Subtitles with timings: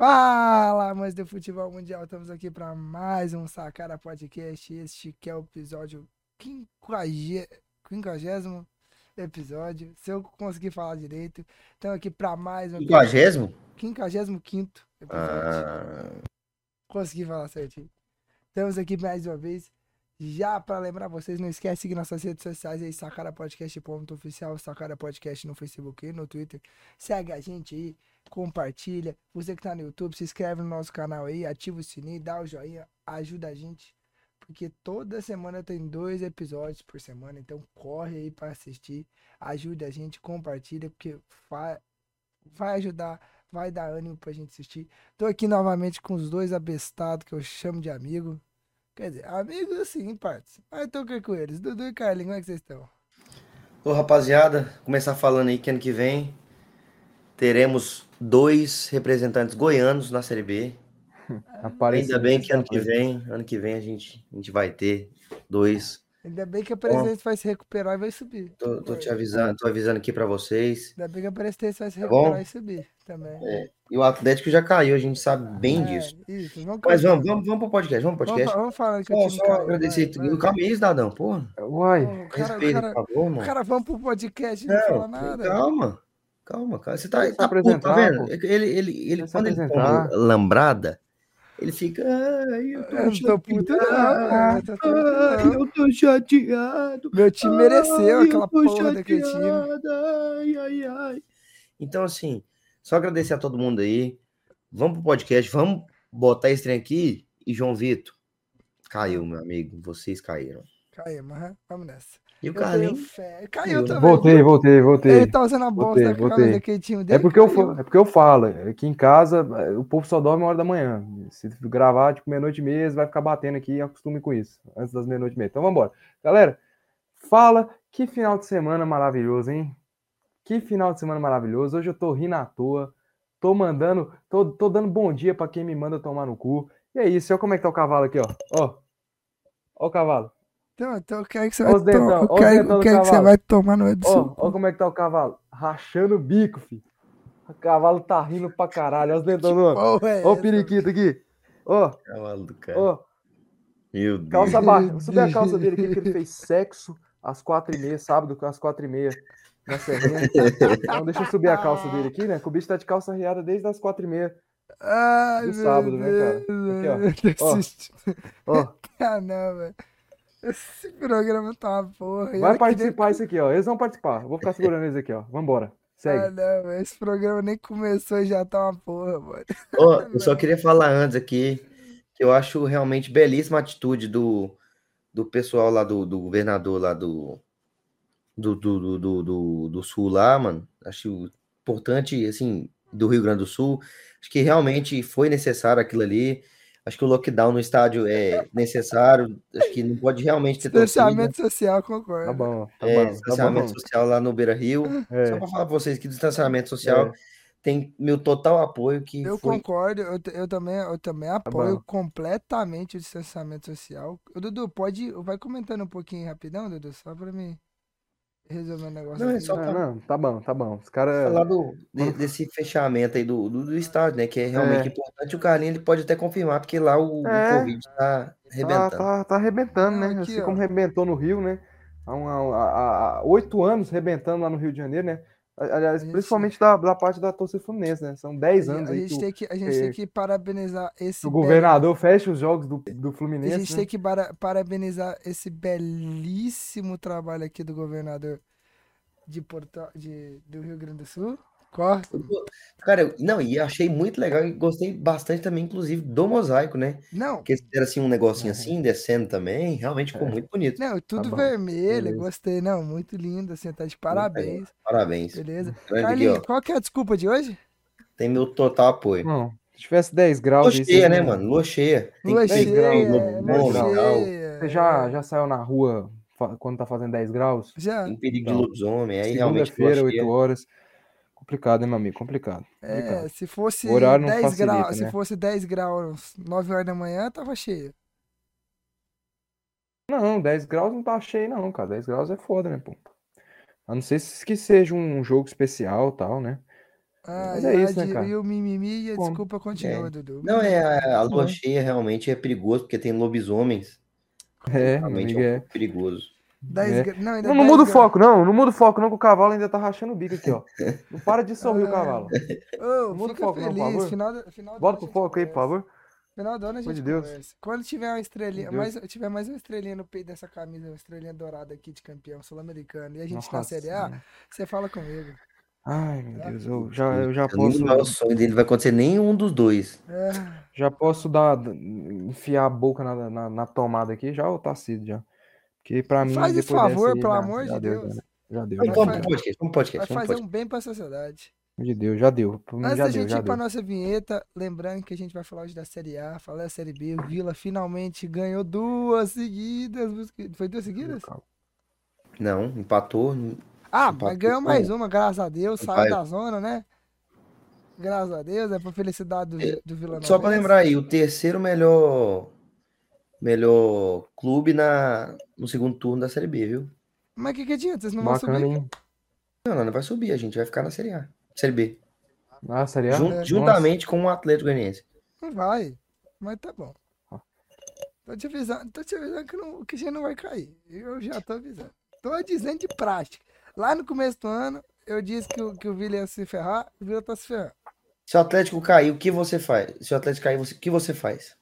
[0.00, 4.72] Fala, amantes do futebol mundial, estamos aqui para mais um Sacara Podcast.
[4.72, 6.08] Este que é o episódio
[6.40, 8.16] 50
[9.14, 11.44] episódio, se eu conseguir falar direito.
[11.74, 12.78] Estamos aqui para mais um.
[12.78, 13.52] 50?
[13.78, 14.42] 55
[15.02, 15.08] episódio.
[15.10, 16.10] Ah,
[16.88, 17.90] Consegui falar certinho.
[18.48, 19.70] Estamos aqui mais uma vez.
[20.18, 24.14] Já para lembrar vocês, não esquece de seguir nossas redes sociais aí, Sacara Podcast ponto
[24.14, 26.58] oficial, Sacara Podcast no Facebook e no Twitter.
[26.98, 27.96] Segue a gente aí,
[28.30, 29.16] compartilha.
[29.34, 32.40] Você que tá no YouTube, se inscreve no nosso canal aí, ativa o sininho, dá
[32.40, 33.94] o joinha, ajuda a gente.
[34.38, 39.06] Porque toda semana tem dois episódios por semana, então corre aí para assistir,
[39.38, 41.78] ajuda a gente, compartilha, porque vai,
[42.56, 43.20] vai ajudar,
[43.52, 44.88] vai dar ânimo pra gente assistir.
[45.18, 48.40] Tô aqui novamente com os dois abestados que eu chamo de amigo.
[48.96, 50.60] Quer dizer, amigos em partes.
[50.70, 51.60] Mas tô aqui com eles.
[51.60, 52.88] Dudu e Carlinhos, como é que vocês estão?
[53.84, 56.34] Ô, rapaziada, começar falando aí que ano que vem
[57.40, 60.72] teremos dois representantes goianos na Série B.
[61.90, 65.08] Ainda bem que ano que vem, ano que vem a gente, a gente vai ter
[65.48, 66.04] dois.
[66.22, 68.52] Ainda bem que a presidente vai se recuperar e vai subir.
[68.58, 70.92] Tô, tô te avisando, tô avisando aqui pra vocês.
[70.98, 73.40] Ainda bem que a presidente vai se Tá recuperar e subir também.
[73.42, 76.18] É, e o Atlético já caiu, a gente sabe bem É, disso.
[76.28, 78.58] Isso, vamos Mas vamos, vamos, vamos pro podcast, vamos pro Vamos, podcast.
[78.60, 80.10] vamos falar que o Só, caiu, agradecer.
[80.14, 80.38] vai, vai.
[80.38, 81.48] Calma aí, cidadão, porra.
[81.58, 83.46] Uai, Pô, o cara, o Respeita, cara, por favor, mano.
[83.46, 85.44] cara, vamos pro podcast e não, fala Não, nada.
[85.44, 86.02] calma.
[86.50, 86.96] Calma, cara.
[86.96, 88.26] Você tá, tá puto, tá vendo?
[88.26, 88.32] pô.
[88.32, 91.00] Ele, ele, ele, quando ele toma lambrada,
[91.60, 92.02] ele fica.
[92.02, 94.62] Eu tô Eu não tô puto, puto, Ai,
[95.44, 95.52] não.
[95.52, 97.08] eu tô chateado.
[97.14, 99.44] Meu time mereceu aquela porra daquele time.
[99.44, 101.22] Ai, ai, ai.
[101.78, 102.42] Então, assim,
[102.82, 104.18] só agradecer a todo mundo aí.
[104.72, 107.28] Vamos pro podcast, vamos botar esse trem aqui.
[107.46, 108.12] E João Vitor,
[108.88, 109.80] caiu, meu amigo.
[109.80, 110.64] Vocês caíram.
[110.90, 112.18] Caiu, mas vamos nessa.
[112.42, 113.16] E o Eu Carlinhos.
[113.50, 113.86] Caiu, né?
[113.86, 114.00] também.
[114.00, 115.12] voltei, voltei, voltei.
[115.12, 116.52] Ele tá usando a bosta Voltei, voltei.
[116.52, 117.16] daquele time dele.
[117.18, 117.74] É porque, eu, caiu.
[117.74, 120.56] fa- é porque eu falo, aqui em casa é, o povo só dorme uma hora
[120.58, 121.04] da manhã.
[121.30, 125.06] Se gravar, tipo, meia-noite e meia, vai ficar batendo aqui, acostume com isso, antes das
[125.06, 125.48] meia-noite e meia.
[125.48, 125.90] Então vambora.
[126.24, 126.58] Galera,
[127.28, 129.76] fala, que final de semana maravilhoso, hein?
[130.44, 131.76] Que final de semana maravilhoso.
[131.76, 132.94] Hoje eu tô rindo à toa,
[133.38, 136.70] tô mandando, tô, tô dando bom dia pra quem me manda tomar no cu.
[136.94, 138.24] E é isso, olha como é que tá o cavalo aqui, ó.
[138.58, 138.74] Ó,
[139.78, 140.32] ó o cavalo.
[140.80, 143.06] Então, então eu quero que você vai dentão, os quero, dentão eu do quero que
[143.06, 145.38] você vai tomar no do Ó, seu ó como é que tá o cavalo.
[145.52, 146.82] Rachando o bico, filho.
[147.46, 149.12] O cavalo tá rindo pra caralho.
[149.12, 150.36] Olha os dentão do é Ó o essa?
[150.40, 151.20] periquito aqui.
[151.66, 152.78] Ó, Cavalo do cara.
[152.80, 152.98] ó.
[153.92, 154.30] Meu Deus.
[154.30, 154.88] Calça baixa.
[154.90, 158.38] Vou subir a calça dele aqui, porque ele fez sexo às quatro e meia, sábado,
[158.40, 159.10] às quatro e meia.
[159.66, 160.20] Na serrinha.
[160.82, 162.38] Então deixa eu subir a calça dele aqui, né?
[162.38, 164.34] Que o bicho tá de calça riada desde as quatro e meia.
[164.80, 166.44] Ai, do meu sábado, né, cara?
[166.48, 167.36] Deus, Aqui,
[168.46, 168.52] ó.
[168.60, 168.68] Ó,
[168.98, 169.74] Ah, não, velho.
[170.42, 172.38] Esse programa tá uma porra.
[172.38, 173.52] Vai participar isso aqui, ó.
[173.52, 174.20] Eles vão participar.
[174.20, 175.22] Vou ficar segurando eles aqui, ó.
[175.22, 175.66] Vambora.
[175.66, 176.34] nem- Ah, Segue.
[176.36, 176.72] não.
[176.80, 179.44] Esse programa nem começou e já tá uma porra, mano.
[179.78, 181.62] Ó, eu só queria falar antes aqui
[182.14, 184.56] que eu acho realmente belíssima a atitude do,
[185.12, 187.38] do pessoal lá do, do governador lá do,
[188.36, 190.66] do, do, do, do, do- do sul lá, mano.
[190.86, 191.30] Acho
[191.62, 193.78] importante, assim, do Rio Grande do Sul.
[194.20, 196.42] Acho que realmente foi necessário aquilo ali.
[196.84, 199.40] Acho que o lockdown no estádio é necessário.
[199.54, 200.86] Acho que não pode realmente ter torcida.
[200.86, 202.26] Distanciamento social, concordo.
[202.26, 203.74] Tá bom, tá É, bom, tá distanciamento bom.
[203.74, 204.84] social lá no Beira Rio.
[205.08, 207.12] Só É, para falar para vocês que distanciamento social É.
[207.62, 211.82] tem meu total apoio que Eu foi concordo, eu, eu também, eu também apoio bom.
[211.86, 214.18] completamente o distanciamento social.
[214.34, 217.58] Ô, Dudu, pode, vai comentando um pouquinho rapidão, Dudu, só pra mim
[218.50, 220.76] resolver o negócio Não, é só não, não, tá bom, tá bom.
[220.82, 221.32] Os caras.
[221.32, 224.26] falar do, de- desse fechamento aí do, do, do estádio, né?
[224.26, 224.90] Que é realmente É.
[224.90, 225.36] importante.
[225.36, 227.58] O Carlinhos ele pode até confirmar, porque lá o, o É.
[227.60, 228.90] Covid tá Tá, arrebentando.
[228.98, 230.20] tá, tá arrebentando, Não, né?
[230.20, 230.44] aqui, assim ó.
[230.44, 231.58] como arrebentou no Rio, né?
[232.06, 235.20] Há, um- há- há- há oito anos arrebentando lá no Rio de Janeiro, né?
[235.60, 238.16] Aliás, A gente- principalmente da, da parte da torcida fluminense, né?
[238.16, 240.90] São dez A, anos a aí gente que, tem que, a gente tem que- parabenizar
[240.98, 243.76] esse o governador fecha os jogos do, do A Fluminense, gente né?
[243.76, 248.40] tem que para- parabenizar esse belíssimo trabalho aqui do governador
[249.28, 251.38] de Porto, de, do Rio Grande do Sul.
[251.70, 252.02] Corre.
[252.80, 256.98] Cara, eu- não, e achei muito legal e gostei bastante também, inclusive, do mosaico, né?
[257.12, 260.78] Não, Porque era assim um negocinho assim, descendo também, realmente ficou muito bonito.
[260.80, 262.16] não, tudo bom, vermelho, beleza.
[262.16, 262.60] gostei.
[262.60, 264.68] Não, muito lindo, assim, tá de parabéns.
[264.84, 265.34] Parabéns.
[265.36, 265.74] Beleza.
[265.86, 267.56] Carlinhos, qual que é a desculpa de hoje?
[268.16, 269.24] Tem meu total apoio.
[269.24, 271.48] Não, se tivesse 10 graus Lua cheia, né, mano?
[271.48, 272.12] Lua cheia.
[272.22, 274.58] Tem Lua cheia, graus, é, bom, cheia.
[274.60, 276.10] Você já, já saiu na rua
[276.58, 277.72] quando tá fazendo 10 graus?
[277.76, 278.04] Já.
[278.04, 278.60] Tem perigo de Não.
[278.60, 279.20] lobisomem.
[279.20, 280.22] Aí realmente Segunda-feira, cheia.
[280.24, 280.66] 8 horas.
[281.40, 282.16] Complicado, hein, meu amigo?
[282.18, 282.64] Complicado.
[282.82, 283.28] É, complicado.
[283.30, 285.10] se fosse O horário não 10 facilita, graus, se né?
[285.10, 287.92] fosse 10 graus, 9 horas da manhã, tava cheio.
[290.08, 291.88] Não, 10 graus não tá cheio, não, cara.
[291.90, 292.94] 10 graus é foda, né, pô?
[293.86, 296.58] A não ser se- que seja um jogo especial e tal, né?
[297.24, 298.26] Ah, Mas é isso, né, cara?
[298.26, 299.28] E o mimimi e a Como?
[299.28, 300.42] desculpa continua, Dudu.
[300.44, 304.00] Não, é a, lua cheia realmente é perigoso, porque tem lobisomens.
[304.68, 305.60] É, Realmente é um é.
[305.60, 306.28] perigoso.
[306.76, 306.88] É.
[306.90, 308.44] esgra- Não, Não, não muda o foco, não.
[308.44, 310.62] Não muda o foco, não, que o cavalo ainda tá rachando o bico aqui, ó.
[311.10, 312.28] Não para de sorrir o Ah, cavalo.
[312.78, 313.92] Ô, Muda o foco, não, por feliz.
[313.94, 314.08] favor.
[314.08, 315.86] final do, final Bota pro foco aí, por favor.
[316.36, 317.26] Final do ano a Pelo gente de Deus.
[317.26, 317.54] conversa.
[317.60, 321.34] Quando tiver uma estrelinha, mais, tiver mais uma estrelinha no peito dessa camisa, uma estrelinha
[321.34, 324.12] dourada aqui de campeão sul-americano, e a gente na Nossa Série A,
[324.50, 325.32] você fala comigo.
[325.84, 328.64] Ai, meu Deus, eu já, eu já Eu posso, não é o sonho dele, vai
[328.64, 330.00] acontecer nenhum dos dois.
[330.08, 330.30] É,
[330.74, 335.06] já posso dar, enfiar a boca na, na, na tomada aqui, já ou tá cedo
[335.06, 335.22] já?
[335.82, 338.14] Porque pra mim, Faz esse dessa favor, pelo já- amor já de deu, Deus.
[338.16, 340.80] Já, já deu, Vamos, Vai pro podcast, vamos vai podcast, pro fazer um bem pra
[340.80, 341.52] sociedade.
[341.78, 342.62] De Deus, já deu.
[342.74, 343.64] Antes já da deu, gente já ir pra deu.
[343.64, 346.92] nossa vinheta, lembrando que a gente vai falar hoje da Série A, falar da Série
[346.92, 347.16] B.
[347.18, 350.30] O Vila finalmente ganhou duas seguidas.
[350.54, 351.22] Foi duas seguidas?
[352.38, 353.32] Não, empatou.
[353.90, 355.80] Ah, Empatou mas ganhou mais uma, graças a Deus.
[355.80, 356.10] Saiu Vai.
[356.10, 356.84] da zona, né?
[357.98, 361.02] Graças a Deus, é pra felicidade do, Vi- do Vila Só pra lembrar aí, o
[361.02, 362.48] terceiro melhor
[363.40, 366.90] melhor clube na, no segundo turno da Série B, viu?
[367.34, 368.00] Mas o que, que adianta?
[368.02, 368.70] Vocês não vão Bacana, subir?
[368.76, 368.88] hein?
[369.66, 371.28] Não, não, não vai subir, a gente vai ficar na Série A.
[371.56, 371.98] Série B.
[372.68, 373.12] Ah, sério?
[373.14, 373.44] Jun- Nossa.
[373.44, 375.04] juntamente com o Atlético Goianiense.
[375.40, 375.96] Não vai.
[376.38, 376.94] Mas tá bom.
[378.24, 380.76] Tô te avisando, tô te avisando que, não, que a gente não vai cair.
[380.88, 381.90] Eu já tô avisando.
[382.22, 383.44] Tô dizendo de prática.
[383.76, 386.86] Lá no começo do ano, eu disse que o, que o Vila ia se ferrar,
[387.00, 387.72] o Vila tá se ferrando.
[388.26, 389.92] Se o Atlético cair, o que você faz?
[390.00, 391.56] Se o Atlético cair, você- o que você faz?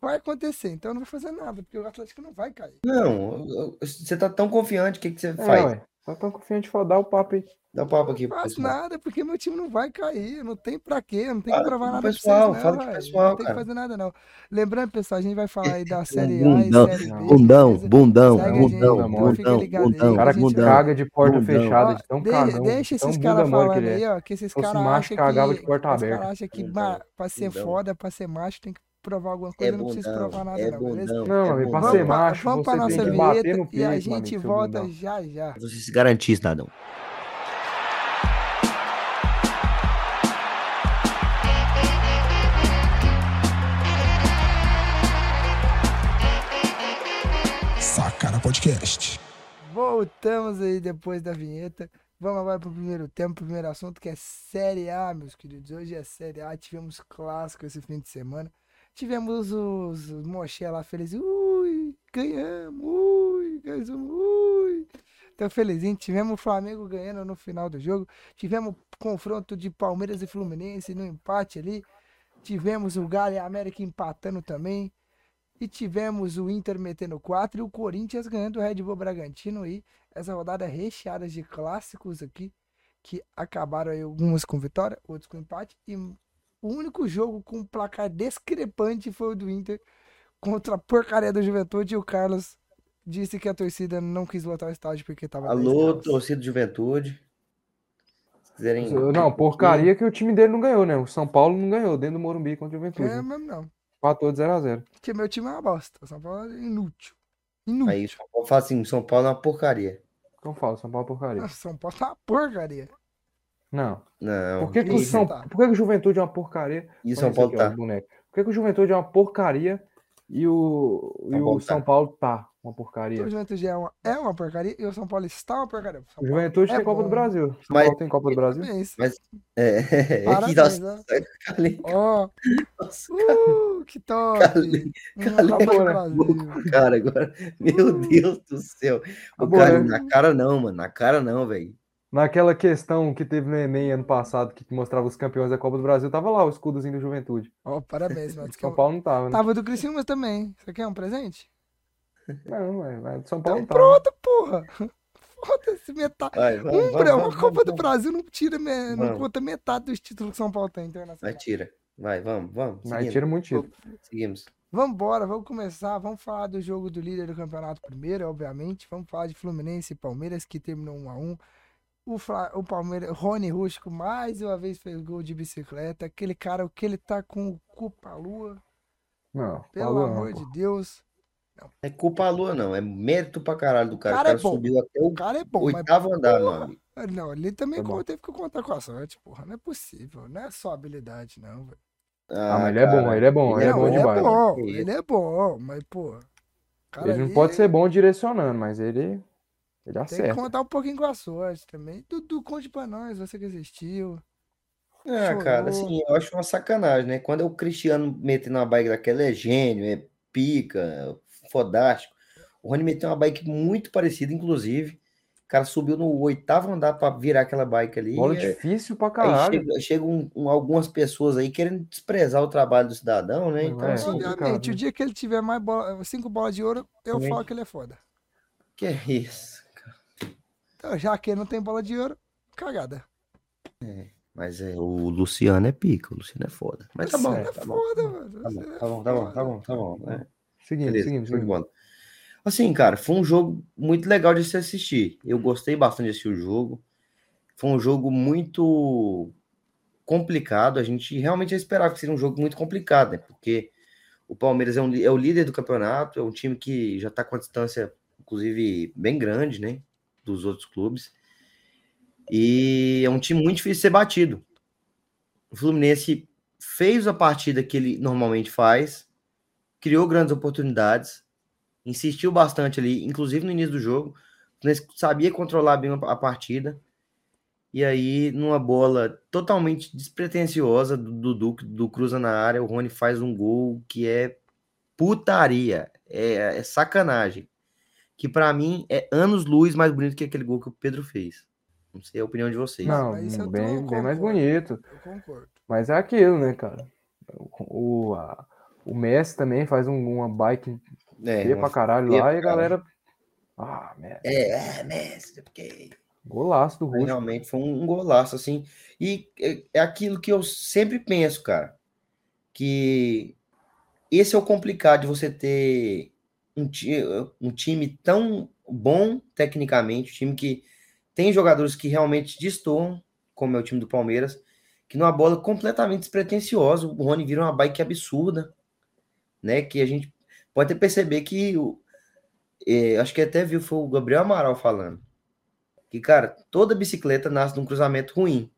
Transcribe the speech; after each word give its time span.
Vai 0.00 0.16
acontecer, 0.16 0.70
então 0.70 0.90
eu 0.90 0.94
não 0.94 1.00
vou 1.00 1.06
fazer 1.06 1.32
nada, 1.32 1.62
porque 1.62 1.78
o 1.78 1.86
Atlético 1.86 2.22
não 2.22 2.32
vai 2.32 2.52
cair. 2.52 2.76
Não, 2.86 3.46
você 3.80 4.16
tá 4.16 4.28
tão 4.30 4.48
confiante, 4.48 4.98
o 4.98 5.02
que, 5.02 5.10
que 5.10 5.20
você 5.20 5.28
É, 5.28 5.34
faz? 5.34 5.64
ué. 5.64 5.82
Tá 6.06 6.14
tão 6.14 6.30
confiante 6.30 6.70
de 6.70 6.84
dar 6.84 6.98
o 6.98 7.04
papo 7.04 7.34
aí. 7.34 7.44
Dá 7.74 7.84
um 7.84 7.86
papo 7.86 8.12
aqui 8.12 8.26
Não 8.26 8.34
faço 8.34 8.56
pessoal. 8.56 8.74
nada, 8.82 8.98
porque 8.98 9.22
meu 9.22 9.36
time 9.36 9.54
não 9.54 9.68
vai 9.68 9.90
cair. 9.90 10.42
Não 10.42 10.56
tem 10.56 10.78
pra 10.78 11.02
quê, 11.02 11.26
não 11.26 11.42
tem 11.42 11.52
que 11.52 11.58
Fala 11.58 11.64
provar 11.64 11.84
pro 11.84 11.92
nada 11.96 12.00
pra 12.02 12.10
pessoal, 12.12 12.48
vocês, 12.52 12.62
fala 12.62 12.76
não, 12.76 12.82
pro 12.84 12.92
velho. 12.92 13.04
pessoal, 13.04 13.28
Não 13.28 13.36
tem 13.36 13.46
que 13.46 13.52
cara. 13.52 13.58
fazer 13.60 13.74
nada, 13.74 13.96
não. 13.98 14.12
Lembrando, 14.50 14.90
pessoal, 14.90 15.18
a 15.18 15.22
gente 15.22 15.34
vai 15.34 15.46
falar 15.46 15.74
aí 15.74 15.84
da 15.84 16.02
Série 16.06 16.40
A 16.40 16.44
Bundão, 16.44 16.88
e 16.88 16.96
Série 16.96 17.10
B. 17.12 17.18
Bundão, 17.26 17.68
beleza? 17.72 17.88
bundão, 17.88 18.38
Segue 18.38 18.58
bundão, 18.58 18.96
gente, 19.02 19.10
bundão, 19.18 19.58
ligado 19.60 19.82
aí, 19.82 19.90
bundão, 19.92 20.12
O 20.12 20.16
cara 20.16 20.32
que 20.32 20.38
que 20.40 20.54
vai- 20.54 20.64
caga 20.64 20.94
de 20.94 21.04
porta 21.10 21.40
Bundão. 21.40 21.60
fechada, 21.62 21.94
de 21.94 22.02
tão 22.08 22.22
cagão, 22.22 22.62
deixa 22.62 22.94
esses 22.94 23.16
caras 23.18 23.44
que 23.44 23.50
falando 23.50 23.72
aí, 23.86 24.06
ó, 24.06 24.20
que 24.22 24.32
esses 24.34 24.54
caras 24.54 24.74
acham 24.76 25.16
que, 25.16 25.54
de 25.60 25.66
porta 25.66 25.88
os 25.88 25.94
aberta. 26.02 26.16
caras 26.18 26.32
acham 26.32 26.48
que 26.48 26.64
Bundão, 26.64 27.00
pra 27.16 27.28
ser 27.28 27.48
bundão. 27.50 27.64
foda, 27.64 27.94
pra 27.94 28.10
ser 28.10 28.26
macho, 28.26 28.60
tem 28.62 28.72
que 28.72 28.80
provar 29.08 29.30
alguma 29.30 29.50
É 29.50 29.52
coisa, 29.54 29.76
não 29.78 29.84
precisa 29.86 30.10
bundão, 30.10 30.28
provar 30.30 30.44
nada 30.44 30.60
é 30.60 30.70
não, 30.70 30.78
beleza? 30.84 31.24
Não, 31.24 31.46
é 31.46 31.50
amigo, 31.50 31.70
pra 31.70 31.82
ser 31.82 32.04
Vamos 32.04 32.06
pra, 32.06 32.18
macho, 32.18 32.44
vamos 32.44 32.64
pra 32.64 32.76
nossa 32.76 33.04
vinheta 33.04 33.56
no 33.56 33.68
e 33.72 33.84
a 33.84 33.98
gente 33.98 34.28
seu 34.28 34.40
volta 34.40 34.80
bundão. 34.80 34.92
já 34.92 35.22
já. 35.22 35.52
Você 35.58 35.76
se 35.76 35.90
garantir, 35.90 36.36
cidadão. 36.36 36.68
Sacana 47.80 48.40
Podcast. 48.40 49.18
Voltamos 49.72 50.60
aí 50.60 50.80
depois 50.80 51.22
da 51.22 51.32
vinheta. 51.32 51.90
Vamos 52.20 52.40
agora 52.40 52.58
pro 52.58 52.70
primeiro 52.70 53.08
tema, 53.08 53.34
primeiro 53.34 53.68
assunto, 53.68 54.00
que 54.00 54.08
é 54.08 54.14
Série 54.16 54.90
A, 54.90 55.14
meus 55.14 55.34
queridos. 55.34 55.70
Hoje 55.70 55.94
é 55.94 56.02
Série 56.02 56.40
A, 56.40 56.56
tivemos 56.56 57.00
clássico 57.08 57.64
esse 57.64 57.80
fim 57.80 58.00
de 58.00 58.08
semana. 58.08 58.52
Tivemos 58.98 59.52
os, 59.52 60.10
os 60.10 60.60
lá 60.60 60.82
felizes. 60.82 61.20
Ui, 61.20 61.96
ganhamos, 62.12 62.84
ui, 62.84 63.60
ganhamos, 63.60 63.90
ui. 63.90 64.88
Então, 65.32 65.48
felizinho. 65.48 65.94
Tivemos 65.94 66.32
o 66.32 66.36
Flamengo 66.36 66.88
ganhando 66.88 67.24
no 67.24 67.36
final 67.36 67.70
do 67.70 67.78
jogo. 67.78 68.08
Tivemos 68.34 68.74
confronto 68.98 69.56
de 69.56 69.70
Palmeiras 69.70 70.20
e 70.20 70.26
Fluminense 70.26 70.96
no 70.96 71.06
empate 71.06 71.60
ali. 71.60 71.84
Tivemos 72.42 72.96
o 72.96 73.06
Galo 73.06 73.36
e 73.36 73.38
a 73.38 73.46
América 73.46 73.84
empatando 73.84 74.42
também. 74.42 74.92
E 75.60 75.68
tivemos 75.68 76.36
o 76.36 76.50
Inter 76.50 76.76
metendo 76.76 77.20
4 77.20 77.60
e 77.60 77.62
o 77.62 77.70
Corinthians 77.70 78.26
ganhando 78.26 78.58
o 78.58 78.62
Red 78.62 78.82
Bull 78.82 78.96
Bragantino 78.96 79.62
aí. 79.62 79.84
Essa 80.12 80.34
rodada 80.34 80.64
é 80.64 80.68
recheada 80.68 81.28
de 81.28 81.44
clássicos 81.44 82.20
aqui, 82.20 82.52
que 83.00 83.22
acabaram 83.36 83.92
aí 83.92 84.02
algumas 84.02 84.44
com 84.44 84.58
vitória, 84.58 84.98
outros 85.06 85.28
com 85.28 85.36
empate. 85.36 85.76
E 85.86 85.96
o 86.60 86.68
único 86.68 87.06
jogo 87.08 87.42
com 87.42 87.64
placar 87.64 88.08
discrepante 88.08 89.12
foi 89.12 89.32
o 89.32 89.34
do 89.34 89.48
Inter 89.48 89.80
contra 90.40 90.74
a 90.74 90.78
porcaria 90.78 91.32
do 91.32 91.42
Juventude. 91.42 91.94
E 91.94 91.96
o 91.96 92.02
Carlos 92.02 92.56
disse 93.06 93.38
que 93.38 93.48
a 93.48 93.54
torcida 93.54 94.00
não 94.00 94.26
quis 94.26 94.44
lotar 94.44 94.68
o 94.68 94.72
estádio 94.72 95.04
porque 95.04 95.28
tava 95.28 95.54
10 95.54 95.60
Alô, 95.60 95.94
torcida 95.94 96.40
de 96.40 96.46
juventude. 96.46 97.20
Se 98.42 98.52
quiserem. 98.54 98.90
Não, 98.90 99.32
porcaria 99.32 99.94
que 99.94 100.04
o 100.04 100.10
time 100.10 100.32
dele 100.34 100.52
não 100.52 100.60
ganhou, 100.60 100.84
né? 100.84 100.96
O 100.96 101.06
São 101.06 101.26
Paulo 101.26 101.56
não 101.56 101.70
ganhou 101.70 101.96
dentro 101.96 102.18
do 102.18 102.20
Morumbi 102.20 102.56
contra 102.56 102.76
o 102.76 102.80
Juventude. 102.80 103.08
É 103.08 103.16
né? 103.16 103.22
mesmo 103.22 103.46
não. 103.46 103.70
Empatou 103.98 104.30
de 104.30 104.40
0x0. 104.40 104.84
Porque 104.92 105.12
meu 105.12 105.28
time 105.28 105.48
é 105.48 105.50
uma 105.50 105.62
bosta. 105.62 105.98
O 106.02 106.06
São 106.06 106.20
Paulo 106.20 106.44
é 106.44 106.56
inútil. 106.56 107.14
Inútil. 107.66 107.92
Aí, 107.92 108.08
São 108.08 108.26
Paulo 108.32 108.46
fala 108.46 108.62
assim: 108.62 108.84
São 108.84 109.02
Paulo 109.02 109.26
é 109.26 109.30
uma 109.30 109.40
porcaria. 109.40 110.02
Então 110.38 110.54
fala, 110.54 110.76
São 110.76 110.90
Paulo 110.90 111.04
é 111.04 111.08
porcaria. 111.08 111.44
O 111.44 111.48
São 111.48 111.76
Paulo 111.76 111.96
tá 111.96 112.06
uma 112.06 112.16
porcaria. 112.24 112.88
Não. 113.70 114.00
Não. 114.20 114.66
Por 114.66 114.72
que, 114.72 114.84
que 114.84 114.90
o 114.90 114.96
isso 114.96 115.10
São... 115.10 115.26
tá. 115.26 115.42
Por 115.48 115.58
que, 115.58 115.66
que 115.66 115.72
o 115.72 115.74
Juventude 115.74 116.18
é 116.18 116.22
uma 116.22 116.32
porcaria? 116.32 116.88
E 117.04 117.08
Olha 117.10 117.16
São 117.16 117.28
isso 117.30 117.36
Paulo 117.36 117.50
aqui, 117.50 117.58
tá. 117.58 117.70
o 117.70 117.76
boneco. 117.76 118.08
Por 118.30 118.34
que, 118.34 118.44
que 118.44 118.50
o 118.50 118.52
Juventude 118.52 118.92
é 118.92 118.96
uma 118.96 119.04
porcaria 119.04 119.82
e 120.28 120.46
o, 120.46 121.14
e 121.26 121.30
São 121.30 121.40
o 121.40 121.44
Paulo 121.44 121.60
São 121.60 121.78
tá. 121.78 121.84
Paulo 121.86 122.16
tá 122.20 122.48
uma 122.62 122.72
porcaria? 122.74 123.22
O 123.24 123.30
Juventude 123.30 123.66
é 123.66 123.76
uma, 123.76 123.92
é 124.04 124.12
uma 124.12 124.34
porcaria 124.34 124.74
e 124.78 124.84
o 124.84 124.92
São 124.92 125.06
Paulo 125.06 125.24
está 125.26 125.54
uma 125.56 125.68
porcaria. 125.68 126.00
São 126.00 126.06
O 126.06 126.14
Paulo 126.14 126.28
Juventude 126.28 126.72
é 126.72 126.76
tem 126.76 126.84
Copa 126.84 127.02
do 127.02 127.04
bom. 127.04 127.10
Brasil. 127.10 127.48
São 127.48 127.56
Mas- 127.70 127.84
Paulo 127.84 127.98
tem 127.98 128.08
Copa 128.08 128.30
do 128.30 128.36
Brasil? 128.36 128.62
Parabéns. 128.62 128.96
É, 129.56 129.78
é 129.78 130.18
que 130.18 130.24
Parabéns, 130.24 130.82
ó. 130.82 130.98
calei, 131.46 131.80
Ó, 131.84 132.28
nossa, 132.80 133.12
uh, 133.14 133.84
que 133.86 134.00
top! 134.00 134.38
Calei, 134.40 134.92
Uma 135.16 135.36
calei 135.36 135.66
Brasil. 135.84 136.36
cara 136.70 136.96
agora. 136.96 137.34
Meu 137.60 137.92
Deus 138.00 138.38
do 138.50 138.58
céu. 138.58 138.96
O 139.38 139.44
Acabou, 139.44 139.58
cara, 139.60 139.80
né? 139.80 139.88
na 139.88 140.08
cara 140.08 140.34
não, 140.34 140.60
mano. 140.60 140.76
Na 140.76 140.88
cara 140.88 141.20
não, 141.20 141.46
velho. 141.46 141.74
Naquela 142.10 142.54
questão 142.54 143.12
que 143.12 143.22
teve 143.24 143.48
no 143.50 143.56
Enem 143.56 143.92
ano 143.92 144.04
passado, 144.04 144.54
que 144.54 144.64
mostrava 144.72 145.06
os 145.06 145.14
campeões 145.16 145.50
da 145.50 145.58
Copa 145.58 145.76
do 145.76 145.82
Brasil, 145.82 146.10
tava 146.10 146.30
lá 146.30 146.42
o 146.44 146.48
escudozinho 146.48 146.94
do 146.94 147.00
Juventude. 147.00 147.52
Ó, 147.64 147.80
parabéns, 147.82 148.34
mano. 148.34 148.48
Que 148.52 148.58
São 148.60 148.74
Paulo 148.74 148.94
não 148.94 149.02
tava, 149.02 149.26
né? 149.26 149.30
Tava 149.30 149.52
do 149.52 149.62
Criciúma 149.62 150.02
também. 150.04 150.54
Você 150.58 150.72
quer 150.72 150.86
um 150.86 150.94
presente? 150.94 151.50
Não, 152.46 152.84
é, 152.86 152.96
mas 152.98 153.28
São 153.28 153.40
Paulo 153.42 153.60
Então 153.60 153.76
não 153.78 154.00
tava. 154.02 154.02
pronto, 154.02 154.14
porra. 154.22 154.66
Foda-se, 155.44 155.92
metade. 155.92 156.34
Vai, 156.34 156.56
vamos, 156.58 156.72
Um, 156.74 156.78
vamos, 156.90 156.96
bra- 156.98 157.14
uma 157.14 157.22
vamos, 157.24 157.36
Copa 157.36 157.60
do 157.64 157.66
vamos. 157.66 157.76
Brasil 157.80 158.10
não 158.12 158.22
tira, 158.24 158.58
me- 158.58 158.96
não 158.96 159.06
Vamos. 159.06 159.18
conta 159.18 159.40
metade 159.40 159.84
dos 159.84 160.00
títulos 160.00 160.32
que 160.32 160.36
São 160.36 160.50
Paulo 160.50 160.68
tem 160.68 160.84
Vai, 160.84 160.88
internacional. 160.90 161.38
tira. 161.38 161.70
Vai, 161.96 162.20
vamos, 162.20 162.52
vamos. 162.54 162.80
Seguimos. 162.88 163.12
tira 163.12 163.26
muito 163.26 163.44
título. 163.44 163.70
Seguimos. 164.02 164.44
Vambora, 164.72 165.26
vamos 165.26 165.44
começar. 165.46 165.96
Vamos 165.98 166.22
falar 166.22 166.46
do 166.48 166.60
jogo 166.60 166.90
do 166.90 167.00
líder 167.00 167.26
do 167.28 167.34
campeonato 167.36 167.80
primeiro, 167.82 168.28
obviamente. 168.28 168.86
Vamos 168.90 169.08
falar 169.08 169.26
de 169.28 169.34
Fluminense 169.34 169.92
e 169.92 169.96
Palmeiras, 169.96 170.44
que 170.44 170.58
terminou 170.58 170.96
1 170.96 171.10
a 171.10 171.14
1 171.16 171.36
O, 172.08 172.18
Fla- 172.18 172.50
o 172.54 172.64
Palmeiras, 172.64 173.10
Rony 173.16 173.50
Rústico, 173.50 173.88
mais 173.90 174.42
uma 174.42 174.56
vez 174.58 174.78
fez 174.78 175.00
gol 175.00 175.22
de 175.22 175.32
bicicleta. 175.34 176.06
Aquele 176.06 176.34
cara, 176.34 176.64
o 176.64 176.70
que 176.70 176.84
ele 176.84 176.98
tá 176.98 177.22
com 177.22 177.50
o 177.50 177.60
cu 177.68 177.90
pra 177.90 178.16
lua, 178.16 178.60
Não, 179.32 179.64
pelo 179.72 180.00
não, 180.00 180.04
amor 180.04 180.32
pô. 180.32 180.38
de 180.40 180.44
Deus. 180.52 181.02
É 181.82 181.90
culpa 181.90 182.24
a 182.26 182.30
lua, 182.30 182.54
não. 182.54 182.74
É 182.74 182.80
mérito 182.80 183.40
pra 183.40 183.56
caralho 183.56 183.90
do 183.90 183.98
cara. 183.98 184.16
Cara 184.16 184.28
o 184.30 184.32
é 184.32 184.36
cara 184.36 184.38
bom. 184.42 184.50
subiu 184.50 184.78
até 184.78 185.00
O 185.00 185.06
o 185.08 185.14
cara 185.14 185.38
é 185.38 185.44
bom, 185.44 185.66
mas 185.66 185.74
oitavo 185.76 186.14
andar, 186.14 186.36
amigo. 186.36 186.80
Não, 187.12 187.32
ele 187.32 187.52
também 187.52 187.82
bom. 187.82 188.02
teve 188.02 188.18
que 188.20 188.32
contar 188.32 188.62
com 188.62 188.72
a 188.72 188.80
sorte, 188.80 189.18
porra. 189.20 189.46
Não 189.46 189.54
é 189.54 189.56
possível. 189.56 190.28
Não 190.28 190.40
é 190.42 190.50
só 190.50 190.72
habilidade, 190.72 191.40
não, 191.40 191.64
velho. 191.64 191.78
Ah, 192.30 192.58
mas 192.58 192.70
ele 192.70 192.80
é 192.80 192.86
bom, 192.86 193.12
ele 193.12 193.26
é 193.26 193.30
bom, 193.30 193.60
ele 193.60 193.70
é 193.70 193.72
Não, 193.72 193.78
bom 193.78 193.88
ele 193.88 193.96
demais. 193.98 194.20
é 194.20 194.22
bom, 194.22 194.58
ele 194.74 194.90
é 194.90 195.02
bom, 195.02 195.58
mas, 195.58 195.82
pô. 195.84 196.18
Ele 197.00 197.18
não 197.18 197.28
ali 197.28 197.32
pode 197.32 197.54
ser 197.56 197.66
bom 197.68 197.88
direcionando, 197.88 198.56
mas 198.58 198.78
ele, 198.78 199.20
ele 199.90 200.04
Tem 200.04 200.22
que 200.22 200.34
contar 200.34 200.60
um 200.60 200.64
pouquinho 200.66 200.96
com 200.96 201.04
a 201.04 201.14
sorte 201.14 201.66
também. 201.66 202.04
Dudu, 202.08 202.42
conte 202.42 202.68
pra 202.68 202.86
nós, 202.86 203.18
você 203.18 203.38
que 203.38 203.44
assistiu. 203.44 204.18
Ah, 205.06 205.28
Chorou. 205.28 205.42
cara, 205.42 205.68
assim, 205.70 206.00
eu 206.06 206.14
acho 206.16 206.34
uma 206.34 206.42
sacanagem, 206.42 207.06
né? 207.08 207.18
Quando 207.18 207.40
é 207.40 207.44
o 207.44 207.50
Cristiano 207.50 208.16
metendo 208.20 208.58
uma 208.58 208.66
bike 208.66 208.88
daquela, 208.90 209.22
é 209.22 209.32
gênio, 209.32 209.84
é 209.84 210.04
pica, 210.32 210.80
é 210.80 211.48
fodástico. 211.50 212.14
O 212.62 212.68
Rony 212.70 212.82
meteu 212.84 213.08
uma 213.08 213.16
bike 213.16 213.48
muito 213.48 213.90
parecida, 213.90 214.32
inclusive. 214.32 215.00
O 215.44 215.48
cara 215.48 215.64
subiu 215.64 215.96
no 215.96 216.14
oitavo 216.20 216.70
andar 216.70 216.92
para 216.94 217.16
virar 217.16 217.40
aquela 217.40 217.64
bike 217.64 217.98
ali. 217.98 218.16
Bola 218.16 218.34
e- 218.34 218.38
difícil 218.38 218.96
pra 218.96 219.06
Aí 219.06 219.12
caralho. 219.14 219.52
chega, 219.62 219.80
chega 219.80 220.04
um- 220.04 220.30
um- 220.36 220.48
algumas 220.50 220.86
pessoas 220.86 221.38
aí 221.38 221.48
querendo 221.48 221.84
desprezar 221.86 222.42
o 222.42 222.48
trabalho 222.48 222.88
do 222.88 222.94
cidadão, 222.94 223.50
né? 223.50 223.64
Então, 223.64 223.88
é, 223.88 223.94
assim, 223.94 224.10
Obviamente, 224.10 224.68
né? 224.68 224.72
o 224.72 224.76
dia 224.76 224.92
que 224.92 225.02
ele 225.02 225.14
tiver 225.14 225.40
mais 225.40 225.62
bola, 225.62 226.04
cinco 226.04 226.28
bolas 226.28 226.54
de 226.54 226.62
ouro, 226.62 226.86
eu 227.02 227.14
Também. 227.14 227.30
falo 227.30 227.44
que 227.46 227.52
ele 227.54 227.62
é 227.62 227.64
foda. 227.64 227.96
que 228.76 228.86
é 228.86 229.00
isso? 229.08 229.57
Então, 230.78 230.96
já 230.96 231.18
que 231.18 231.34
não 231.34 231.44
tem 231.44 231.60
bola 231.60 231.82
de 231.82 231.98
ouro, 231.98 232.16
cagada. 232.56 233.04
Mas 234.32 234.60
é, 234.60 234.76
o 234.76 235.08
Luciano 235.08 235.66
é 235.66 235.72
pica, 235.72 236.14
o 236.14 236.18
Luciano 236.18 236.46
é 236.46 236.48
foda. 236.48 236.88
Mas 236.94 237.10
tá 237.10 237.18
bom, 237.18 237.34
é 237.34 237.42
tá 237.42 237.64
bom. 237.64 237.74
foda, 237.74 238.02
mano. 238.08 238.42
Tá 238.42 238.48
bom, 238.48 238.50
Você 238.50 238.60
é 238.60 238.78
tá 238.78 238.86
bom, 238.86 239.02
tá 239.02 239.12
bom, 239.12 239.20
foda. 239.20 239.32
tá 239.34 239.44
bom, 239.44 239.60
tá 239.60 239.76
bom. 239.76 239.98
né? 240.06 240.26
Seguindo, 240.62 240.92
Beleza, 240.92 241.08
seguindo. 241.26 241.46
bola. 241.46 241.66
Assim, 242.44 242.72
cara, 242.72 242.96
foi 242.96 243.16
um 243.16 243.24
jogo 243.24 243.64
muito 243.76 244.08
legal 244.08 244.32
de 244.32 244.44
se 244.44 244.56
assistir. 244.56 245.18
Eu 245.24 245.38
gostei 245.40 245.74
bastante 245.74 246.04
de 246.06 246.10
assistir 246.10 246.28
o 246.28 246.34
jogo. 246.36 246.80
Foi 247.56 247.70
um 247.70 247.80
jogo 247.80 248.10
muito 248.12 249.32
complicado. 250.06 250.78
A 250.78 250.84
gente 250.84 251.18
realmente 251.18 251.54
esperava 251.54 251.92
que 251.92 251.98
seria 251.98 252.14
um 252.14 252.18
jogo 252.18 252.40
muito 252.40 252.56
complicado, 252.56 253.12
né? 253.12 253.18
Porque 253.18 253.72
o 254.28 254.36
Palmeiras 254.36 254.76
é, 254.76 254.82
um 254.82 254.94
é 254.94 255.10
o 255.10 255.16
líder 255.16 255.44
do 255.44 255.52
campeonato, 255.52 256.20
é 256.20 256.22
um 256.22 256.30
time 256.30 256.54
que 256.54 256.98
já 257.00 257.10
tá 257.10 257.24
com 257.24 257.34
a 257.34 257.38
distância, 257.38 257.92
inclusive, 258.20 258.92
bem 258.94 259.18
grande, 259.18 259.60
né? 259.60 259.82
Dos 260.28 260.44
outros 260.44 260.66
clubes. 260.66 261.10
E 262.30 263.02
é 263.02 263.08
um 263.08 263.18
time 263.18 263.42
muito 263.42 263.56
difícil 263.56 263.76
de 263.76 263.80
ser 263.80 263.90
batido. 263.90 264.44
O 265.50 265.56
Fluminense 265.56 266.28
fez 266.60 267.06
a 267.06 267.14
partida 267.14 267.62
que 267.62 267.78
ele 267.78 267.98
normalmente 267.98 268.50
faz, 268.50 269.08
criou 269.80 270.06
grandes 270.06 270.30
oportunidades, 270.30 271.24
insistiu 271.86 272.30
bastante 272.30 272.78
ali, 272.78 273.06
inclusive 273.06 273.46
no 273.46 273.52
início 273.52 273.72
do 273.72 273.78
jogo. 273.78 274.10
O 274.10 274.60
Fluminense 274.60 274.86
sabia 274.94 275.30
controlar 275.30 275.78
bem 275.78 275.90
a 275.90 276.16
partida. 276.16 276.78
E 277.72 277.82
aí, 277.82 278.30
numa 278.32 278.58
bola 278.58 279.18
totalmente 279.30 279.96
despretensiosa 279.96 280.96
do 280.96 281.34
Dudu, 281.34 281.56
do 281.64 281.88
Cruza 281.88 282.18
na 282.18 282.30
área, 282.30 282.62
o 282.62 282.66
Rony 282.66 282.90
faz 282.90 283.20
um 283.22 283.34
gol 283.34 283.82
que 283.88 284.06
é 284.06 284.38
putaria, 284.96 285.90
é, 286.06 286.58
é 286.58 286.62
sacanagem. 286.62 287.48
Que 288.18 288.28
pra 288.28 288.52
mim 288.52 288.84
é 288.90 289.08
anos 289.10 289.46
luz 289.46 289.74
mais 289.74 289.90
bonito 289.92 290.14
que 290.16 290.24
aquele 290.24 290.44
gol 290.44 290.60
que 290.60 290.68
o 290.68 290.72
Pedro 290.72 291.02
fez. 291.02 291.46
Não 291.94 292.02
sei 292.02 292.20
a 292.20 292.24
opinião 292.24 292.50
de 292.50 292.56
vocês. 292.56 292.86
Não, 292.86 293.12
mas 293.12 293.24
isso 293.32 293.40
eu 293.40 293.44
tô- 293.46 293.50
bem, 293.50 293.86
bem 293.86 294.02
mais 294.02 294.18
bonito. 294.18 294.78
Eu 294.92 294.98
concordo. 294.98 295.48
Mas 295.66 295.88
é 295.88 295.94
aquilo, 295.94 296.36
né, 296.38 296.52
cara? 296.52 296.86
O, 297.60 298.14
a- 298.14 298.44
o 298.84 298.94
Messi 298.94 299.36
também 299.36 299.66
faz 299.66 299.86
um- 299.88 300.16
uma 300.16 300.28
bike 300.28 300.78
É, 301.24 301.42
feia 301.42 301.54
uma- 301.56 301.62
pra 301.62 301.70
caralho 301.74 302.08
feia 302.08 302.20
lá 302.22 302.28
pra 302.28 302.34
e 302.34 302.38
a 302.38 302.40
galera. 302.42 302.82
Ah, 303.56 303.94
merda. 303.96 304.20
é, 304.24 304.80
é, 304.80 304.84
Messi, 304.84 305.40
porque 305.42 305.90
Golaço 306.26 306.78
do 306.80 306.86
Russo. 306.86 307.06
realmente 307.06 307.48
foi 307.48 307.58
um 307.60 307.86
golaço, 307.86 308.36
assim. 308.36 308.64
E 309.00 309.28
é- 309.40 309.62
é 309.74 309.80
aquilo 309.80 310.20
que 310.20 310.30
eu 310.32 310.42
sempre 310.42 310.98
penso, 310.98 311.42
cara. 311.42 311.74
Que 312.52 313.34
esse 314.10 314.34
é 314.34 314.38
o 314.38 314.42
complicado 314.42 315.02
de 315.02 315.06
você 315.06 315.30
ter 315.30 316.12
um, 316.62 317.30
um 317.40 317.50
time 317.50 317.98
tão 318.02 318.48
bom 318.68 319.20
tecnicamente, 319.34 320.10
um 320.10 320.14
time 320.14 320.34
que 320.34 320.64
tem 321.14 321.32
jogadores 321.32 321.74
que 321.74 321.88
realmente 321.88 322.38
destoam, 322.38 323.02
como 323.34 323.56
é 323.56 323.60
o 323.60 323.62
time 323.62 323.80
do 323.80 323.88
Palmeiras, 323.88 324.38
que 324.88 324.96
numa 324.96 325.12
bola 325.12 325.40
completamente 325.40 326.00
despretensiosa, 326.00 326.86
o 326.86 327.02
Rony 327.02 327.24
vira 327.24 327.42
uma 327.42 327.52
bike 327.52 327.82
absurda, 327.82 328.54
né? 329.42 329.62
Que 329.62 329.80
a 329.80 329.86
gente 329.86 330.12
pode 330.54 330.72
até 330.72 330.78
perceber 330.78 331.22
que 331.22 331.56
o, 331.56 331.80
é, 332.66 332.98
acho 332.98 333.14
que 333.14 333.20
até 333.20 333.44
viu 333.44 333.60
foi 333.60 333.78
o 333.78 333.88
Gabriel 333.88 334.22
Amaral 334.22 334.56
falando 334.56 335.00
que, 335.90 336.00
cara, 336.00 336.36
toda 336.50 336.74
bicicleta 336.74 337.30
nasce 337.30 337.54
de 337.54 337.60
um 337.60 337.64
cruzamento 337.64 338.14
ruim. 338.14 338.50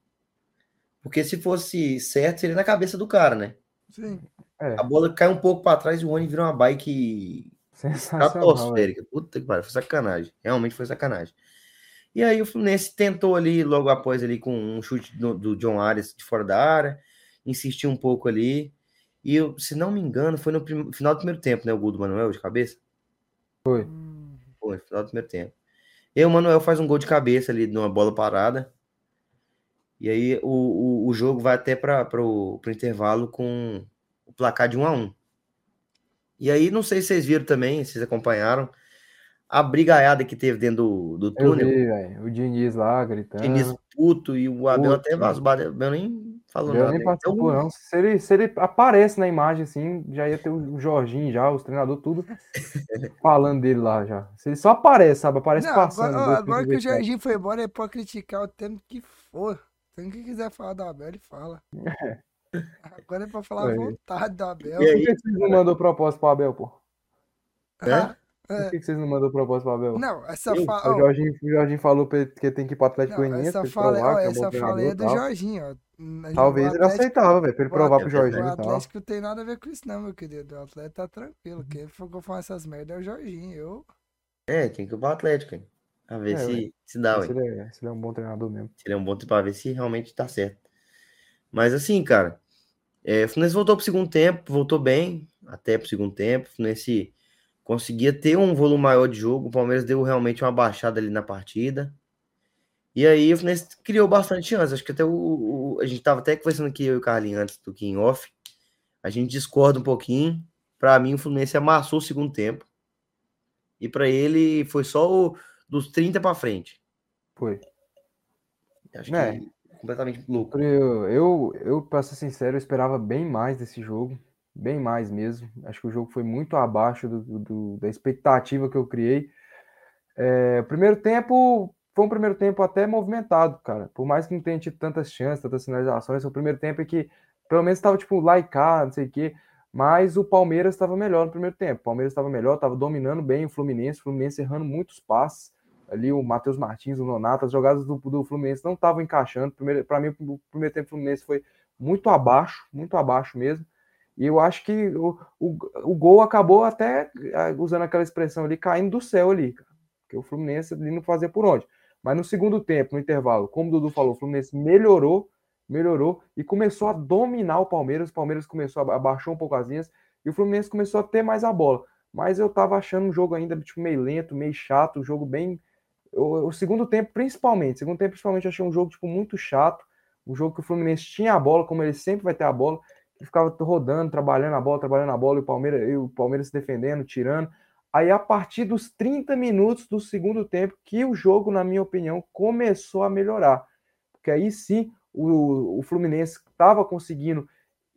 Porque 1.02 1.24
se 1.24 1.40
fosse 1.40 1.98
certo, 2.00 2.40
seria 2.40 2.56
na 2.56 2.64
cabeça 2.64 2.98
do 2.98 3.06
cara, 3.06 3.34
né? 3.34 3.54
Sim. 3.90 4.20
É, 4.60 4.76
A 4.78 4.82
bola 4.82 5.12
cai 5.14 5.28
um 5.28 5.38
pouco 5.38 5.62
para 5.62 5.78
trás 5.78 6.02
e 6.02 6.04
o 6.04 6.08
Rony 6.08 6.26
vira 6.26 6.42
uma 6.42 6.52
bike 6.52 7.49
estratosférica. 7.88 9.04
Puta 9.10 9.40
que 9.40 9.46
pariu, 9.46 9.62
foi 9.64 9.72
sacanagem. 9.72 10.32
Realmente 10.44 10.74
foi 10.74 10.86
sacanagem. 10.86 11.34
E 12.14 12.22
aí 12.24 12.42
o 12.42 12.46
Fluminense 12.46 12.94
tentou 12.96 13.36
ali, 13.36 13.64
logo 13.64 13.88
após 13.88 14.22
ali, 14.22 14.38
com 14.38 14.54
um 14.56 14.82
chute 14.82 15.16
do, 15.18 15.34
do 15.34 15.56
John 15.56 15.80
Arias 15.80 16.14
de 16.16 16.24
fora 16.24 16.44
da 16.44 16.58
área, 16.58 17.00
insistiu 17.46 17.90
um 17.90 17.96
pouco 17.96 18.28
ali. 18.28 18.72
E, 19.24 19.36
eu, 19.36 19.58
se 19.58 19.74
não 19.74 19.90
me 19.92 20.00
engano, 20.00 20.38
foi 20.38 20.52
no 20.52 20.62
prim- 20.64 20.92
final 20.92 21.14
do 21.14 21.18
primeiro 21.18 21.40
tempo, 21.40 21.66
né? 21.66 21.72
O 21.72 21.78
gol 21.78 21.92
do 21.92 21.98
Manuel 22.00 22.30
de 22.32 22.40
cabeça. 22.40 22.76
Hum, 23.84 24.38
Foi, 24.58 24.78
final 24.78 25.02
do 25.02 25.06
primeiro 25.08 25.28
tempo. 25.28 25.52
E 26.16 26.20
aí 26.20 26.26
o 26.26 26.30
Manuel 26.30 26.60
faz 26.60 26.80
um 26.80 26.86
gol 26.86 26.98
de 26.98 27.06
cabeça 27.06 27.52
ali, 27.52 27.66
numa 27.68 27.88
bola 27.90 28.14
parada. 28.14 28.72
E 30.00 30.08
aí 30.08 30.40
o, 30.42 31.04
o, 31.06 31.08
o 31.08 31.12
jogo 31.14 31.40
vai 31.40 31.54
até 31.54 31.76
para 31.76 32.08
o 32.22 32.60
intervalo 32.68 33.28
com 33.28 33.84
o 34.24 34.32
placar 34.32 34.68
de 34.68 34.78
1 34.78 34.86
a 34.86 34.92
1 34.92 35.14
E 36.40 36.50
aí, 36.50 36.70
não 36.70 36.82
sei 36.82 37.02
se 37.02 37.08
vocês 37.08 37.26
viram 37.26 37.44
também, 37.44 37.84
se 37.84 37.92
vocês 37.92 38.02
acompanharam, 38.02 38.68
a 39.48 39.62
brigaiada 39.62 40.24
que 40.24 40.34
teve 40.34 40.58
dentro 40.58 40.76
do, 40.76 41.18
do 41.18 41.26
Eu 41.28 41.34
túnel. 41.50 41.68
vi, 41.68 41.84
velho. 41.86 42.22
O 42.24 42.30
Diniz 42.30 42.74
lá 42.74 43.04
gritando. 43.04 43.42
Diniz 43.42 43.74
puto 43.94 44.36
e 44.36 44.48
o 44.48 44.68
Abel 44.68 44.92
Puto, 44.92 45.00
até 45.08 45.16
vazou. 45.16 45.44
o 45.44 45.48
Abel 45.48 45.90
nem 45.90 46.40
falou 46.50 46.74
Eu 46.74 46.80
nada. 46.80 46.90
nem 46.92 46.98
né? 47.00 47.04
participou, 47.04 47.50
Então, 47.50 47.62
não. 47.64 47.70
Se 47.70 47.96
ele, 47.98 48.18
se 48.18 48.32
ele 48.34 48.52
aparece 48.56 49.20
na 49.20 49.28
imagem 49.28 49.64
assim, 49.64 50.04
já 50.12 50.28
ia 50.28 50.38
ter 50.38 50.48
o 50.48 50.78
Jorginho, 50.80 51.32
já, 51.32 51.50
os 51.50 51.62
treinadores, 51.62 52.02
tudo 52.02 52.24
falando 53.20 53.60
dele 53.60 53.80
lá 53.80 54.04
já. 54.06 54.28
Se 54.36 54.48
ele 54.48 54.56
só 54.56 54.70
aparece, 54.70 55.20
sabe? 55.20 55.38
Aparece 55.38 55.66
Não, 55.66 55.74
passando. 55.74 56.16
agora, 56.16 56.38
agora 56.38 56.66
que 56.66 56.76
o. 56.76 56.80
Jorginho 56.80 57.18
foi 57.18 57.34
embora, 57.34 57.62
é 57.62 57.68
pra 57.68 57.88
criticar 57.88 58.42
o 58.42 58.48
tempo 58.48 58.80
que 58.88 59.02
for. 59.32 59.60
Tem 59.96 60.08
que 60.08 60.22
quiser 60.22 60.50
falar 60.50 60.72
do 60.74 60.84
Abel, 60.84 61.08
ele 61.08 61.18
fala. 61.28 61.60
Agora 62.82 63.24
é 63.24 63.26
pra 63.26 63.42
falar 63.42 63.70
à 63.70 63.74
vontade 63.74 64.34
do 64.36 64.44
Abel. 64.44 64.82
E 64.82 64.86
aí, 64.88 64.92
Por 65.04 65.06
que 65.14 65.18
vocês 65.20 65.38
não 65.38 65.48
mandou 65.50 65.76
proposta 65.76 66.18
pro 66.18 66.28
Abel, 66.28 66.54
pô? 66.54 66.70
Hã? 67.82 68.16
Por 68.46 68.56
É. 68.56 68.70
que 68.70 68.78
que 68.80 68.84
vocês 68.84 68.98
não 68.98 69.06
mandou 69.06 69.30
proposta 69.30 69.62
pro 69.64 69.74
Abel? 69.74 69.98
Não, 69.98 70.26
essa 70.26 70.54
fala. 70.64 70.94
O 70.96 70.98
Jorginho, 70.98 71.32
o 71.42 71.48
Jorginho 71.50 71.78
falou 71.78 72.06
pra 72.06 72.18
ele 72.18 72.30
que 72.30 72.50
tem 72.50 72.66
que 72.66 72.74
ir 72.74 72.76
pro 72.76 72.86
Atlético 72.86 73.20
Não, 73.20 73.28
Goianiense, 73.28 73.48
essa 73.50 73.60
pra 73.60 73.66
ele 73.66 73.72
fala, 73.72 73.92
provar 73.92 74.14
ó, 74.14 74.18
é 74.18 74.26
um 74.26 74.30
essa 74.30 74.40
fala 74.40 74.48
é 74.48 74.50
treinador 74.50 74.94
do 74.94 75.04
tal. 75.04 75.16
Jorginho, 75.16 75.64
ó. 75.64 75.76
Talvez 76.34 76.74
ele 76.74 76.84
aceitava, 76.84 77.40
velho, 77.42 77.54
pra 77.54 77.64
ele 77.64 77.72
provar 77.72 78.00
pro 78.00 78.08
Jorginho 78.10 78.44
O. 78.44 78.48
Atlético 78.48 79.00
tem 79.02 79.20
nada 79.20 79.42
a 79.42 79.44
ver 79.44 79.58
com 79.58 79.70
isso, 79.70 79.82
não, 79.86 80.00
meu 80.00 80.14
querido. 80.14 80.54
O 80.56 80.62
Atlético 80.62 80.94
tá 80.96 81.08
tranquilo. 81.08 81.64
Quem 81.70 81.86
for 81.86 82.22
falar 82.22 82.38
essas 82.40 82.66
merdas 82.66 82.96
é 82.96 82.98
o 82.98 83.02
Jorginho. 83.02 83.54
Eu. 83.56 83.86
é, 84.46 84.68
tinha 84.68 84.86
que 84.86 84.94
ir 84.94 84.98
pro 84.98 85.06
Atlético, 85.08 85.54
hein? 85.54 85.66
Pra 86.06 86.18
ver 86.18 86.32
É, 86.32 86.38
se, 86.38 86.74
se 86.86 87.00
dá, 87.00 87.18
ué. 87.18 87.26
Se 87.26 87.32
ele, 87.32 87.60
é, 87.60 87.70
se 87.70 87.84
ele 87.84 87.90
é 87.90 87.92
um 87.92 88.00
bom 88.00 88.12
treinador 88.12 88.50
mesmo. 88.50 88.70
Seria 88.76 88.98
um 88.98 89.04
bom 89.04 89.16
para 89.16 89.42
ver 89.42 89.52
se 89.54 89.70
realmente 89.72 90.12
tá 90.12 90.26
certo. 90.26 90.69
Mas 91.52 91.74
assim, 91.74 92.02
cara, 92.04 92.40
é, 93.04 93.24
o 93.24 93.28
Fluminense 93.28 93.54
voltou 93.54 93.76
pro 93.76 93.84
segundo 93.84 94.08
tempo, 94.08 94.52
voltou 94.52 94.78
bem 94.78 95.26
até 95.46 95.76
pro 95.78 95.88
segundo 95.88 96.14
tempo. 96.14 96.48
O 96.48 96.52
Fluminense 96.56 97.12
conseguia 97.64 98.12
ter 98.12 98.36
um 98.36 98.54
volume 98.54 98.82
maior 98.82 99.06
de 99.08 99.18
jogo. 99.18 99.48
O 99.48 99.50
Palmeiras 99.50 99.84
deu 99.84 100.02
realmente 100.02 100.42
uma 100.44 100.52
baixada 100.52 101.00
ali 101.00 101.10
na 101.10 101.22
partida. 101.22 101.92
E 102.94 103.06
aí 103.06 103.32
o 103.32 103.36
Fluminense 103.36 103.68
criou 103.82 104.06
bastante 104.08 104.48
chance. 104.48 104.74
Acho 104.74 104.84
que 104.84 104.92
até 104.92 105.04
o, 105.04 105.10
o- 105.76 105.80
a 105.80 105.86
gente 105.86 106.02
tava 106.02 106.20
até 106.20 106.36
conversando 106.36 106.68
aqui, 106.68 106.84
eu 106.84 106.94
e 106.94 106.98
o 106.98 107.00
Carlinhos, 107.00 107.40
antes 107.40 107.58
do 107.58 107.72
King 107.72 107.96
Off. 107.98 108.28
A 109.02 109.10
gente 109.10 109.30
discorda 109.30 109.78
um 109.78 109.82
pouquinho. 109.82 110.42
Para 110.78 110.98
mim, 110.98 111.14
o 111.14 111.18
Fluminense 111.18 111.56
amassou 111.56 111.98
o 111.98 112.02
segundo 112.02 112.32
tempo. 112.32 112.66
E 113.80 113.88
para 113.88 114.08
ele 114.08 114.64
foi 114.66 114.84
só 114.84 115.10
o, 115.10 115.36
dos 115.68 115.88
30 115.88 116.20
para 116.20 116.34
frente. 116.34 116.80
Foi. 117.36 117.60
Acho 118.94 119.14
É. 119.14 119.38
que 119.38 119.50
completamente 119.80 120.24
louco. 120.28 120.58
Eu, 120.58 121.08
eu, 121.08 121.52
eu, 121.60 121.82
pra 121.82 122.02
ser 122.02 122.16
sincero, 122.16 122.56
eu 122.56 122.58
esperava 122.58 122.98
bem 122.98 123.24
mais 123.24 123.58
desse 123.58 123.80
jogo. 123.82 124.18
Bem 124.54 124.80
mais 124.80 125.10
mesmo. 125.10 125.48
Acho 125.64 125.80
que 125.80 125.86
o 125.86 125.90
jogo 125.90 126.10
foi 126.10 126.22
muito 126.24 126.56
abaixo 126.56 127.08
do, 127.08 127.38
do- 127.38 127.76
da 127.78 127.88
expectativa 127.88 128.68
que 128.68 128.76
eu 128.76 128.86
criei. 128.86 129.30
É, 130.16 130.60
o 130.60 130.64
primeiro 130.64 130.96
tempo 130.96 131.74
foi 131.94 132.04
um 132.06 132.08
primeiro 132.08 132.34
tempo 132.36 132.62
até 132.62 132.86
movimentado, 132.86 133.58
cara. 133.64 133.90
Por 133.94 134.06
mais 134.06 134.26
que 134.26 134.34
não 134.34 134.42
tenha 134.42 134.58
tido 134.58 134.76
tantas 134.78 135.10
chances, 135.12 135.42
tantas 135.42 135.64
finalizações, 135.64 136.24
o 136.24 136.30
primeiro 136.30 136.58
tempo 136.58 136.80
é 136.80 136.84
que 136.84 137.08
pelo 137.48 137.62
menos 137.62 137.78
estava 137.78 137.96
tipo 137.96 138.20
lá 138.20 138.36
não 138.84 138.92
sei 138.92 139.06
o 139.06 139.10
quê. 139.10 139.34
Mas 139.72 140.16
o 140.16 140.24
Palmeiras 140.24 140.74
estava 140.74 140.96
melhor 140.96 141.26
no 141.26 141.30
primeiro 141.32 141.56
tempo. 141.56 141.80
O 141.80 141.84
Palmeiras 141.84 142.12
estava 142.12 142.28
melhor, 142.28 142.54
estava 142.56 142.76
dominando 142.76 143.22
bem 143.22 143.44
o 143.44 143.48
Fluminense. 143.48 144.00
O 144.00 144.04
Fluminense 144.04 144.40
errando 144.42 144.64
muitos 144.64 145.00
passes. 145.00 145.52
Ali 145.90 146.12
o 146.12 146.22
Matheus 146.22 146.56
Martins, 146.56 146.98
o 146.98 147.04
Nonato, 147.04 147.44
as 147.44 147.52
jogadas 147.52 147.84
do, 147.84 147.96
do 147.96 148.24
Fluminense 148.24 148.64
não 148.64 148.74
estavam 148.74 149.02
encaixando. 149.02 149.52
Para 149.86 150.00
mim, 150.00 150.14
o 150.20 150.40
primeiro 150.50 150.74
tempo 150.74 150.86
do 150.86 150.90
Fluminense 150.90 151.24
foi 151.24 151.42
muito 151.78 152.08
abaixo, 152.08 152.66
muito 152.72 152.96
abaixo 152.96 153.36
mesmo. 153.36 153.66
E 154.16 154.26
eu 154.26 154.38
acho 154.38 154.64
que 154.64 154.88
o, 154.96 155.18
o, 155.38 155.56
o 155.82 155.94
gol 155.94 156.20
acabou 156.20 156.62
até, 156.62 157.10
ah, 157.34 157.54
usando 157.58 157.82
aquela 157.82 158.02
expressão 158.02 158.44
ali, 158.44 158.56
caindo 158.56 158.98
do 158.98 159.00
céu 159.00 159.30
ali. 159.30 159.54
Porque 160.02 160.16
o 160.16 160.22
Fluminense 160.22 160.74
ali 160.74 160.90
não 160.90 161.02
fazia 161.02 161.28
por 161.28 161.44
onde. 161.44 161.66
Mas 162.02 162.16
no 162.16 162.24
segundo 162.24 162.60
tempo, 162.60 162.94
no 162.94 163.00
intervalo, 163.00 163.48
como 163.48 163.68
o 163.68 163.72
Dudu 163.72 163.90
falou, 163.90 164.12
o 164.12 164.14
Fluminense 164.14 164.56
melhorou, 164.56 165.28
melhorou 165.68 166.22
e 166.36 166.44
começou 166.44 166.88
a 166.88 166.92
dominar 166.92 167.60
o 167.60 167.66
Palmeiras. 167.66 168.10
O 168.10 168.12
Palmeiras 168.12 168.46
começou 168.46 168.90
a 168.90 168.96
abaixou 168.96 169.34
um 169.34 169.36
pouco 169.36 169.54
as 169.54 169.66
linhas 169.66 169.90
e 170.24 170.30
o 170.30 170.32
Fluminense 170.32 170.68
começou 170.68 171.00
a 171.00 171.02
ter 171.02 171.22
mais 171.22 171.44
a 171.44 171.52
bola. 171.52 171.84
Mas 172.12 172.38
eu 172.38 172.48
tava 172.48 172.76
achando 172.76 173.06
um 173.06 173.12
jogo 173.12 173.34
ainda 173.34 173.56
tipo, 173.56 173.80
meio 173.80 174.00
lento, 174.00 174.34
meio 174.34 174.52
chato, 174.52 175.00
um 175.00 175.04
jogo 175.04 175.24
bem. 175.24 175.60
O, 176.12 176.50
segundo 176.52 176.86
tempo, 176.86 177.12
principalmente. 177.12 177.78
segundo 177.78 177.98
tempo, 177.98 178.10
principalmente, 178.10 178.48
achei 178.48 178.64
um 178.64 178.72
jogo 178.72 178.90
tipo, 178.90 179.06
muito 179.06 179.36
chato. 179.36 179.84
Um 180.26 180.34
jogo 180.34 180.54
que 180.54 180.60
o 180.60 180.64
Fluminense 180.64 181.04
tinha 181.04 181.34
a 181.34 181.40
bola, 181.40 181.66
como 181.66 181.82
ele 181.82 181.92
sempre 181.92 182.24
vai 182.24 182.34
ter 182.34 182.44
a 182.44 182.52
bola. 182.52 182.78
Ele 183.18 183.26
ficava 183.26 183.54
rodando, 183.60 184.10
trabalhando 184.10 184.54
a 184.54 184.60
bola, 184.60 184.80
trabalhando 184.80 185.12
a 185.12 185.16
bola, 185.16 185.38
e 185.38 185.42
o 185.42 185.44
Palmeiras, 185.44 185.88
e 185.88 185.96
o 185.96 186.08
Palmeiras 186.08 186.48
se 186.48 186.52
defendendo, 186.52 187.04
tirando. 187.04 187.50
Aí, 187.92 188.10
a 188.10 188.18
partir 188.18 188.64
dos 188.64 188.90
30 188.90 189.34
minutos 189.36 189.86
do 189.88 189.98
segundo 189.98 190.44
tempo, 190.44 190.76
que 190.84 191.04
o 191.04 191.14
jogo, 191.14 191.50
na 191.50 191.64
minha 191.64 191.82
opinião, 191.82 192.22
começou 192.32 193.02
a 193.02 193.10
melhorar. 193.10 193.64
Porque 194.12 194.30
aí 194.30 194.50
sim 194.50 194.92
o, 195.12 195.78
o 195.78 195.82
Fluminense 195.82 196.38
estava 196.50 196.84
conseguindo 196.84 197.48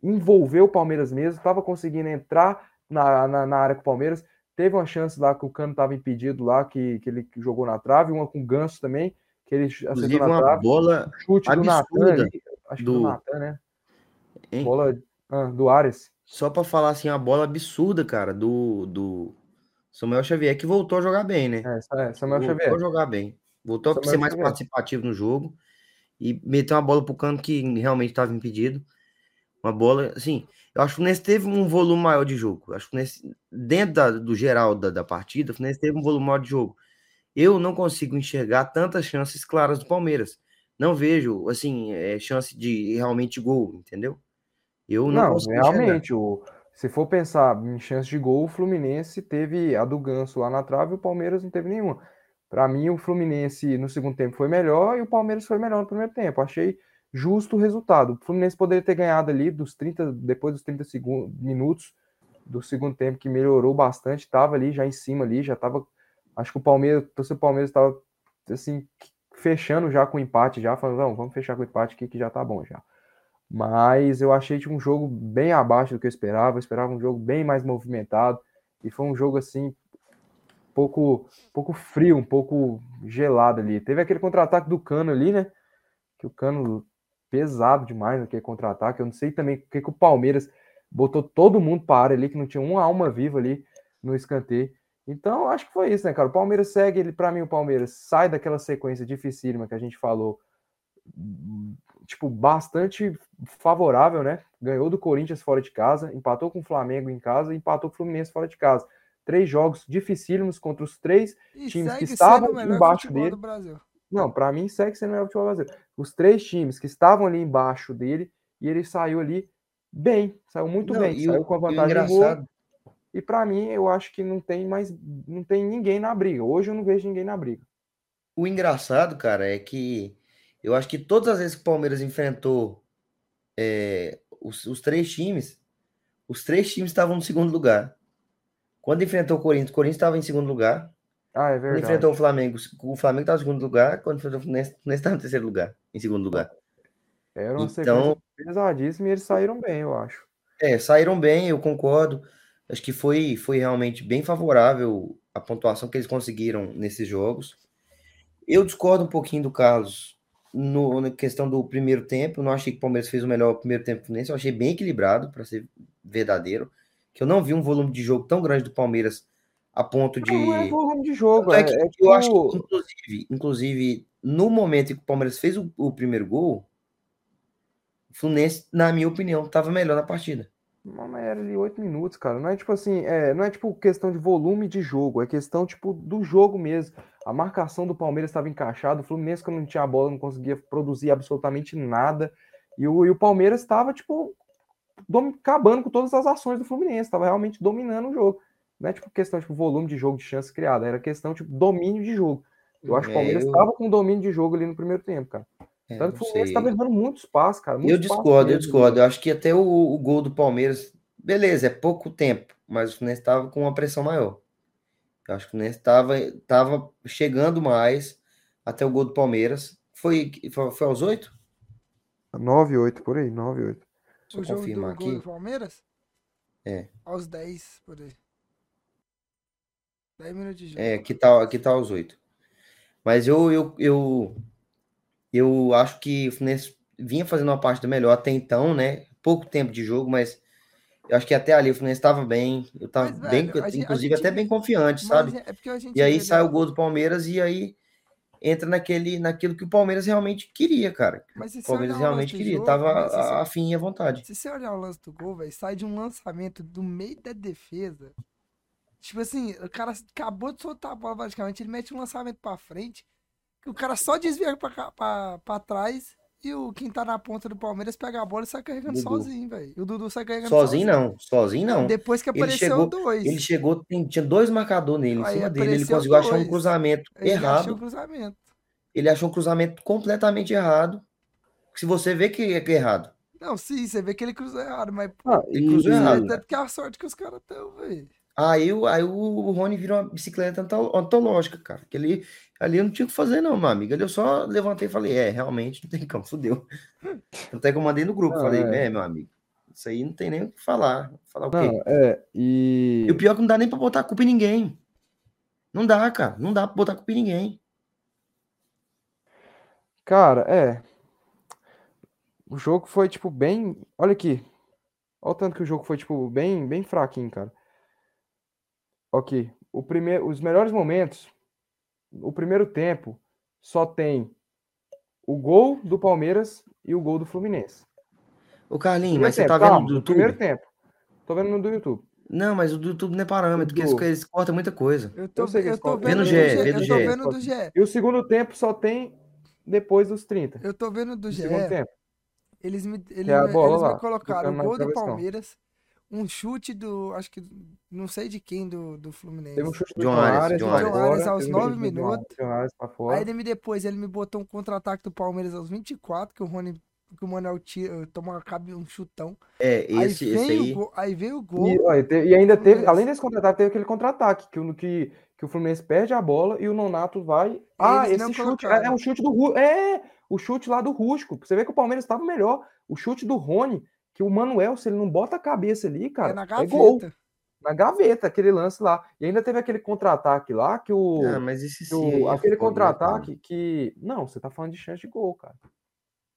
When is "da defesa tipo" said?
257.20-259.20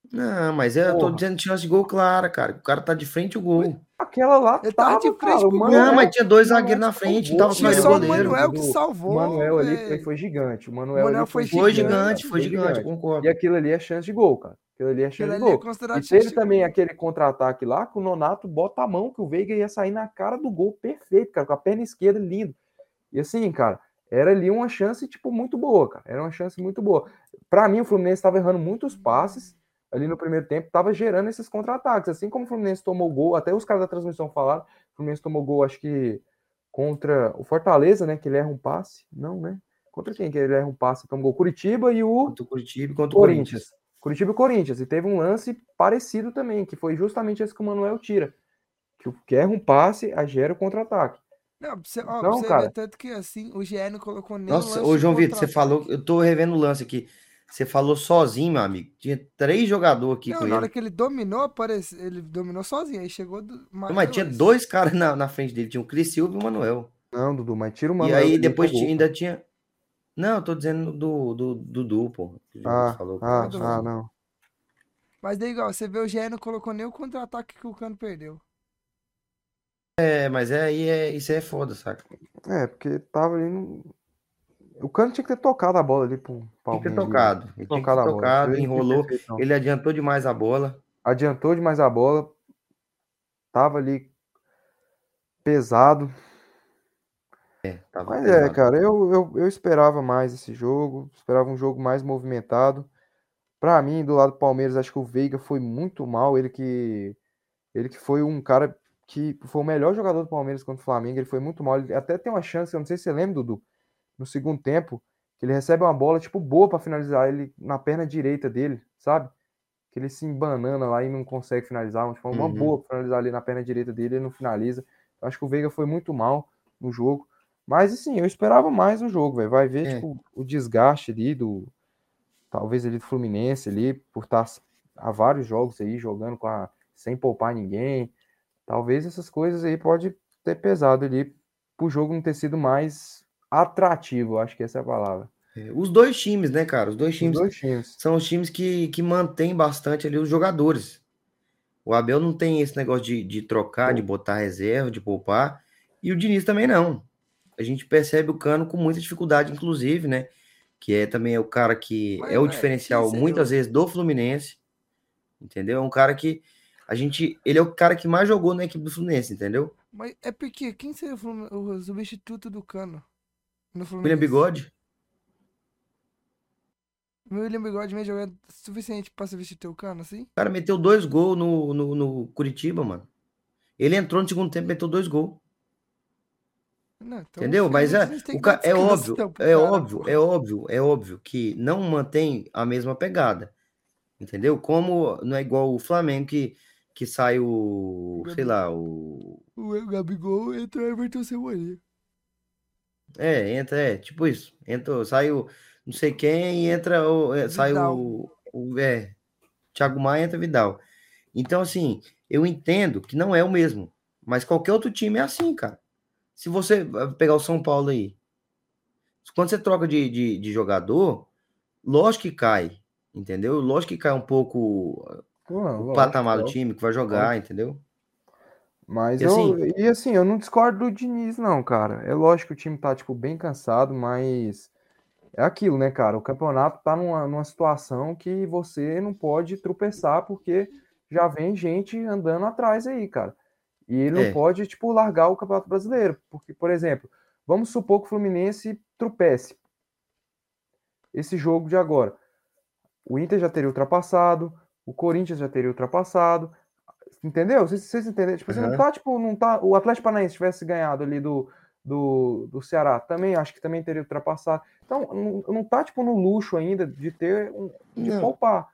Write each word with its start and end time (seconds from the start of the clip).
Não, 0.10 0.54
mas 0.54 0.78
eu 0.78 0.94
tô 0.94 1.00
Porra. 1.00 1.12
dizendo 1.16 1.42
chance 1.42 1.62
de 1.62 1.68
gol 1.68 1.84
clara, 1.84 2.30
cara. 2.30 2.54
O 2.54 2.63
cara 2.63 2.82
tá 2.82 2.94
de 2.94 3.06
frente 3.06 3.38
o 3.38 3.42
gol. 3.42 3.78
Aquela 4.00 4.38
lá 4.40 4.62
Ele 4.63 4.72
tava 4.72 4.92
tava, 4.92 5.02
de 5.02 5.08
frente 5.08 5.20
cara, 5.20 5.40
pro 5.40 5.48
o 5.48 5.52
gol. 5.52 5.60
Manuel- 5.60 5.86
Não, 5.86 5.96
mas 5.96 6.10
tinha 6.12 6.24
dois 6.24 6.48
zagueiros 6.48 6.80
na 6.80 6.94
frente, 6.94 7.36
tava 7.36 7.54
só 7.54 7.66
o 7.68 7.70
o 7.70 8.00
goleiro. 8.00 8.32
Manuel 8.32 8.52
que 8.54 8.62
salvou. 8.72 9.12
O 9.12 9.16
Manuel 9.16 9.60
ali 9.60 9.76
velho. 9.76 9.88
foi, 9.90 10.00
foi 10.00 10.16
gigante. 10.18 10.70
O 10.70 10.74
Manuel, 10.74 11.04
O 11.04 11.06
Manuel 11.08 11.24
ali 11.24 11.30
foi 11.32 11.46
Foi 11.46 11.74
gigante, 11.74 12.22
gigante, 12.22 12.28
foi 12.28 12.42
gigante, 12.42 12.82
concordo. 12.84 13.28
E 13.28 13.30
aquilo 13.30 13.56
ali 13.58 13.70
é 13.70 13.80
chance 13.80 14.06
de 14.06 14.13
gol, 14.13 14.38
cara. 14.38 14.58
Aquilo 14.78 14.90
ali 14.92 15.04
é 15.04 15.10
de 15.10 15.24
é 15.24 15.98
E 15.98 16.08
teve 16.08 16.32
também 16.36 16.63
aquele 16.63 16.94
contra-ataque 16.94 17.66
lá 17.66 17.88
que 17.88 17.98
o 17.98 18.02
Nonato 18.02 18.48
bota 18.48 18.84
a 18.84 18.88
mão 18.88 19.12
que 19.12 19.20
o 19.20 19.28
Veiga 19.28 19.56
ia 19.56 19.68
sair 19.68 19.90
na 19.90 20.08
cara 20.08 20.38
do 20.38 20.52
gol 20.52 20.74
perfeito, 20.80 21.32
cara, 21.32 21.48
com 21.48 21.54
a 21.54 21.58
perna 21.58 21.82
esquerda 21.82 22.20
lindo. 22.20 22.54
E 23.12 23.20
assim, 23.20 23.52
cara, 23.52 23.80
era 24.12 24.30
ali 24.30 24.52
uma 24.52 24.70
chance 24.70 25.08
tipo 25.08 25.32
muito 25.32 25.58
boa, 25.58 25.90
cara. 25.90 26.06
Era 26.08 26.22
uma 26.22 26.30
chance 26.30 26.62
muito 26.62 26.80
boa. 26.80 27.10
Pra 27.50 27.68
mim 27.68 27.82
o 27.82 27.86
Fluminense 27.86 28.20
estava 28.20 28.38
errando 28.38 28.60
muitos 28.60 28.96
passes 28.96 29.58
ali 29.92 30.08
no 30.08 30.16
primeiro 30.16 30.46
tempo, 30.46 30.70
tava 30.70 30.94
gerando 30.94 31.30
esses 31.30 31.50
contra-ataques, 31.50 32.10
assim 32.10 32.30
como 32.30 32.46
o 32.46 32.48
Fluminense 32.48 32.84
tomou 32.84 33.12
gol, 33.12 33.36
até 33.36 33.56
os 33.56 33.66
caras 33.66 33.82
da 33.82 33.88
transmissão 33.88 34.30
falaram, 34.30 34.62
o 34.62 34.96
Fluminense 34.96 35.22
tomou 35.22 35.44
gol 35.44 35.63
acho 35.63 35.80
que 35.80 36.22
contra 36.72 37.34
o 37.36 37.44
Fortaleza, 37.44 38.06
né, 38.06 38.16
que 38.16 38.30
ele 38.30 38.38
erra 38.38 38.50
um 38.50 38.58
passe. 38.58 39.06
Não, 39.12 39.42
né? 39.42 39.58
Contra 39.92 40.13
quem 40.13 40.30
que 40.30 40.38
ele 40.38 40.54
erra 40.54 40.68
um 40.68 40.76
passe? 40.76 41.08
Tomou 41.08 41.24
gol 41.24 41.34
Curitiba 41.34 41.92
e 41.92 42.04
o 42.04 42.26
Contra 42.26 42.44
o 42.44 42.48
Curitiba 42.48 42.94
e 42.94 42.96
contra 42.96 43.18
o 43.18 43.22
Corinthians. 43.22 43.70
Corinthians. 43.70 43.77
Curitiba 44.00 44.32
e 44.32 44.36
Corinthians. 44.36 44.80
E 44.80 44.86
teve 44.86 45.08
um 45.08 45.18
lance 45.18 45.60
parecido 45.78 46.32
também, 46.32 46.66
que 46.66 46.76
foi 46.76 46.96
justamente 46.96 47.42
esse 47.44 47.54
que 47.54 47.62
o 47.62 47.66
Manuel 47.66 47.98
tira. 48.00 48.34
Que 49.26 49.36
erra 49.36 49.50
um 49.50 49.60
passe, 49.60 50.12
aí 50.14 50.28
gera 50.28 50.54
o 50.54 50.56
contra-ataque. 50.56 51.20
Não, 51.60 51.82
você, 51.84 52.02
ó, 52.02 52.20
Então, 52.20 52.34
você 52.40 52.48
cara- 52.48 52.70
tanto 52.70 52.98
que 52.98 53.10
assim, 53.10 53.52
o 53.56 53.64
GE 53.64 53.90
não 53.90 54.00
colocou 54.00 54.38
nem 54.38 54.48
o 54.48 54.50
Nossa, 54.52 54.80
lance 54.80 54.92
ô 54.92 54.98
João 54.98 55.16
Vitor, 55.16 55.38
você 55.40 55.48
falou, 55.48 55.86
eu 55.88 56.04
tô 56.04 56.20
revendo 56.20 56.54
o 56.54 56.58
lance 56.58 56.84
aqui. 56.84 57.08
Você 57.50 57.66
falou 57.66 57.96
sozinho, 57.96 58.52
meu 58.54 58.62
amigo. 58.62 58.92
Tinha 59.00 59.18
três 59.38 59.70
jogadores 59.70 60.18
aqui 60.18 60.32
Não, 60.32 60.40
com 60.40 60.48
na 60.48 60.56
hora 60.58 60.66
ele. 60.66 60.74
que 60.74 60.78
ele 60.78 60.90
dominou, 60.90 61.42
aparece, 61.44 61.96
ele 62.00 62.22
dominou 62.22 62.62
sozinho, 62.64 63.00
aí 63.02 63.10
chegou 63.10 63.42
do 63.42 63.66
Mas 63.72 64.12
tinha 64.12 64.26
dois 64.26 64.66
caras 64.66 64.92
na, 64.94 65.16
na 65.16 65.30
frente 65.30 65.54
dele. 65.54 65.70
Tinha 65.70 65.80
o 65.82 65.86
Cris 65.86 66.12
Silva 66.12 66.36
e 66.36 66.38
o 66.40 66.44
Manuel. 66.44 66.92
Não, 67.12 67.34
Dudu, 67.34 67.56
mas 67.56 67.74
tira 67.74 67.92
o 67.92 67.96
E 67.96 67.98
Manuel. 68.00 68.18
aí 68.18 68.26
dele 68.32 68.38
depois 68.40 68.70
tinha- 68.70 68.86
ainda 68.88 69.10
tinha. 69.10 69.42
Não, 70.18 70.38
eu 70.38 70.42
tô 70.42 70.56
dizendo 70.56 70.92
do 70.92 71.36
do 71.36 71.56
do 71.56 71.84
Dudu, 71.84 72.10
pô. 72.10 72.34
Ah, 72.66 72.96
falou. 72.98 73.20
ah, 73.22 73.48
ah, 73.54 73.82
não. 73.84 74.10
Mas 75.22 75.38
daí, 75.38 75.52
igual, 75.52 75.72
você 75.72 75.88
vê 75.88 76.00
o 76.00 76.08
GE 76.08 76.28
não 76.28 76.40
colocou 76.40 76.74
nem 76.74 76.88
o 76.88 76.92
contra-ataque 76.92 77.54
que 77.54 77.68
o 77.68 77.74
Cano 77.74 77.96
perdeu. 77.96 78.42
É, 80.00 80.28
mas 80.30 80.50
é, 80.50 80.64
aí 80.64 80.90
é, 80.90 81.10
isso 81.12 81.32
aí 81.32 81.38
é 81.38 81.42
foda, 81.42 81.76
saca? 81.76 82.04
É, 82.48 82.66
porque 82.66 82.98
tava 83.00 83.36
ali 83.36 83.50
no... 83.50 83.84
O 84.82 84.90
Cano 84.90 85.12
tinha 85.12 85.24
que 85.24 85.36
ter 85.36 85.42
tocado 85.42 85.78
a 85.78 85.84
bola 85.84 86.06
ali 86.06 86.18
pro 86.18 86.40
Tinha 86.40 86.50
que 86.50 86.90
ter 86.90 86.96
Palmeiras. 86.96 86.96
tocado. 86.96 87.54
Ele 87.58 87.68
tinha 87.68 87.80
que 87.84 87.86
ter 87.86 88.04
Tocado 88.04 88.58
enrolou. 88.58 89.06
Ele 89.40 89.54
adiantou 89.54 89.92
demais 89.94 90.26
a 90.26 90.34
bola. 90.34 90.80
Adiantou 91.04 91.56
demais 91.56 91.80
a 91.80 91.90
bola. 91.90 92.32
Tava 93.52 93.80
ali 93.80 94.12
pesado. 95.44 96.12
Tava 97.91 98.10
Mas 98.10 98.24
pesado. 98.24 98.46
é, 98.46 98.50
cara, 98.50 98.78
eu, 98.78 99.12
eu, 99.13 99.32
eu 99.36 99.48
esperava 99.48 100.02
mais 100.02 100.34
esse 100.34 100.54
jogo, 100.54 101.10
esperava 101.13 101.50
um 101.50 101.58
jogo 101.58 101.82
mais 101.82 102.04
movimentado. 102.04 102.89
Pra 103.60 103.82
mim, 103.82 104.06
do 104.06 104.15
lado 104.15 104.34
do 104.34 104.38
Palmeiras, 104.38 104.78
acho 104.78 104.91
que 104.91 105.00
o 105.00 105.04
Veiga 105.04 105.39
foi 105.39 105.60
muito 105.60 106.06
mal. 106.08 106.38
Ele 106.38 106.50
que, 106.50 107.15
ele 107.76 107.89
que 107.89 107.98
foi 108.00 108.24
um 108.24 108.41
cara 108.41 108.78
que 109.08 109.38
foi 109.46 109.62
o 109.62 109.65
melhor 109.65 109.93
jogador 109.96 110.24
do 110.24 110.30
Palmeiras 110.30 110.63
contra 110.63 110.82
o 110.82 110.86
Flamengo. 110.86 111.20
Ele 111.20 111.26
foi 111.28 111.39
muito 111.39 111.63
mal. 111.63 111.80
Ele 111.80 111.93
até 111.93 112.17
tem 112.17 112.32
uma 112.32 112.41
chance, 112.41 112.74
eu 112.76 112.80
não 112.80 112.86
sei 112.86 112.98
se 112.98 113.04
você 113.04 113.12
lembra, 113.13 113.36
Dudu, 113.36 113.62
no 114.17 114.26
segundo 114.26 114.62
tempo, 114.62 115.02
que 115.39 115.46
ele 115.46 115.54
recebe 115.54 115.84
uma 115.84 115.93
bola, 115.93 116.20
tipo, 116.20 116.39
boa 116.39 116.70
pra 116.70 116.80
finalizar 116.80 117.30
ele 117.30 117.54
na 117.58 117.80
perna 117.80 118.06
direita 118.08 118.50
dele, 118.50 118.82
sabe? 118.98 119.30
Que 119.91 120.00
ele 120.00 120.10
se 120.10 120.26
embanana 120.26 120.88
lá 120.88 121.04
e 121.04 121.10
não 121.10 121.24
consegue 121.26 121.67
finalizar. 121.67 122.13
Tipo, 122.13 122.30
uma 122.30 122.48
Uhum. 122.48 122.54
boa 122.54 122.80
pra 122.80 122.89
finalizar 122.98 123.20
ali 123.20 123.32
na 123.32 123.41
perna 123.41 123.63
direita 123.63 123.93
dele, 123.93 124.15
ele 124.15 124.24
não 124.24 124.32
finaliza. 124.32 124.86
Eu 125.22 125.28
acho 125.28 125.38
que 125.39 125.46
o 125.46 125.48
Veiga 125.50 125.70
foi 125.70 125.86
muito 125.86 126.13
mal 126.13 126.50
no 126.80 126.91
jogo. 126.91 127.28
Mas 127.68 127.92
assim, 127.94 128.18
eu 128.18 128.26
esperava 128.26 128.72
mais 128.72 129.02
no 129.02 129.10
jogo, 129.10 129.38
velho. 129.38 129.50
Vai 129.50 129.68
ver, 129.68 129.86
É. 129.86 129.96
tipo, 129.96 130.18
o 130.34 130.44
desgaste 130.44 131.12
ali 131.12 131.36
do. 131.36 131.68
Talvez 132.50 132.86
ali 132.86 132.98
do 132.98 133.04
Fluminense 133.04 133.68
ali, 133.68 133.94
por 134.14 134.24
estar 134.24 134.46
há 134.96 135.12
vários 135.12 135.46
jogos 135.46 135.80
aí, 135.82 135.98
jogando 135.98 136.38
com 136.38 136.48
a, 136.48 136.70
sem 136.96 137.16
poupar 137.18 137.54
ninguém. 137.54 138.12
Talvez 138.66 139.06
essas 139.06 139.30
coisas 139.30 139.64
aí 139.66 139.78
pode 139.78 140.16
ter 140.44 140.56
pesado 140.56 141.04
ali 141.06 141.36
pro 141.76 141.90
jogo 141.90 142.14
não 142.14 142.22
ter 142.22 142.34
sido 142.34 142.58
mais 142.58 143.26
atrativo, 143.52 144.38
acho 144.40 144.56
que 144.56 144.64
essa 144.64 144.80
é 144.80 144.82
a 144.82 144.86
palavra. 144.86 145.30
É, 145.56 145.72
Os 145.74 145.90
dois 145.90 146.20
times, 146.20 146.50
né, 146.52 146.64
cara? 146.66 146.90
Os 146.90 146.96
dois 146.96 147.14
Os 147.14 147.20
times 147.20 147.38
dois 147.38 147.56
times. 147.56 147.96
são 148.00 148.16
os 148.16 148.26
times 148.28 148.50
que, 148.50 148.88
que 148.90 149.02
mantêm 149.02 149.56
bastante 149.56 150.08
ali 150.08 150.18
os 150.18 150.30
jogadores. 150.30 151.02
O 151.84 151.94
Abel 151.94 152.20
não 152.20 152.34
tem 152.34 152.62
esse 152.62 152.76
negócio 152.78 153.04
de, 153.04 153.24
de 153.24 153.42
trocar, 153.42 153.94
de 153.94 154.02
botar 154.02 154.38
reserva, 154.38 154.90
de 154.92 155.00
poupar. 155.02 155.64
E 156.02 156.12
o 156.12 156.16
Diniz 156.18 156.44
também 156.44 156.68
não. 156.68 157.04
A 157.58 157.63
gente 157.63 157.86
percebe 157.86 158.30
o 158.30 158.38
Cano 158.38 158.67
com 158.67 158.78
muita 158.78 159.00
dificuldade, 159.00 159.52
inclusive, 159.52 160.08
né? 160.08 160.30
Que 160.80 160.93
é 160.93 161.08
também 161.08 161.34
é 161.34 161.39
o 161.39 161.46
cara 161.46 161.76
que 161.76 162.17
Mas, 162.20 162.32
é 162.32 162.38
o 162.38 162.43
velho, 162.43 162.52
diferencial 162.52 163.13
é 163.13 163.17
muitas 163.17 163.50
vezes 163.50 163.72
do 163.72 163.88
Fluminense. 163.88 164.58
Entendeu? 165.41 165.80
É 165.80 165.82
um 165.82 165.89
cara 165.89 166.13
que 166.13 166.41
a 166.88 166.96
gente. 166.96 167.39
Ele 167.43 167.60
é 167.60 167.62
o 167.62 167.74
cara 167.74 167.96
que 167.96 168.08
mais 168.08 168.28
jogou 168.28 168.54
na 168.54 168.65
equipe 168.65 168.84
do 168.84 168.91
Fluminense, 168.91 169.34
entendeu? 169.34 169.76
Mas 169.91 170.15
é 170.22 170.32
porque 170.32 170.74
quem 170.74 170.93
seria 170.93 171.15
o, 171.15 171.58
o 171.58 171.82
substituto 171.82 172.50
do 172.50 172.62
Cano 172.62 173.04
no 173.74 173.82
William 173.82 173.86
Fluminense? 173.86 174.20
Bigode. 174.20 174.74
O 177.30 177.36
William 177.36 177.62
Bigode 177.62 177.93
vem 177.93 178.06
jogando 178.06 178.38
suficiente 178.48 179.12
pra 179.12 179.28
substituir 179.28 179.70
o 179.70 179.76
Cano, 179.76 180.02
assim? 180.02 180.22
O 180.22 180.30
cara 180.36 180.50
meteu 180.50 180.78
dois 180.78 181.06
gols 181.06 181.38
no, 181.38 181.74
no, 181.74 181.96
no 181.96 182.28
Curitiba, 182.28 182.84
mano. 182.84 183.08
Ele 183.78 183.96
entrou 183.96 184.22
no 184.22 184.30
segundo 184.30 184.50
tempo 184.50 184.65
e 184.65 184.70
meteu 184.70 184.88
dois 184.88 185.08
gols. 185.08 185.38
Não, 187.00 187.20
então 187.20 187.44
Entendeu? 187.44 187.70
Mas 187.70 187.94
é, 187.94 188.06
o 188.34 188.42
ca- 188.42 188.60
é 188.64 188.74
óbvio, 188.74 189.16
é 189.40 189.54
cara, 189.54 189.60
óbvio, 189.60 190.00
pô. 190.00 190.10
é 190.10 190.18
óbvio, 190.18 190.66
é 190.70 190.82
óbvio 190.82 191.20
que 191.24 191.54
não 191.56 191.82
mantém 191.82 192.46
a 192.54 192.66
mesma 192.66 192.96
pegada. 192.96 193.54
Entendeu? 194.20 194.60
Como 194.60 195.18
não 195.24 195.38
é 195.38 195.42
igual 195.42 195.74
o 195.74 195.80
Flamengo 195.80 196.28
que, 196.28 196.56
que 196.96 197.06
sai 197.06 197.40
o, 197.40 198.24
sei 198.34 198.44
lá, 198.44 198.72
o. 198.72 199.42
O 199.56 199.86
Gabigol 199.86 200.54
entrou 200.56 200.86
o 200.86 200.90
Everton 200.90 201.24
Cebolinha. 201.24 201.78
É, 203.18 203.54
entra, 203.56 203.78
é, 203.80 203.98
tipo 203.98 204.28
isso. 204.28 204.54
Entra, 204.68 205.04
sai 205.06 205.32
o 205.32 205.48
não 205.86 205.94
sei 205.94 206.12
quem 206.14 206.66
e 206.66 206.70
entra 206.70 207.10
o. 207.10 207.34
é, 207.34 207.48
sai 207.50 207.74
o, 207.74 208.30
o. 208.54 208.80
É, 208.80 209.16
Thiago 209.74 210.00
Maia 210.00 210.26
entra 210.26 210.40
Vidal. 210.40 210.80
Então, 211.36 211.62
assim, 211.62 212.02
eu 212.30 212.46
entendo 212.46 213.02
que 213.02 213.16
não 213.16 213.36
é 213.36 213.44
o 213.44 213.52
mesmo. 213.52 213.94
Mas 214.26 214.44
qualquer 214.46 214.74
outro 214.74 214.92
time 214.92 215.20
é 215.20 215.22
assim, 215.24 215.56
cara. 215.56 215.80
Se 216.38 216.47
você 216.47 216.86
vai 216.86 217.12
pegar 217.13 217.36
o 217.36 217.39
São 217.39 217.62
Paulo 217.62 217.89
aí, 217.89 218.15
quando 219.36 219.50
você 219.50 219.60
troca 219.60 219.88
de, 219.88 220.10
de, 220.10 220.38
de 220.39 220.52
jogador, 220.52 221.28
lógico 221.84 222.23
que 222.23 222.32
cai, 222.32 222.80
entendeu? 223.13 223.60
Lógico 223.62 223.89
que 223.93 224.00
cai 224.00 224.12
um 224.13 224.21
pouco 224.21 225.06
Pô, 225.45 225.60
o 225.76 225.84
lógico, 225.84 225.86
patamar 225.86 226.39
do 226.39 226.43
lógico. 226.43 226.45
time 226.45 226.73
que 226.76 226.82
vai 226.82 226.93
jogar, 226.93 227.38
entendeu? 227.38 227.82
Mas 228.88 229.21
E 229.21 229.23
eu, 229.23 229.26
assim- 229.26 229.58
e 229.76 229.88
assim, 229.88 230.12
eu 230.15 230.23
não 230.23 230.38
discordo 230.38 230.80
do 230.80 230.91
Diniz, 230.91 231.38
não, 231.38 231.63
cara. 231.63 232.04
É 232.06 232.13
lógico 232.13 232.50
que 232.50 232.54
o 232.54 232.56
time 232.56 232.78
tá, 232.78 232.95
tipo, 232.95 233.13
bem 233.15 233.38
cansado, 233.38 233.93
mas 233.93 234.71
é 235.36 235.43
aquilo, 235.43 235.78
né, 235.78 235.91
cara? 235.91 236.17
O 236.17 236.21
campeonato 236.21 236.82
tá 236.84 236.95
numa, 236.95 237.28
numa 237.28 237.43
situação 237.45 238.15
que 238.15 238.45
você 238.47 239.02
não 239.02 239.13
pode 239.13 239.58
tropeçar, 239.58 240.26
porque 240.26 240.69
já 241.12 241.28
vem 241.28 241.56
gente 241.56 241.97
andando 242.00 242.45
atrás 242.45 242.88
aí, 242.88 243.08
cara. 243.08 243.36
E 243.88 243.95
ele 244.00 244.19
É. 244.19 244.26
não 244.26 244.34
pode, 244.34 244.65
tipo, 244.67 244.91
largar 244.91 245.30
o 245.30 245.36
Campeonato 245.38 245.69
Brasileiro. 245.69 246.17
Porque, 246.30 246.54
por 246.54 246.69
exemplo, 246.69 247.10
vamos 247.45 247.69
supor 247.69 248.00
que 248.02 248.06
o 248.08 248.10
Fluminense 248.10 248.80
tropece 248.97 249.56
esse 251.13 251.38
jogo 251.38 251.69
de 251.69 251.76
agora. 251.78 252.13
O 253.06 253.17
Inter 253.17 253.39
já 253.39 253.50
teria 253.50 253.69
ultrapassado, 253.69 254.54
o 254.86 254.93
Corinthians 254.93 255.39
já 255.39 255.47
teria 255.50 255.69
ultrapassado. 255.69 256.52
Entendeu? 257.23 257.67
Vocês, 257.67 257.84
vocês 257.84 258.06
entenderam? 258.06 258.38
Tipo, 258.38 258.52
assim, 258.52 258.60
não 258.62 258.69
Aham. 258.69 258.78
tá, 258.78 258.91
tipo, 258.91 259.17
não 259.17 259.36
tá. 259.36 259.60
O 259.63 259.76
Atlético 259.76 260.04
Paranaense 260.04 260.36
tivesse 260.36 260.63
ganhado 260.65 261.04
ali 261.04 261.19
do, 261.19 261.50
do, 261.84 262.47
do 262.52 262.62
Ceará, 262.62 263.00
também 263.00 263.36
acho 263.36 263.54
que 263.54 263.62
também 263.62 263.82
teria 263.82 264.02
ultrapassado. 264.02 264.62
Então, 264.86 265.08
não, 265.13 265.43
não 265.56 265.63
tá, 265.63 265.84
tipo, 265.84 266.04
no 266.04 266.15
luxo 266.15 266.58
ainda 266.58 266.86
de 266.86 267.12
ter 267.12 267.52
um, 267.52 267.71
de 267.95 268.12
Não. 268.12 268.19
poupar. 268.21 268.69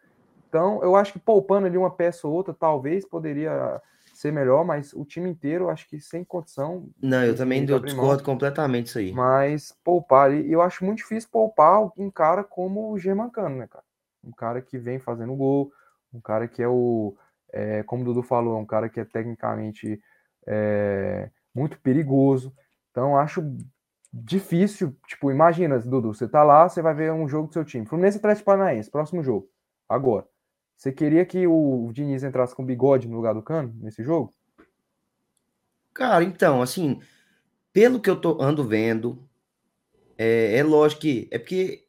Então, 0.49 0.83
eu 0.83 0.95
acho 0.95 1.13
que 1.13 1.19
poupando 1.19 1.67
ali 1.67 1.77
uma 1.77 1.89
peça 1.91 2.27
ou 2.27 2.33
outra, 2.33 2.53
talvez 2.53 3.05
poderia 3.05 3.81
ser 4.23 4.31
melhor, 4.31 4.63
mas 4.63 4.93
o 4.93 5.03
time 5.03 5.29
inteiro, 5.29 5.69
acho 5.69 5.87
que 5.87 5.99
sem 5.99 6.23
condição, 6.23 6.89
Não, 7.01 7.23
eu 7.25 7.35
também 7.35 7.67
eu 7.69 7.79
discordo 7.79 8.23
completamente 8.23 8.85
disso 8.85 8.99
aí. 8.99 9.11
mas 9.11 9.77
poupar 9.83 10.27
ali, 10.27 10.49
eu 10.49 10.61
acho 10.61 10.85
muito 10.85 10.99
difícil 10.99 11.29
poupar 11.29 11.91
um 11.97 12.09
cara 12.09 12.43
como 12.43 12.91
o 12.91 12.97
Germancano, 12.97 13.57
né, 13.57 13.67
cara? 13.67 13.83
Um 14.23 14.31
cara 14.31 14.61
que 14.61 14.77
vem 14.77 14.97
fazendo 14.97 15.35
gol, 15.35 15.71
um 16.13 16.21
cara 16.21 16.47
que 16.47 16.63
é 16.63 16.67
o, 16.67 17.15
é, 17.51 17.83
como 17.83 18.03
o 18.03 18.05
Dudu 18.05 18.23
falou, 18.23 18.57
é 18.57 18.61
um 18.61 18.65
cara 18.65 18.87
que 18.87 18.99
é 18.99 19.03
tecnicamente 19.03 20.01
é, 20.47 21.29
muito 21.53 21.77
perigoso. 21.81 22.53
Então, 22.91 23.17
acho 23.17 23.43
difícil, 24.13 24.95
tipo, 25.05 25.31
imagina, 25.31 25.77
Dudu, 25.79 26.13
você 26.13 26.29
tá 26.29 26.43
lá, 26.43 26.69
você 26.69 26.81
vai 26.81 26.93
ver 26.93 27.11
um 27.11 27.27
jogo 27.27 27.47
do 27.49 27.53
seu 27.53 27.65
time. 27.65 27.85
Fluminense 27.85 28.17
e 28.17 28.19
Atlético 28.19 28.45
Paranaense, 28.45 28.89
próximo 28.89 29.21
jogo. 29.21 29.49
Agora, 29.89 30.25
você 30.75 30.91
queria 30.91 31.25
que 31.25 31.47
o 31.47 31.91
Diniz 31.93 32.23
entrasse 32.23 32.55
com 32.55 32.65
bigode 32.65 33.07
no 33.07 33.15
lugar 33.15 33.33
do 33.33 33.41
Cano 33.41 33.73
nesse 33.81 34.03
jogo? 34.03 34.33
Cara, 35.93 36.23
então, 36.23 36.61
assim, 36.61 36.99
pelo 37.71 37.99
que 37.99 38.09
eu 38.09 38.19
tô, 38.19 38.41
ando 38.41 38.67
vendo, 38.67 39.27
é, 40.17 40.57
é 40.57 40.63
lógico 40.63 41.01
que 41.01 41.27
é 41.31 41.37
porque 41.37 41.85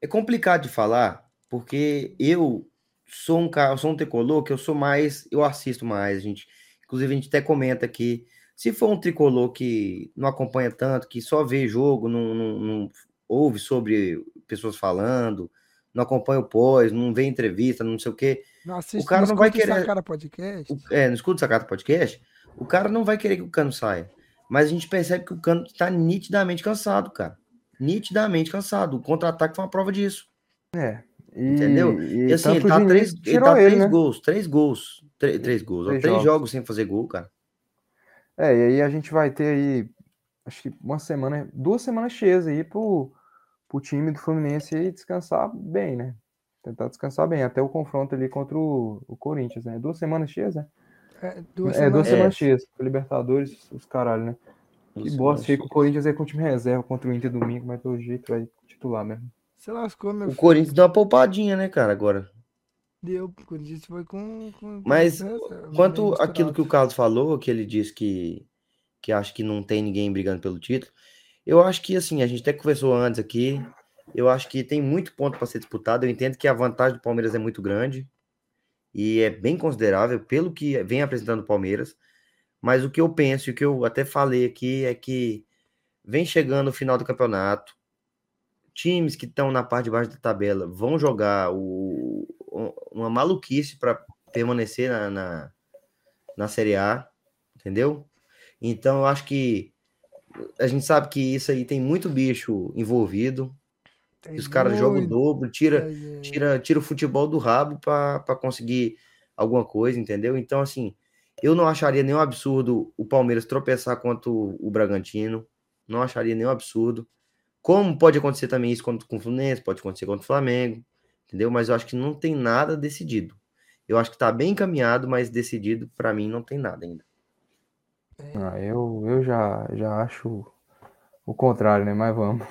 é 0.00 0.06
complicado 0.06 0.62
de 0.62 0.68
falar, 0.68 1.30
porque 1.48 2.14
eu 2.18 2.68
sou 3.06 3.38
um 3.38 3.48
cara, 3.48 3.76
sou 3.76 3.92
um 3.92 3.96
tricolor 3.96 4.42
que 4.42 4.52
eu 4.52 4.58
sou 4.58 4.74
mais, 4.74 5.26
eu 5.30 5.42
assisto 5.44 5.84
mais, 5.84 6.22
gente. 6.22 6.48
Inclusive 6.84 7.12
a 7.12 7.16
gente 7.16 7.28
até 7.28 7.40
comenta 7.40 7.86
aqui, 7.86 8.26
se 8.56 8.72
for 8.72 8.90
um 8.90 9.00
tricolor 9.00 9.50
que 9.52 10.12
não 10.16 10.28
acompanha 10.28 10.70
tanto, 10.70 11.08
que 11.08 11.20
só 11.20 11.42
vê 11.44 11.66
jogo, 11.66 12.08
não, 12.08 12.34
não, 12.34 12.60
não 12.60 12.92
ouve 13.28 13.58
sobre 13.58 14.24
pessoas 14.46 14.76
falando, 14.76 15.50
não 15.94 16.02
acompanha 16.02 16.40
o 16.40 16.44
pós, 16.44 16.90
não 16.92 17.14
vê 17.14 17.24
entrevista, 17.24 17.84
não 17.84 17.98
sei 17.98 18.10
o 18.12 18.14
quê, 18.14 18.42
Não 18.66 18.76
assiste, 18.78 19.02
O 19.04 19.06
cara 19.06 19.26
não 19.26 19.36
vai 19.36 19.48
escuta 19.48 19.66
querer- 19.66 19.80
Sacara 19.80 20.02
Podcast. 20.02 20.72
o- 20.72 20.78
é, 20.94 21.08
no 21.08 21.14
escudo 21.14 21.38
Sacata 21.38 21.66
Podcast, 21.66 22.20
o 22.56 22.64
cara 22.66 22.88
não 22.88 23.04
vai 23.04 23.16
querer 23.18 23.36
que 23.36 23.42
o 23.42 23.50
Cano 23.50 23.72
saia. 23.72 24.10
Mas 24.50 24.66
a 24.66 24.70
gente 24.70 24.88
percebe 24.88 25.24
que 25.24 25.32
o 25.34 25.40
Cano 25.40 25.64
tá 25.76 25.88
nitidamente 25.90 26.62
cansado, 26.62 27.10
cara. 27.10 27.36
Nitidamente 27.80 28.50
cansado. 28.50 28.96
O 28.96 29.00
contra-ataque 29.02 29.54
foi 29.56 29.64
uma 29.64 29.70
prova 29.70 29.90
disso. 29.92 30.26
E, 30.74 31.00
Entendeu? 31.36 32.00
E, 32.02 32.28
E 32.28 32.32
assim, 32.32 32.56
ele 32.56 32.68
tá, 32.68 32.84
três, 32.84 33.14
ele 33.26 33.40
tá 33.40 33.60
ele, 33.60 33.66
três 33.70 33.78
né? 33.80 33.88
gols, 33.88 34.20
três 34.20 34.46
gols. 34.46 35.04
Três, 35.18 35.40
três 35.40 35.62
gols, 35.62 35.86
ó, 35.86 35.88
Três 35.90 36.02
três 36.02 36.14
jogos. 36.14 36.24
jogos 36.24 36.50
sem 36.50 36.64
fazer 36.64 36.84
gol, 36.84 37.06
cara. 37.08 37.30
É, 38.36 38.54
e 38.56 38.62
aí 38.66 38.82
a 38.82 38.88
gente 38.88 39.12
vai 39.12 39.30
ter 39.30 39.44
aí, 39.54 39.88
acho 40.46 40.62
que 40.62 40.72
uma 40.80 40.98
semana, 40.98 41.48
duas 41.52 41.82
semanas 41.82 42.12
cheias 42.12 42.46
aí 42.46 42.62
pro, 42.64 43.12
pro 43.74 43.80
time 43.80 44.12
do 44.12 44.20
Fluminense 44.20 44.92
descansar 44.92 45.50
bem, 45.52 45.96
né? 45.96 46.14
Tentar 46.62 46.86
descansar 46.86 47.26
bem, 47.26 47.42
até 47.42 47.60
o 47.60 47.68
confronto 47.68 48.14
ali 48.14 48.28
contra 48.28 48.56
o, 48.56 49.02
o 49.08 49.16
Corinthians, 49.16 49.64
né? 49.64 49.80
Duas 49.80 49.98
semanas 49.98 50.30
cheias, 50.30 50.54
né? 50.54 50.64
É, 51.20 51.42
duas 51.54 51.76
é, 51.76 51.90
duas 51.90 52.06
semanas. 52.06 52.08
semanas 52.08 52.36
cheias. 52.36 52.66
pro 52.66 52.84
Libertadores, 52.84 53.68
os 53.72 53.84
caralho, 53.84 54.26
né? 54.26 54.36
Que 54.94 55.00
Nossa, 55.00 55.16
bosta, 55.16 55.58
com 55.58 55.64
o 55.64 55.68
Corinthians 55.68 56.06
aí 56.06 56.12
com 56.12 56.22
o 56.22 56.26
time 56.26 56.44
reserva 56.44 56.84
contra 56.84 57.10
o 57.10 57.12
Inter 57.12 57.32
domingo, 57.32 57.66
mas 57.66 57.80
pelo 57.82 57.98
jeito 57.98 58.30
vai 58.30 58.48
titular 58.68 59.04
mesmo. 59.04 59.28
Você 59.58 59.72
lascou, 59.72 60.12
meu 60.12 60.28
O 60.28 60.30
filho. 60.30 60.40
Corinthians 60.40 60.72
deu 60.72 60.84
uma 60.84 60.92
poupadinha, 60.92 61.56
né, 61.56 61.68
cara, 61.68 61.90
agora. 61.92 62.30
Deu, 63.02 63.24
o 63.24 63.44
Corinthians 63.44 63.84
foi 63.84 64.04
com. 64.04 64.52
com 64.52 64.82
Mas 64.86 65.20
com 65.20 65.72
Quanto 65.74 66.14
aquilo 66.22 66.52
que 66.52 66.60
o 66.60 66.66
Carlos 66.66 66.94
falou, 66.94 67.38
que 67.40 67.50
ele 67.50 67.66
disse 67.66 67.92
que, 67.92 68.46
que 69.02 69.10
acha 69.10 69.34
que 69.34 69.42
não 69.42 69.64
tem 69.64 69.82
ninguém 69.82 70.12
brigando 70.12 70.40
pelo 70.40 70.60
título, 70.60 70.92
eu 71.46 71.62
acho 71.62 71.82
que 71.82 71.96
assim, 71.96 72.22
a 72.22 72.26
gente 72.26 72.42
até 72.42 72.52
conversou 72.52 72.94
antes 72.94 73.20
aqui, 73.20 73.60
eu 74.14 74.28
acho 74.28 74.48
que 74.48 74.64
tem 74.64 74.80
muito 74.82 75.14
ponto 75.14 75.38
para 75.38 75.46
ser 75.46 75.58
disputado. 75.58 76.04
Eu 76.06 76.10
entendo 76.10 76.36
que 76.38 76.48
a 76.48 76.52
vantagem 76.54 76.96
do 76.98 77.02
Palmeiras 77.02 77.34
é 77.34 77.38
muito 77.38 77.62
grande 77.62 78.08
e 78.94 79.20
é 79.20 79.30
bem 79.30 79.56
considerável 79.58 80.20
pelo 80.20 80.52
que 80.52 80.82
vem 80.84 81.02
apresentando 81.02 81.40
o 81.40 81.46
Palmeiras. 81.46 81.96
Mas 82.62 82.84
o 82.84 82.90
que 82.90 83.00
eu 83.00 83.08
penso 83.14 83.50
e 83.50 83.52
o 83.52 83.56
que 83.56 83.64
eu 83.64 83.84
até 83.84 84.04
falei 84.04 84.46
aqui 84.46 84.84
é 84.86 84.94
que 84.94 85.46
vem 86.04 86.26
chegando 86.26 86.68
o 86.68 86.72
final 86.72 86.98
do 86.98 87.04
campeonato, 87.04 87.74
times 88.74 89.16
que 89.16 89.26
estão 89.26 89.50
na 89.50 89.62
parte 89.62 89.84
de 89.84 89.90
baixo 89.90 90.10
da 90.10 90.16
tabela 90.16 90.66
vão 90.66 90.98
jogar 90.98 91.52
o- 91.52 92.26
uma 92.92 93.10
maluquice 93.10 93.78
para 93.78 94.00
permanecer 94.32 94.90
na, 94.90 95.10
na, 95.10 95.52
na 96.38 96.48
Série 96.48 96.76
A, 96.76 97.08
entendeu? 97.56 98.08
Então 98.62 99.00
eu 99.00 99.06
acho 99.06 99.26
que 99.26 99.73
a 100.58 100.66
gente 100.66 100.84
sabe 100.84 101.08
que 101.08 101.34
isso 101.34 101.50
aí 101.50 101.64
tem 101.64 101.80
muito 101.80 102.08
bicho 102.08 102.72
envolvido, 102.74 103.54
Tem 104.20 104.34
os 104.34 104.48
caras 104.48 104.78
jogam 104.78 105.02
o 105.02 105.06
dobro, 105.06 105.50
tira, 105.50 105.90
é, 105.90 106.20
tira, 106.20 106.58
tira 106.58 106.78
o 106.78 106.82
futebol 106.82 107.28
do 107.28 107.38
rabo 107.38 107.78
para 107.78 108.36
conseguir 108.36 108.96
alguma 109.36 109.64
coisa, 109.64 109.98
entendeu? 109.98 110.36
Então, 110.36 110.60
assim, 110.60 110.94
eu 111.42 111.54
não 111.54 111.68
acharia 111.68 112.02
nenhum 112.02 112.18
absurdo 112.18 112.92
o 112.96 113.04
Palmeiras 113.04 113.44
tropeçar 113.44 114.00
contra 114.00 114.30
o, 114.30 114.56
o 114.60 114.70
Bragantino, 114.70 115.46
não 115.86 116.02
acharia 116.02 116.34
nenhum 116.34 116.50
absurdo. 116.50 117.06
Como 117.60 117.98
pode 117.98 118.18
acontecer 118.18 118.48
também 118.48 118.72
isso 118.72 118.82
contra, 118.82 119.06
com 119.06 119.16
o 119.16 119.20
Fluminense, 119.20 119.62
pode 119.62 119.80
acontecer 119.80 120.06
contra 120.06 120.22
o 120.22 120.26
Flamengo, 120.26 120.84
entendeu? 121.26 121.50
Mas 121.50 121.68
eu 121.68 121.74
acho 121.74 121.86
que 121.86 121.96
não 121.96 122.14
tem 122.14 122.34
nada 122.34 122.76
decidido. 122.76 123.34
Eu 123.88 123.98
acho 123.98 124.10
que 124.10 124.18
tá 124.18 124.32
bem 124.32 124.52
encaminhado, 124.52 125.08
mas 125.08 125.30
decidido, 125.30 125.90
para 125.96 126.12
mim, 126.12 126.28
não 126.28 126.42
tem 126.42 126.58
nada 126.58 126.86
ainda. 126.86 127.04
Ah, 128.34 128.58
eu, 128.60 129.02
eu 129.06 129.22
já, 129.22 129.66
já 129.72 130.02
acho 130.02 130.44
o 131.26 131.34
contrário, 131.34 131.84
né? 131.84 131.94
Mas 131.94 132.14
vamos. 132.14 132.46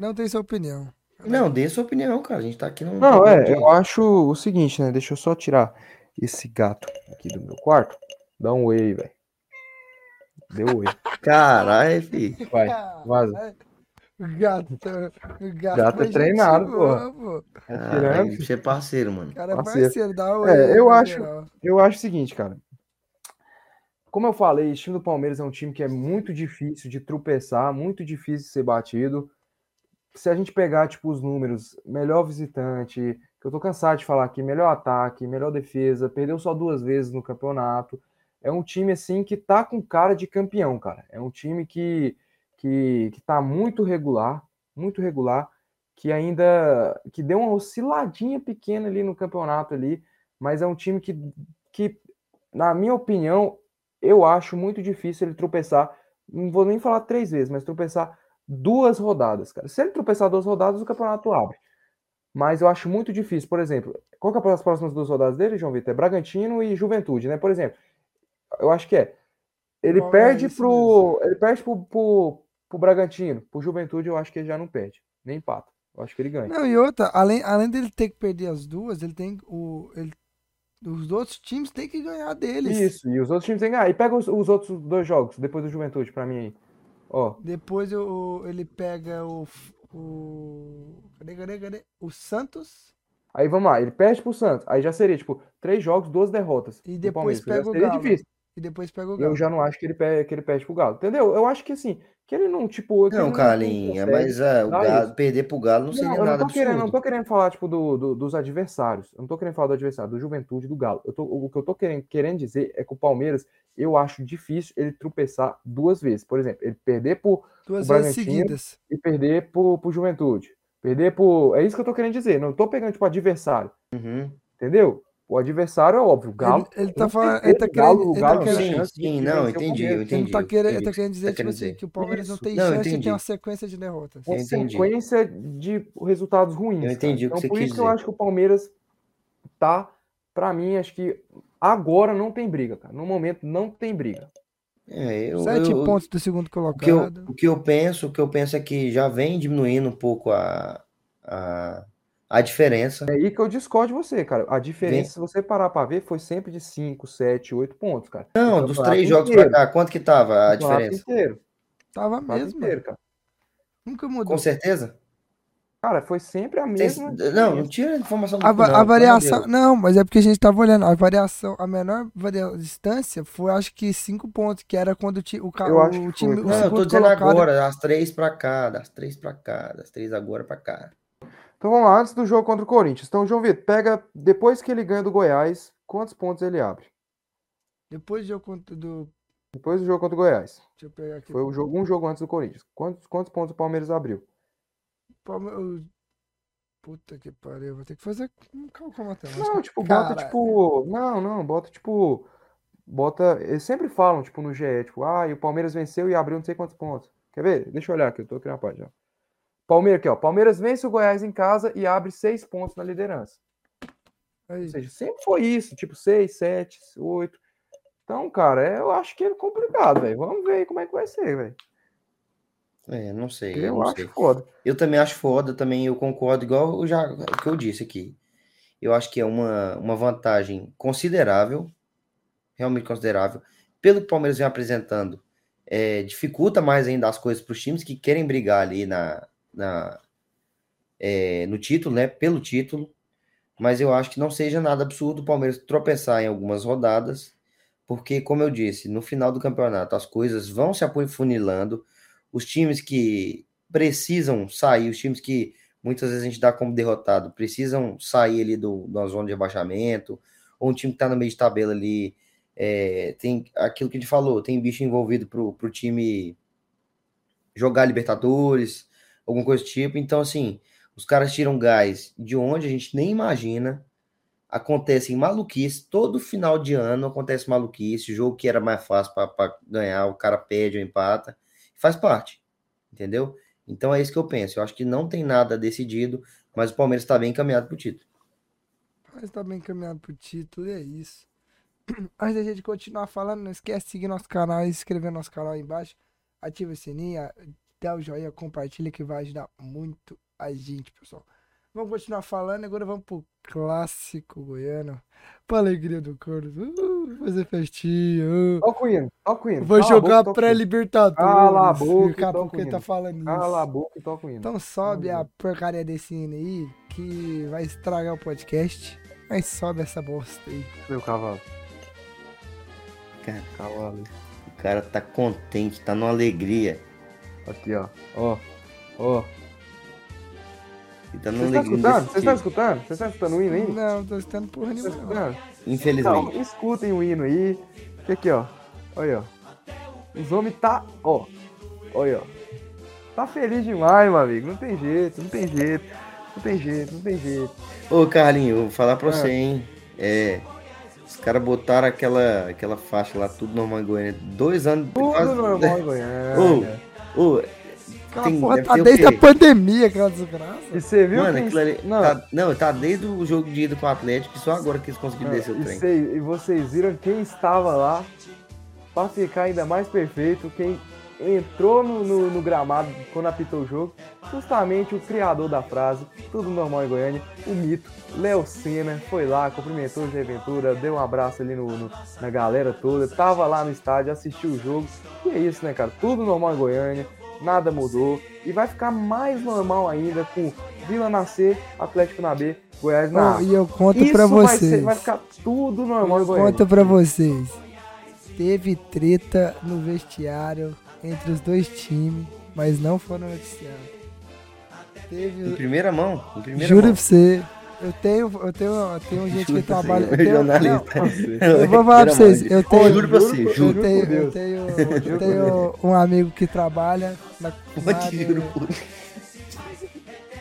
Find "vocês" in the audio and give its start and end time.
366.20-366.72, 394.46-394.70, 396.84-397.48, 412.14-412.50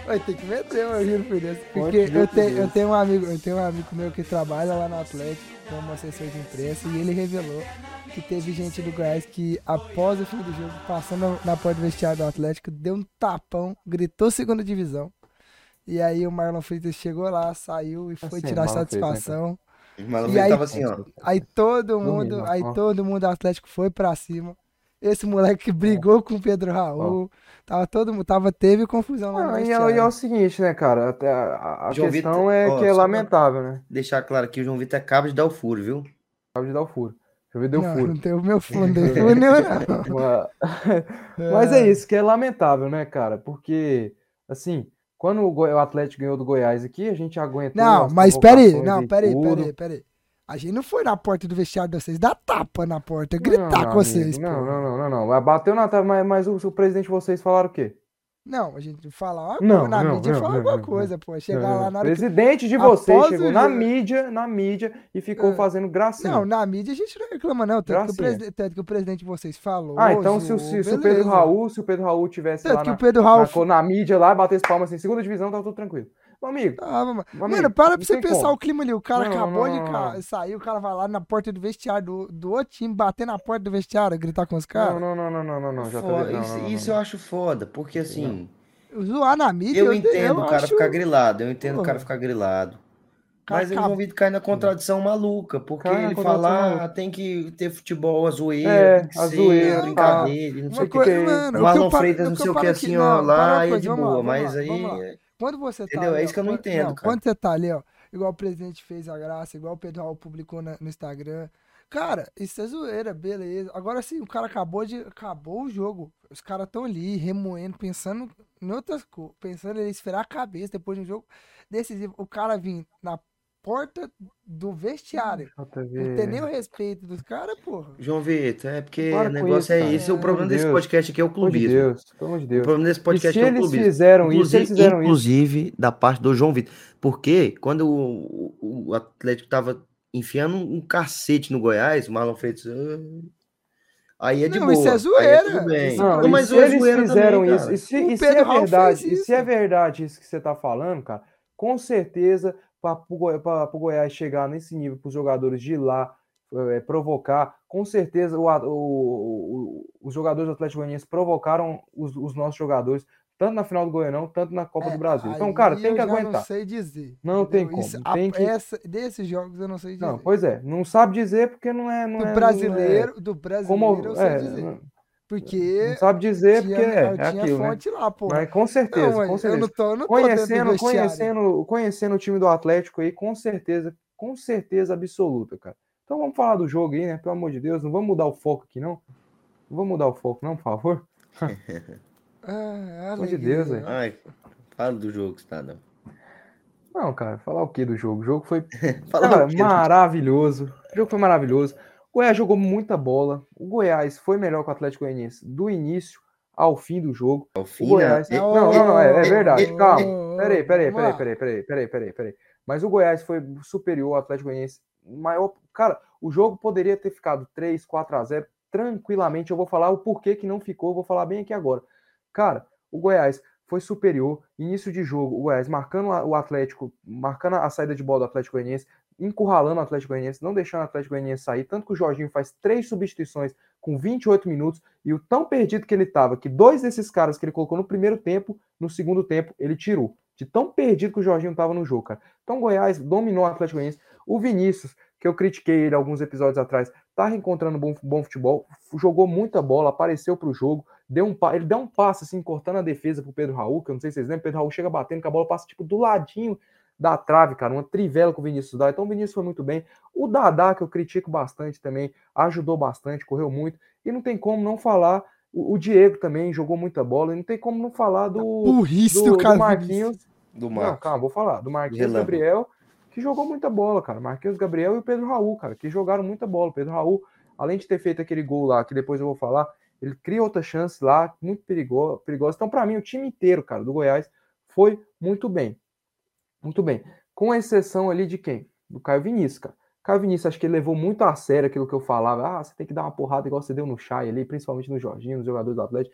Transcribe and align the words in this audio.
Oi, 0.10 0.20
tem 0.22 0.36
que 0.36 0.46
meter, 0.46 0.80
eu 0.80 1.06
juro 1.06 1.24
por 1.26 1.40
Deus. 1.40 1.58
Porque 1.74 1.98
eu 2.12 2.28
tenho, 2.28 2.58
eu 2.58 2.68
tenho 2.70 2.88
um 2.90 2.94
amigo, 2.94 3.26
eu 3.28 3.38
tenho 3.40 3.58
um 3.58 3.66
amigo 3.66 3.88
meu 3.92 4.10
que 4.10 4.24
trabalha 4.24 4.74
lá 4.74 4.88
no 4.90 5.00
Atlético 5.00 5.57
como 5.70 5.92
assessor 5.92 6.28
de 6.28 6.38
imprensa 6.38 6.88
e 6.88 6.98
ele 7.00 7.12
revelou 7.12 7.62
que 8.14 8.22
teve 8.22 8.52
gente 8.52 8.82
do 8.82 8.92
Goiás 8.92 9.26
que 9.26 9.60
após 9.66 10.20
o 10.20 10.26
fim 10.26 10.38
do 10.38 10.54
jogo, 10.54 10.74
passando 10.88 11.40
na 11.46 11.56
porta 11.58 11.76
do 11.76 11.82
vestiário 11.82 12.18
do 12.18 12.24
Atlético, 12.26 12.72
deu 12.72 12.96
um 12.96 13.06
tapão, 13.20 13.76
gritou 13.86 14.32
segunda 14.32 14.64
divisão. 14.64 15.12
E 15.86 16.02
aí 16.02 16.26
o 16.28 16.32
Marlon 16.32 16.62
Freitas 16.62 16.96
chegou 16.96 17.30
lá, 17.30 17.54
saiu 17.54 18.12
e 18.12 18.16
foi 18.16 18.40
Assim, 18.40 18.48
tirar 18.48 18.66
Marlon 18.66 18.86
Freitas, 18.86 19.00
né, 19.00 19.08
satisfação. 19.16 19.60
Mas 20.08 20.34
E 20.34 20.40
aí- 20.40 20.50
tava 20.50 20.64
assim, 20.64 20.86
ó. 20.86 21.04
Aí 21.24 21.42
todo 21.42 22.00
mundo, 22.00 22.44
aí 22.46 22.62
todo 22.74 23.04
mundo 23.06 23.22
do 23.22 23.28
Atlético 23.28 23.68
foi 23.70 23.90
pra 23.90 24.16
cima. 24.16 24.56
Esse 25.02 25.26
moleque 25.26 25.72
brigou 25.72 26.22
com 26.22 26.36
o 26.36 26.42
Pedro 26.42 26.72
Raul. 26.72 27.32
Tava 27.68 27.86
todo 27.86 28.14
mundo, 28.14 28.24
tava 28.24 28.50
teve 28.50 28.88
confusão 28.88 29.34
lá 29.34 29.60
e, 29.60 29.70
é, 29.70 29.92
e 29.92 29.98
é 29.98 30.04
o 30.04 30.10
seguinte, 30.10 30.62
né, 30.62 30.74
cara? 30.74 31.10
Até 31.10 31.30
a, 31.30 31.90
a 31.90 31.92
João 31.92 32.10
questão 32.10 32.48
Vitor, 32.48 32.54
é 32.54 32.68
ó, 32.70 32.80
que 32.80 32.86
é 32.86 32.94
lamentável, 32.94 33.62
né? 33.62 33.82
Deixar 33.90 34.22
claro 34.22 34.46
aqui, 34.46 34.62
o 34.62 34.64
João 34.64 34.78
Vitor 34.78 34.98
acaba 34.98 35.28
de 35.28 35.34
dar 35.34 35.44
o 35.44 35.50
furo, 35.50 35.84
viu? 35.84 36.04
Acaba 36.54 36.66
de 36.66 36.72
dar 36.72 36.82
o 36.84 36.88
furo. 36.88 37.12
Deixa 37.12 37.56
eu 37.56 37.62
ver, 37.62 37.68
deu 37.68 37.82
não, 37.82 37.94
furo. 37.94 38.08
não 38.08 38.22
tem 38.22 38.32
o 38.32 38.42
meu 38.42 38.62
fundo, 38.62 38.88
não 38.88 38.94
tem 38.94 39.14
furo 39.14 39.36
nenhum, 39.36 39.52
não. 39.52 40.16
Mas, 40.16 41.04
mas 41.52 41.74
é 41.74 41.90
isso, 41.90 42.08
que 42.08 42.16
é 42.16 42.22
lamentável, 42.22 42.90
né, 42.90 43.04
cara? 43.04 43.38
Porque, 43.38 44.16
assim, 44.48 44.90
quando 45.18 45.42
o, 45.42 45.78
Atlético 45.78 46.22
ganhou 46.22 46.38
do 46.38 46.46
Goiás 46.46 46.86
aqui, 46.86 47.10
a 47.10 47.16
gente 47.16 47.38
aguentou. 47.38 47.84
Não, 47.84 48.06
as 48.06 48.14
mas 48.14 48.38
peraí, 48.38 48.82
não, 48.82 49.06
peraí, 49.06 49.36
peraí, 49.36 49.74
peraí. 49.74 50.04
A 50.48 50.56
gente 50.56 50.72
não 50.74 50.82
foi 50.84 51.04
na 51.04 51.18
porta 51.18 51.48
do 51.48 51.54
vestiário 51.56 51.92
de 51.92 52.00
vocês, 52.02 52.18
dar 52.18 52.34
tapa 52.36 52.86
na 52.86 53.02
porta, 53.02 53.38
gritar 53.38 53.64
Não, 53.64 53.70
com 53.70 53.76
amigo, 53.76 53.94
vocês, 54.04 54.38
Não, 54.38 54.66
não, 54.66 54.82
não, 54.82 54.98
não, 54.98 55.10
não. 55.10 55.28
Mas 55.28 55.44
Bateu 55.44 55.76
na 55.76 55.88
tava, 55.90 56.06
mas, 56.06 56.26
mas 56.26 56.48
o, 56.48 56.56
o 56.56 56.72
presidente 56.72 57.04
de 57.06 57.10
vocês 57.12 57.42
falaram 57.42 57.68
o 57.68 57.72
quê? 57.74 57.96
Não, 58.46 58.78
a 58.78 58.80
gente 58.80 59.12
fala 59.12 59.42
uma 59.46 59.58
Não, 59.60 59.90
na 59.90 60.02
não, 60.02 60.16
mídia 60.16 60.32
não, 60.32 60.40
fala 60.40 60.52
não, 60.52 60.58
alguma 60.60 60.78
não, 60.78 60.84
coisa, 60.84 61.18
pô. 61.18 61.38
Chegar 61.38 61.60
Não, 61.60 61.68
lá 61.82 61.84
não. 61.84 61.92
na 61.92 62.00
hora 62.00 62.08
O 62.08 62.12
que... 62.14 62.18
presidente 62.22 62.70
de 62.70 62.76
Após 62.78 63.02
vocês 63.02 63.26
o 63.26 63.28
chegou 63.28 63.52
na 63.52 63.64
jogo- 63.64 63.76
mídia, 63.76 64.32
na 64.32 64.48
mídia 64.48 64.94
e 65.14 65.20
ficou 65.20 65.52
É. 65.52 65.54
fazendo 65.56 65.90
gracinha. 65.90 66.32
Não, 66.32 66.46
na 66.46 66.66
mídia 66.66 66.94
a 66.94 66.96
gente 66.96 67.20
não 67.20 67.28
reclama, 67.30 67.66
não. 67.66 67.84
Tanto, 67.84 68.06
que 68.06 68.12
o, 68.14 68.16
preside- 68.16 68.52
tanto 68.52 68.74
que 68.76 68.80
o 68.80 68.86
presidente 68.86 69.20
de 69.20 69.26
vocês 69.26 69.58
falou. 69.58 70.00
Ah, 70.00 70.14
então 70.14 70.40
se, 70.40 70.54
o- 70.54 70.60
se, 70.60 70.80
o 70.80 71.02
Pedro. 71.02 71.28
Raul, 71.28 71.68
se 71.68 71.82
o 71.82 71.84
Pedro 71.84 72.06
Raul 72.06 72.30
tivesse 72.30 72.64
Tanto 72.64 72.76
lá 72.78 72.84
na, 72.86 72.94
o 72.94 72.98
Pedro 72.98 73.22
Raul. 73.22 73.66
na, 73.66 73.66
na 73.66 73.84
mídia 73.84 74.18
lá, 74.18 74.34
batesse 74.34 74.62
palmas 74.66 74.88
assim, 74.88 74.98
segunda 74.98 75.22
divisão, 75.22 75.52
tava 75.52 75.62
tudo 75.64 75.76
tranquilo. 75.76 76.08
Meu 76.42 76.52
amigo, 76.52 76.78
Ah, 76.82 77.04
mano, 77.04 77.26
meu 77.34 77.42
mano, 77.42 77.56
amigo, 77.56 77.74
para 77.74 77.98
pra 77.98 78.06
você 78.06 78.22
pensar 78.22 78.42
como. 78.44 78.54
o 78.54 78.58
clima 78.58 78.84
ali. 78.84 78.94
O 78.94 79.02
cara 79.02 79.26
Não, 79.26 79.32
acabou 79.32 79.68
não, 79.68 79.74
de 79.86 79.92
não, 79.92 80.14
não. 80.14 80.22
sair, 80.22 80.56
o 80.56 80.60
cara 80.60 80.80
vai 80.80 80.94
lá 80.94 81.08
na 81.08 81.20
porta 81.20 81.52
do 81.52 81.60
vestiário 81.60 82.06
do, 82.06 82.28
do 82.32 82.52
outro 82.52 82.70
time, 82.78 82.94
bater 82.94 83.26
na 83.26 83.40
porta 83.40 83.64
do 83.64 83.72
vestiário, 83.72 84.18
gritar 84.20 84.46
com 84.46 84.56
os 84.56 84.66
caras. 84.66 85.02
não, 85.02 85.16
não, 85.16 85.32
não, 85.32 85.44
não, 85.44 85.60
não, 85.62 85.72
não, 85.74 85.90
já 85.90 86.00
tá 86.02 86.08
Foda, 86.08 86.32
não, 86.32 86.42
isso 86.42 86.54
não, 86.54 86.62
não, 86.62 86.70
isso 86.70 86.88
não. 86.90 86.96
eu 86.96 87.02
acho 87.02 87.18
foda, 87.18 87.66
porque 87.66 87.98
assim, 88.00 88.48
Zoar 89.04 89.36
na 89.36 89.52
mídia. 89.52 89.80
eu 89.80 89.92
entendo 89.92 90.40
o 90.40 90.46
cara 90.46 90.58
acho- 90.58 90.68
ficar 90.68 90.88
grilado, 90.90 91.44
eu 91.44 91.50
entendo 91.52 91.80
o 91.80 91.84
cara 91.84 92.00
ficar 92.00 92.18
grilado. 92.18 92.78
Cara, 93.44 93.62
Mas 93.62 93.70
o 93.70 93.74
acabou- 93.74 93.88
João 93.90 93.98
Vitor 93.98 94.16
cai 94.16 94.30
na 94.30 94.40
contradição 94.42 95.00
maluca, 95.02 95.60
porque 95.60 95.88
Cai 95.88 96.02
na 96.02 96.06
ele 96.08 96.16
contradição 96.16 96.50
fala, 96.52 96.84
ah, 96.84 96.90
tem 96.90 97.10
que 97.10 97.50
ter 97.58 97.70
futebol, 97.72 98.28
a 98.28 98.32
zoeira, 98.32 98.70
É, 98.70 99.00
tem 99.00 99.08
que 99.10 99.18
a 99.20 99.28
ser 99.28 99.36
zoeira, 99.38 99.82
brincadeira, 99.84 100.60
e 100.60 100.62
não 100.64 100.72
sei 100.74 100.84
o 100.84 100.90
que. 100.90 100.98
é 101.10 101.20
mano, 101.26 101.58
O 101.58 101.62
o 101.62 101.64
Marlon 101.64 101.86
eu 101.86 101.92
Freitas, 101.92 102.28
o 102.28 102.30
não 102.30 102.36
sei 102.36 102.48
eu 102.50 102.52
o 102.52 102.56
que 102.60 102.68
assim, 102.68 102.98
ó, 102.98 103.22
lá 103.22 103.66
é 103.66 103.70
coisa, 103.70 103.82
de 103.90 103.96
boa, 103.96 104.22
mas 104.22 104.54
lá, 104.54 104.60
aí. 104.60 105.18
Quando 105.40 105.58
você 105.60 105.86
tá 105.86 105.98
Entendeu? 105.98 106.12
ali, 106.14 106.22
É 106.22 106.24
isso 106.24 106.34
que 106.34 106.40
eu 106.40 106.44
não 106.44 106.54
quando- 106.54 106.60
entendo, 106.60 106.96
cara. 106.96 107.02
Quando 107.10 107.24
você 107.24 107.36
tá 107.36 107.52
ali, 107.52 107.72
ó, 107.72 107.82
igual 108.12 108.32
o 108.32 108.36
presidente 108.36 108.84
fez 108.84 109.08
a 109.08 109.18
graça, 109.18 109.56
igual 109.58 109.74
o 109.74 109.78
Pedro 109.78 110.02
Raul 110.04 110.16
publicou 110.16 110.62
na- 110.62 110.78
no 110.82 110.90
Instagram. 110.90 111.50
Cara, 111.90 112.30
isso 112.36 112.60
é 112.62 112.68
zoeira, 112.68 113.14
beleza. 113.14 113.72
Agora 113.74 114.02
sim, 114.02 114.20
o 114.20 114.28
cara 114.28 114.48
acabou 114.48 114.84
de. 114.86 114.98
Acabou 115.02 115.64
o 115.64 115.70
jogo. 115.70 116.12
Os 116.30 116.42
caras 116.42 116.66
estão 116.68 116.84
ali, 116.84 117.16
remoendo, 117.16 117.78
pensando 117.78 118.30
em 118.62 118.72
outras 118.72 119.06
coisas. 119.06 119.34
Pensando 119.40 119.80
em 119.80 119.88
esfriar 119.90 120.20
a 120.22 120.26
cabeça 120.26 120.74
depois 120.74 120.98
de 120.98 121.04
um 121.04 121.08
jogo 121.08 121.26
decisivo. 121.70 122.14
O 122.18 122.28
cara 122.28 122.58
vir 122.58 122.86
na 123.02 123.18
porta 123.68 124.10
do 124.46 124.72
vestiário. 124.72 125.50
JV. 125.76 126.00
Não 126.10 126.16
tem 126.16 126.28
nem 126.28 126.42
o 126.42 126.46
respeito 126.46 127.06
dos 127.06 127.22
caras, 127.22 127.60
porra. 127.60 127.94
João 128.00 128.22
Vitor, 128.22 128.72
é 128.72 128.82
porque 128.82 129.12
o 129.12 129.30
negócio 129.30 129.58
isso, 129.60 129.74
é 129.74 129.80
cara. 129.82 129.94
esse. 129.94 130.06
O 130.06 130.08
Pelo 130.16 130.20
problema 130.22 130.40
amor 130.46 130.48
de 130.48 130.54
desse 130.56 130.64
Deus. 130.66 130.74
podcast 130.74 131.12
aqui 131.12 131.20
é 131.20 131.24
o 131.26 131.30
Pelo 131.30 131.46
amor 131.48 131.52
de 131.52 131.60
clubismo. 131.60 131.82
Deus, 131.90 132.04
pelo 132.18 132.26
amor 132.28 132.40
de 132.40 132.46
O 132.46 132.48
Deus. 132.48 132.64
problema 132.64 132.88
desse 132.88 133.00
E 133.00 133.04
podcast 133.04 133.34
se 133.34 133.40
é 133.40 133.44
o 133.44 133.48
eles 133.50 133.60
clubismo. 133.60 133.86
fizeram 133.86 134.32
isso, 134.32 134.56
eles 134.56 134.70
fizeram 134.70 134.98
isso. 134.98 135.04
inclusive 135.04 135.74
da 135.78 135.92
parte 135.92 136.22
do 136.22 136.34
João 136.34 136.54
Vitor. 136.54 136.74
Porque 137.02 137.56
quando 137.60 137.82
o, 137.90 138.56
o- 138.62 138.90
o 138.90 138.94
Atlético 138.94 139.50
tava 139.50 139.86
enfiando 140.14 140.56
um 140.56 140.80
cacete 140.80 141.52
no 141.52 141.60
Goiás, 141.60 142.08
o 142.08 142.14
Marlon 142.14 142.36
Freitas. 142.36 142.66
"Ah", 142.66 144.28
Aí 144.30 144.44
é 144.46 144.50
de 144.50 144.60
Não, 144.60 144.68
boa. 144.68 144.74
isso 144.80 144.88
é 144.88 144.98
zoeira. 144.98 145.60
bem. 145.66 145.88
Isso 145.90 146.02
Não, 146.02 146.18
Não, 146.22 146.28
e 146.28 146.32
mas 146.32 146.48
se 146.48 146.58
é 146.58 146.66
eles 146.66 146.80
zoeira 146.80 147.02
fizeram 147.02 147.40
também, 147.42 147.56
isso, 147.56 147.72
e 147.74 147.78
se, 147.78 147.96
O 147.98 148.12
e 148.12 148.18
se 148.18 148.26
é 148.26 148.44
verdade, 148.44 149.02
fez 149.04 149.12
e 149.20 149.24
se 149.26 149.34
é 149.34 149.36
isso. 149.38 149.46
verdade 149.46 150.04
isso 150.06 150.20
que 150.20 150.26
você 150.26 150.40
tá 150.40 150.56
falando, 150.56 151.04
cara, 151.04 151.22
com 151.56 151.78
certeza 151.78 152.56
para 152.82 153.00
o 153.10 153.80
Goiás 153.80 154.14
chegar 154.14 154.48
nesse 154.48 154.76
nível, 154.76 154.98
para 154.98 155.08
os 155.08 155.14
jogadores 155.14 155.62
de 155.62 155.76
lá 155.78 156.14
eh, 156.54 156.80
provocar, 156.80 157.56
com 157.68 157.84
certeza 157.84 158.40
o, 158.40 158.46
o- 158.48 158.70
o- 158.72 159.86
os 160.02 160.14
jogadores 160.14 160.48
do 160.48 160.54
Atlético 160.54 160.80
Goianiense 160.80 161.06
provocaram 161.06 161.82
os, 161.94 162.16
os 162.16 162.34
nossos 162.36 162.56
jogadores, 162.56 163.06
tanto 163.38 163.54
na 163.54 163.64
final 163.66 163.86
do 163.86 163.92
Goianão, 163.92 164.28
tanto 164.28 164.54
na 164.54 164.66
Copa 164.66 164.90
do 164.90 164.98
Brasil. 164.98 165.30
Então, 165.32 165.50
É, 165.50 165.54
cara, 165.54 165.76
tem 165.76 165.92
que 165.92 165.98
já 165.98 166.06
Não 166.06 166.16
aguentar. 166.16 166.46
sei 166.46 166.64
dizer. 166.66 167.18
Não 167.24 167.46
tem 167.46 167.66
entendeu? 167.66 167.84
como, 167.84 168.02
a- 168.06 168.14
tem 168.14 168.32
que- 168.32 168.42
essa- 168.42 168.80
desses 168.86 169.28
jogos 169.28 169.60
eu 169.60 169.68
não 169.68 169.78
sei 169.78 169.94
dizer. 169.96 170.06
Não, 170.06 170.18
pois 170.18 170.44
é, 170.44 170.62
não 170.64 170.86
sabe 170.86 171.16
dizer 171.16 171.50
porque 171.52 171.72
não 171.74 171.92
é. 171.92 172.08
Não 172.08 172.20
do 172.20 172.26
é, 172.26 172.34
brasileiro, 172.34 173.20
do 173.20 173.32
Não 173.32 173.38
é, 173.38 173.42
brasileiro 173.42 173.68
como, 173.68 174.06
eu 174.08 174.16
sei 174.16 174.26
é, 174.26 174.38
dizer. 174.38 174.62
não, 174.64 174.80
porque 175.28 175.90
não 175.90 175.98
sabe 175.98 176.20
dizer 176.22 176.62
tinha, 176.64 176.76
porque 176.78 176.90
é, 176.90 177.04
é 177.04 177.14
tinha 177.14 177.44
aquilo, 177.44 177.60
né? 177.60 177.70
fonte 177.70 177.90
lá, 177.90 178.10
pô. 178.10 178.28
Mas 178.30 178.50
com 178.50 178.66
certeza, 178.66 179.08
não, 179.08 179.14
com 179.14 179.20
mas 179.20 179.30
eu 179.30 179.38
certeza. 179.38 179.62
não 179.62 179.68
tô, 179.68 179.84
eu 179.84 179.96
não 179.98 180.08
tô 180.08 180.14
Conhecendo, 180.14 180.78
conhecendo, 180.78 181.66
conhecendo 181.66 182.16
o 182.16 182.18
time 182.18 182.40
do 182.40 182.48
Atlético 182.48 183.02
aí, 183.02 183.12
com 183.12 183.36
certeza, 183.36 183.96
com 184.16 184.36
certeza 184.36 184.94
absoluta, 184.94 185.58
cara. 185.58 185.76
Então 186.06 186.18
vamos 186.18 186.36
falar 186.36 186.56
do 186.56 186.68
jogo 186.68 186.94
aí, 186.96 187.06
né? 187.06 187.18
Pelo 187.18 187.34
amor 187.36 187.52
de 187.52 187.60
Deus, 187.60 187.84
não 187.84 187.92
vamos 187.92 188.08
mudar 188.08 188.26
o 188.26 188.34
foco 188.34 188.64
aqui, 188.64 188.80
não. 188.80 189.02
Não 189.70 189.78
vamos 189.78 189.90
mudar 189.90 190.08
o 190.08 190.16
foco, 190.16 190.46
não, 190.46 190.56
por 190.56 190.64
favor. 190.64 191.04
Ah, 192.50 193.10
Pelo 193.12 193.14
amor 193.14 193.28
de. 193.28 193.38
Deus, 193.38 193.68
velho. 193.68 193.86
Ai, 193.86 194.16
fala 194.78 194.94
do 194.94 195.12
jogo, 195.12 195.38
Cidadão. 195.38 195.76
Não, 196.94 197.14
cara, 197.14 197.38
falar 197.40 197.62
o 197.62 197.68
que 197.68 197.84
do 197.84 197.98
jogo? 197.98 198.22
O 198.22 198.24
jogo 198.24 198.46
foi 198.46 198.62
Cara, 199.12 199.48
maravilhoso. 199.58 200.74
O 200.94 200.96
jogo 200.96 201.10
foi 201.10 201.20
maravilhoso. 201.20 201.76
O 202.12 202.20
Goiás 202.20 202.36
jogou 202.36 202.58
muita 202.58 202.98
bola. 202.98 203.46
O 203.56 203.68
Goiás 203.68 204.18
foi 204.18 204.38
melhor 204.38 204.64
que 204.64 204.70
o 204.70 204.74
Atlético 204.74 205.06
Goianiense 205.06 205.46
do 205.46 205.70
início 205.70 206.20
ao 206.56 206.76
fim 206.76 207.00
do 207.00 207.14
jogo. 207.14 207.48
Ao 207.56 207.64
O 207.64 207.66
fim, 207.66 207.88
Goiás. 207.88 208.30
né? 208.30 208.38
Não, 208.38 208.54
não, 208.56 208.74
não, 208.88 209.00
é, 209.00 209.10
é 209.20 209.22
verdade. 209.22 209.76
Calma. 209.76 210.38
Peraí, 210.38 210.64
peraí, 210.64 210.92
peraí, 210.92 211.14
peraí, 211.14 211.36
peraí, 211.36 211.64
peraí, 211.64 211.88
peraí, 211.88 212.14
peraí. 212.14 212.36
Mas 212.66 212.84
o 212.84 212.90
Goiás 212.90 213.22
foi 213.24 213.42
superior 213.64 214.14
ao 214.14 214.20
Atlético 214.20 214.50
Goianiense. 214.50 214.82
Maior, 215.06 215.54
cara, 215.74 216.00
o 216.22 216.32
jogo 216.32 216.58
poderia 216.58 216.98
ter 216.98 217.12
ficado 217.12 217.48
3, 217.54 217.86
4 217.86 218.16
a 218.18 218.24
0 218.24 218.46
tranquilamente. 218.72 219.52
Eu 219.52 219.58
vou 219.58 219.66
falar 219.68 219.90
o 219.90 220.00
porquê 220.00 220.36
que 220.36 220.48
não 220.48 220.60
ficou, 220.60 220.90
eu 220.90 220.96
vou 220.96 221.04
falar 221.04 221.26
bem 221.26 221.42
aqui 221.42 221.54
agora. 221.54 221.82
Cara, 222.34 222.66
o 222.92 223.00
Goiás 223.00 223.42
foi 223.68 223.80
superior, 223.80 224.42
início 224.58 224.92
de 224.92 225.04
jogo, 225.04 225.38
o 225.38 225.44
Goiás 225.44 225.68
marcando 225.68 226.08
o 226.08 226.36
Atlético, 226.36 226.92
marcando 227.06 227.56
a 227.56 227.70
saída 227.70 227.94
de 227.94 228.04
bola 228.04 228.20
do 228.20 228.26
Atlético 228.26 228.54
Goianiense, 228.58 228.88
encurralando 229.20 229.80
o 229.80 229.84
Atlético 229.84 230.14
Goianiense, 230.14 230.44
não 230.44 230.54
deixando 230.54 230.82
o 230.82 230.84
Atlético 230.84 231.14
Goianiense 231.14 231.44
sair, 231.44 231.64
tanto 231.64 231.86
que 231.86 231.94
o 231.94 231.96
Jorginho 231.96 232.30
faz 232.30 232.54
três 232.62 232.88
substituições 232.88 233.54
com 233.82 233.98
28 233.98 234.48
minutos, 234.48 234.82
e 235.04 235.14
o 235.14 235.20
tão 235.20 235.46
perdido 235.46 235.86
que 235.86 235.94
ele 235.94 236.04
estava, 236.04 236.38
que 236.38 236.50
dois 236.50 236.82
desses 236.82 237.10
caras 237.10 237.38
que 237.38 237.46
ele 237.46 237.52
colocou 237.52 237.78
no 237.78 237.84
primeiro 237.84 238.18
tempo, 238.18 238.60
no 238.80 238.90
segundo 238.90 239.24
tempo, 239.24 239.54
ele 239.58 239.76
tirou. 239.76 240.16
De 240.36 240.46
tão 240.46 240.72
perdido 240.72 241.14
que 241.14 241.20
o 241.20 241.24
Jorginho 241.24 241.52
estava 241.52 241.74
no 241.74 241.84
jogo, 241.84 242.04
cara. 242.04 242.22
Então 242.44 242.58
o 242.58 242.62
Goiás 242.62 243.00
dominou 243.00 243.44
o 243.44 243.48
Atlético 243.48 243.78
Goianiense. 243.78 244.00
O 244.26 244.40
Vinícius, 244.40 244.96
que 245.20 245.28
eu 245.28 245.34
critiquei 245.34 245.86
ele 245.86 245.96
alguns 245.96 246.22
episódios 246.22 246.58
atrás, 246.58 246.92
tá 247.16 247.28
reencontrando 247.28 247.80
bom, 247.80 247.96
bom 248.04 248.24
futebol, 248.24 248.68
jogou 248.96 249.26
muita 249.26 249.62
bola, 249.62 249.90
apareceu 249.90 250.38
pro 250.38 250.54
jogo, 250.54 250.86
deu 251.10 251.26
um 251.26 251.36
ele 251.54 251.66
deu 251.66 251.80
um 251.80 251.88
passe 251.88 252.24
assim, 252.24 252.44
cortando 252.44 252.76
a 252.76 252.82
defesa 252.82 253.24
pro 253.24 253.34
Pedro 253.34 253.56
Raul, 253.56 253.82
que 253.82 253.90
eu 253.90 253.94
não 253.94 254.00
sei 254.00 254.12
se 254.12 254.16
vocês 254.16 254.28
lembram, 254.28 254.44
Pedro 254.44 254.60
Raul 254.60 254.70
chega 254.70 254.90
batendo 254.90 255.22
que 255.22 255.28
a 255.28 255.32
bola 255.32 255.48
passa 255.48 255.66
tipo 255.66 255.84
do 255.84 255.98
ladinho 255.98 256.60
da 257.00 257.16
trave, 257.16 257.56
cara, 257.56 257.74
uma 257.74 257.84
trivela 257.84 258.34
que 258.34 258.40
o 258.40 258.44
Vinícius 258.44 258.80
dá. 258.80 258.90
Então 258.90 259.06
o 259.06 259.08
Vinícius 259.08 259.34
foi 259.34 259.44
muito 259.44 259.64
bem. 259.64 259.86
O 260.14 260.28
Dadá, 260.28 260.74
que 260.74 260.82
eu 260.82 260.88
critico 260.88 261.30
bastante 261.30 261.80
também, 261.80 262.12
ajudou 262.34 262.76
bastante, 262.76 263.26
correu 263.26 263.52
muito. 263.52 263.80
E 264.04 264.12
não 264.12 264.22
tem 264.22 264.38
como 264.38 264.64
não 264.64 264.78
falar. 264.78 265.24
O, 265.54 265.74
o 265.74 265.78
Diego 265.78 266.18
também 266.18 266.52
jogou 266.52 266.76
muita 266.76 267.04
bola. 267.04 267.34
E 267.34 267.36
não 267.36 267.44
tem 267.44 267.58
como 267.58 267.82
não 267.82 267.92
falar 267.92 268.30
do, 268.30 268.40
Burrice 268.40 269.16
do, 269.16 269.24
do, 269.24 269.32
do 269.32 269.38
cara. 269.38 269.58
Marquinhos. 269.58 270.18
Do 270.54 270.70
Não, 270.70 270.78
Marcos. 270.78 271.00
calma, 271.02 271.20
vou 271.20 271.30
falar. 271.30 271.62
Do 271.62 271.70
Marquinhos 271.70 272.12
Relâmpago. 272.12 272.32
Gabriel, 272.32 272.70
que 273.12 273.22
jogou 273.22 273.46
muita 273.46 273.70
bola, 273.70 274.02
cara. 274.02 274.20
Marquinhos 274.20 274.58
Gabriel 274.58 274.96
e 274.96 274.98
o 274.98 275.04
Pedro 275.04 275.28
Raul, 275.28 275.56
cara, 275.58 275.76
que 275.76 275.90
jogaram 275.90 276.24
muita 276.24 276.48
bola. 276.48 276.72
O 276.72 276.74
Pedro 276.74 276.94
Raul, 276.94 277.22
além 277.58 277.78
de 277.78 277.88
ter 277.88 278.00
feito 278.00 278.22
aquele 278.22 278.42
gol 278.42 278.66
lá, 278.66 278.84
que 278.84 278.96
depois 278.96 279.20
eu 279.22 279.28
vou 279.28 279.36
falar, 279.36 279.68
ele 280.02 280.16
cria 280.16 280.42
outra 280.42 280.64
chance 280.64 281.04
lá, 281.04 281.34
muito 281.40 281.64
perigosa. 281.64 282.22
perigosa. 282.26 282.56
Então, 282.56 282.70
para 282.70 282.86
mim, 282.88 282.96
o 282.96 283.02
time 283.02 283.28
inteiro, 283.28 283.62
cara, 283.62 283.84
do 283.84 283.94
Goiás 283.94 284.30
foi 284.70 285.00
muito 285.22 285.48
bem. 285.48 285.78
Muito 286.68 286.84
bem. 286.84 287.02
Com 287.34 287.56
exceção 287.56 288.10
ali 288.10 288.28
de 288.28 288.38
quem? 288.38 288.70
Do 288.90 289.00
Caio 289.00 289.22
Vinícius, 289.22 289.60
cara. 289.60 289.76
Caio 290.04 290.20
Vinícius, 290.20 290.48
acho 290.48 290.60
que 290.60 290.66
ele 290.66 290.74
levou 290.74 290.94
muito 290.94 291.22
a 291.22 291.34
sério 291.34 291.68
aquilo 291.68 291.88
que 291.88 291.94
eu 291.94 292.02
falava. 292.02 292.46
Ah, 292.46 292.64
você 292.64 292.76
tem 292.76 292.86
que 292.86 292.94
dar 292.94 293.04
uma 293.04 293.12
porrada 293.12 293.48
igual 293.48 293.62
você 293.62 293.74
deu 293.74 293.86
no 293.86 293.98
Chay 293.98 294.28
ali, 294.28 294.44
principalmente 294.44 294.90
no 294.90 295.00
Jorginho, 295.00 295.38
nos 295.38 295.46
jogadores 295.46 295.78
do 295.78 295.82
Atlético. 295.82 296.14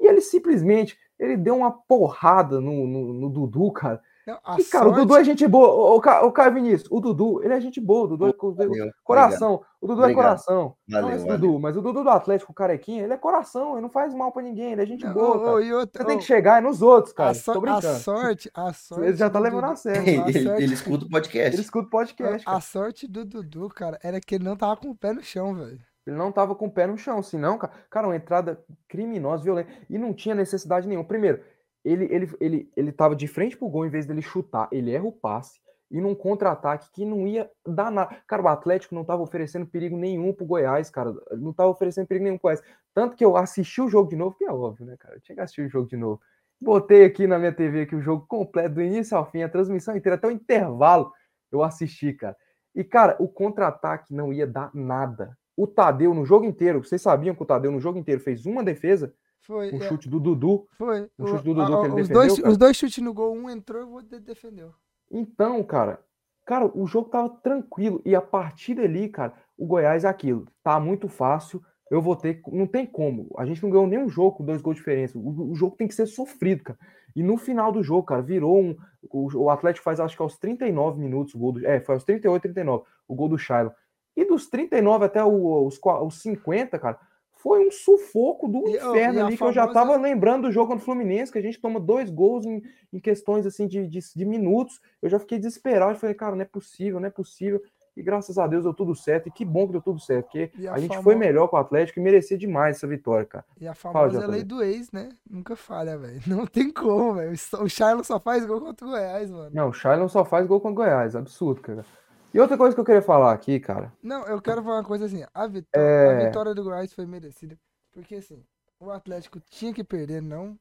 E 0.00 0.08
ele 0.08 0.22
simplesmente, 0.22 0.98
ele 1.18 1.36
deu 1.36 1.54
uma 1.54 1.70
porrada 1.70 2.62
no, 2.62 2.86
no, 2.86 3.12
no 3.12 3.28
Dudu, 3.28 3.70
cara. 3.72 4.00
Não, 4.30 4.38
a 4.44 4.60
E, 4.60 4.64
cara, 4.64 4.84
o 4.84 4.88
sorte- 4.88 5.00
Dudu 5.00 5.16
é 5.16 5.24
gente 5.24 5.46
boa. 5.46 5.68
O, 5.68 5.96
o, 5.96 6.00
Ca- 6.00 6.24
o 6.24 6.32
Caio 6.32 6.54
Vinícius, 6.54 6.88
o 6.90 7.00
Dudu, 7.00 7.42
ele 7.42 7.54
é 7.54 7.60
gente 7.60 7.80
boa. 7.80 8.04
O 8.04 8.08
Dudu 8.08 8.26
é 8.28 8.32
co- 8.32 8.52
Valeu, 8.52 8.90
coração. 9.04 9.62
O 9.80 9.86
Dudu 9.86 10.00
é 10.00 10.04
Obrigado. 10.04 10.24
coração. 10.24 10.74
não 10.88 11.00
Valeu, 11.00 11.16
esse 11.16 11.24
valeu. 11.26 11.38
Dudu, 11.40 11.58
mas 11.60 11.76
o 11.76 11.80
Dudu 11.82 12.02
do 12.04 12.10
Atlético, 12.10 12.52
o 12.52 12.54
carequinha, 12.54 13.02
ele 13.04 13.12
é 13.12 13.16
coração. 13.16 13.72
Ele 13.72 13.80
não 13.82 13.90
faz 13.90 14.14
mal 14.14 14.30
pra 14.32 14.42
ninguém. 14.42 14.72
Ele 14.72 14.82
é 14.82 14.86
gente 14.86 15.04
Não, 15.04 15.12
boa, 15.14 15.52
ô, 15.52 15.60
e 15.60 15.72
outra- 15.72 16.02
Você 16.02 16.08
tem 16.08 16.18
que 16.18 16.24
chegar 16.24 16.58
é 16.58 16.60
nos 16.60 16.82
outros, 16.82 17.12
cara. 17.14 17.30
a, 17.30 17.34
so- 17.34 17.52
Tô 17.60 17.66
a 17.66 17.80
sorte, 17.82 18.50
a 18.54 18.72
sorte. 18.74 19.04
Ele 19.04 19.16
já 19.16 19.28
tá 19.30 19.38
do 19.38 19.42
levando 19.44 19.60
Dudu- 19.62 19.72
a 19.72 19.76
sério. 19.76 20.02
Ele, 20.28 20.62
ele 20.64 20.74
escuta 20.74 21.04
o 21.04 21.08
podcast. 21.08 21.54
Ele 21.54 21.62
escuta 21.62 21.86
o 21.86 21.90
podcast, 21.90 22.44
cara. 22.44 22.56
A 22.56 22.60
sorte 22.60 23.06
do 23.08 23.24
Dudu, 23.24 23.68
cara, 23.70 23.98
era 24.02 24.20
que 24.20 24.34
ele 24.34 24.44
não 24.44 24.56
tava 24.56 24.76
com 24.76 24.90
o 24.90 24.94
pé 24.96 25.12
no 25.12 25.22
chão, 25.22 25.54
velho. 25.54 25.80
Ele 26.06 26.16
não 26.16 26.32
tava 26.32 26.54
com 26.54 26.66
o 26.66 26.70
pé 26.70 26.86
no 26.86 26.96
chão, 26.96 27.22
senão, 27.22 27.58
cara, 27.58 27.72
cara, 27.90 28.06
uma 28.08 28.16
entrada 28.16 28.58
criminosa, 28.88 29.44
violenta. 29.44 29.70
E 29.88 29.98
não 29.98 30.12
tinha 30.14 30.34
necessidade 30.34 30.88
nenhuma. 30.88 31.06
Primeiro, 31.06 31.40
ele, 31.84 32.04
ele, 32.10 32.30
ele, 32.40 32.72
ele 32.76 32.92
tava 32.92 33.16
de 33.16 33.26
frente 33.26 33.56
pro 33.56 33.68
gol 33.68 33.86
em 33.86 33.90
vez 33.90 34.06
dele 34.06 34.22
chutar. 34.22 34.68
Ele 34.70 34.92
erra 34.92 35.04
o 35.04 35.12
passe. 35.12 35.60
E 35.90 36.00
num 36.00 36.14
contra-ataque 36.14 36.88
que 36.92 37.04
não 37.04 37.26
ia 37.26 37.50
dar 37.66 37.90
nada. 37.90 38.16
Cara, 38.26 38.42
o 38.42 38.48
Atlético 38.48 38.94
não 38.94 39.04
tava 39.04 39.22
oferecendo 39.22 39.66
perigo 39.66 39.96
nenhum 39.96 40.32
pro 40.32 40.46
Goiás, 40.46 40.88
cara. 40.88 41.12
Não 41.32 41.52
tava 41.52 41.70
oferecendo 41.70 42.06
perigo 42.06 42.24
nenhum 42.24 42.38
pro 42.38 42.44
Goiás. 42.48 42.62
Tanto 42.94 43.16
que 43.16 43.24
eu 43.24 43.36
assisti 43.36 43.80
o 43.80 43.88
jogo 43.88 44.08
de 44.08 44.16
novo, 44.16 44.36
que 44.36 44.44
é 44.44 44.52
óbvio, 44.52 44.86
né, 44.86 44.96
cara? 44.96 45.16
Eu 45.16 45.20
tinha 45.20 45.34
que 45.34 45.42
assistir 45.42 45.62
o 45.62 45.68
jogo 45.68 45.88
de 45.88 45.96
novo. 45.96 46.20
Botei 46.62 47.04
aqui 47.04 47.26
na 47.26 47.38
minha 47.38 47.52
TV 47.52 47.82
aqui 47.82 47.96
o 47.96 48.02
jogo 48.02 48.26
completo, 48.26 48.74
do 48.74 48.82
início 48.82 49.16
ao 49.16 49.28
fim, 49.28 49.42
a 49.42 49.48
transmissão 49.48 49.96
inteira, 49.96 50.16
até 50.16 50.28
o 50.28 50.30
intervalo 50.30 51.10
eu 51.50 51.62
assisti, 51.62 52.12
cara. 52.12 52.36
E, 52.74 52.84
cara, 52.84 53.16
o 53.18 53.26
contra-ataque 53.26 54.14
não 54.14 54.32
ia 54.32 54.46
dar 54.46 54.70
nada. 54.74 55.36
O 55.56 55.66
Tadeu, 55.66 56.14
no 56.14 56.24
jogo 56.24 56.44
inteiro, 56.44 56.84
vocês 56.84 57.02
sabiam 57.02 57.34
que 57.34 57.42
o 57.42 57.46
Tadeu, 57.46 57.72
no 57.72 57.80
jogo 57.80 57.98
inteiro, 57.98 58.20
fez 58.20 58.46
uma 58.46 58.62
defesa, 58.62 59.12
Foi. 59.50 59.72
um 59.72 59.76
é, 59.78 59.88
chute 59.88 60.08
do 60.08 60.20
Dudu. 60.20 60.68
foi. 60.78 61.10
um 61.18 61.26
chute 61.26 61.42
do 61.42 61.54
Dudu 61.54 61.62
a- 61.62 61.80
que 61.80 61.86
ele 61.86 61.88
os, 61.88 62.08
defendeu, 62.08 62.14
dois, 62.14 62.36
cara. 62.36 62.48
os 62.50 62.56
dois 62.56 62.76
chutes 62.76 63.02
no 63.02 63.12
gol, 63.12 63.34
um 63.34 63.50
entrou 63.50 63.82
e 63.82 63.84
o 63.84 63.90
outro 63.94 64.20
defendeu. 64.20 64.72
Então, 65.10 65.60
cara, 65.64 65.98
cara, 66.46 66.70
o 66.72 66.86
jogo 66.86 67.10
tava 67.10 67.28
tranquilo. 67.28 68.00
E 68.04 68.14
a 68.14 68.22
partir 68.22 68.74
dali, 68.74 69.08
cara, 69.08 69.34
o 69.58 69.66
Goiás 69.66 70.04
é 70.04 70.08
aquilo. 70.08 70.46
Tá 70.62 70.78
muito 70.78 71.08
fácil. 71.08 71.60
Eu 71.90 72.00
vou 72.00 72.14
ter. 72.14 72.40
Não 72.46 72.68
tem 72.68 72.86
como. 72.86 73.28
A 73.36 73.44
gente 73.44 73.60
não 73.60 73.70
ganhou 73.70 73.88
nenhum 73.88 74.08
jogo 74.08 74.36
com 74.36 74.44
dois 74.44 74.62
gols 74.62 74.76
de 74.76 74.80
diferença. 74.80 75.18
O, 75.18 75.50
o 75.50 75.54
jogo 75.56 75.74
tem 75.74 75.88
que 75.88 75.94
ser 75.96 76.06
sofrido, 76.06 76.62
cara. 76.62 76.78
E 77.16 77.24
no 77.24 77.36
final 77.36 77.72
do 77.72 77.82
jogo, 77.82 78.04
cara, 78.04 78.22
virou 78.22 78.56
um. 78.56 78.76
O, 79.10 79.28
o 79.36 79.50
Atlético 79.50 79.82
faz, 79.82 79.98
acho 79.98 80.14
que 80.14 80.22
aos 80.22 80.38
39 80.38 81.00
minutos 81.00 81.34
o 81.34 81.38
gol 81.38 81.52
do. 81.52 81.66
É, 81.66 81.80
foi 81.80 81.96
aos 81.96 82.04
38, 82.04 82.42
39, 82.42 82.84
o 83.08 83.14
gol 83.16 83.28
do 83.28 83.36
Shiloh. 83.36 83.72
E 84.16 84.24
dos 84.24 84.48
39 84.48 85.04
até 85.06 85.24
os, 85.24 85.80
os 85.82 86.22
50, 86.22 86.78
cara, 86.78 86.98
foi 87.42 87.66
um 87.66 87.70
sufoco 87.70 88.48
do 88.48 88.68
E, 88.68 88.76
inferno 88.76 89.26
ali, 89.26 89.36
que 89.36 89.42
eu 89.42 89.52
já 89.52 89.66
famosa- 89.66 89.74
tava 89.80 89.96
lembrando 89.96 90.42
do 90.48 90.52
jogo 90.52 90.68
contra 90.68 90.82
o 90.82 90.84
Fluminense, 90.84 91.32
que 91.32 91.38
a 91.38 91.42
gente 91.42 91.60
toma 91.60 91.78
dois 91.80 92.10
gols 92.10 92.44
em, 92.46 92.62
em 92.92 93.00
questões 93.00 93.46
assim 93.46 93.66
de, 93.66 93.86
de, 93.86 94.00
de 94.14 94.24
minutos. 94.24 94.80
Eu 95.02 95.08
já 95.08 95.18
fiquei 95.18 95.38
desesperado. 95.38 95.92
Eu 95.92 95.96
falei, 95.96 96.14
cara, 96.14 96.34
não 96.36 96.42
é 96.42 96.46
possível, 96.46 97.00
não 97.00 97.06
é 97.08 97.10
possível. 97.10 97.60
E 97.96 98.02
graças 98.02 98.38
a 98.38 98.46
Deus 98.46 98.62
deu 98.62 98.72
tudo 98.72 98.94
certo. 98.94 99.26
E 99.28 99.30
que 99.32 99.44
bom 99.44 99.66
que 99.66 99.72
deu 99.72 99.82
tudo 99.82 99.98
certo, 99.98 100.26
porque 100.26 100.50
a, 100.68 100.74
a 100.74 100.78
gente 100.78 100.90
famo- 100.90 101.02
foi 101.02 101.16
melhor 101.16 101.48
com 101.48 101.56
o 101.56 101.58
Atlético 101.58 101.98
e 101.98 102.02
merecia 102.02 102.38
demais 102.38 102.76
essa 102.76 102.86
vitória, 102.86 103.26
cara. 103.26 103.44
E 103.60 103.66
a 103.66 103.74
Fala, 103.74 103.92
famosa 104.08 104.20
JB. 104.20 104.30
lei 104.32 104.44
do 104.44 104.62
ex, 104.62 104.92
né? 104.92 105.08
Nunca 105.28 105.56
falha, 105.56 105.98
velho. 105.98 106.20
Não 106.26 106.46
tem 106.46 106.70
como, 106.72 107.14
velho. 107.14 107.32
O 107.60 107.68
Shiloh 107.68 108.04
só 108.04 108.20
faz 108.20 108.46
gol 108.46 108.60
contra 108.60 108.86
o 108.86 108.90
Goiás, 108.90 109.30
mano. 109.30 109.50
Não, 109.52 109.68
o 109.70 109.72
Shailon 109.72 110.08
só 110.08 110.24
faz 110.24 110.46
gol 110.46 110.60
com 110.60 110.70
o 110.70 110.74
Goiás, 110.74 111.16
absurdo, 111.16 111.60
cara. 111.60 111.84
E 112.32 112.38
outra 112.38 112.56
coisa 112.56 112.74
que 112.74 112.80
eu 112.80 112.84
queria 112.84 113.02
falar 113.02 113.32
aqui, 113.32 113.58
cara. 113.58 113.92
Não, 114.02 114.24
eu 114.26 114.40
quero 114.40 114.62
falar 114.62 114.76
uma 114.76 114.84
coisa 114.84 115.06
assim. 115.06 115.24
A 115.34 115.46
vitória, 115.46 115.84
É. 115.86 116.22
a 116.22 116.26
vitória 116.26 116.54
do 116.54 116.62
Goiás 116.62 116.92
foi 116.92 117.06
merecida. 117.06 117.58
Porque, 117.92 118.14
assim, 118.16 118.44
o 118.78 118.90
Atlético 118.90 119.40
tinha 119.40 119.74
que 119.74 119.82
perder, 119.82 120.22
não. 120.22 120.58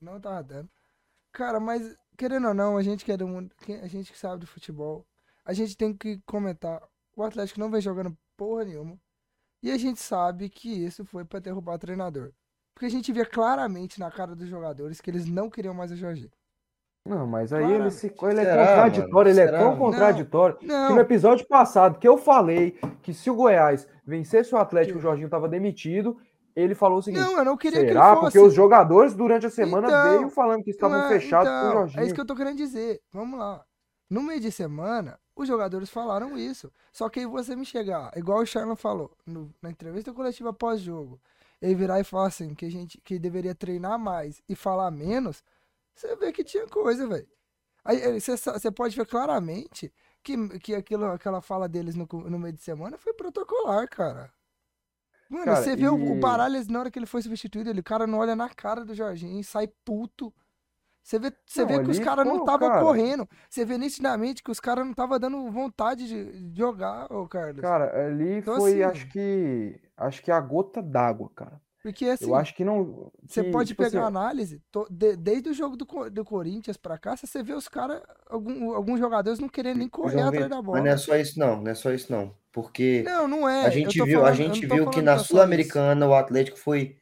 Não 0.00 0.20
tava 0.20 0.42
dando. 0.42 0.68
Cara, 1.32 1.60
mas, 1.60 1.96
querendo 2.16 2.48
ou 2.48 2.54
não, 2.54 2.76
a 2.76 2.82
gente 2.82 3.04
que 3.04 3.12
é 3.12 3.16
do 3.16 3.28
mundo. 3.28 3.54
A 3.82 3.86
gente 3.86 4.12
que 4.12 4.18
sabe 4.18 4.40
de 4.40 4.46
futebol. 4.46 5.06
A 5.44 5.52
gente 5.52 5.76
tem 5.76 5.94
que 5.96 6.20
comentar. 6.26 6.82
O 7.14 7.22
Atlético 7.22 7.60
não 7.60 7.70
vem 7.70 7.80
jogando 7.80 8.16
porra 8.36 8.64
nenhuma. 8.64 8.98
E 9.62 9.70
a 9.70 9.78
gente 9.78 10.00
sabe 10.00 10.48
que 10.48 10.68
isso 10.68 11.04
foi 11.04 11.24
pra 11.24 11.38
derrubar 11.38 11.74
o 11.74 11.78
treinador. 11.78 12.32
Porque 12.74 12.86
a 12.86 12.90
gente 12.90 13.12
via 13.12 13.24
claramente 13.24 13.98
na 13.98 14.10
cara 14.10 14.34
dos 14.34 14.48
jogadores 14.48 15.00
que 15.00 15.08
eles 15.10 15.26
não 15.26 15.48
queriam 15.48 15.72
mais 15.72 15.90
o 15.92 15.96
Jorge. 15.96 16.30
Não, 17.06 17.26
mas 17.26 17.52
aí 17.52 17.60
Claramente. 17.62 17.82
ele, 17.82 17.90
se, 17.92 18.06
ele 18.22 18.40
é 18.40 18.44
Será, 18.44 18.66
contraditório, 18.66 19.14
mano? 19.14 19.28
ele 19.30 19.40
é 19.40 19.44
Será? 19.46 19.58
tão 19.58 19.70
Não. 19.70 19.78
contraditório 19.78 20.56
que 20.56 20.66
no 20.66 20.72
Não, 20.72 20.98
episódio 21.00 21.46
passado 21.46 21.98
que 21.98 22.08
eu 22.08 22.18
falei 22.18 22.78
que 23.02 23.14
se 23.14 23.30
o 23.30 23.34
Goiás 23.34 23.86
vencesse 24.04 24.54
o 24.54 24.58
Atlético, 24.58 24.94
Que- 24.94 24.98
o 24.98 25.02
Jorginho 25.02 25.28
tava 25.28 25.48
demitido, 25.48 26.16
ele 26.54 26.74
falou 26.74 26.98
o 26.98 27.02
seguinte: 27.02 27.22
não, 27.22 27.38
eu 27.38 27.44
não 27.44 27.56
queria 27.56 27.80
que 27.80 27.88
será? 27.88 28.06
ele 28.12 28.14
fosse. 28.16 28.20
Porque 28.32 28.38
os 28.40 28.54
jogadores 28.54 29.14
durante 29.14 29.46
a 29.46 29.50
semana 29.50 29.86
Então, 29.88 30.18
veio 30.18 30.30
falando 30.30 30.62
que 30.64 30.70
estavam 30.70 30.98
Não 30.98 31.04
é- 31.06 31.08
fechados 31.08 31.48
com 31.48 31.54
o 31.54 31.58
então, 31.60 31.72
Jorginho. 31.72 32.00
É 32.00 32.04
isso 32.06 32.14
que 32.14 32.20
eu 32.20 32.26
tô 32.26 32.34
querendo 32.34 32.56
dizer. 32.56 33.00
Vamos 33.12 33.38
lá. 33.38 33.62
No 34.08 34.22
meio 34.22 34.40
de 34.40 34.50
semana, 34.52 35.18
os 35.34 35.48
jogadores 35.48 35.90
falaram 35.90 36.38
isso. 36.38 36.72
Só 36.92 37.08
que 37.08 37.20
aí 37.20 37.26
você 37.26 37.54
me 37.56 37.64
chegar, 37.64 38.10
igual 38.16 38.38
o 38.38 38.46
Charlan 38.46 38.76
falou, 38.76 39.10
no- 39.26 39.50
na 39.60 39.70
entrevista 39.70 40.12
coletiva 40.12 40.52
pós-jogo, 40.52 41.20
ele 41.60 41.74
virar 41.74 41.98
e 42.00 42.04
falar 42.04 42.28
assim, 42.28 42.54
que 42.54 42.66
a 42.66 42.70
gente 42.70 43.00
que 43.04 43.18
deveria 43.18 43.54
treinar 43.54 43.98
mais 43.98 44.40
e 44.48 44.54
falar 44.54 44.90
menos, 44.90 45.42
você 45.96 46.16
vê 46.16 46.32
que 46.32 46.44
tinha 46.44 46.66
coisa, 46.68 47.06
velho. 47.08 47.28
Aí 47.84 48.20
você, 48.20 48.36
você 48.36 48.70
pode 48.70 48.96
ver 48.96 49.06
claramente 49.06 49.92
que, 50.22 50.58
que 50.60 50.74
aquilo, 50.74 51.06
aquela 51.06 51.40
fala 51.40 51.68
deles 51.68 51.94
no, 51.96 52.06
no 52.06 52.38
meio 52.38 52.54
de 52.54 52.62
semana 52.62 52.98
foi 52.98 53.14
protocolar, 53.14 53.88
cara. 53.88 54.32
Mano, 55.28 55.44
Cara, 55.44 55.56
você 55.56 55.74
vê 55.76 55.88
o, 55.88 55.94
o 55.94 56.14
e- 56.14 56.20
Baralhas 56.20 56.68
na 56.68 56.80
hora 56.80 56.90
que 56.90 56.98
ele 56.98 57.06
foi 57.06 57.22
substituído, 57.22 57.70
ele, 57.70 57.80
o 57.80 57.84
cara 57.84 58.06
não 58.06 58.18
olha 58.18 58.36
na 58.36 58.48
cara 58.48 58.84
do 58.84 58.94
Jorginho 58.94 59.40
e 59.40 59.44
sai 59.44 59.66
puto. 59.84 60.32
Você 61.02 61.18
vê, 61.18 61.32
você 61.46 61.62
Não, 61.62 61.68
vê 61.68 61.80
que 61.80 61.90
os 61.90 61.98
caras 61.98 62.26
não 62.26 62.36
estavam 62.38 62.68
correndo. 62.80 63.28
Você 63.48 63.64
vê 63.64 63.78
nitidamente 63.78 64.42
que 64.42 64.50
os 64.50 64.60
caras 64.60 64.84
não 64.84 64.92
estavam 64.92 65.18
dando 65.18 65.50
vontade 65.50 66.06
de 66.08 66.50
de 66.50 66.58
jogar, 66.58 67.12
ô 67.12 67.28
Carlos. 67.28 67.62
Cara, 67.62 68.06
ali 68.06 68.38
Então, 68.38 68.54
foi, 68.56 68.82
assim- 68.82 68.82
acho 68.82 69.08
que, 69.08 69.80
acho 69.96 70.22
que 70.22 70.30
a 70.30 70.40
gota 70.40 70.82
d'água, 70.82 71.30
cara. 71.34 71.60
Porque 71.86 72.04
assim, 72.06 72.24
Eu 72.24 72.34
acho 72.34 72.52
que 72.52 72.64
não. 72.64 73.12
você 73.24 73.44
pode 73.44 73.68
tipo 73.68 73.84
pegar 73.84 74.00
a 74.00 74.02
assim, 74.08 74.16
análise, 74.16 74.60
to- 74.72 74.88
de- 74.90 75.14
desde 75.14 75.50
o 75.50 75.54
jogo 75.54 75.76
do, 75.76 75.86
do 76.10 76.24
Corinthians 76.24 76.76
pra 76.76 76.98
cá, 76.98 77.16
você 77.16 77.44
vê 77.44 77.52
os 77.52 77.68
caras, 77.68 78.02
algum- 78.28 78.72
alguns 78.74 78.98
jogadores 78.98 79.38
não 79.38 79.48
querendo 79.48 79.78
nem 79.78 79.88
correr 79.88 80.20
atrás 80.20 80.48
da 80.50 80.60
bola. 80.60 80.78
Mas 80.78 80.84
não 80.84 80.90
é 80.92 80.96
só 80.96 81.16
isso, 81.16 81.38
não. 81.38 81.62
Não 81.62 81.70
é 81.70 81.74
só 81.74 81.92
isso, 81.92 82.10
não. 82.10 82.34
Porque 82.52 83.04
Não, 83.06 83.28
não 83.28 83.48
é. 83.48 83.66
a 83.66 83.70
gente 83.70 84.02
viu, 84.02 84.18
a 84.18 84.22
falando- 84.24 84.28
eu 84.30 84.34
gente 84.54 84.66
não 84.66 84.76
viu 84.76 84.90
que 84.90 85.00
na 85.00 85.12
é. 85.12 85.18
Sul-Americana 85.18 86.08
o 86.08 86.14
Atlético 86.14 86.58
foi. 86.58 86.96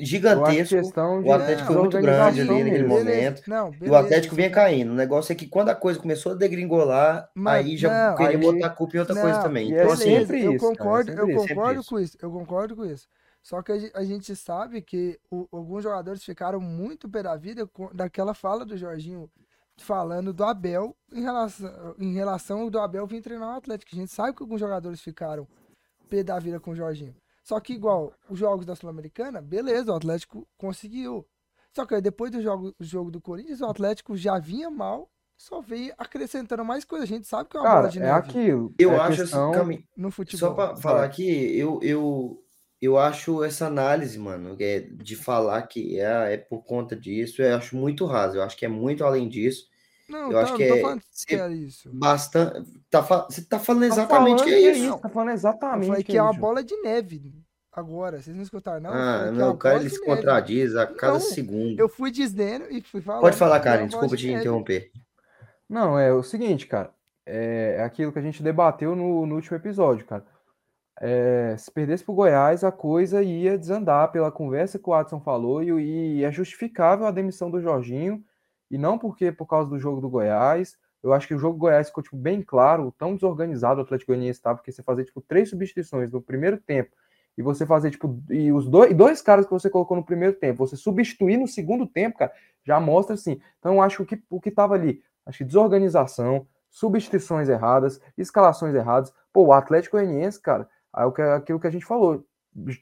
gigantesco. 0.00 0.76
questão 0.76 1.22
de 1.22 1.28
O 1.28 1.32
Atlético 1.32 1.66
foi 1.72 1.76
muito 1.82 2.00
grande 2.00 2.40
ali 2.42 2.50
naquele 2.50 2.70
mesmo. 2.70 2.88
momento. 2.88 3.42
Não, 3.48 3.66
E 3.66 3.70
o 3.70 3.78
beleza, 3.80 3.98
Atlético 3.98 4.34
vinha 4.36 4.50
caindo. 4.50 4.92
O 4.92 4.94
negócio 4.94 5.32
é 5.32 5.34
que 5.34 5.46
quando 5.48 5.70
a 5.70 5.74
coisa 5.74 5.98
começou 5.98 6.32
a 6.32 6.34
degringolar, 6.36 7.28
Mano, 7.34 7.56
aí 7.56 7.76
já 7.76 8.10
não, 8.10 8.16
queria 8.16 8.36
aí- 8.38 8.44
botar 8.52 8.66
a 8.66 8.70
culpa 8.70 8.96
em 8.96 9.00
outra 9.00 9.14
coisa 9.14 9.36
Não, 9.38 9.42
também. 9.42 9.68
e 9.70 9.72
Então, 9.72 9.90
é 9.90 9.92
assim, 9.92 10.04
Beleza, 10.04 10.20
sempre 10.20 10.44
eu 10.44 10.52
isso, 10.52 10.60
cara, 10.60 10.72
é 10.72 10.76
concordo, 10.76 11.10
sempre 11.12 11.22
eu 11.34 11.36
concordo 11.48 11.80
isso. 11.80 11.90
com 11.90 11.98
isso, 11.98 12.18
eu 12.22 12.30
concordo 12.30 12.76
com 12.76 12.84
isso. 12.84 13.08
Só 13.42 13.60
que 13.62 13.72
a 13.72 13.78
gen- 13.78 13.90
a 13.94 14.04
gente, 14.04 14.36
sabe 14.36 14.80
que 14.80 15.18
o- 15.30 15.48
alguns 15.50 15.82
jogadores 15.82 16.22
ficaram 16.24 16.60
muito 16.60 17.08
pé 17.08 17.22
da 17.22 17.36
vida 17.36 17.66
com, 17.66 17.90
daquela 17.92 18.34
fala 18.34 18.64
do 18.64 18.76
Jorginho 18.76 19.28
falando 19.78 20.32
do 20.32 20.44
Abel 20.44 20.94
em 21.12 21.22
relação, 21.22 21.94
em 21.98 22.12
relação 22.14 22.60
ao 22.62 22.70
do 22.70 22.78
Abel 22.78 23.06
vir 23.06 23.22
treinar 23.22 23.54
o 23.54 23.58
Atlético. 23.58 23.90
A 23.94 23.98
gente 23.98 24.12
sabe 24.12 24.36
que 24.36 24.42
alguns 24.42 24.60
jogadores 24.60 25.00
ficaram 25.00 25.46
pé 26.08 26.22
da 26.22 26.38
vida 26.38 26.60
com 26.60 26.70
o 26.70 26.76
Jorginho. 26.76 27.16
Só 27.42 27.58
que 27.58 27.72
igual 27.72 28.12
os 28.30 28.38
jogos 28.38 28.64
da 28.64 28.76
Sul-Americana, 28.76 29.40
beleza, 29.42 29.92
o 29.92 29.96
Atlético 29.96 30.46
conseguiu. 30.56 31.26
Só 31.74 31.84
que 31.86 31.94
aí 31.94 32.02
depois 32.02 32.30
do 32.30 32.40
jogo, 32.40 32.72
jogo 32.78 33.10
do 33.10 33.20
Corinthians, 33.20 33.60
o 33.60 33.66
Atlético 33.66 34.16
já 34.16 34.38
vinha 34.38 34.70
mal, 34.70 35.10
só 35.36 35.60
veio 35.60 35.92
acrescentando 35.98 36.64
mais 36.64 36.84
coisa. 36.84 37.02
A 37.04 37.08
gente 37.08 37.26
sabe 37.26 37.48
que 37.48 37.56
é 37.56 37.60
uma 37.60 37.68
bola 37.68 37.80
Cara, 37.80 37.90
de 37.92 37.98
é 37.98 38.02
neve 38.02 38.18
aquilo. 38.28 38.74
eu 38.78 38.92
é 38.92 38.96
acho 39.00 39.22
assim, 39.22 39.84
no 39.96 40.10
futebol. 40.12 40.50
só 40.50 40.54
pra 40.54 40.76
falar 40.76 41.02
aqui, 41.04 41.56
eu, 41.58 41.80
eu, 41.82 42.41
eu 42.82 42.98
acho 42.98 43.44
essa 43.44 43.66
análise, 43.66 44.18
mano, 44.18 44.56
é 44.60 44.80
de 44.80 45.14
falar 45.16 45.62
que 45.62 46.00
é, 46.00 46.34
é 46.34 46.36
por 46.36 46.64
conta 46.64 46.96
disso, 46.96 47.40
eu 47.40 47.56
acho 47.56 47.76
muito 47.76 48.04
raso. 48.06 48.36
Eu 48.38 48.42
acho 48.42 48.56
que 48.56 48.64
é 48.64 48.68
muito 48.68 49.04
além 49.04 49.28
disso. 49.28 49.70
Não, 50.08 50.30
Eu 50.32 50.38
acho 50.38 50.52
tá, 50.52 50.56
que 50.56 50.64
não 50.66 50.74
tô 50.74 50.76
é 50.76 50.80
falando 50.82 51.02
que 51.26 51.34
era 51.34 51.52
isso. 51.54 51.90
Bastante. 51.94 52.82
Tá, 52.90 53.00
você 53.00 53.42
tá 53.42 53.58
falando 53.58 53.82
Tá 53.82 53.86
exatamente 53.86 54.42
falando 54.42 54.44
que 54.44 54.50
é 54.54 54.72
isso. 54.72 54.98
Tá 54.98 55.08
falando 55.08 55.28
Eu 55.28 55.34
exatamente 55.34 55.86
falei 55.86 56.04
que 56.04 56.12
que 56.12 56.16
é 56.16 56.20
é 56.20 56.22
uma 56.22 56.32
isso. 56.32 56.40
bola 56.40 56.62
de 56.64 56.76
neve 56.82 57.32
agora. 57.72 58.20
Vocês 58.20 58.34
não 58.36 58.42
escutaram, 58.42 58.80
não? 58.80 58.92
Ah, 58.92 59.24
é 59.28 59.30
não, 59.30 59.52
o 59.52 59.56
cara 59.56 59.78
ele 59.78 59.88
se 59.88 60.00
neve. 60.00 60.16
contradiz 60.16 60.76
a 60.76 60.86
cada 60.86 61.14
Não, 61.14 61.20
segundo. 61.20 61.78
Eu 61.78 61.88
fui 61.88 62.10
dizendo 62.10 62.66
e 62.70 62.82
fui 62.82 63.00
falando. 63.00 63.22
Pode 63.22 63.36
falar, 63.36 63.60
que 63.60 63.68
é 63.68 63.72
Karen, 63.72 63.86
desculpa 63.86 64.16
de 64.16 64.26
te 64.26 64.26
neve. 64.28 64.40
interromper. 64.40 64.90
Não, 65.68 65.98
é 65.98 66.12
o 66.12 66.22
seguinte, 66.22 66.66
cara. 66.66 66.92
É 67.24 67.76
é 67.78 67.82
aquilo 67.84 68.12
que 68.12 68.18
a 68.18 68.22
gente 68.22 68.42
debateu 68.42 68.94
no, 68.96 69.24
no 69.26 69.36
último 69.36 69.56
episódio, 69.56 70.04
cara. 70.04 70.24
É, 71.04 71.56
se 71.58 71.68
perdesse 71.68 72.04
pro 72.04 72.14
Goiás, 72.14 72.62
a 72.62 72.70
coisa 72.70 73.24
ia 73.24 73.58
desandar 73.58 74.12
pela 74.12 74.30
conversa 74.30 74.78
que 74.78 74.88
o 74.88 74.92
Watson 74.92 75.18
falou 75.18 75.60
e, 75.60 76.18
e 76.18 76.24
é 76.24 76.30
justificável 76.30 77.06
a 77.06 77.10
demissão 77.10 77.50
do 77.50 77.60
Jorginho. 77.60 78.24
E 78.70 78.78
não 78.78 78.96
porque 78.96 79.32
por 79.32 79.46
causa 79.46 79.68
do 79.68 79.80
jogo 79.80 80.00
do 80.00 80.08
Goiás. 80.08 80.78
Eu 81.02 81.12
acho 81.12 81.26
que 81.26 81.34
o 81.34 81.38
jogo 81.38 81.56
do 81.56 81.60
Goiás 81.60 81.88
ficou 81.88 82.04
tipo, 82.04 82.16
bem 82.16 82.40
claro, 82.40 82.86
o 82.86 82.92
tão 82.92 83.16
desorganizado 83.16 83.80
o 83.80 83.82
Atlético 83.82 84.12
Goianiense 84.12 84.38
estava, 84.38 84.58
porque 84.58 84.70
você 84.70 84.80
fazer 84.84 85.04
tipo 85.04 85.20
três 85.20 85.50
substituições 85.50 86.12
no 86.12 86.22
primeiro 86.22 86.56
tempo 86.56 86.94
e 87.36 87.42
você 87.42 87.66
fazer 87.66 87.90
tipo 87.90 88.22
e 88.30 88.52
os 88.52 88.68
dois, 88.68 88.94
dois 88.94 89.20
caras 89.20 89.44
que 89.44 89.50
você 89.50 89.68
colocou 89.68 89.96
no 89.96 90.04
primeiro 90.04 90.36
tempo, 90.36 90.64
você 90.64 90.76
substituir 90.76 91.36
no 91.36 91.48
segundo 91.48 91.84
tempo, 91.84 92.18
cara, 92.18 92.32
já 92.64 92.78
mostra 92.78 93.14
assim. 93.14 93.40
Então 93.58 93.74
eu 93.74 93.82
acho 93.82 94.04
que 94.04 94.14
o 94.14 94.18
que 94.18 94.24
o 94.30 94.40
que 94.40 94.50
tava 94.52 94.74
ali, 94.74 95.02
acho 95.26 95.38
que 95.38 95.44
desorganização, 95.44 96.46
substituições 96.70 97.48
erradas, 97.48 98.00
escalações 98.16 98.74
erradas. 98.74 99.12
Pô, 99.32 99.46
o 99.46 99.52
Atlético 99.52 99.96
Goianiense, 99.96 100.40
cara, 100.40 100.62
o 100.64 100.66
aquilo 100.92 101.60
que 101.60 101.66
a 101.66 101.70
gente 101.70 101.84
falou, 101.84 102.24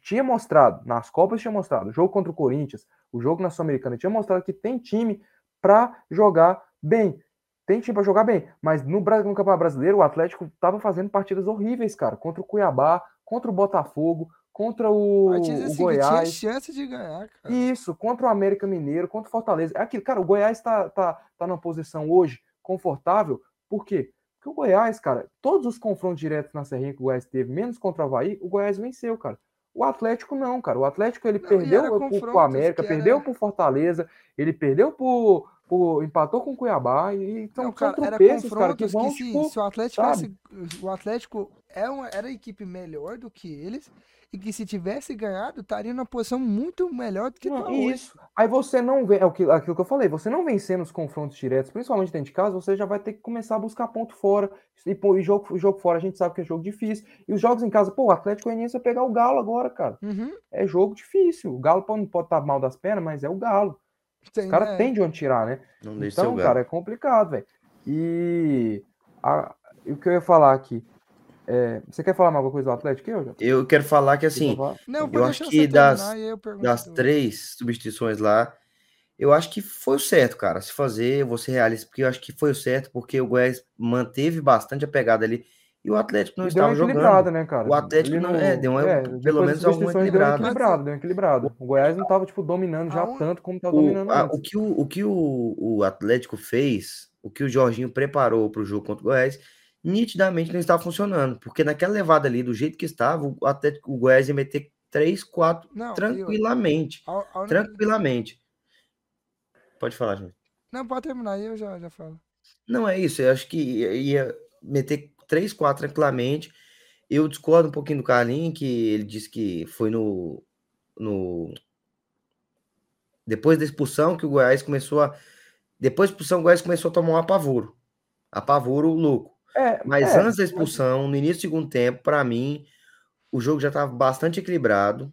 tinha 0.02 0.22
mostrado, 0.22 0.84
nas 0.86 1.10
Copas 1.10 1.40
tinha 1.40 1.52
mostrado, 1.52 1.90
o 1.90 1.92
jogo 1.92 2.12
contra 2.12 2.30
o 2.30 2.34
Corinthians, 2.34 2.86
o 3.12 3.20
jogo 3.20 3.42
na 3.42 3.50
Sul-Americana 3.50 3.96
tinha 3.96 4.10
mostrado 4.10 4.42
que 4.42 4.52
tem 4.52 4.78
time 4.78 5.22
para 5.60 5.96
jogar 6.10 6.62
bem. 6.82 7.22
Tem 7.66 7.80
time 7.80 7.94
para 7.94 8.02
jogar 8.02 8.24
bem, 8.24 8.48
mas 8.60 8.84
no, 8.84 8.98
no 8.98 9.04
Campeonato 9.04 9.58
Brasileiro 9.58 9.98
o 9.98 10.02
Atlético 10.02 10.50
tava 10.58 10.80
fazendo 10.80 11.08
partidas 11.08 11.46
horríveis, 11.46 11.94
cara, 11.94 12.16
contra 12.16 12.40
o 12.40 12.44
Cuiabá, 12.44 13.00
contra 13.24 13.48
o 13.48 13.54
Botafogo, 13.54 14.28
contra 14.52 14.90
o, 14.90 15.30
o 15.30 15.34
que 15.34 15.42
tinha 15.42 15.76
Goiás. 15.76 16.32
chance 16.32 16.72
de 16.72 16.86
ganhar, 16.86 17.28
cara. 17.28 17.54
Isso, 17.54 17.94
contra 17.94 18.26
o 18.26 18.28
América 18.28 18.66
Mineiro, 18.66 19.06
contra 19.06 19.28
o 19.28 19.30
Fortaleza. 19.30 19.72
É 19.76 19.82
aquilo, 19.82 20.02
cara, 20.02 20.20
o 20.20 20.24
Goiás 20.24 20.60
tá, 20.60 20.88
tá, 20.90 21.20
tá 21.38 21.46
numa 21.46 21.60
posição 21.60 22.10
hoje 22.10 22.40
confortável, 22.60 23.40
por 23.68 23.84
quê? 23.84 24.10
Porque 24.40 24.48
o 24.48 24.54
Goiás, 24.54 24.98
cara, 24.98 25.26
todos 25.42 25.66
os 25.66 25.78
confrontos 25.78 26.18
diretos 26.18 26.54
na 26.54 26.64
Serrinha 26.64 26.94
que 26.94 27.00
o 27.00 27.04
Goiás 27.04 27.26
teve, 27.26 27.52
menos 27.52 27.76
contra 27.76 28.02
o 28.02 28.06
Havaí, 28.06 28.38
o 28.40 28.48
Goiás 28.48 28.78
venceu, 28.78 29.18
cara. 29.18 29.38
O 29.74 29.84
Atlético 29.84 30.34
não, 30.34 30.62
cara. 30.62 30.78
O 30.78 30.84
Atlético 30.86 31.28
ele 31.28 31.38
Não, 31.38 31.46
perdeu 31.48 31.80
era 31.84 31.90
pro, 31.90 32.38
América, 32.38 32.82
que 32.82 32.88
perdeu 32.88 33.16
era- 33.16 33.22
pro 33.24 33.34
Fortaleza, 33.34 34.08
ele 34.38 34.52
perdeu 34.54 34.90
pro, 34.92 35.46
pro- 35.70 36.02
empatou 36.02 36.42
com 36.42 36.52
o 36.52 36.56
Cuiabá 36.56 37.14
e 37.14 37.42
então 37.44 37.64
Não, 37.64 37.72
cara, 37.72 37.94
era 37.98 38.16
tropeços, 38.16 38.50
cara, 38.52 38.74
que 38.74 38.84
confrontos 38.84 38.92
vão, 38.92 39.08
que, 39.10 39.16
sim, 39.16 39.26
tipo, 39.32 39.44
se 39.48 39.58
o 39.58 39.62
Atlético 39.62 40.02
tivesse, 40.02 40.34
o 40.82 40.88
Atlético 40.90 41.50
é 41.68 41.88
uma, 41.88 42.08
era 42.08 42.26
a 42.26 42.32
equipe 42.32 42.66
melhor 42.66 43.16
do 43.16 43.30
que 43.30 43.52
eles 43.52 43.90
e 44.32 44.38
que 44.38 44.52
se 44.52 44.64
tivesse 44.64 45.12
ganhado 45.14 45.60
estaria 45.60 45.92
numa 45.92 46.06
posição 46.06 46.38
muito 46.38 46.92
melhor 46.94 47.32
do 47.32 47.40
que 47.40 47.50
Não, 47.50 47.62
tá 47.62 47.68
hoje. 47.68 47.94
isso. 47.94 48.18
Aí 48.36 48.46
você 48.46 48.80
não 48.80 49.04
vê, 49.04 49.16
é 49.18 49.24
aquilo, 49.24 49.50
aquilo 49.50 49.74
que 49.74 49.80
eu 49.80 49.84
falei, 49.84 50.08
você 50.08 50.30
não 50.30 50.44
vencendo 50.44 50.82
os 50.82 50.92
confrontos 50.92 51.36
diretos, 51.36 51.70
principalmente 51.72 52.12
dentro 52.12 52.26
de 52.26 52.32
casa, 52.32 52.54
você 52.54 52.76
já 52.76 52.84
vai 52.86 53.00
ter 53.00 53.14
que 53.14 53.20
começar 53.20 53.56
a 53.56 53.58
buscar 53.58 53.88
ponto 53.88 54.14
fora. 54.14 54.48
E, 54.86 54.94
pô, 54.94 55.16
e 55.18 55.22
jogo, 55.22 55.58
jogo 55.58 55.78
fora 55.80 55.98
a 55.98 56.00
gente 56.00 56.16
sabe 56.16 56.34
que 56.34 56.40
é 56.40 56.44
jogo 56.44 56.62
difícil. 56.62 57.04
E 57.26 57.34
os 57.34 57.40
jogos 57.40 57.62
em 57.64 57.68
casa, 57.70 57.90
pô, 57.90 58.04
o 58.04 58.10
Atlético 58.12 58.48
Goianiense 58.48 58.72
vai 58.74 58.82
pegar 58.82 59.02
o 59.02 59.10
Galo 59.12 59.38
agora, 59.40 59.68
cara. 59.68 59.98
Uhum. 60.00 60.30
É 60.52 60.64
jogo 60.66 60.94
difícil. 60.94 61.52
O 61.54 61.58
Galo 61.58 61.82
pô, 61.82 61.96
não 61.96 62.06
pode 62.06 62.26
estar 62.26 62.40
mal 62.40 62.60
das 62.60 62.76
pernas, 62.76 63.02
mas 63.04 63.24
é 63.24 63.28
o 63.28 63.34
Galo. 63.34 63.78
Tem, 64.32 64.44
Os 64.44 64.50
caras 64.50 64.68
né? 64.68 64.76
têm 64.76 64.92
de 64.92 65.00
onde 65.00 65.18
tirar, 65.18 65.46
né? 65.46 65.60
Não 65.82 66.04
Então, 66.04 66.36
cara, 66.36 66.60
é 66.60 66.64
complicado, 66.64 67.30
velho. 67.30 67.46
E, 67.86 68.82
a- 69.22 69.54
o 69.86 69.96
que 69.96 70.08
eu 70.08 70.12
ia 70.12 70.20
falar 70.20 70.52
aqui. 70.54 70.84
é, 71.46 71.80
você 71.90 72.04
quer 72.04 72.14
falar 72.14 72.30
mais 72.30 72.44
alguma 72.44 72.52
coisa 72.52 72.66
do 72.70 72.72
Atlético? 72.72 73.10
Eu, 73.10 73.24
já? 73.24 73.32
Eu 73.40 73.66
quero 73.66 73.82
falar 73.82 74.18
que 74.18 74.26
assim, 74.26 74.56
Não, 74.86 75.10
Eu 75.12 75.24
acho 75.24 75.42
que 75.44 75.56
você 75.56 75.66
das- 75.66 76.00
das 76.62 76.84
três 76.94 77.54
substituições 77.56 78.18
lá, 78.18 78.54
eu 79.18 79.32
acho 79.32 79.50
que 79.50 79.60
foi 79.62 79.96
o 79.96 80.00
certo, 80.00 80.36
cara. 80.36 80.60
Se 80.60 80.72
fazer, 80.72 81.20
eu 81.22 81.26
vou 81.26 81.38
ser 81.38 81.52
realista, 81.52 81.86
porque 81.86 82.02
eu 82.02 82.08
acho 82.08 82.20
que 82.20 82.32
foi 82.32 82.50
o 82.52 82.54
certo, 82.54 82.90
porque 82.92 83.20
o 83.20 83.26
Goiás 83.26 83.62
manteve 83.78 84.40
bastante 84.40 84.84
a 84.84 84.88
pegada 84.88 85.24
ali 85.24 85.44
e 85.84 85.90
o 85.90 85.96
Atlético 85.96 86.38
não 86.40 86.46
E 86.46 86.52
deu 86.52 86.62
estava 86.64 86.72
equilibrada, 86.74 87.16
jogando. 87.18 87.32
né, 87.34 87.46
cara? 87.46 87.68
O 87.68 87.74
Atlético 87.74 88.16
Ali 88.16 88.22
não- 88.26 88.34
é, 88.36 88.56
deu 88.56 88.70
uma- 88.72 88.82
pelo 88.82 89.02
depois 89.02 89.22
das 89.22 89.34
menos 89.34 89.34
alguma 89.36 89.52
substituições 89.62 89.92
deu 89.94 90.00
equilibrada. 90.02 90.34
equilibrada, 90.42 90.82
deu 90.84 90.92
uma 90.92 90.96
equilibrada. 90.98 91.54
O 91.58 91.66
Goiás 91.66 91.96
não 91.96 92.06
tava, 92.06 92.26
tipo, 92.26 92.42
dominando 92.42 92.92
já 92.92 93.00
Aonde- 93.00 93.18
tanto 93.18 93.42
como 93.42 93.58
tava 93.60 93.76
O, 93.76 93.80
dominando 93.80 94.10
a- 94.10 94.22
antes. 94.24 94.38
o 94.38 94.42
que, 94.42 94.56
o, 94.58 94.80
o, 94.80 94.86
que 94.86 95.04
o, 95.04 95.54
o 95.58 95.82
Atlético 95.82 96.36
fez, 96.36 97.10
o 97.22 97.30
que 97.30 97.42
o 97.44 97.48
Jorginho 97.48 97.90
preparou 97.90 98.50
para 98.50 98.60
o 98.62 98.64
jogo 98.64 98.86
contra 98.86 99.02
o 99.02 99.08
Goiás, 99.08 99.38
nitidamente 99.82 100.52
não 100.52 100.60
estava 100.60 100.82
funcionando, 100.82 101.38
porque 101.40 101.64
naquela 101.64 101.94
levada 101.94 102.28
ali, 102.28 102.42
do 102.42 102.52
jeito 102.52 102.76
que 102.76 102.84
estava, 102.84 103.24
o 103.40 103.46
Atlético, 103.46 103.92
o 103.92 103.96
Goiás 103.98 104.28
ia 104.28 104.34
meter 104.34 104.70
3, 104.90 105.24
4 105.24 105.70
Não, 105.74 105.88
eu- 105.88 105.94
tranquilamente. 105.94 107.02
a- 107.06 107.12
a 107.12 107.40
única- 107.40 107.46
Tranquilamente. 107.46 108.38
Pode 109.78 109.96
falar, 109.96 110.16
gente. 110.16 110.34
Não, 110.70 110.86
pode 110.86 111.02
terminar 111.08 111.32
aí, 111.32 111.46
eu 111.46 111.56
já, 111.56 111.78
já 111.78 111.88
falo. 111.88 112.20
Não 112.68 112.86
é 112.88 112.98
isso, 112.98 113.22
eu 113.22 113.32
acho 113.32 113.48
que 113.48 113.56
ia 113.58 114.34
meter 114.62 115.10
3, 115.30 115.52
4 115.52 115.86
tranquilamente. 115.86 116.52
Eu 117.08 117.28
discordo 117.28 117.68
um 117.68 117.72
pouquinho 117.72 118.00
do 118.00 118.04
Carlinhos, 118.04 118.58
que 118.58 118.88
ele 118.88 119.04
disse 119.04 119.30
que 119.30 119.64
foi 119.66 119.88
no, 119.88 120.42
no. 120.98 121.54
Depois 123.26 123.56
da 123.56 123.64
expulsão 123.64 124.16
que 124.16 124.26
o 124.26 124.30
Goiás 124.30 124.60
começou 124.60 125.00
a. 125.00 125.14
Depois 125.78 126.10
da 126.10 126.14
expulsão, 126.14 126.40
o 126.40 126.42
Goiás 126.42 126.60
começou 126.60 126.90
a 126.90 126.94
tomar 126.94 127.12
um 127.12 127.16
apavoro. 127.16 127.76
Apavoro 128.30 128.90
louco. 128.90 129.36
É, 129.56 129.80
Mas 129.84 130.14
é, 130.14 130.20
antes 130.20 130.36
da 130.36 130.44
expulsão, 130.44 131.08
no 131.08 131.16
início 131.16 131.36
do 131.36 131.40
segundo 131.40 131.68
tempo, 131.68 132.02
para 132.02 132.22
mim, 132.22 132.64
o 133.32 133.40
jogo 133.40 133.60
já 133.60 133.68
estava 133.68 133.90
bastante 133.92 134.40
equilibrado. 134.40 135.12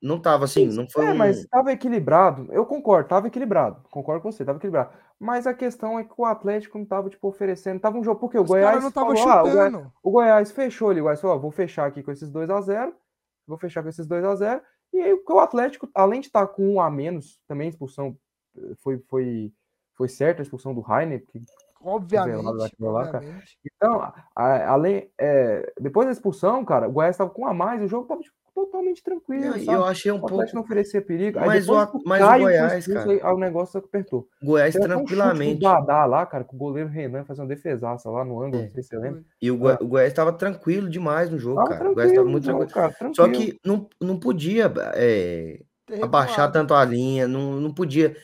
Não 0.00 0.16
estava 0.16 0.44
assim, 0.44 0.66
não 0.66 0.88
foi 0.88 1.06
é, 1.06 1.12
um. 1.12 1.16
mas 1.16 1.44
tava 1.46 1.72
equilibrado. 1.72 2.46
Eu 2.52 2.66
concordo, 2.66 3.08
tava 3.08 3.26
equilibrado. 3.26 3.82
Concordo 3.90 4.22
com 4.22 4.30
você, 4.30 4.44
tava 4.44 4.58
equilibrado. 4.58 4.92
Mas 5.22 5.46
a 5.46 5.54
questão 5.54 5.96
é 5.96 6.02
que 6.02 6.14
o 6.16 6.24
Atlético 6.24 6.76
não 6.76 6.84
tava, 6.84 7.08
tipo, 7.08 7.28
oferecendo. 7.28 7.78
Tava 7.78 7.96
um 7.96 8.02
jogo. 8.02 8.18
Porque 8.18 8.36
o 8.36 8.42
Os 8.42 8.48
Goiás. 8.48 8.82
não 8.82 8.88
estavam 8.88 9.16
falou, 9.16 9.32
ah, 9.32 9.42
o 9.44 9.50
Goiás-. 9.50 9.86
O 10.02 10.10
Goiás 10.10 10.50
fechou 10.50 10.90
ali, 10.90 11.00
o 11.00 11.04
Goiás 11.04 11.20
falou, 11.20 11.36
ó, 11.36 11.38
vou 11.38 11.52
fechar 11.52 11.86
aqui 11.86 12.02
com 12.02 12.10
esses 12.10 12.28
2 12.28 12.50
a 12.50 12.60
0 12.60 12.92
vou 13.46 13.56
fechar 13.56 13.84
com 13.84 13.88
esses 13.88 14.04
2 14.04 14.24
a 14.24 14.34
0 14.34 14.62
e 14.92 15.00
aí 15.00 15.22
o 15.28 15.38
Atlético, 15.38 15.88
além 15.94 16.20
de 16.20 16.26
estar 16.26 16.46
com 16.48 16.74
um 16.74 16.80
a 16.80 16.90
menos, 16.90 17.40
também 17.46 17.66
a 17.66 17.70
expulsão 17.70 18.16
eh, 18.56 18.74
foi, 18.78 18.98
foi, 19.08 19.52
foi 19.94 20.08
certa, 20.08 20.42
a 20.42 20.44
expulsão 20.44 20.74
do 20.74 20.80
Rainer, 20.80 21.24
que 21.24 21.40
Obviamente. 21.80 22.42
lá, 22.44 22.50
obviamente. 22.50 23.58
então, 23.64 24.12
além, 24.34 25.10
é, 25.18 25.72
depois 25.80 26.06
da 26.06 26.12
expulsão, 26.12 26.64
cara, 26.64 26.88
o 26.88 26.92
Goiás 26.92 27.14
estava 27.14 27.30
com 27.30 27.42
um 27.42 27.46
a 27.46 27.54
mais, 27.54 27.82
o 27.82 27.88
jogo 27.88 28.06
tava 28.06 28.20
tipo, 28.20 28.36
totalmente 28.54 29.02
tranquilo, 29.02 29.44
Eu, 29.46 29.52
sabe? 29.52 29.66
eu 29.66 29.84
achei 29.84 30.12
um 30.12 30.16
O 30.16 30.20
pouco. 30.26 30.44
Não 30.54 30.62
oferecia 30.62 31.00
perigo. 31.02 31.38
Aí 31.38 31.46
Mas 31.46 31.68
o 31.68 31.72
o 31.72 32.02
mas 32.04 32.22
o 32.22 32.26
Caio 32.26 32.42
foi 32.44 32.52
Goiás, 32.52 32.86
cara, 32.86 33.10
aí, 33.10 33.20
aí 33.22 33.32
o 33.32 33.38
negócio 33.38 33.78
apertou. 33.78 34.28
Goiás 34.42 34.72
Teve 34.74 34.84
até 34.84 34.94
um 34.94 34.98
tranquilamente. 34.98 35.60
Dadá 35.60 36.04
lá, 36.06 36.26
cara, 36.26 36.44
com 36.44 36.56
o 36.56 36.58
goleiro 36.58 36.88
Renan 36.88 37.24
fazendo 37.24 37.48
defesaça 37.48 38.10
lá 38.10 38.24
no 38.24 38.42
ângulo, 38.42 38.62
É. 38.62 38.66
não 38.66 38.72
sei 38.72 38.82
se 38.82 38.88
você 38.90 38.98
lembra. 38.98 39.22
E 39.40 39.50
o, 39.50 39.56
Goi- 39.56 39.78
o 39.80 39.86
Goiás 39.86 40.10
estava 40.12 40.32
tranquilo 40.32 40.88
demais 40.88 41.30
no 41.30 41.38
jogo, 41.38 41.56
Tava 41.64 41.68
cara. 41.70 41.90
O 41.90 41.94
Goiás 41.94 42.10
estava 42.10 42.28
tranquilo, 42.28 42.30
muito 42.30 42.44
tranquilo. 42.68 42.70
cara, 42.98 43.14
Só 43.14 43.24
tranquilo. 43.24 43.52
que 43.52 43.60
não, 43.64 43.88
não 44.00 44.18
podia 44.18 44.72
é, 44.94 45.60
abaixar 46.02 46.50
tanto 46.52 46.74
a 46.74 46.84
linha, 46.84 47.26
não, 47.26 47.60
não 47.60 47.72
podia 47.72 48.14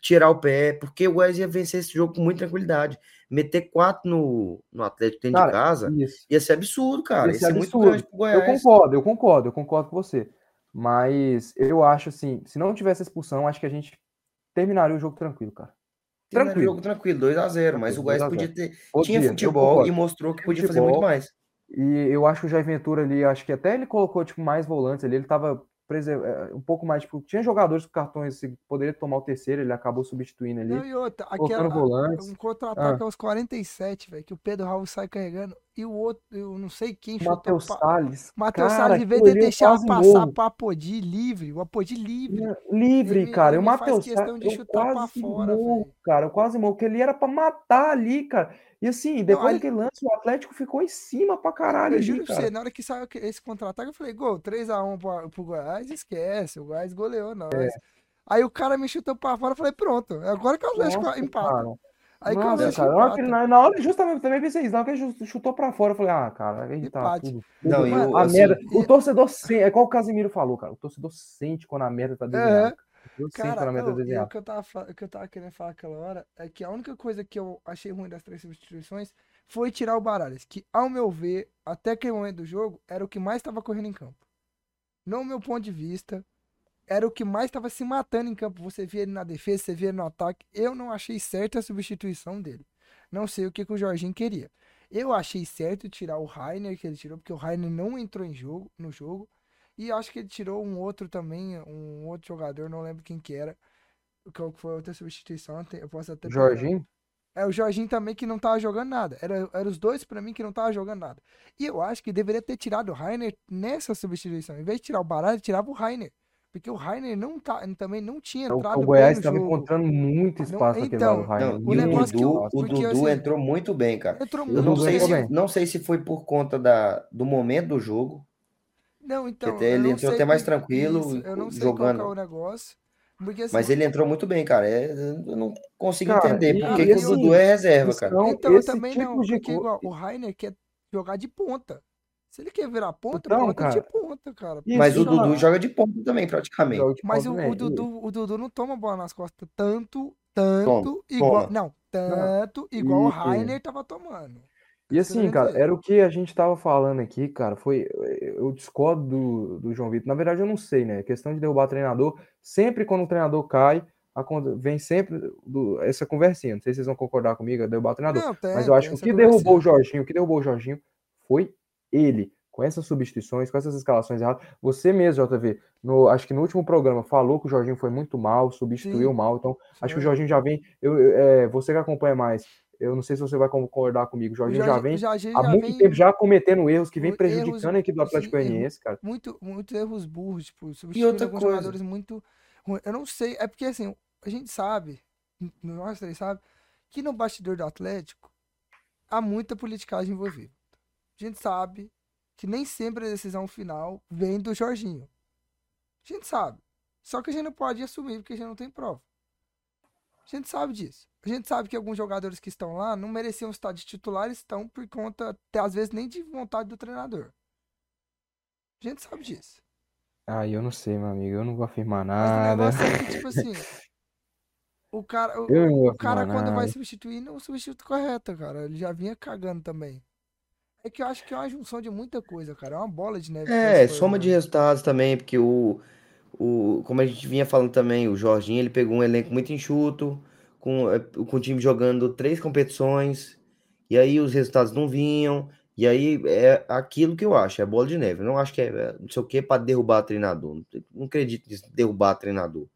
tirar 0.00 0.28
o 0.30 0.40
pé, 0.40 0.72
porque 0.72 1.06
o 1.06 1.12
Goiás 1.14 1.38
ia 1.38 1.46
vencer 1.46 1.80
esse 1.80 1.92
jogo 1.94 2.14
com 2.14 2.20
muita 2.22 2.40
tranquilidade. 2.40 2.98
Meter 3.32 3.70
quatro 3.70 4.10
no, 4.10 4.62
no 4.72 4.84
Atlético 4.84 5.22
dentro 5.22 5.38
Cara, 5.38 5.46
de 5.46 5.52
casa 5.52 5.90
Isso. 5.96 6.26
ia 6.28 6.38
ser 6.40 6.52
absurdo, 6.52 7.02
cara. 7.02 7.32
Ia 7.32 7.32
Ia 7.32 7.38
ser 7.38 7.46
ser 7.46 7.52
muito 7.54 7.64
absurdo. 7.64 7.86
grande 7.88 8.02
pro 8.04 8.12
Eu 8.12 8.18
Goiás. 8.18 8.62
concordo, 8.62 8.94
eu 8.96 9.02
concordo, 9.02 9.48
eu 9.48 9.52
concordo 9.52 9.88
com 9.90 9.96
você. 9.96 10.28
Mas 10.72 11.52
eu 11.56 11.82
acho 11.84 12.08
assim, 12.08 12.42
se 12.46 12.58
não 12.58 12.74
tivesse 12.74 13.02
expulsão, 13.02 13.46
acho 13.48 13.60
que 13.60 13.66
a 13.66 13.70
gente 13.70 13.98
terminaria 14.54 14.96
o 14.96 14.98
jogo 14.98 15.16
tranquilo, 15.16 15.52
cara. 15.52 15.72
Tranquilo. 16.30 16.44
Tranquilo. 16.54 16.64
jogo 16.72 16.80
tranquilo, 16.80 17.20
2x0. 17.20 17.78
Mas 17.78 17.98
o 17.98 18.02
Goiás 18.02 18.22
2 18.22 18.22
a 18.22 18.30
0. 18.30 18.30
podia 18.30 18.48
ter. 18.54 18.76
Podia, 18.92 19.04
Tinha 19.18 19.20
eu 19.26 19.28
futebol 19.30 19.86
e 19.86 19.90
mostrou 19.90 20.34
que 20.34 20.42
podia 20.44 20.66
fazer 20.66 20.80
muito 20.80 20.94
futebol. 20.94 21.10
mais. 21.10 21.30
E 21.74 22.08
eu 22.10 22.26
acho 22.26 22.40
que 22.40 22.46
o 22.46 22.50
Jair 22.50 22.64
Ventura 22.64 23.02
ali, 23.02 23.24
acho 23.24 23.44
que 23.46 23.52
até 23.52 23.74
ele 23.74 23.86
colocou 23.86 24.24
tipo 24.24 24.40
mais 24.42 24.66
volantes 24.66 25.04
ali, 25.04 25.16
ele 25.16 25.24
tava 25.26 25.62
um 26.54 26.60
pouco 26.60 26.84
mais, 26.86 27.02
tipo, 27.02 27.20
tinha 27.22 27.42
jogadores 27.42 27.84
com 27.86 27.92
cartões 27.92 28.40
que 28.40 28.54
poderia 28.68 28.92
tomar 28.94 29.18
o 29.18 29.22
terceiro, 29.22 29.62
ele 29.62 29.72
acabou 29.72 30.02
substituindo 30.04 30.60
ali, 30.60 30.74
Não, 30.74 30.84
e 30.84 30.94
outra, 30.94 31.26
aquela, 31.30 31.68
volantes. 31.68 32.28
um 32.30 32.34
contra-ataque 32.34 33.02
Ah. 33.02 33.04
aos 33.04 33.14
47, 33.16 34.10
velho, 34.10 34.24
que 34.24 34.32
o 34.34 34.36
Pedro 34.36 34.66
Raul 34.66 34.86
sai 34.86 35.08
carregando 35.08 35.54
e 35.76 35.84
o 35.84 35.92
outro, 35.92 36.22
eu 36.30 36.58
não 36.58 36.68
sei 36.68 36.94
quem 36.94 37.16
O 37.16 37.18
chutou. 37.20 37.36
Matheus 37.36 37.66
pa- 37.66 37.78
Salles, 37.78 38.32
Matheus 38.36 38.72
Salles, 38.72 39.02
em 39.02 39.06
vez 39.06 39.22
de 39.22 39.28
eu 39.30 39.34
deixar 39.34 39.78
passar 39.86 40.26
pro 40.26 40.44
Apodi 40.44 41.00
livre, 41.00 41.52
o 41.52 41.60
Apodi 41.60 41.94
livre. 41.94 42.42
livre, 42.70 43.22
Ele- 43.22 43.30
cara. 43.32 43.56
O 43.56 43.60
ele 43.60 43.64
faz 43.66 43.80
Matheus 43.80 44.04
Salles, 44.04 44.58
eu 44.58 44.66
quase 44.66 45.20
fora, 45.20 45.56
morro, 45.56 45.88
cara. 46.04 46.26
Eu 46.26 46.30
quase 46.30 46.58
morro, 46.58 46.74
porque 46.74 46.84
ele 46.84 47.00
era 47.00 47.14
pra 47.14 47.26
matar 47.28 47.90
ali, 47.90 48.24
cara. 48.24 48.54
E 48.82 48.88
assim, 48.88 49.22
depois 49.22 49.46
ali- 49.46 49.54
daquele 49.58 49.76
lance, 49.76 50.04
o 50.04 50.12
Atlético 50.14 50.52
ficou 50.52 50.82
em 50.82 50.88
cima 50.88 51.36
pra 51.38 51.52
caralho 51.52 51.92
eu 51.94 51.98
ali, 51.98 52.02
juro 52.04 52.24
pra 52.24 52.34
cara. 52.34 52.46
você, 52.46 52.50
na 52.50 52.60
hora 52.60 52.70
que 52.70 52.82
saiu 52.82 53.06
esse 53.14 53.40
contra-ataque, 53.40 53.88
eu 53.90 53.94
falei, 53.94 54.12
gol, 54.12 54.40
3x1 54.40 54.98
pro, 54.98 55.30
pro 55.30 55.44
Goiás, 55.44 55.88
esquece, 55.88 56.58
o 56.58 56.64
Goiás 56.64 56.92
goleou 56.92 57.32
nós. 57.34 57.54
É. 57.54 57.68
Aí 58.26 58.42
o 58.42 58.50
cara 58.50 58.76
me 58.76 58.88
chutou 58.88 59.14
pra 59.14 59.38
fora, 59.38 59.52
eu 59.52 59.56
falei, 59.56 59.72
pronto, 59.72 60.14
agora 60.24 60.58
que 60.58 60.66
o 60.66 60.70
Atlético 60.70 61.04
Nossa, 61.04 61.20
empata. 61.20 61.48
cara. 61.48 61.74
Aí 62.24 62.34
que 62.36 62.40
o 62.40 62.44
Nossa, 62.44 62.54
Atlético 62.54 62.82
cara. 62.86 63.06
Empata. 63.06 63.22
na- 63.22 63.46
na 63.46 63.60
hora, 63.60 63.80
justamente, 63.80 64.14
eu 64.16 64.20
também 64.20 64.40
pensei 64.40 64.62
isso. 64.62 64.72
Na 64.72 64.80
hora 64.80 64.92
que 64.92 65.00
ele 65.00 65.12
chu- 65.12 65.26
chutou 65.26 65.52
pra 65.54 65.72
fora, 65.72 65.92
eu 65.92 65.96
falei, 65.96 66.12
ah, 66.12 66.30
cara, 66.32 66.64
aí 66.64 66.90
tá 66.90 67.20
tudo. 67.20 67.44
Não, 67.62 67.76
tudo- 67.78 67.86
e 67.86 67.90
Mano, 67.92 68.10
o, 68.12 68.16
a 68.16 68.22
assim, 68.22 68.36
merda. 68.36 68.58
e- 68.60 68.76
O 68.78 68.86
torcedor 68.86 69.28
sente, 69.28 69.62
é 69.62 69.66
igual 69.68 69.84
o 69.84 69.88
Casimiro 69.88 70.28
falou, 70.28 70.56
cara. 70.56 70.72
O 70.72 70.76
torcedor 70.76 71.10
sente 71.12 71.66
quando 71.68 71.82
a 71.82 71.90
merda 71.90 72.16
tá 72.16 72.26
desenhada. 72.26 72.74
O 72.76 72.91
Cara, 73.32 73.70
eu- 73.74 74.02
e 74.06 74.18
o 74.18 74.26
que 74.26 74.36
eu, 74.36 74.42
tava, 74.42 74.66
o 74.90 74.94
que 74.94 75.04
eu 75.04 75.08
tava 75.08 75.26
querendo 75.28 75.52
falar 75.52 75.70
aquela 75.70 75.96
hora 75.96 76.26
é 76.36 76.48
que 76.48 76.62
a 76.64 76.70
única 76.70 76.96
coisa 76.96 77.24
que 77.24 77.38
eu 77.38 77.60
achei 77.64 77.90
ruim 77.92 78.08
das 78.08 78.22
três 78.22 78.42
substituições 78.42 79.14
foi 79.48 79.70
tirar 79.70 79.96
o 79.96 80.00
Baralhas, 80.00 80.44
que, 80.44 80.66
ao 80.72 80.88
meu 80.90 81.10
ver, 81.10 81.50
até 81.64 81.92
aquele 81.92 82.12
momento 82.12 82.36
do 82.36 82.44
jogo, 82.46 82.80
era 82.88 83.04
o 83.04 83.08
que 83.08 83.18
mais 83.18 83.38
estava 83.38 83.62
correndo 83.62 83.86
em 83.88 83.92
campo. 83.92 84.26
No 85.06 85.24
meu 85.24 85.40
ponto 85.40 85.62
de 85.64 85.72
vista, 85.72 86.24
era 86.86 87.06
o 87.06 87.10
que 87.10 87.24
mais 87.24 87.46
estava 87.46 87.70
se 87.70 87.84
matando 87.84 88.30
em 88.30 88.34
campo. 88.34 88.62
Você 88.62 88.86
via 88.86 89.02
ele 89.02 89.12
na 89.12 89.24
defesa, 89.24 89.64
você 89.64 89.74
via 89.74 89.88
ele 89.90 89.98
no 89.98 90.06
ataque. 90.06 90.46
Eu 90.52 90.74
não 90.74 90.92
achei 90.92 91.18
certa 91.20 91.58
a 91.58 91.62
substituição 91.62 92.40
dele. 92.42 92.66
Não 93.10 93.26
sei 93.26 93.46
o 93.46 93.52
que, 93.52 93.64
que 93.64 93.72
o 93.72 93.78
Jorginho 93.78 94.14
queria. 94.14 94.50
Eu 94.90 95.12
achei 95.12 95.44
certo 95.46 95.88
tirar 95.88 96.18
o 96.18 96.24
Rainer, 96.24 96.78
que 96.78 96.86
ele 96.86 96.96
tirou, 96.96 97.18
porque 97.18 97.32
o 97.32 97.36
Rainer 97.36 97.70
não 97.70 97.98
entrou 97.98 98.26
em 98.26 98.34
jogo, 98.34 98.70
no 98.78 98.92
jogo. 98.92 99.28
E 99.82 99.90
acho 99.90 100.12
que 100.12 100.20
ele 100.20 100.28
tirou 100.28 100.64
um 100.64 100.78
outro 100.78 101.08
também, 101.08 101.58
um 101.66 102.06
outro 102.06 102.28
jogador, 102.28 102.70
não 102.70 102.82
lembro 102.82 103.02
quem 103.02 103.18
que 103.18 103.34
era. 103.34 103.56
Qual 104.34 104.52
que 104.52 104.60
foi 104.60 104.72
a 104.72 104.76
outra 104.76 104.94
substituição? 104.94 105.64
Eu 105.72 105.88
posso 105.88 106.12
até. 106.12 106.30
Jorginho? 106.30 106.86
É, 107.34 107.46
o 107.46 107.50
Jorginho 107.50 107.88
também 107.88 108.14
que 108.14 108.26
não 108.26 108.38
tava 108.38 108.60
jogando 108.60 108.90
nada. 108.90 109.18
Era, 109.20 109.48
era 109.52 109.68
os 109.68 109.78
dois 109.78 110.04
pra 110.04 110.20
mim 110.22 110.32
que 110.32 110.42
não 110.42 110.52
tava 110.52 110.72
jogando 110.72 111.00
nada. 111.00 111.20
E 111.58 111.66
eu 111.66 111.80
acho 111.80 112.02
que 112.02 112.12
deveria 112.12 112.42
ter 112.42 112.56
tirado 112.56 112.90
o 112.90 112.94
Rainer 112.94 113.34
nessa 113.50 113.94
substituição. 113.94 114.56
Em 114.58 114.62
vez 114.62 114.78
de 114.78 114.84
tirar 114.86 115.00
o 115.00 115.04
Baralho, 115.04 115.40
tirava 115.40 115.68
o 115.70 115.72
Rainer. 115.74 116.12
Porque 116.52 116.70
o 116.70 116.74
Rainer 116.74 117.16
não 117.16 117.40
tá, 117.40 117.66
também 117.76 118.02
não 118.02 118.20
tinha 118.20 118.52
O, 118.54 118.58
entrado 118.58 118.82
o 118.82 118.86
bem 118.86 118.86
Goiás 118.86 119.16
estava 119.16 119.36
jogo. 119.36 119.46
encontrando 119.48 119.86
muito 119.86 120.42
espaço 120.42 120.80
então, 120.84 121.16
lado 121.16 121.22
do 121.22 121.28
Rainer. 121.28 121.52
Não, 121.54 121.66
o 121.66 121.70
o 121.70 121.74
negócio 121.74 122.14
que 122.14 122.22
Dudu, 122.22 122.34
eu- 122.34 122.50
o 122.52 122.62
Dudu 122.62 122.86
assim, 122.88 123.08
entrou 123.08 123.38
muito 123.38 123.74
bem, 123.74 123.98
cara. 123.98 124.22
Entrou 124.22 124.46
Eu 124.46 124.52
muito 124.52 124.64
não 124.66 124.74
Dudu 124.74 124.84
sei, 124.84 125.00
se, 125.00 125.08
bem. 125.10 125.26
não 125.30 125.48
sei 125.48 125.66
se 125.66 125.78
foi 125.78 126.04
por 126.04 126.24
conta 126.26 126.58
da, 126.58 127.00
do 127.10 127.24
momento 127.24 127.68
do 127.68 127.80
jogo, 127.80 128.26
Não, 129.02 129.28
então. 129.28 129.50
até 129.56 129.66
eu 129.66 129.76
ele 129.76 129.88
não 129.90 129.92
entrou 129.92 130.10
sei 130.10 130.14
até 130.14 130.24
mais 130.24 130.42
tranquilo, 130.42 131.00
isso, 131.00 131.20
eu 131.26 131.36
não 131.36 131.50
sei 131.50 131.60
jogando. 131.60 131.74
qual 131.74 131.92
que 131.92 132.00
é 132.00 132.04
o 132.04 132.14
negócio. 132.14 132.76
Porque, 133.18 133.42
assim, 133.42 133.56
mas 133.56 133.68
ele 133.70 133.84
entrou 133.84 134.06
muito 134.06 134.26
bem, 134.26 134.44
cara. 134.44 134.68
É, 134.68 134.90
eu 134.90 135.36
não 135.36 135.52
consigo 135.78 136.10
Cara, 136.10 136.16
entender 136.16 136.54
por 136.58 136.74
que 136.74 136.92
o 136.94 136.94
assim, 136.94 137.14
Dudu 137.16 137.34
é 137.34 137.44
reserva, 137.46 137.94
cara. 137.94 138.14
Então, 138.14 138.32
Então, 138.32 138.56
eu 138.56 138.58
esse 138.58 138.66
também 138.66 138.90
tipo 138.90 139.00
não, 139.04 139.24
de 139.24 139.34
porque 139.34 139.52
igual, 139.52 139.80
o 139.82 139.90
Rainer 139.90 140.34
quer 140.34 140.56
jogar 140.92 141.16
de 141.16 141.28
ponta. 141.28 141.82
Se 142.30 142.42
ele 142.42 142.50
quer 142.50 142.70
virar 142.70 142.92
ponta, 142.94 143.30
Então, 143.30 143.52
de 143.68 143.80
cara, 143.80 143.82
ponta, 143.82 144.34
cara. 144.34 144.62
isso, 144.66 144.78
Mas 144.78 144.96
o 144.96 145.00
Isso, 145.00 145.10
Dudu 145.10 145.36
joga 145.36 145.58
de 145.58 145.68
ponta 145.68 146.02
também, 146.04 146.26
praticamente. 146.26 146.82
de 146.94 147.02
Mas 147.02 147.24
ponta 147.24 147.26
o, 147.26 147.34
o 147.50 147.54
Dudu, 147.54 148.04
o 148.04 148.10
Dudu 148.10 148.38
não 148.38 148.48
toma 148.50 148.76
bola 148.76 148.96
nas 148.96 149.12
costas 149.12 149.48
tanto, 149.56 150.16
tanto, 150.34 151.04
Toma, 151.08 151.10
igual. 151.10 151.46
toma. 151.46 151.50
Não, 151.50 151.74
tanto 151.90 152.68
igual 152.70 153.04
o 153.04 153.08
E- 153.08 153.10
Rainer 153.10 153.60
tava 153.60 153.84
tomando. 153.84 154.42
E 154.92 154.98
assim, 154.98 155.30
cara, 155.30 155.58
era 155.58 155.72
o 155.72 155.78
que 155.78 156.00
a 156.00 156.08
gente 156.08 156.34
tava 156.34 156.56
falando 156.56 157.00
aqui, 157.00 157.28
cara. 157.28 157.56
Foi. 157.56 157.86
Eu 158.20 158.52
discordo 158.52 159.02
do, 159.02 159.58
do 159.60 159.74
João 159.74 159.90
Vitor. 159.90 160.06
Na 160.08 160.14
verdade, 160.14 160.40
eu 160.40 160.46
não 160.46 160.56
sei, 160.56 160.84
né? 160.84 161.02
Questão 161.02 161.32
de 161.34 161.40
derrubar 161.40 161.66
treinador. 161.66 162.18
Sempre 162.42 162.84
quando 162.84 163.04
o 163.04 163.06
treinador 163.06 163.42
cai, 163.48 163.82
acon- 164.14 164.56
vem 164.58 164.78
sempre 164.78 165.18
do- 165.46 165.80
essa 165.82 166.04
conversinha. 166.04 166.54
Não 166.54 166.62
sei 166.62 166.72
se 166.72 166.76
vocês 166.76 166.86
vão 166.86 166.94
concordar 166.96 167.36
comigo, 167.36 167.62
é 167.62 167.68
derrubar 167.68 167.92
o 167.92 167.94
treinador. 167.94 168.22
Não, 168.22 168.34
tem, 168.34 168.54
Mas 168.54 168.68
eu 168.68 168.74
acho 168.74 168.88
que 168.90 168.94
o 168.94 168.98
que 168.98 169.12
derrubou 169.12 169.56
o. 169.56 169.60
Jorginho, 169.60 170.02
o 170.02 170.06
que 170.06 170.12
derrubou 170.12 170.38
o 170.38 170.42
Jorginho 170.42 170.78
foi 171.26 171.52
ele. 171.90 172.32
Com 172.50 172.62
essas 172.62 172.84
substituições, 172.84 173.50
com 173.50 173.56
essas 173.56 173.74
escalações 173.74 174.20
erradas. 174.20 174.42
Você 174.60 174.92
mesmo, 174.92 175.26
JV, 175.26 175.58
no, 175.82 176.06
acho 176.08 176.26
que 176.26 176.34
no 176.34 176.42
último 176.42 176.62
programa 176.62 177.02
falou 177.02 177.40
que 177.40 177.46
o 177.46 177.48
Jorginho 177.48 177.76
foi 177.76 177.88
muito 177.88 178.18
mal, 178.18 178.50
substituiu 178.52 179.08
Sim. 179.08 179.16
mal. 179.16 179.38
Então, 179.38 179.56
acho 179.80 179.94
que 179.94 180.00
o. 180.00 180.02
Jorginho 180.02 180.28
já 180.28 180.38
vem. 180.38 180.60
Eu, 180.82 180.98
eu- 180.98 181.16
é, 181.18 181.48
você 181.48 181.72
que 181.72 181.78
acompanha 181.78 182.14
mais, 182.14 182.44
eu 182.82 182.96
não 182.96 183.02
sei 183.02 183.14
se 183.14 183.22
você 183.22 183.36
vai 183.36 183.48
concordar 183.48 184.08
comigo. 184.08 184.34
O 184.34 184.36
Jorginho 184.36 184.64
já 184.64 184.78
vem 184.78 184.96
Jorginho 184.98 185.38
há 185.38 185.42
já 185.42 185.48
muito 185.48 185.66
vem 185.66 185.78
tempo 185.78 185.94
já 185.94 186.12
cometendo 186.12 186.68
erros 186.68 186.90
que 186.90 186.98
vem 186.98 187.10
erros, 187.10 187.18
prejudicando 187.18 187.76
a 187.76 187.78
equipe 187.78 187.94
do 187.94 188.02
Atlético 188.02 188.32
Goianiense, 188.32 188.80
cara. 188.80 188.98
muito, 189.00 189.38
muito 189.40 189.76
erros 189.76 190.04
burros, 190.04 190.46
tipo, 190.46 190.74
substituindo 190.74 191.06
outra 191.06 191.26
alguns 191.26 191.40
coisa. 191.40 191.56
jogadores 191.56 191.82
muito 191.82 192.22
ruins. 192.66 192.82
Eu 192.84 192.92
não 192.92 193.06
sei, 193.06 193.36
é 193.38 193.46
porque 193.46 193.66
assim, 193.66 193.94
a 194.20 194.28
gente 194.28 194.50
sabe, 194.50 195.00
nós 195.62 196.00
três 196.00 196.18
sabe, 196.18 196.40
que 196.90 197.02
no 197.02 197.12
bastidor 197.12 197.56
do 197.56 197.64
Atlético 197.64 198.32
há 199.08 199.20
muita 199.20 199.54
politicagem 199.54 200.12
envolvida. 200.12 200.52
A 201.20 201.24
gente 201.24 201.38
sabe 201.40 201.92
que 202.36 202.46
nem 202.48 202.64
sempre 202.64 203.06
a 203.06 203.10
decisão 203.10 203.46
final 203.46 204.02
vem 204.10 204.40
do 204.40 204.52
Jorginho. 204.54 205.08
A 206.04 206.12
gente 206.12 206.26
sabe. 206.26 206.58
Só 207.00 207.22
que 207.22 207.30
a 207.30 207.32
gente 207.32 207.44
não 207.44 207.52
pode 207.52 207.82
assumir 207.82 208.18
porque 208.18 208.32
a 208.32 208.36
gente 208.36 208.46
não 208.46 208.56
tem 208.56 208.68
prova. 208.68 209.00
A 210.26 210.28
gente 210.36 210.48
sabe 210.48 210.72
disso. 210.72 211.11
A 211.24 211.28
gente 211.28 211.48
sabe 211.48 211.68
que 211.68 211.76
alguns 211.76 211.96
jogadores 211.96 212.40
que 212.40 212.48
estão 212.48 212.76
lá 212.76 212.96
não 212.96 213.08
mereciam 213.08 213.50
estar 213.50 213.72
de 213.72 213.84
titular, 213.84 214.30
estão 214.30 214.68
por 214.68 214.86
conta, 214.88 215.30
até 215.30 215.60
às 215.60 215.74
vezes, 215.74 215.90
nem 215.90 216.08
de 216.08 216.22
vontade 216.22 216.68
do 216.68 216.76
treinador. 216.76 217.32
A 218.84 218.88
gente 218.88 219.02
sabe 219.02 219.22
disso. 219.22 219.62
Ah, 220.26 220.46
eu 220.48 220.60
não 220.62 220.70
sei, 220.72 220.98
meu 220.98 221.08
amigo. 221.08 221.36
Eu 221.36 221.44
não 221.44 221.54
vou 221.56 221.64
afirmar 221.64 222.04
Mas 222.14 222.32
o 222.32 222.36
nada. 222.36 222.46
negócio 222.46 222.86
é 222.86 222.90
que, 222.90 223.06
tipo 223.06 223.26
assim, 223.28 223.66
o 224.90 225.02
cara, 225.02 225.40
o, 225.40 225.88
o 225.88 225.94
cara 225.96 226.26
quando 226.26 226.52
vai 226.52 226.66
nada. 226.66 226.68
substituir, 226.68 227.20
não 227.20 227.38
substitui 227.40 227.84
correto, 227.86 228.36
cara. 228.36 228.64
Ele 228.64 228.76
já 228.78 228.92
vinha 228.92 229.16
cagando 229.16 229.62
também. 229.62 230.02
É 230.84 230.90
que 230.90 231.02
eu 231.02 231.06
acho 231.06 231.24
que 231.24 231.34
é 231.34 231.36
uma 231.36 231.48
junção 231.48 231.80
de 231.80 231.90
muita 231.90 232.22
coisa, 232.22 232.54
cara. 232.54 232.76
É 232.76 232.78
uma 232.78 232.88
bola 232.88 233.20
de 233.20 233.32
neve. 233.32 233.52
É, 233.52 233.86
soma 233.88 234.18
de 234.18 234.28
formando. 234.28 234.28
resultados 234.28 234.82
também, 234.82 235.16
porque 235.16 235.38
o, 235.38 235.80
o, 236.38 236.82
como 236.86 237.00
a 237.00 237.06
gente 237.06 237.26
vinha 237.26 237.46
falando 237.46 237.70
também, 237.72 238.08
o 238.08 238.16
Jorginho, 238.16 238.60
ele 238.60 238.70
pegou 238.70 238.96
um 238.98 239.02
elenco 239.02 239.32
muito 239.32 239.52
enxuto, 239.52 240.22
com, 240.62 240.88
é, 240.92 241.00
com 241.00 241.36
o 241.36 241.40
time 241.40 241.60
jogando 241.60 242.14
três 242.14 242.38
competições, 242.38 243.36
e 243.90 243.98
aí 243.98 244.20
os 244.20 244.32
resultados 244.32 244.72
não 244.72 244.86
vinham, 244.86 245.48
e 245.76 245.88
aí 245.88 246.22
é 246.24 246.64
aquilo 246.68 247.16
que 247.16 247.24
eu 247.24 247.34
acho, 247.34 247.60
é 247.60 247.66
bola 247.66 247.88
de 247.88 247.98
neve. 247.98 248.22
Não 248.22 248.38
acho 248.38 248.54
que 248.54 248.60
é, 248.62 248.66
é 248.66 248.96
não 249.00 249.08
sei 249.08 249.22
o 249.22 249.26
que 249.26 249.42
para 249.42 249.60
derrubar 249.60 250.02
treinador. 250.04 250.62
Não, 250.94 251.06
acredito 251.06 251.50
nisso, 251.50 251.64
derrubar 251.74 252.14
treinador. 252.14 252.68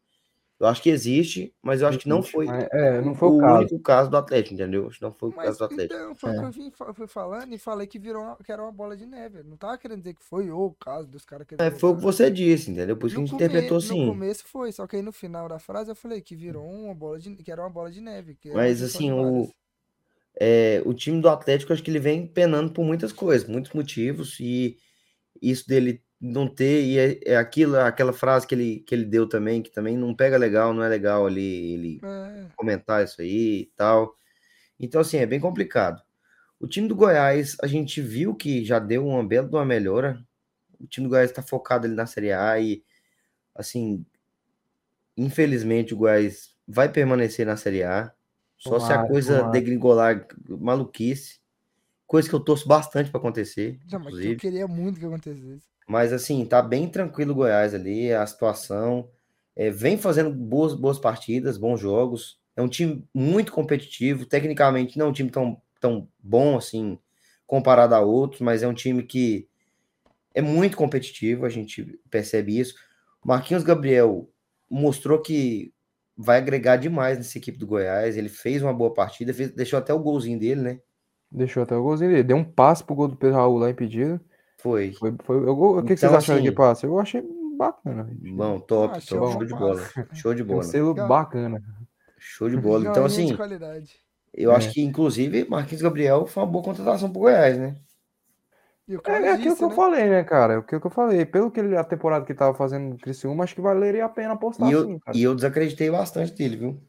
Eu 0.59 0.67
acho 0.67 0.81
que 0.81 0.89
existe, 0.89 1.55
mas 1.63 1.81
eu 1.81 1.87
acho 1.87 1.99
que 1.99 2.09
não 2.09 2.23
foi 2.23 2.57
É, 2.71 3.01
não 3.01 3.13
o, 3.15 3.15
foi 3.15 3.29
o 3.29 3.31
o 3.31 3.33
caso. 3.33 3.53
único 3.53 3.79
caso 3.81 4.09
do 4.09 4.17
Atlético, 4.17 4.55
entendeu? 4.55 4.87
Acho 4.87 4.97
que 4.99 5.03
não 5.05 5.13
foi 5.13 5.29
o 5.29 5.33
Mas 5.35 5.35
caso 5.35 5.59
do 5.59 5.65
Atlético. 5.65 6.01
então, 6.01 6.15
foi 6.15 6.31
o 6.31 6.35
que 6.35 6.43
É. 6.43 6.45
eu 6.45 6.51
vim, 6.51 6.71
fui 6.71 7.07
falando 7.07 7.53
e 7.53 7.57
falei 7.59 7.85
que 7.87 7.99
virou 7.99 8.23
uma- 8.23 8.37
que 8.37 8.51
era 8.51 8.61
uma 8.63 8.71
bola 8.71 8.95
de 8.95 9.05
neve. 9.05 9.39
Eu 9.39 9.43
Não 9.43 9.57
tava 9.57 9.77
querendo 9.77 9.99
dizer 9.99 10.13
que 10.15 10.23
foi 10.23 10.49
o 10.51 10.73
caso 10.75 11.07
dos 11.07 11.25
caras 11.25 11.45
que 11.47 11.55
É, 11.59 11.69
foi 11.71 11.89
o 11.91 11.95
que 11.95 12.01
você 12.03 12.29
disse, 12.31 12.71
entendeu? 12.71 12.97
Por 12.97 13.07
isso 13.07 13.15
que 13.15 13.21
a 13.21 13.23
No, 13.23 13.25
gente 13.25 13.33
interpretou 13.33 13.77
no 13.79 13.97
assim. 13.97 13.97
começo 13.97 14.45
foi, 14.47 14.71
só 14.71 14.85
que 14.87 14.95
aí 14.97 15.01
no 15.01 15.11
final 15.13 15.47
da 15.47 15.59
frase 15.59 15.91
eu 15.91 15.95
falei 15.95 16.21
que 16.21 16.35
virou 16.35 16.65
uma 16.65 16.93
bola 16.93 17.19
de 17.19 17.35
que 17.37 17.51
era 17.51 17.61
uma 17.61 17.69
bola 17.69 17.91
de 17.91 18.01
neve. 18.01 18.37
Mas 18.51 18.81
assim, 18.81 19.11
o, 19.11 19.49
é, 20.39 20.81
o 20.85 20.93
time 20.93 21.21
do 21.21 21.29
Atlético, 21.29 21.73
acho 21.73 21.83
que 21.83 21.91
ele 21.91 21.99
vem 21.99 22.27
penando 22.27 22.71
por 22.73 22.85
muitas 22.85 23.11
coisas, 23.13 23.47
muitos 23.49 23.73
motivos, 23.73 24.39
e 24.39 24.77
isso 25.41 25.67
dele 25.67 26.03
não 26.19 26.47
ter, 26.47 26.83
e 26.83 26.97
é, 26.97 27.19
é 27.25 27.37
aquilo, 27.37 27.77
aquela 27.79 28.11
frase 28.11 28.47
que 28.47 28.55
ele, 28.55 28.79
que 28.79 28.93
ele 28.95 29.05
deu 29.05 29.27
também, 29.29 29.61
que 29.61 29.71
também 29.71 29.95
não 29.95 30.15
pega 30.15 30.37
legal, 30.37 30.73
não 30.73 30.83
é 30.83 30.89
legal 30.89 31.25
ali 31.27 31.73
ele 31.73 31.99
É, 32.03 32.47
comentar 32.55 33.03
isso 33.03 33.21
aí 33.21 33.61
e 33.61 33.71
tal. 33.75 34.17
Então, 34.79 35.01
assim, 35.01 35.17
é 35.17 35.25
bem 35.25 35.39
complicado. 35.39 36.01
O 36.59 36.67
time 36.67 36.87
do 36.87 36.95
Goiás, 36.95 37.55
a 37.61 37.67
gente 37.67 38.01
viu 38.01 38.35
que 38.35 38.65
já 38.65 38.79
deu 38.79 39.05
uma 39.07 39.25
bela 39.25 39.47
de 39.47 39.55
uma 39.55 39.65
melhora. 39.65 40.19
O 40.79 40.87
time 40.87 41.07
do 41.07 41.11
Goiás 41.11 41.29
está 41.29 41.41
focado 41.43 41.85
ali 41.85 41.95
na 41.95 42.07
Série 42.07 42.31
A 42.31 42.59
e, 42.59 42.83
assim, 43.55 44.05
infelizmente 45.15 45.93
o 45.93 45.97
Goiás 45.97 46.55
vai 46.67 46.91
permanecer 46.91 47.45
na 47.45 47.57
Série 47.57 47.83
A. 47.83 48.11
Só 48.57 48.79
se 48.79 48.91
a 48.91 49.05
coisa 49.05 49.37
tomara. 49.37 49.51
degringolar 49.51 50.27
maluquice. 50.49 51.39
Coisa 52.07 52.27
que 52.27 52.33
eu 52.33 52.39
torço 52.39 52.67
bastante 52.67 53.11
para 53.11 53.19
acontecer, 53.19 53.79
não, 53.91 53.99
mas 53.99 54.17
eu 54.17 54.37
queria 54.37 54.65
muito 54.67 54.99
que 54.99 55.05
acontecesse. 55.05 55.67
Mas 55.87 56.11
assim, 56.11 56.45
tá 56.45 56.61
bem 56.61 56.89
tranquilo 56.89 57.31
o 57.31 57.35
Goiás 57.35 57.73
ali, 57.73 58.11
a 58.11 58.25
situação. 58.25 59.09
É, 59.55 59.71
vem 59.71 59.97
fazendo 59.97 60.31
boas, 60.31 60.73
boas 60.73 60.99
partidas, 60.99 61.57
bons 61.57 61.79
jogos. 61.79 62.39
É 62.55 62.61
um 62.61 62.67
time 62.67 63.07
muito 63.13 63.51
competitivo, 63.51 64.25
tecnicamente 64.25 64.97
não 64.97 65.07
é 65.07 65.09
um 65.09 65.13
time 65.13 65.29
tão, 65.29 65.61
tão 65.79 66.07
bom 66.19 66.57
assim, 66.57 66.99
comparado 67.45 67.95
a 67.95 68.01
outros, 68.01 68.41
mas 68.41 68.63
é 68.63 68.67
um 68.67 68.73
time 68.73 69.03
que 69.03 69.47
é 70.33 70.41
muito 70.41 70.75
competitivo, 70.75 71.45
a 71.45 71.49
gente 71.49 71.99
percebe 72.09 72.59
isso. 72.59 72.75
Marquinhos 73.23 73.63
Gabriel 73.63 74.29
mostrou 74.69 75.21
que 75.21 75.73
vai 76.17 76.37
agregar 76.37 76.77
demais 76.77 77.17
nessa 77.17 77.37
equipe 77.37 77.57
do 77.57 77.67
Goiás. 77.67 78.17
Ele 78.17 78.29
fez 78.29 78.61
uma 78.61 78.73
boa 78.73 78.93
partida, 78.93 79.33
fez, 79.33 79.51
deixou 79.51 79.77
até 79.77 79.93
o 79.93 79.99
golzinho 79.99 80.39
dele, 80.39 80.61
né? 80.61 80.79
Deixou 81.31 81.63
até 81.63 81.75
o 81.75 81.83
golzinho 81.83 82.09
dele. 82.09 82.23
Deu 82.23 82.37
um 82.37 82.43
passe 82.43 82.83
pro 82.83 82.95
gol 82.95 83.07
do 83.07 83.15
Pedro 83.15 83.35
Raul 83.35 83.57
lá 83.57 83.69
impedido. 83.69 84.19
Foi. 84.67 84.93
Foi, 84.93 85.15
foi, 85.23 85.37
eu, 85.37 85.51
o 85.57 85.81
que, 85.81 85.87
que 85.87 85.93
Então, 85.93 85.97
vocês 86.09 86.13
acharam 86.13 86.39
assim, 86.39 86.49
de 86.49 86.55
passe? 86.55 86.85
Eu 86.85 86.99
achei 86.99 87.23
bacana. 87.57 88.09
Bom, 88.35 88.59
top, 88.59 88.97
Ah, 88.97 89.01
top, 89.07 89.25
um 89.25 89.31
show 89.31 89.45
de 89.45 89.53
bola. 89.55 89.81
Show 90.13 90.33
de 90.33 90.43
um 90.43 90.45
bola. 90.45 90.63
selo 90.63 90.89
Legal. 90.89 91.07
bacana. 91.07 91.63
Show 92.17 92.49
de 92.49 92.57
bola. 92.57 92.89
Então, 92.89 93.05
assim, 93.05 93.35
qualidade. 93.35 93.95
eu 94.33 94.51
É. 94.51 94.55
acho 94.55 94.71
que, 94.71 94.81
inclusive, 94.81 95.45
Marquinhos 95.49 95.81
Gabriel 95.81 96.25
foi 96.25 96.43
uma 96.43 96.49
boa 96.51 96.63
contratação 96.63 97.09
pro 97.09 97.21
Goiás, 97.21 97.57
né? 97.57 97.75
E 98.87 98.95
o 98.95 98.99
É, 98.99 99.01
cara 99.01 99.25
é 99.25 99.29
aquilo 99.31 99.43
disse, 99.49 99.57
que 99.57 99.63
eu 99.65 99.69
né? 99.69 99.75
falei, 99.75 100.09
né, 100.09 100.23
cara? 100.23 100.53
É 100.53 100.57
aquilo 100.57 100.79
que 100.81 100.87
eu 100.87 100.91
falei. 100.91 101.25
Pelo 101.25 101.51
que 101.51 101.59
ele, 101.59 101.75
a 101.75 101.83
temporada 101.83 102.25
que 102.25 102.33
tava 102.33 102.53
fazendo 102.55 102.89
no 102.91 102.97
Criciúma, 102.97 103.43
acho 103.43 103.53
que 103.55 103.59
valeria 103.61 104.05
a 104.05 104.09
pena 104.09 104.33
apostar 104.33 104.69
E 104.69 104.71
eu, 104.71 104.85
sim, 104.85 104.99
cara. 104.99 105.17
e 105.17 105.23
eu 105.23 105.35
desacreditei 105.35 105.89
bastante 105.91 106.33
dele, 106.33 106.55
viu? 106.57 106.81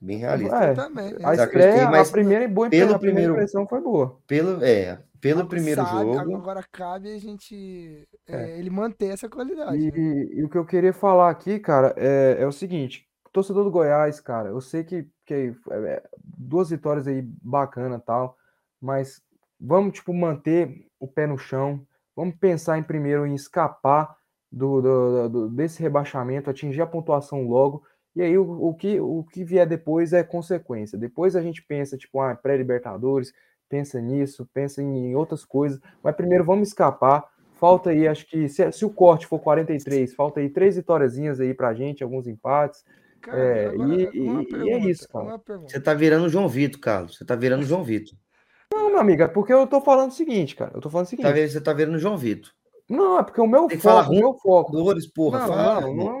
Bem 0.00 0.18
realista. 0.18 0.56
É, 0.64 0.70
Eu 0.70 0.74
também. 0.74 1.06
A 1.22 1.30
Desacreditei, 1.30 1.70
estreia, 1.70 1.90
mas 1.90 2.08
a 2.08 2.12
primeira, 2.12 2.48
boa 2.48 2.66
impre- 2.66 2.78
pelo 2.78 2.94
a 2.94 2.98
primeira 2.98 3.20
primeiro- 3.20 3.32
impressão 3.34 3.66
foi 3.66 3.80
boa. 3.80 4.18
Pelo, 4.26 4.62
é, 4.64 4.98
pelo 5.24 5.46
primeiro 5.48 5.82
Sabe, 5.82 6.12
jogo, 6.12 6.36
Agora 6.36 6.62
cabe 6.70 7.12
a 7.12 7.18
gente. 7.18 8.06
é, 8.26 8.58
ele 8.58 8.70
manter 8.70 9.06
essa 9.12 9.28
qualidade. 9.28 9.78
E, 9.78 9.90
né? 9.90 10.24
e 10.34 10.44
o 10.44 10.48
que 10.48 10.58
eu 10.58 10.64
queria 10.66 10.92
falar 10.92 11.30
aqui, 11.30 11.58
cara, 11.58 11.94
é, 11.96 12.36
é 12.40 12.46
o 12.46 12.52
seguinte: 12.52 13.08
torcedor 13.32 13.64
do 13.64 13.70
Goiás, 13.70 14.20
cara, 14.20 14.50
eu 14.50 14.60
sei 14.60 14.84
que, 14.84 15.08
que 15.24 15.34
é, 15.34 15.54
é, 15.70 16.02
duas 16.22 16.70
vitórias 16.70 17.06
aí 17.08 17.22
bacana 17.42 17.96
e 17.96 18.00
tal, 18.00 18.36
mas 18.80 19.22
vamos, 19.58 19.94
tipo, 19.94 20.12
manter 20.12 20.86
o 21.00 21.08
pé 21.08 21.26
no 21.26 21.38
chão, 21.38 21.86
vamos 22.14 22.36
pensar 22.36 22.78
em 22.78 22.82
primeiro 22.82 23.26
em 23.26 23.34
escapar 23.34 24.16
do, 24.52 24.80
do- 24.80 25.28
do- 25.28 25.48
desse 25.50 25.82
rebaixamento, 25.82 26.48
atingir 26.50 26.82
a 26.82 26.86
pontuação 26.86 27.48
logo, 27.48 27.82
e 28.14 28.22
aí 28.22 28.38
o, 28.38 28.68
o 28.68 28.74
que, 28.74 29.00
o 29.00 29.24
que 29.24 29.42
vier 29.42 29.66
depois 29.66 30.12
é 30.12 30.22
consequência. 30.22 30.96
Depois 30.96 31.34
a 31.34 31.42
gente 31.42 31.60
pensa, 31.62 31.96
tipo, 31.96 32.20
ah, 32.20 32.34
pré-Libertadores, 32.36 33.32
pensa 33.74 34.00
nisso, 34.00 34.48
pensa 34.54 34.80
em 34.80 35.16
outras 35.16 35.44
coisas, 35.44 35.80
mas 36.00 36.14
primeiro 36.14 36.44
vamos 36.44 36.68
escapar. 36.68 37.24
Falta 37.56 37.90
aí, 37.90 38.06
acho 38.06 38.24
que 38.28 38.48
se, 38.48 38.70
se 38.70 38.84
o 38.84 38.90
corte 38.90 39.26
for 39.26 39.40
43, 39.40 40.14
falta 40.14 40.38
aí 40.38 40.48
três 40.48 40.76
vitóriazinhas 40.76 41.40
aí 41.40 41.52
pra 41.52 41.74
gente, 41.74 42.04
alguns 42.04 42.28
empates. 42.28 42.84
Cara, 43.20 43.36
é, 43.36 43.66
agora, 43.66 43.94
e- 43.94 44.20
uma 44.20 44.42
e- 44.42 44.44
é 44.44 44.48
pergunta, 44.48 44.88
isso, 44.90 45.08
cara. 45.08 45.38
Pergunta. 45.40 45.72
você 45.72 45.80
tá 45.80 45.92
virando 45.92 46.26
o 46.26 46.28
João 46.28 46.46
Vitor, 46.48 46.80
Carlos. 46.80 47.16
Você 47.16 47.24
tá 47.24 47.34
virando 47.34 47.62
o 47.62 47.66
João 47.66 47.82
Vitor. 47.82 48.16
Não, 48.72 48.90
meu 48.90 49.00
amigo, 49.00 49.22
é 49.24 49.28
porque 49.28 49.52
eu 49.52 49.66
tô 49.66 49.80
falando 49.80 50.10
o 50.10 50.14
seguinte, 50.14 50.54
cara. 50.54 50.70
Eu 50.72 50.80
tô 50.80 50.88
falando 50.88 51.06
o 51.06 51.10
Tá 51.10 51.16
seguinte. 51.16 51.32
vi- 51.32 51.48
Você 51.48 51.60
tá 51.60 51.72
virando 51.72 51.96
o 51.96 51.98
João 51.98 52.16
Vitor. 52.16 52.52
Não, 52.88 53.18
é 53.18 53.24
porque 53.24 53.40
o 53.40 53.46
meu 53.46 53.66
Tem 53.66 53.76
que 53.78 53.82
falar 53.82 54.04
foco, 54.04 54.14
o 54.14 54.18
meu 54.20 54.34
foco. 54.34 54.72
Dores, 54.72 55.06
porra, 55.06 55.38
Não, 55.40 55.48
fala. 55.48 55.80
não, 55.80 55.94
não, 55.96 56.20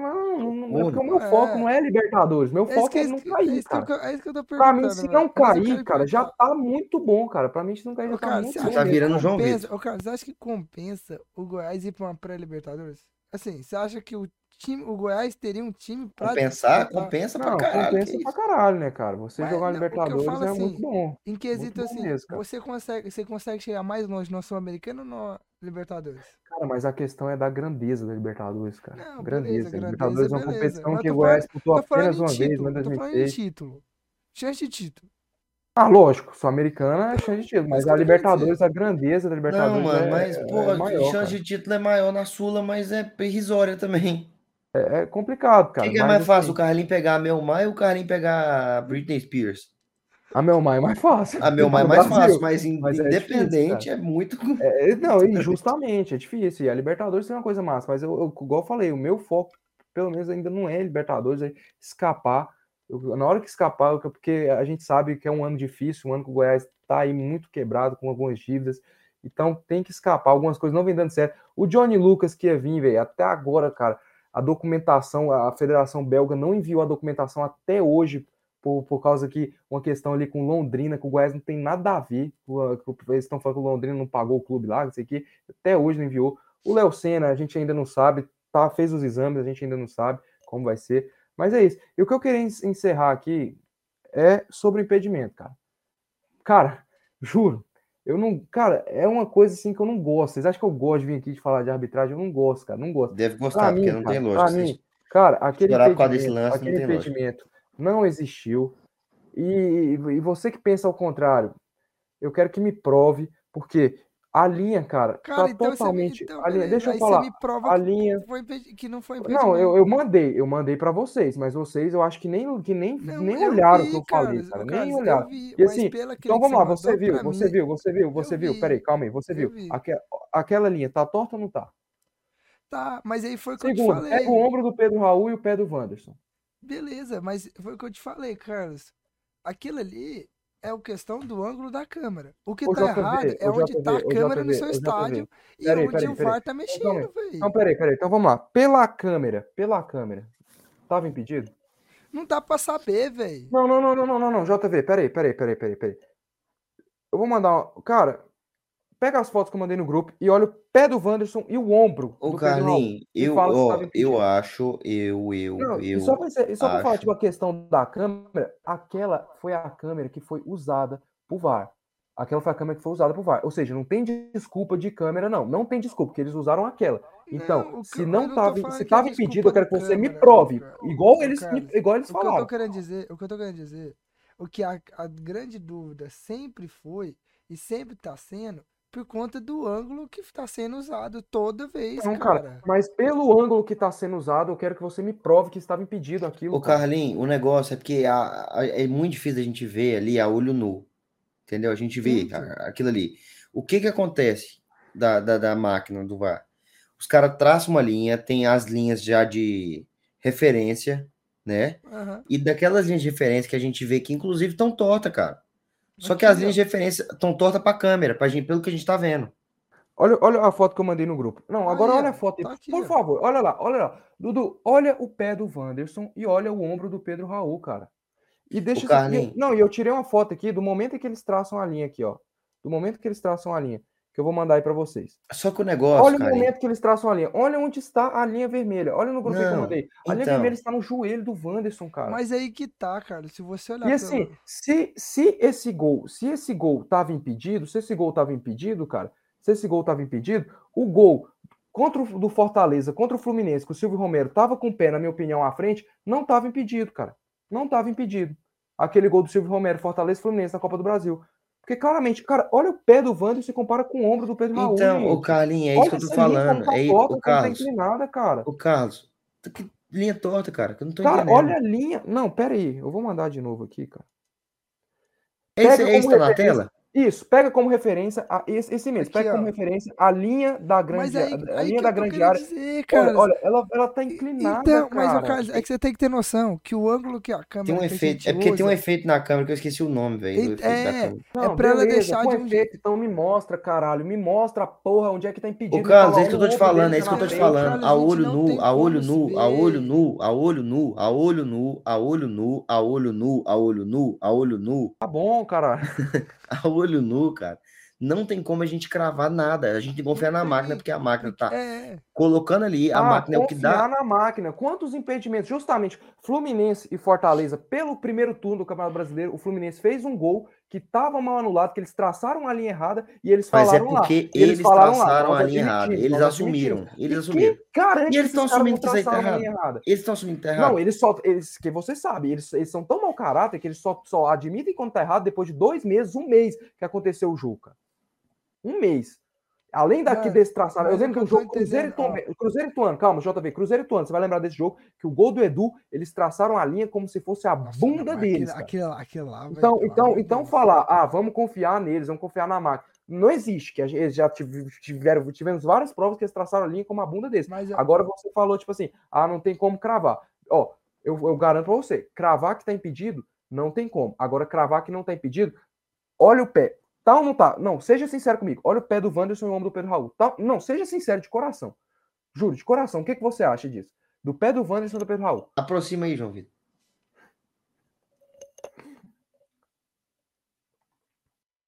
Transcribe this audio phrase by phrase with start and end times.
[0.80, 1.30] é porque o meu É.
[1.30, 2.52] foco não é Libertadores.
[2.52, 4.06] Meu É foco que- é é não é cair, isso que eu- cara.
[4.08, 4.82] É isso que eu tô Pra perguntando.
[4.86, 7.48] mim, se não eu cair, quero cara, já tá muito bom, cara.
[7.48, 8.66] Pra mim, se não cair, já tá cara, muito você bom.
[8.68, 9.76] acha tá que virando João compensa- Vitor.
[9.76, 13.00] Ô, cara, você acha que compensa o Goiás ir pra uma pré-Libertadores?
[13.32, 14.26] Assim, você acha que o
[14.58, 16.88] time, o Goiás teria um time pra Compensar, disputar?
[16.88, 17.98] compensa Não, pra caralho.
[17.98, 19.16] compensa pra caralho, né, cara?
[19.16, 21.16] Você Mas, jogar não, Libertadores falo é assim, muito bom.
[21.26, 25.06] Em quesito bom assim, mesmo, você consegue, você consegue chegar mais longe no Sul-Americano ou
[25.06, 26.38] no Libertadores?
[26.48, 29.04] Cara, mas a questão é da grandeza da Libertadores, cara.
[29.04, 29.70] Não, grandeza.
[29.70, 31.00] beleza, Libertadores é uma competição beleza.
[31.00, 33.34] que Mas o Goiás disputou apenas uma vez, tô falando em 2006.
[33.34, 33.82] título.
[34.34, 35.10] Chance de título.
[35.76, 39.42] Ah, lógico, Sul-Americana é chance de título, mas que a Libertadores, a grandeza da Não,
[39.42, 41.38] Libertadores mano, é, mas, é porra, maior, chance cara.
[41.38, 44.33] de título é maior na Sula, mas é irrisória também.
[44.74, 45.88] É, é complicado, O cara.
[45.88, 48.78] que, que é mais fácil, assim, o Carlinho pegar a Melmar ou o Carlinho pegar
[48.78, 49.72] a Britney Spears?
[50.34, 51.44] a Melmar é mais fácil.
[51.44, 54.36] A Melmar é mais fácil, mas, Mas é difícil, independente é muito.
[54.60, 56.66] É, não, e justamente, é difícil.
[56.66, 59.18] E a Libertadores tem uma coisa massa, mas eu, eu, igual eu falei, o meu
[59.18, 59.52] foco,
[59.94, 62.48] pelo menos, ainda não é Libertadores, é escapar.
[62.90, 66.14] Eu- na hora que escapar, porque a gente sabe que é um ano difícil, um
[66.14, 68.80] ano que o Goiás tá aí muito quebrado, com algumas dívidas.
[69.22, 71.38] Então tem que escapar, algumas coisas não vem dando certo.
[71.56, 73.98] O Johnny Lucas que ia vir, velho, até agora, cara,
[74.34, 78.26] a documentação, a Federação Belga não enviou a documentação até hoje,
[78.60, 81.96] por, por causa que uma questão ali com Londrina, que o Goiás não tem nada
[81.96, 82.32] a ver.
[83.08, 85.24] Eles estão falando que o Londrina não pagou o clube lá, não sei o que,
[85.48, 86.38] até hoje não enviou.
[86.64, 89.76] O Léo Senna, a gente ainda não sabe, tá, fez os exames, a gente ainda
[89.76, 91.12] não sabe como vai ser.
[91.36, 91.78] Mas é isso.
[91.96, 93.56] E o que eu queria en- encerrar aqui
[94.12, 95.56] é sobre o impedimento, cara.
[96.42, 96.84] Cara,
[97.20, 97.64] juro,
[98.04, 98.38] eu não.
[98.50, 100.34] Cara, é uma coisa assim que eu não gosto.
[100.34, 102.16] Vocês acham que eu gosto de vir aqui de falar de arbitragem?
[102.16, 102.78] Eu não gosto, cara.
[102.78, 103.14] Não gosto.
[103.14, 104.60] Deve Pra gostar, porque mim, não cara, tem pra lógica.
[104.60, 104.80] mim, Vocês-
[105.10, 106.94] cara, aquele impedimento, lance não aquele lógica.
[106.94, 107.46] impedimento
[107.78, 108.74] não existiu.
[109.36, 109.42] E,
[109.98, 111.54] e você que pensa ao contrário,
[112.20, 113.98] eu quero que me prove, porque
[114.34, 116.24] a linha, cara, Cara, tá então me, totalmente.
[116.24, 117.22] então, a linha, deixa eu falar.
[117.22, 118.20] você me prova A que, linha.
[118.26, 121.94] foi impedi- que não foi Não, eu, eu mandei, eu mandei para vocês, mas vocês
[121.94, 124.64] eu acho que nem, que nem, Não, nem olharam o que eu cara, falei, cara.
[124.64, 125.28] Carlos, Nem olharam.
[125.28, 128.36] vi, E assim, então que vamos lá, você viu, você mim, viu, você viu, você
[128.36, 128.52] viu.
[128.54, 129.50] vi, Peraí, calma aí, você viu.
[129.50, 129.68] vi.
[129.70, 129.96] Aque-
[130.32, 131.70] aquela linha tá torta ou não tá?
[132.68, 134.10] Tá, mas aí foi o que eu te Segundo, falei.
[134.10, 136.16] pega o ombro do Pedro Raul e o pé do Wanderson.
[136.60, 138.92] Beleza, mas foi o que eu te falei, Carlos.
[139.44, 140.28] Aquilo ali
[140.64, 142.34] é a questão do ângulo da câmera.
[142.44, 144.66] O que Ô, tá JV, errado é onde tá a JV, câmera no JV, seu
[144.66, 144.78] ô, JV.
[144.78, 146.14] estádio e Peraí, onde peraí, o.
[146.14, 147.30] VAR tá Então, mexendo, velho.
[147.34, 147.94] Então, peraí, peraí.
[147.94, 148.38] Então vamos lá.
[148.38, 150.26] Pela câmera, pela câmera,
[150.88, 151.52] tava impedido?
[152.10, 153.46] Não dá pra saber, velho.
[153.52, 155.98] Não, não, não, não, não, não, não, JV, peraí, peraí, peraí, peraí, peraí.
[157.12, 157.66] Eu vou mandar.
[157.84, 158.24] Cara,
[159.04, 161.58] pega as fotos que eu mandei no grupo e olha o pé do Wanderson e
[161.58, 162.38] o ombro Ô, Raul.
[162.38, 166.00] Carlinhos, e eu, ó, eu acho, eu, eu, Não, e eu.
[166.00, 170.08] só pra, e só pra falar, tipo, a questão da câmera, aquela foi a câmera
[170.08, 171.70] que foi usada pro VAR.
[172.16, 173.42] Aquela foi a câmera que foi usada pro VAR.
[173.44, 175.44] Ou seja, não tem desculpa de câmera, não.
[175.44, 177.02] Não tem desculpa, porque eles usaram aquela.
[177.30, 180.20] Então, Não, o se não tava, se tava impedido, eu quero que você me câmera,
[180.20, 180.60] prove.
[180.60, 180.78] cara.
[180.84, 182.46] Igual eles, Carlos, igual eles O que eu tô falaram.
[182.46, 183.96] querendo dizer, o que eu tô querendo dizer,
[184.38, 187.16] o que a, a grande dúvida sempre foi
[187.50, 188.64] e sempre tá sendo,
[188.94, 192.60] por conta do ângulo que tá sendo usado toda vez, Não, cara, cara.
[192.64, 195.82] mas pelo ângulo que tá sendo usado, eu quero que você me prove que estava
[195.82, 196.54] impedido aquilo.
[196.54, 196.78] Ô, cara.
[196.78, 200.28] Carlinhos, o negócio é porque a- a- é muito difícil a gente ver ali a
[200.28, 200.86] olho nu.
[201.44, 201.72] Entendeu?
[201.72, 203.14] A gente vê a- aquilo ali.
[203.52, 204.60] O que que acontece
[204.94, 206.44] da, da, da máquina do VAR?
[206.96, 209.84] Os caras traçam uma linha, tem as linhas já de
[210.20, 211.06] referência,
[211.44, 211.80] né?
[211.92, 212.22] Aham.
[212.30, 215.42] E daquelas linhas de referência que a gente vê que, inclusive, estão tortas, cara.
[215.98, 218.72] Só que as linhas de referência estão tortas pra câmera, pra gente, pelo que a
[218.72, 219.30] gente tá vendo.
[219.96, 221.42] Olha, olha a foto que eu mandei no grupo.
[221.48, 222.86] Não, agora Aí, olha a foto tá aqui, Por ó.
[222.86, 224.00] favor, olha lá, olha lá.
[224.18, 227.88] Dudu, olha o pé do Wanderson e olha o ombro do Pedro Raul, cara.
[228.50, 229.36] E deixa Carlinhos.
[229.36, 231.86] Não, e eu tirei uma foto aqui do momento em que eles traçam a linha
[231.86, 232.16] aqui, ó.
[232.62, 233.80] Do momento que eles traçam a linha,
[234.14, 235.18] que eu vou mandar aí pra vocês.
[235.32, 236.30] Só que o negócio, Olha o cara.
[236.32, 237.30] momento que eles traçam a linha.
[237.34, 238.94] Olha onde está a linha vermelha.
[238.94, 239.88] Olha no grupo aí que eu Não, mandei.
[240.06, 240.34] A linha então.
[240.34, 242.12] vermelha está no joelho do Wanderson, cara.
[242.12, 243.26] Mas aí que tá, cara.
[243.28, 247.66] Se você olhar E assim, pelo- se, se esse gol, se esse gol estava impedido,
[247.66, 249.10] se esse gol estava impedido, cara,
[249.42, 251.28] se esse gol estava impedido, o gol
[251.72, 254.92] contra o do Fortaleza, contra o Fluminense, que o Silvio Romero estava com o pé,
[254.92, 257.16] na minha opinião, à frente, não estava impedido, cara.
[257.50, 258.36] Não estava impedido.
[258.78, 261.20] Aquele gol do Silvio Romero, Fortaleza e Fluminense na Copa do Brasil.
[261.64, 264.36] Porque claramente, cara, olha o pé do Wander e se compara com o ombro do
[264.36, 264.74] Pedro Raul.
[264.74, 265.20] Então, o.
[265.22, 266.64] Carlinhos, é isso Olha que eu tô falando.
[266.66, 268.42] tá É, torta, o como tá Carlos, inclinada, cara.
[268.44, 269.10] o Carlos,
[269.54, 271.34] que linha torta, cara, que eu não tô Cara, entendendo.
[271.36, 272.02] olha a linha.
[272.06, 272.76] Não, pera aí.
[272.76, 274.04] Eu vou mandar de novo aqui, cara.
[275.56, 276.70] Esse, pega esse tá na tela?
[276.94, 279.46] Isso, pega como referência a esse, esse mesmo, Aqui, pega como ó.
[279.46, 282.40] referência a linha da Mas grande aí, a aí linha que da grande área.
[282.40, 283.08] dizer, cara.
[283.10, 285.22] Olha, olha, ela, ela tá inclinada, Então, mas, cara.
[285.26, 287.74] Carlos, é que você tem que ter noção que o ângulo que a câmera Tem
[287.74, 288.22] um que a efeito.
[288.22, 290.56] gente É porque tem um usa- efeito na câmera que eu esqueci o nome, velho.
[290.62, 291.12] é.
[291.34, 294.04] Não, pra ela beleza, deixar com de um efeito, Então me mostra, caralho.
[294.04, 295.76] Me mostra a porra onde é que tá impedido.
[295.78, 297.26] Ô, Carlos, fala, é isso que eu tô te falando, é isso que eu tô
[297.26, 297.84] te falando.
[297.84, 299.86] A olho nu, a olho como nu, a olho ver.
[299.88, 303.84] nu, a olho nu, a olho nu, a olho nu, a olho nu, a olho
[303.84, 305.82] nu, a olho nu, Tá bom, caralho.
[306.48, 307.58] a olho nu, cara.
[308.00, 309.70] Não tem como a gente cravar nada.
[309.72, 312.92] A gente tem que confiar na máquina, porque a máquina tá É, colocando ali.
[312.92, 313.88] A Ah, máquina é o que confiar dá.
[313.88, 314.52] na máquina.
[314.52, 315.48] Quantos impedimentos?
[315.48, 320.48] Justamente, Fluminense e Fortaleza, pelo primeiro turno do Campeonato Brasileiro, o Fluminense fez um gol
[320.74, 323.92] que estava mal anulado, que eles traçaram a linha errada e eles Mas é falaram
[323.92, 324.00] lá.
[324.00, 325.94] porque e eles falaram lá, traçaram nós a linha errada.
[325.94, 326.88] Eles assumiram.
[326.98, 327.56] Eles assumiram.
[327.72, 329.80] garante E eles estão assumindo que isso tá errado.
[329.86, 330.72] Eles estão assumindo que tá errado.
[330.72, 331.16] Não, eles só.
[331.22, 334.74] Eles, que você sabe, eles, eles são tão mau caráter que eles só, só admitem
[334.74, 337.76] quando tá errado depois de dois meses, um mês que aconteceu o cara.
[338.64, 339.20] Um mês.
[339.74, 342.24] Além daqui Mano, desse traçado, eu o lembro que um tô jogo Cruzeiro e, entendendo,
[342.26, 345.06] Tom, Cruzeiro e Tuano, calma, JV, Cruzeiro e Tuano, você vai lembrar desse jogo, que
[345.06, 348.20] o gol do Edu, eles traçaram a linha como se fosse a nossa, bunda não,
[348.20, 348.50] deles.
[348.50, 352.46] Aquilo, aquilo, lá- lá, Então, então, de então falar, ah, vamos confiar neles, vamos confiar
[352.46, 352.92] na máquina.
[353.06, 356.84] Não existe, que eles já tive- tiveram, tivemos várias provas que eles traçaram a linha
[356.84, 357.48] como a bunda deles.
[357.48, 360.18] Mas eu- Agora você falou, tipo assim, ah, não tem como cravar.
[360.50, 360.70] Ó,
[361.02, 364.14] eu, eu garanto pra você, cravar que tá impedido, não tem como.
[364.18, 365.54] Agora, cravar que não tá impedido,
[366.18, 366.76] olha o pé.
[367.04, 367.56] Tá ou não tá?
[367.58, 368.62] Não, seja sincero comigo.
[368.64, 370.10] Olha o pé do Wanderson e o ombro do Pedro Raul.
[370.16, 370.34] Tá?
[370.38, 371.74] Não, seja sincero de coração.
[372.34, 373.02] Juro, de coração.
[373.02, 373.92] O que, que você acha disso?
[374.22, 375.48] Do pé do Wanderson e do Pedro Raul.
[375.54, 376.50] Aproxima aí, João Vitor.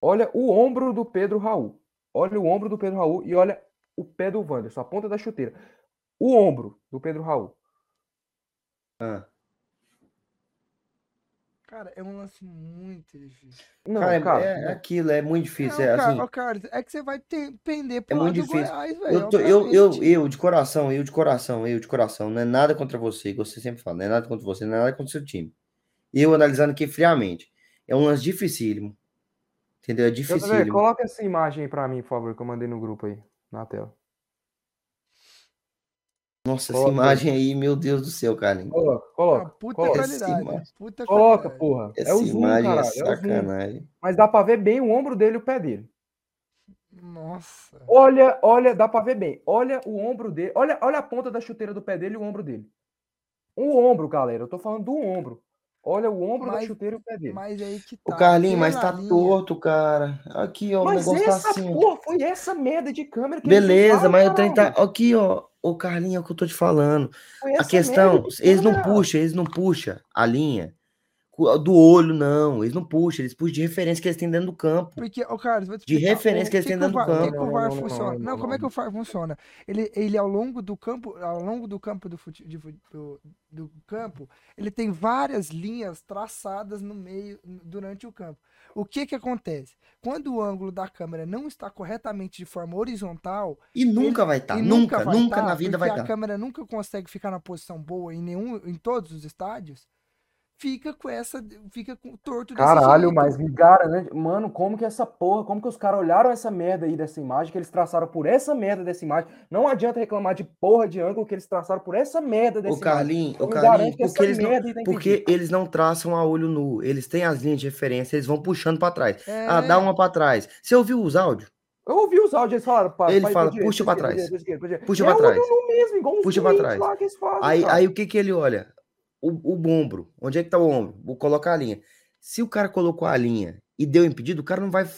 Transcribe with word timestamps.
Olha 0.01 0.31
o 0.33 0.51
ombro 0.51 0.93
do 0.93 1.05
Pedro 1.05 1.39
Raul. 1.39 1.79
Olha 2.15 2.41
o 2.41 2.47
ombro 2.47 2.69
do 2.69 2.79
Pedro 2.79 2.99
Raul 2.99 3.23
e 3.25 3.35
olha 3.35 3.63
o 3.95 4.05
pé 4.05 4.31
do 4.31 4.41
Wanderson, 4.41 4.81
a 4.81 4.85
ponta 4.85 5.09
da 5.09 5.19
chuteira. 5.19 5.55
O 6.19 6.35
ombro 6.35 6.81
do 6.91 6.99
Pedro 6.99 7.23
Raul. 7.23 7.55
Ah. 8.99 9.27
Cara, 11.67 11.93
é 11.97 12.03
um 12.03 12.17
lance 12.19 12.45
muito 12.45 13.19
difícil. 13.19 13.65
Não, 13.89 14.01
cara, 14.01 14.15
é- 14.15 14.21
cara, 14.21 14.45
é, 14.45 14.65
não. 14.65 14.71
aquilo, 14.73 15.11
é 15.11 15.21
muito 15.21 15.45
difícil. 15.45 15.77
Não, 15.79 15.85
é 15.85 15.97
cara, 15.97 16.13
assim, 16.13 16.21
ô, 16.21 16.29
Carlos, 16.29 16.63
é 16.71 16.83
que 16.83 16.93
você 16.93 17.03
vai 17.03 17.19
ter, 17.19 17.53
pender 17.65 18.03
pro 18.03 18.15
é 18.15 18.19
lado 18.19 18.33
muito 18.33 18.37
do 18.37 18.53
difícil. 18.53 18.73
Goiás, 18.75 18.99
velho. 19.01 19.13
Eu, 19.13 19.29
tô- 19.29 19.41
eu, 19.41 19.49
eu, 19.49 19.87
obviamente. 19.87 20.13
eu, 20.13 20.29
de 20.29 20.39
coração, 20.39 20.93
eu 20.93 21.03
de 21.03 21.11
coração, 21.11 21.67
eu 21.67 21.81
de 21.81 21.89
coração, 21.89 22.31
não 22.31 22.41
é 22.41 22.45
nada 22.45 22.73
contra 22.73 22.97
você, 22.97 23.33
que 23.33 23.39
você 23.39 23.61
sempre 23.61 23.83
fala, 23.83 23.97
não 23.97 24.05
é 24.05 24.09
nada 24.09 24.29
contra 24.29 24.45
você, 24.45 24.65
não 24.65 24.77
é 24.77 24.79
nada 24.79 24.93
contra 24.93 25.07
o 25.07 25.09
seu 25.11 25.25
time. 25.25 25.53
Eu 26.15 26.33
analisando 26.33 26.71
aqui 26.71 26.87
friamente, 26.87 27.53
é 27.89 27.97
um 27.97 28.05
lance 28.05 28.23
dificílimo. 28.23 28.97
Entendeu? 29.83 30.07
É 30.07 30.11
dificílimo. 30.11 30.73
coloca 30.73 31.03
essa 31.03 31.23
imagem 31.25 31.65
aí 31.65 31.69
pra 31.69 31.89
mim, 31.89 32.01
por 32.03 32.09
favor, 32.09 32.35
que 32.37 32.43
eu 32.43 32.47
mandei 32.47 32.69
no 32.69 32.81
grupo 32.81 33.07
aí, 33.07 33.19
na 33.51 33.67
tela. 33.67 33.93
Nossa, 36.47 36.73
essa 36.73 36.81
Coloca 36.81 36.89
aí. 36.91 36.95
imagem 36.95 37.33
aí, 37.33 37.55
meu 37.55 37.75
Deus 37.75 38.03
do 38.03 38.09
céu, 38.09 38.37
Carlinhos. 38.37 38.71
Coloca, 38.71 39.07
coloca. 39.15 39.51
puta 39.59 39.75
coloca. 39.75 39.99
Essa 40.01 40.19
qualidade. 40.25 40.43
imagem- 40.43 40.75
Puta 40.79 41.05
Coloca, 41.07 41.37
qualidade. 41.51 41.59
porra. 41.59 41.93
Essa 41.97 42.11
é 42.11 42.15
o 42.15 42.19
zoom, 42.25 42.39
imagem 42.39 42.63
caralho. 42.71 42.87
é 42.87 42.89
É 42.89 42.93
sacanagem. 43.17 43.89
Mas 44.01 44.17
dá 44.17 44.29
pra 44.29 44.43
ver 44.43 44.57
bem 44.59 44.81
o 44.81 44.91
ombro 44.91 45.17
dele 45.17 45.35
e 45.35 45.39
o 45.39 45.43
pé 45.45 45.59
dele. 45.59 45.89
Nossa. 46.93 47.83
Olha, 47.89 48.39
olha, 48.43 48.75
dá 48.75 48.89
pra 48.89 49.01
ver 49.01 49.17
bem. 49.17 49.43
Olha 49.47 49.81
o 49.85 49.99
ombro 49.99 50.31
dele. 50.31 50.53
Olha, 50.55 50.79
olha 50.81 50.99
a 50.99 51.03
ponta 51.03 51.31
da 51.31 51.41
chuteira 51.41 51.75
do 51.75 51.83
pé 51.83 51.99
dele 51.99 52.15
e 52.15 52.19
o 52.19 52.23
ombro 52.23 52.43
dele. 52.43 52.67
O 53.55 53.77
ombro, 53.79 54.09
galera. 54.09 54.43
Eu 54.45 54.49
tô 54.49 54.59
falando 54.59 54.85
do 54.85 54.95
ombro. 54.97 55.43
Olha 55.89 56.11
o 56.11 56.21
ombro 56.21 56.47
da 56.49 56.55
Mas- 56.57 56.67
chuteira 56.67 56.97
e 56.97 56.99
o 56.99 57.01
pé 57.03 57.17
dele. 57.17 57.33
Mas 57.33 57.63
aí 57.63 57.79
que 57.79 57.95
O 58.05 58.11
tá. 58.11 58.17
Carlinhos, 58.17 58.59
mas 58.59 58.75
pela 58.75 58.91
tá 58.93 58.99
linha- 58.99 59.09
torto, 59.09 59.55
cara. 59.55 60.19
Aqui, 60.31 60.75
ó, 60.75 60.83
o 60.83 60.85
Mas 60.87 61.07
negócio 61.07 61.25
tá 61.25 61.31
essa 61.37 61.51
assim. 61.51 61.73
porra, 61.73 61.99
foi 62.05 62.23
essa 62.23 62.55
merda 62.55 62.93
de 62.93 63.05
câmera 63.05 63.41
que 63.41 63.49
Beleza, 63.49 63.95
usaram, 63.99 64.11
mas 64.11 64.29
o 64.29 64.35
trem 64.35 64.53
tá. 64.53 64.67
Aqui, 64.77 65.15
ó. 65.15 65.45
Ô, 65.63 65.77
Carlinhos, 65.77 66.17
é 66.17 66.19
o 66.21 66.25
que 66.25 66.33
eu 66.33 66.37
tô 66.37 66.45
te 66.47 66.55
falando. 66.55 67.09
A 67.59 67.65
questão, 67.65 68.25
eles 68.41 68.61
não 68.61 68.83
puxam, 68.83 69.21
eles 69.21 69.33
não 69.33 69.45
puxam 69.45 69.97
a 70.15 70.27
linha 70.27 70.75
do 71.37 71.75
olho, 71.75 72.15
não. 72.15 72.63
Eles 72.65 72.75
não 72.75 72.85
puxam, 72.85 73.23
eles 73.23 73.35
puxam 73.35 73.53
de 73.55 73.63
referência 73.63 74.01
que 74.03 74.09
eles 74.09 74.17
têm 74.17 74.31
dentro 74.31 74.47
do 74.47 74.53
campo. 74.57 74.93
Porque, 74.95 75.23
ô 75.25 75.37
Carlos, 75.39 75.69
vou 75.69 75.79
te 75.79 75.85
De 75.87 75.97
referência 75.99 76.51
que 76.51 76.57
eles 76.57 76.67
têm 76.67 76.79
dentro 76.79 76.93
do 76.93 76.95
VAR- 76.95 77.09
O 77.09 77.13
que, 77.13 77.19
campo. 77.19 77.33
que 77.33 77.39
o 77.39 77.47
Não, 77.47 77.53
VAR 77.53 77.73
funciona? 77.73 78.19
não, 78.19 78.39
como 78.39 78.55
é 78.55 78.59
que 78.59 78.65
o 78.65 78.69
VAR 78.71 78.91
funciona? 78.91 79.39
Ele, 79.69 79.91
ele 79.95 80.17
ao 80.17 80.27
longo 80.27 80.63
do 80.63 80.77
campo, 80.77 81.17
ao 81.19 81.43
longo 81.43 81.67
do 81.69 81.79
campo 81.79 82.09
do, 82.09 82.17
fute, 82.17 82.47
de 82.47 82.57
do, 82.91 83.21
do 83.51 83.71
campo, 83.87 84.29
ele 84.57 84.71
tem 84.71 84.91
várias 84.91 85.49
linhas 85.51 86.01
traçadas 86.03 86.81
no 86.81 86.95
meio, 86.95 87.39
durante 87.45 88.07
o 88.07 88.13
campo. 88.13 88.41
O 88.75 88.85
que 88.85 89.07
que 89.07 89.15
acontece? 89.15 89.75
Quando 90.03 90.35
o 90.35 90.43
ângulo 90.43 90.71
da 90.73 90.89
câmera 90.89 91.25
não 91.27 91.47
está 91.49 91.71
corretamente 91.71 92.39
de 92.39 92.45
forma 92.45 92.77
horizontal, 92.77 93.59
E 93.75 93.85
nunca 93.85 94.25
vai 94.25 94.39
estar. 94.39 94.59
e 94.59 94.63
nunca, 94.63 94.99
vai 95.05 95.17
nunca 95.17 95.37
tá, 95.37 95.43
na 95.43 95.55
vida 95.55 95.77
vai 95.79 95.89
porque 95.89 96.01
a 96.01 96.03
estar. 96.03 96.13
câmera 96.15 96.39
nunca 96.39 96.65
consegue 96.67 97.11
ficar 97.11 97.31
na 97.31 97.41
posição 97.41 97.79
boa 97.83 98.15
em 98.15 98.23
nenhum, 98.23 98.57
em 98.67 98.75
todos 98.75 99.13
os 99.13 99.25
estádios. 99.25 99.87
Fica 100.59 100.93
com 100.95 101.09
essa. 101.09 101.43
Fica 101.71 101.97
com 101.97 102.17
torto 102.17 102.55
desse 102.55 102.67
Caralho, 102.67 103.03
jeito. 103.03 103.15
mas 103.15 103.37
me 103.37 103.49
garante. 103.51 104.13
Mano, 104.15 104.51
como 104.51 104.77
que 104.77 104.85
essa 104.85 105.05
porra, 105.07 105.45
como 105.45 105.61
que 105.61 105.69
os 105.69 105.77
caras 105.77 106.01
olharam 106.01 106.31
essa 106.31 106.51
merda 106.51 106.87
aí 106.87 106.97
dessa 106.97 107.21
imagem, 107.21 107.53
que 107.53 107.59
eles 107.59 107.71
traçaram 107.71 108.07
por 108.07 108.27
essa 108.27 108.55
merda 108.55 108.83
dessa 108.85 109.05
imagem? 109.05 109.29
Não 109.51 109.69
adianta 109.69 110.01
reclamar 110.01 110.35
de 110.35 110.45
porra 110.45 110.89
de 110.89 111.01
ângulo 111.01 111.27
que 111.27 111.35
eles 111.35 111.47
traçaram 111.47 111.81
por 111.81 111.95
essa 111.95 112.21
merda 112.21 112.61
dessa 112.63 112.77
O 112.77 112.81
Carlinhos, 112.81 113.37
imagem. 113.37 113.47
o 113.47 113.51
essa 114.05 114.15
porque 114.15 114.23
eles 114.23 114.39
não, 114.39 114.51
tá 114.75 114.83
porque 114.85 115.25
eles 115.29 115.51
não 115.51 115.67
traçam 115.67 116.17
a 116.17 116.25
olho 116.25 116.49
nu, 116.49 116.83
eles 116.83 117.07
têm 117.07 117.25
as 117.25 117.43
linhas 117.43 117.61
de 117.61 117.67
referência, 117.67 118.17
eles 118.17 118.27
vão 118.27 118.41
puxando 118.43 118.79
pra 118.79 118.91
trás. 118.91 119.27
É, 119.29 119.47
Ah, 119.47 119.61
dá 119.61 119.79
uma 119.79 119.95
pra 119.95 120.09
trás. 120.09 120.49
Você 120.63 120.75
ouviu 120.75 121.03
os 121.03 121.17
áudios? 121.17 121.51
Eu 121.89 121.95
ouvi 121.99 122.19
os 122.19 122.35
áudios, 122.35 122.55
eles 122.55 122.65
falaram. 122.65 122.91
pá, 122.91 123.13
Ele 123.13 123.21
vai 123.21 123.33
fala, 123.33 123.45
pra 123.45 123.53
direita, 123.53 123.69
puxa 123.71 123.85
pra 123.85 123.95
pra 123.97 124.09
esquerda, 124.11 124.29
trás. 124.29 124.31
pra 124.59 124.69
pra. 124.79 124.87
Puxa 124.87 125.05
pra 125.05 125.13
é 125.13 125.17
trás. 125.17 125.39
olho 125.39 125.47
nu 125.49 125.67
mesmo, 125.69 126.23
Puxa 126.23 126.41
pra 126.43 126.51
doentes 126.51 126.67
trás. 126.67 126.81
lá 126.81 126.97
que 126.97 127.05
eles 127.05 127.17
fazem, 127.17 127.39
Aí, 127.43 127.63
cara. 127.63 127.75
aí 127.75 127.87
o 127.87 127.95
que 127.95 128.07
que 128.07 128.19
ele 128.19 128.33
olha? 128.33 128.67
O, 129.29 129.55
o 129.55 129.69
ombro. 129.69 130.13
Onde 130.21 130.39
é 130.39 130.45
que 130.45 130.51
tá 130.51 130.59
o 130.59 130.69
ombro? 130.69 130.97
Vou 131.05 131.17
colocar 131.17 131.55
a 131.55 131.57
linha. 131.57 131.81
Se 132.21 132.43
o 132.43 132.49
cara 132.49 132.69
colocou 132.69 133.07
a 133.09 133.17
linha 133.17 133.59
e 133.79 133.85
deu 133.87 134.05
impedido, 134.05 134.41
o 134.41 134.45
cara 134.45 134.61
não 134.61 134.71
vai 134.71 134.89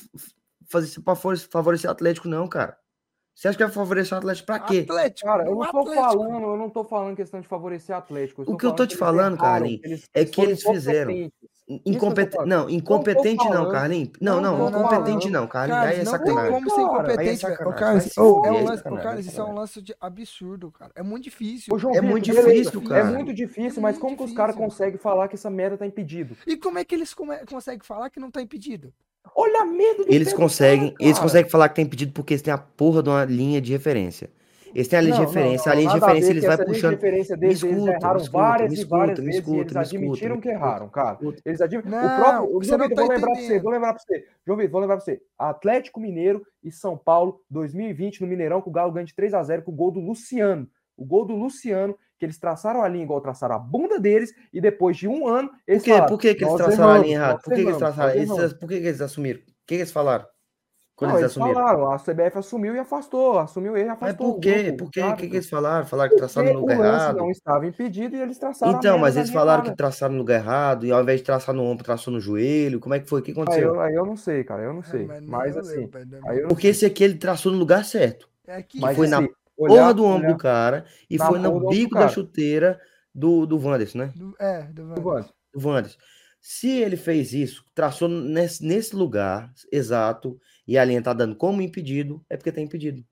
fazer 0.68 0.86
isso 0.86 1.02
pra 1.02 1.14
favorecer, 1.14 1.88
o 1.88 1.92
Atlético, 1.92 2.28
não, 2.28 2.46
cara. 2.48 2.76
Você 3.34 3.48
acha 3.48 3.56
que 3.56 3.64
vai 3.64 3.72
favorecer 3.72 4.14
o 4.14 4.18
Atlético 4.18 4.46
pra 4.46 4.58
quê? 4.58 4.80
Atlético. 4.88 5.28
Cara, 5.28 5.44
eu 5.46 5.56
o 5.56 5.64
não 5.64 5.70
tô 5.70 5.78
Atlético. 5.80 6.02
falando, 6.04 6.42
eu 6.46 6.56
não 6.56 6.70
tô 6.70 6.84
falando 6.84 7.16
questão 7.16 7.40
de 7.40 7.46
favorecer 7.46 7.94
Atlético. 7.94 8.42
O 8.46 8.56
que 8.56 8.66
eu 8.66 8.72
tô 8.74 8.86
te 8.86 8.96
falando, 8.96 9.38
Carlinhos, 9.38 10.08
é 10.12 10.24
que 10.24 10.40
eles 10.40 10.62
fizeram. 10.62 11.10
incompetentes. 11.12 11.57
Incompetente. 11.84 12.46
Não, 12.46 12.70
incompetente 12.70 13.44
não, 13.44 13.52
falando. 13.52 13.72
Carlinhos. 13.72 14.10
Não, 14.20 14.40
Não, 14.40 14.56
não, 14.56 14.70
não, 14.70 14.80
incompetente 14.80 15.28
não. 15.28 15.42
não, 15.42 15.46
Carlinhos. 15.48 15.82
Aí 15.84 16.00
é 16.00 16.04
não 16.04 16.12
tem 16.12 16.20
sacanagem. 16.20 16.52
como 16.52 16.70
ser 16.70 16.76
Cara, 16.76 16.86
incompetente, 16.86 17.46
aí 17.46 17.52
é 17.52 17.56
velho. 17.56 17.72
Carlos, 17.74 18.14
fuder, 18.14 18.48
é 18.48 18.52
um 18.52 18.56
é 18.58 18.62
lance, 18.62 18.82
Carlos, 18.82 19.26
é 19.26 19.28
isso 19.28 19.40
é 19.40 19.44
um 19.44 19.54
lance 19.54 19.82
de 19.82 19.94
absurdo, 20.00 20.70
cara. 20.70 20.92
É 20.94 21.02
muito 21.02 21.24
difícil. 21.24 21.74
Ô, 21.74 21.78
João 21.78 21.92
É 21.94 21.96
Vitor, 22.00 22.10
muito 22.10 22.24
difícil, 22.24 22.80
É 22.82 22.88
cara. 22.88 23.04
muito 23.04 23.34
difícil, 23.34 23.80
É 23.80 23.82
mas 23.82 23.98
como 23.98 24.16
que 24.16 24.22
os 24.24 24.32
caras 24.32 24.56
conseguem 24.56 24.98
falar 24.98 25.28
que 25.28 25.34
essa 25.34 25.50
merda 25.50 25.76
tá 25.76 25.86
impedido? 25.86 26.36
E 26.46 26.56
como 26.56 26.78
é 26.78 26.84
que 26.84 26.94
eles 26.94 27.14
conseguem 27.14 27.80
falar 27.84 28.08
que 28.08 28.18
não 28.18 28.30
tá 28.30 28.40
impedido? 28.40 28.92
Olha 29.36 29.60
a 29.60 29.64
medo 29.66 30.06
do 30.06 30.12
Eles 30.12 30.32
conseguem, 30.32 30.90
cara, 30.92 30.96
eles 31.04 31.18
cara. 31.18 31.22
conseguem 31.26 31.50
falar 31.50 31.68
que 31.68 31.74
tem 31.74 31.86
pedido 31.86 32.12
porque 32.12 32.32
eles 32.32 32.42
têm 32.42 32.52
a 32.54 32.56
porra 32.56 33.02
de 33.02 33.10
uma 33.10 33.24
linha 33.26 33.60
de 33.60 33.72
referência. 33.72 34.30
Eles 34.74 34.88
têm 34.88 34.98
a 34.98 35.02
linha 35.02 35.14
Não, 35.14 35.20
de 35.20 35.26
referência, 35.26 35.72
a 35.72 35.74
linha 35.74 35.88
de 35.88 35.90
a 35.90 35.94
referência 35.94 36.30
eles 36.30 36.44
que 36.44 36.56
de 36.56 36.64
puxando. 36.64 36.90
Me 36.90 36.96
deles, 36.98 37.30
eles 37.30 37.62
escuta, 37.62 37.90
erraram 37.90 38.16
escuta, 38.20 38.38
várias 38.38 38.72
me 38.72 38.80
e 38.80 38.84
várias 38.84 39.18
escuta, 39.18 39.22
vezes 39.22 39.38
escuta, 39.40 39.60
eles 39.60 39.76
admitiram 39.76 40.34
escuta, 40.36 40.40
que 40.40 40.48
erraram, 40.48 40.88
cara. 40.88 41.12
escuta. 41.12 41.42
Eles 41.44 41.60
admitem. 41.60 41.90
Não, 41.90 41.98
o 41.98 42.16
próprio. 42.20 42.58
você 42.58 42.68
João 42.68 42.80
Vitor, 42.88 42.96
tá 42.96 43.02
vou 43.02 43.10
lembrar 43.14 43.30
pra 43.32 43.40
você, 43.40 43.60
vou 43.60 43.72
lembrar 43.72 43.94
pra 43.94 44.02
você. 44.02 44.24
João 44.46 44.56
Vitor, 44.58 44.70
vou 44.72 44.80
lembrar 44.80 44.96
pra 44.96 45.04
você. 45.04 45.22
Atlético 45.38 46.00
Mineiro 46.00 46.42
e 46.62 46.70
São 46.70 46.96
Paulo, 46.96 47.40
2020, 47.50 48.20
no 48.20 48.26
Mineirão, 48.26 48.60
com 48.60 48.70
o 48.70 48.72
Galo 48.72 48.92
ganha 48.92 49.06
de 49.06 49.14
3x0 49.14 49.62
com 49.62 49.70
o 49.72 49.74
gol 49.74 49.90
do 49.90 50.00
Luciano. 50.00 50.68
O 50.96 51.04
gol 51.04 51.24
do 51.24 51.34
Luciano, 51.34 51.96
que 52.18 52.26
eles 52.26 52.38
traçaram 52.38 52.82
a 52.82 52.88
linha 52.88 53.04
igual 53.04 53.20
traçaram 53.20 53.54
a 53.54 53.58
bunda 53.58 54.00
deles, 54.00 54.32
e 54.52 54.60
depois 54.60 54.96
de 54.96 55.06
um 55.06 55.28
ano, 55.28 55.48
Por 55.48 55.56
eles 55.68 55.82
quê? 55.82 55.90
falaram, 55.92 56.08
Por 56.08 56.18
que, 56.18 56.34
que 56.34 56.42
eles 56.44 56.52
"Nós 56.52 56.56
traçaram 56.62 56.84
a 56.84 56.90
erramos, 56.90 57.06
linha 57.06 57.16
errada? 57.18 57.38
Por 57.38 57.50
que, 57.54 57.54
que 57.62 57.68
eles 57.68 57.76
traçaram? 57.78 58.14
Eles, 58.14 58.30
erramos." 58.30 58.52
por 58.54 58.68
que, 58.68 58.80
que 58.80 58.86
eles 58.86 59.00
assumiram? 59.00 59.40
O 59.40 59.42
que, 59.44 59.52
que 59.66 59.74
eles 59.74 59.92
falaram? 59.92 60.26
Quando 60.98 61.10
Não, 61.12 61.18
eles 61.18 61.22
eles 61.22 61.30
assumiram? 61.38 61.54
falaram, 61.54 61.92
a 61.92 61.98
CBF 61.98 62.38
assumiu 62.38 62.74
e 62.74 62.78
afastou, 62.80 63.38
assumiu 63.38 63.76
ele 63.76 63.86
e 63.86 63.88
Mas 63.88 64.02
afastou. 64.02 64.34
por 64.34 64.40
quê? 64.40 64.62
grupo, 64.64 64.84
Por 64.84 64.90
quê? 64.90 65.00
O 65.02 65.16
que, 65.16 65.28
que 65.28 65.36
eles 65.36 65.48
falaram? 65.48 65.86
Falaram 65.86 66.10
que 66.10 66.16
traçaram 66.16 66.52
no 66.52 66.58
lugar 66.58 66.76
o 66.76 66.80
lance 66.80 66.92
errado? 67.04 67.18
não 67.18 67.30
estava 67.30 67.66
impedido 67.66 68.16
e 68.16 68.20
eles 68.20 68.36
traçaram 68.36 68.78
Então, 68.78 68.98
mas 68.98 69.16
eles 69.16 69.30
falaram 69.30 69.62
que 69.62 69.68
errada. 69.68 69.76
traçaram 69.76 70.14
no 70.14 70.18
lugar 70.18 70.40
errado 70.40 70.84
e 70.86 70.90
ao 70.90 71.00
invés 71.00 71.20
de 71.20 71.26
traçar 71.26 71.54
no 71.54 71.62
ombro, 71.62 71.84
traçou 71.84 72.12
no 72.12 72.20
joelho. 72.20 72.80
Como 72.80 72.94
é 72.94 73.00
que 73.00 73.08
foi? 73.08 73.20
O 73.20 73.22
que 73.22 73.30
Aí 73.30 73.36
aconteceu? 73.36 73.74
eu, 73.74 73.80
aí 73.80 73.94
eu 73.94 74.04
não 74.04 74.16
sei, 74.16 74.42
cara, 74.42 74.62
eu 74.64 74.72
não 74.72 74.82
sei. 74.82 75.04
É, 75.04 75.20
nem 75.20 75.30
Mas 75.30 75.54
eu 75.54 75.60
assim, 75.60 75.88
aí 76.26 76.36
eu 76.38 76.42
não 76.42 76.48
Porque 76.48 76.62
sei. 76.62 76.70
esse 76.72 76.84
aqui 76.84 77.04
ele 77.04 77.14
traçou 77.14 77.52
no 77.52 77.58
lugar 77.58 77.84
certo. 77.84 78.28
É 78.46 78.56
aqui, 78.56 78.80
Mas 78.80 78.96
foi 78.96 79.06
velho. 79.06 79.10
na 79.10 79.18
assim, 79.18 79.34
Porra 79.56 79.72
olhar, 79.72 79.92
do 79.92 80.04
ombro 80.04 80.18
olhar 80.20 80.32
do 80.32 80.38
cara 80.38 80.84
e 81.08 81.18
foi 81.18 81.38
no 81.38 81.60
bico 81.68 81.94
da 81.94 82.08
chuteira 82.08 82.80
do, 83.14 83.46
do 83.46 83.58
Wanderson, 83.58 83.98
né? 83.98 84.12
Do- 84.16 84.34
é, 84.38 84.62
do. 84.64 84.82
Wanderson. 84.84 85.32
Do 85.54 85.68
Wanderson. 85.68 85.98
Se 86.40 86.68
ele 86.70 86.96
fez 86.96 87.32
isso, 87.32 87.64
traçou 87.74 88.08
nesse, 88.08 88.64
nesse 88.64 88.94
lugar 88.94 89.52
exato 89.72 90.38
e 90.68 90.78
a 90.78 90.84
linha 90.84 91.02
tá 91.02 91.12
dando 91.12 91.34
como 91.34 91.62
impedido, 91.62 92.22
é 92.30 92.36
porque 92.36 92.52
tá 92.52 92.60
impedido. 92.60 93.02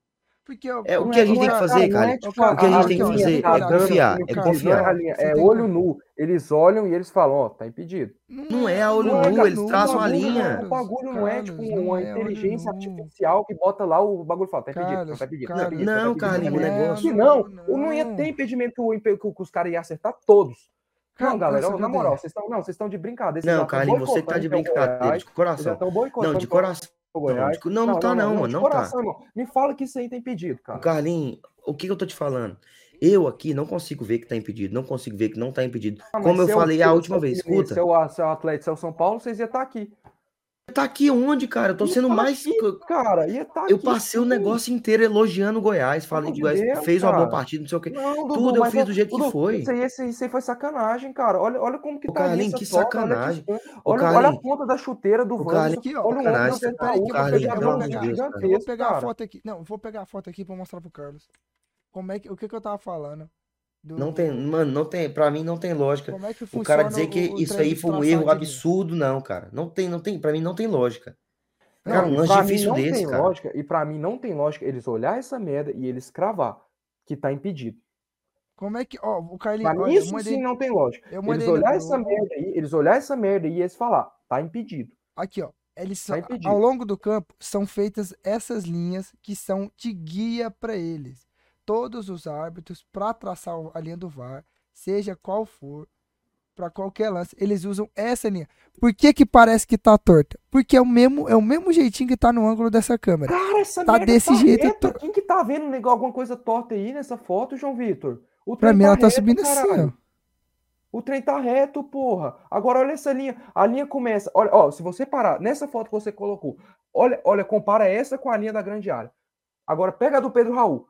Porque 0.45 0.71
eu, 0.71 0.85
É, 0.87 0.97
o 0.97 1.07
não 1.07 1.11
que 1.11 1.19
a 1.19 1.27
gente 1.27 1.35
não 1.39 1.41
tem 1.41 1.51
que 1.51 1.57
é- 1.57 1.59
fazer, 1.59 1.89
não 1.89 1.91
cara, 1.99 2.11
é, 2.13 2.15
o 2.15 2.57
que 2.57 2.67
a 2.67 2.71
gente 2.71 2.87
tem 2.87 2.99
que 2.99 3.05
fazer 3.05 3.39
é 3.39 3.43
dando, 3.43 3.79
confiar, 3.81 4.19
é 4.29 4.35
confiar. 4.37 4.83
não 4.83 4.87
a 4.89 4.93
linha, 4.93 5.15
Você 5.17 5.23
é 5.25 5.35
olho 5.35 5.67
nu. 5.67 5.99
Eles 6.17 6.53
olham 6.53 6.87
e 6.87 6.95
eles 6.95 7.11
falam, 7.11 7.35
ó, 7.37 7.49
tá 7.49 7.67
impedido. 7.67 8.15
Não 8.29 8.69
é 8.69 8.81
a 8.81 8.93
olho 8.93 9.09
Não 9.09 9.23
é, 9.23 9.31
nu, 9.33 9.45
eles 9.45 9.61
traçam 9.67 9.99
a 9.99 10.07
linha. 10.07 10.59
Não, 10.59 10.67
o 10.67 10.69
bagulho 10.69 11.13
não 11.13 11.27
é 11.27 11.43
tipo 11.43 11.61
não 11.61 11.83
uma 11.89 12.01
é 12.01 12.13
inteligência 12.13 12.71
artificial 12.71 13.45
que 13.45 13.55
bota 13.57 13.85
lá 13.85 14.01
o 14.01 14.23
bagulho 14.23 14.47
e 14.47 14.51
fala, 14.53 14.63
tá 14.63 14.71
impedido, 14.71 15.05
não 15.05 15.17
tá 15.17 15.25
impedido, 15.25 15.53
tá 15.53 15.65
impedido, 15.65 15.85
Não, 15.85 15.97
tá 15.97 16.01
impedido, 16.01 16.19
Carlinhos, 16.21 16.55
tá 16.55 16.69
o 16.69 16.71
negócio- 16.79 17.09
Se 17.11 17.13
não, 17.13 17.43
não, 17.49 17.79
não 17.79 17.93
ia 17.93 18.05
não. 18.05 18.15
ter 18.15 18.29
impedimento 18.29 18.75
que, 18.75 18.81
o, 18.81 19.19
o- 19.31 19.35
os 19.43 19.51
caras 19.51 19.73
iam 19.73 19.81
acertar 19.81 20.15
todos. 20.25 20.71
Não, 21.19 21.27
Cara, 21.39 21.39
galera, 21.39 21.77
na 21.79 21.89
moral, 21.89 22.17
vocês 22.17 22.31
estão 22.31 22.49
não, 22.49 22.63
vocês 22.63 22.75
estão 22.75 22.89
de 22.89 22.99
brincadeira. 22.99 23.57
Não, 23.57 23.67
Carlinhos, 23.67 24.01
você 24.09 24.23
tá 24.23 24.39
de 24.39 24.47
então, 24.47 24.61
o 24.61 24.63
brincadeira, 24.63 24.99
Goiás, 24.99 25.23
de 25.25 25.31
coração. 25.31 25.77
Não, 25.81 25.91
de 26.35 26.45
então, 26.45 26.47
coração. 26.47 26.89
O 27.19 27.21
Goiás. 27.23 27.59
de- 27.59 27.71
Não, 27.71 27.87
não 27.87 27.99
tá 28.01 28.15
não, 28.15 28.35
mano, 28.35 28.49
não 28.61 28.69
tá. 28.71 28.91
Me 29.35 29.47
fala 29.47 29.75
que 29.75 29.85
isso 29.85 29.99
aí 29.99 30.09
tá 30.09 30.17
impedido, 30.17 30.61
cara. 30.63 30.79
Carlinhos, 30.79 31.39
o 31.67 31.75
que 31.75 31.87
que 31.87 31.93
eu 31.93 31.97
tô 31.97 32.07
te 32.07 32.15
falando? 32.15 32.57
Eu 33.01 33.27
aqui 33.27 33.53
não 33.53 33.67
consigo 33.67 34.05
ver 34.05 34.19
que 34.21 34.27
tá 34.27 34.35
impedido, 34.35 34.75
não 34.75 34.83
consigo 34.83 35.17
ver 35.17 35.29
que 35.29 35.39
não 35.39 35.53
tá 35.53 35.63
impedido. 35.63 36.03
Ah, 36.15 36.21
Como 36.23 36.41
eu 36.41 36.47
se 36.47 36.53
é 36.53 36.57
o- 36.57 36.59
falei 36.59 36.77
se 36.79 36.83
a 36.83 36.87
é 36.87 36.91
o 36.91 36.95
última 36.95 37.19
vez, 37.21 37.39
escuta. 37.39 37.75
Se 37.75 37.81
é 37.81 37.83
o, 37.83 38.09
se 38.09 38.21
é 38.23 38.25
o 38.25 38.29
Atlético, 38.29 38.65
se 38.65 38.71
é 38.71 38.73
o 38.73 38.77
São 38.77 38.93
Paulo, 38.93 39.21
vocês 39.21 39.39
iam 39.39 39.47
estar 39.47 39.61
aqui. 39.61 39.93
Tá 40.75 40.83
aqui 40.83 41.09
onde, 41.13 41.47
cara? 41.47 41.73
Eu 41.73 41.77
tô 41.77 41.87
sendo 41.87 42.09
tá 42.09 42.15
mais. 42.15 42.41
aqui, 42.41 42.59
Cara, 42.89 43.29
ia 43.29 43.43
estar 43.43 43.71
Eu 43.71 43.77
aqui, 43.77 43.85
passei 43.85 44.19
o 44.19 44.25
sim. 44.25 44.29
negócio 44.29 44.75
inteiro 44.75 45.05
elogiando 45.05 45.61
o 45.61 45.63
Goiás. 45.63 46.05
Falei 46.05 46.33
que 46.33 46.39
o 46.41 46.43
Goiás 46.43 46.61
Deus, 46.61 46.85
fez 46.85 47.05
uma 47.05 47.13
boa 47.13 47.25
cara. 47.27 47.31
partida, 47.37 47.63
não 47.63 47.69
sei 47.69 47.79
o 47.79 47.81
quê. 47.81 47.91
Não, 47.91 48.27
Dudu, 48.27 48.35
Tudo 48.35 48.57
eu 48.59 48.65
fiz 48.65 48.75
é- 48.81 48.85
do 48.85 48.93
jeito 48.93 49.11
que 49.11 49.17
Dudu, 49.17 49.31
foi. 49.31 49.57
Isso 49.59 49.71
aí, 49.71 49.85
isso 49.87 50.03
aí- 50.03 50.09
isso 50.11 50.25
aí 50.25 50.29
foi 50.31 50.41
sacanagem, 50.41 51.13
cara. 51.13 51.41
Olha, 51.41 51.61
olha 51.63 51.79
como 51.79 52.01
que 52.01 52.11
Ô, 52.11 52.13
tá 52.13 52.25
essa 52.49 52.59
que 52.59 52.67
sorte, 52.67 52.97
olha 52.97 53.07
que 53.07 53.13
sacanagem. 53.15 53.45
sorte. 53.47 53.69
Ô, 53.85 53.93
Olha, 53.93 54.03
olha 54.11 54.29
a 54.29 54.41
ponta 54.41 54.67
da 54.67 54.77
chuteira 54.77 55.25
do 55.25 55.37
ó, 55.95 56.09
Olha 56.09 56.19
o 56.51 56.55
sacanagem. 56.59 56.77
Peraí 56.77 57.41
que 57.41 57.47
vou 57.47 57.71
amor 57.71 57.83
de 57.83 57.89
pegar, 57.89 58.01
Deus, 58.01 58.19
cara. 58.19 58.27
eu 58.29 58.33
vou 58.33 58.41
gigantesco, 58.41 58.67
pegar 58.67 58.85
a 58.85 58.89
cara. 58.89 59.01
foto 59.01 59.23
aqui. 59.23 59.41
Não, 59.45 59.63
vou 59.63 59.79
pegar 59.79 60.03
a 60.03 60.07
foto 60.07 60.31
aqui 60.31 60.45
pra 60.45 60.57
mostrar 60.57 60.81
pro 60.81 60.91
Carlos. 60.91 61.29
Como 61.93 62.11
é 62.11 62.19
que, 62.19 62.29
o 62.31 62.37
que 62.37 62.49
que 62.49 62.55
eu 62.57 62.61
tava 62.61 62.77
falando? 62.79 63.31
Do- 63.83 63.97
Não 63.97 64.13
tem, 64.13 64.31
mano, 64.33 64.73
não 64.73 64.85
tem, 64.85 65.09
pra 65.13 65.31
mim 65.31 65.45
não 65.45 65.57
tem 65.57 65.73
lógica. 65.73 66.11
Como 66.13 66.27
é 66.27 66.35
que 66.35 66.45
O 66.45 66.63
cara 66.63 66.83
dizer 66.85 67.07
que 67.09 67.29
o- 67.29 67.35
o 67.35 67.41
isso 67.41 67.59
aí 67.59 67.77
foi 67.77 67.91
um 67.93 68.03
erro 68.03 68.29
absurdo, 68.31 68.97
não, 68.97 69.21
cara. 69.21 69.49
Não 69.53 69.69
tem, 69.71 69.89
não 69.89 70.01
tem, 70.01 70.19
pra 70.19 70.33
mim 70.33 70.41
não 70.41 70.55
tem 70.55 70.67
lógica. 70.67 71.17
Não, 71.85 71.93
Cara, 71.93 72.07
um 72.09 72.15
e 72.15 72.17
lance 72.17 72.43
difícil 72.43 72.69
não 72.69 72.75
desse, 72.75 72.93
tem 72.99 73.07
cara. 73.07 73.23
lógica, 73.23 73.53
e 73.57 73.63
pra 73.63 73.85
mim 73.85 73.97
não 73.99 74.19
tem 74.19 74.35
lógica 74.35 74.65
eles 74.65 74.89
olhar 74.89 75.19
essa 75.19 75.39
merda 75.39 75.71
e 75.71 75.87
eles 75.87 76.11
cravar 76.11 76.61
que 77.07 77.17
tá 77.17 77.33
impedido. 77.33 77.79
Como 78.57 78.77
é 78.77 78.85
que, 78.85 78.99
ó, 79.01 79.21
o 79.21 79.39
Carlinhos, 79.39 79.73
Pra 79.77 79.93
isso 79.93 80.13
mandei, 80.13 80.35
sim 80.35 80.43
não 80.43 80.57
tem 80.57 80.71
lógica. 80.71 81.07
eu 81.11 81.21
Eles 81.21 81.27
mandei 81.27 81.49
olhar 81.49 81.77
essa 81.77 81.97
merda 81.97 82.35
aí, 82.35 82.53
eles 82.57 82.73
olhar 82.73 82.97
essa 82.97 83.15
merda 83.15 83.47
e 83.47 83.61
eles 83.61 83.77
falar, 83.77 84.11
tá 84.29 84.41
impedido. 84.41 84.93
Aqui, 85.15 85.43
ó. 85.43 85.51
Eles 85.77 86.03
Tá 86.05 86.19
impedido. 86.19 86.49
ao 86.49 86.59
longo 86.59 86.87
do 86.87 86.97
campo 86.97 87.35
são 87.39 87.67
feitas 87.67 88.15
essas 88.25 88.65
linhas 88.65 89.15
que 89.23 89.37
são 89.37 89.71
de 89.77 89.93
guia 89.93 90.51
para 90.51 90.75
eles. 90.75 91.26
Todos 91.67 92.09
os 92.09 92.27
árbitros, 92.27 92.87
para 92.93 93.13
traçar 93.13 93.55
a 93.75 93.81
linha 93.81 93.97
do 93.97 94.09
VAR, 94.09 94.45
seja 94.73 95.17
qual 95.21 95.45
for, 95.45 95.89
para 96.55 96.71
qualquer 96.71 97.11
lance, 97.11 97.35
eles 97.39 97.65
usam 97.65 97.91
essa 97.95 98.29
linha. 98.29 98.49
Por 98.81 98.95
que 98.95 99.13
que 99.13 99.27
parece 99.27 99.67
que 99.67 99.77
tá 99.77 99.99
torta? 99.99 100.39
Porque 100.51 100.77
é 100.77 100.81
o 100.81 100.87
mesmo, 100.87 101.29
é 101.29 101.35
o 101.37 101.43
mesmo 101.43 101.73
jeitinho 101.73 102.09
que 102.09 102.17
tá 102.17 102.33
no 102.33 102.49
ângulo 102.49 102.71
dessa 102.71 102.97
câmera. 102.97 103.33
Cara, 103.33 103.59
essa 103.59 103.85
Tá 103.85 103.93
merda 103.95 104.07
desse 104.07 104.29
tá 104.29 104.35
jeito, 104.37 104.65
reta. 104.65 104.95
Quem 104.95 105.11
que 105.13 105.21
tá 105.21 105.43
vendo 105.43 105.75
alguma 105.89 106.13
coisa 106.13 106.37
torta 106.37 106.75
aí 106.75 106.93
nessa 106.93 107.17
foto, 107.19 107.57
João 107.57 107.75
Vitor? 107.77 108.23
O 108.47 108.57
Pra 108.57 108.73
mim 108.73 108.85
ela 108.85 108.97
tá 108.97 109.07
reto, 109.09 109.17
subindo 109.17 109.41
assim, 109.43 109.55
caralho. 109.55 109.93
ó. 110.01 110.07
O 110.99 111.03
trem 111.03 111.21
tá 111.21 111.39
reto, 111.41 111.83
porra. 111.83 112.37
Agora 112.51 112.79
olha 112.79 112.93
essa 112.93 113.13
linha. 113.13 113.37
A 113.55 113.67
linha 113.67 113.87
começa. 113.87 114.31
Olha, 114.33 114.51
ó, 114.53 114.71
se 114.71 114.83
você 114.83 115.05
parar 115.05 115.41
nessa 115.41 115.67
foto 115.67 115.87
que 115.87 115.93
você 115.93 116.13
colocou, 116.13 116.57
olha, 116.95 117.21
olha, 117.25 117.45
compara 117.45 117.87
essa 117.89 118.17
com 118.17 118.31
a 118.31 118.37
linha 118.37 118.53
da 118.53 118.63
grande 118.63 118.89
área. 118.91 119.11
Agora 119.67 119.91
pega 119.93 120.19
a 120.19 120.21
do 120.21 120.31
Pedro 120.31 120.55
Raul. 120.55 120.87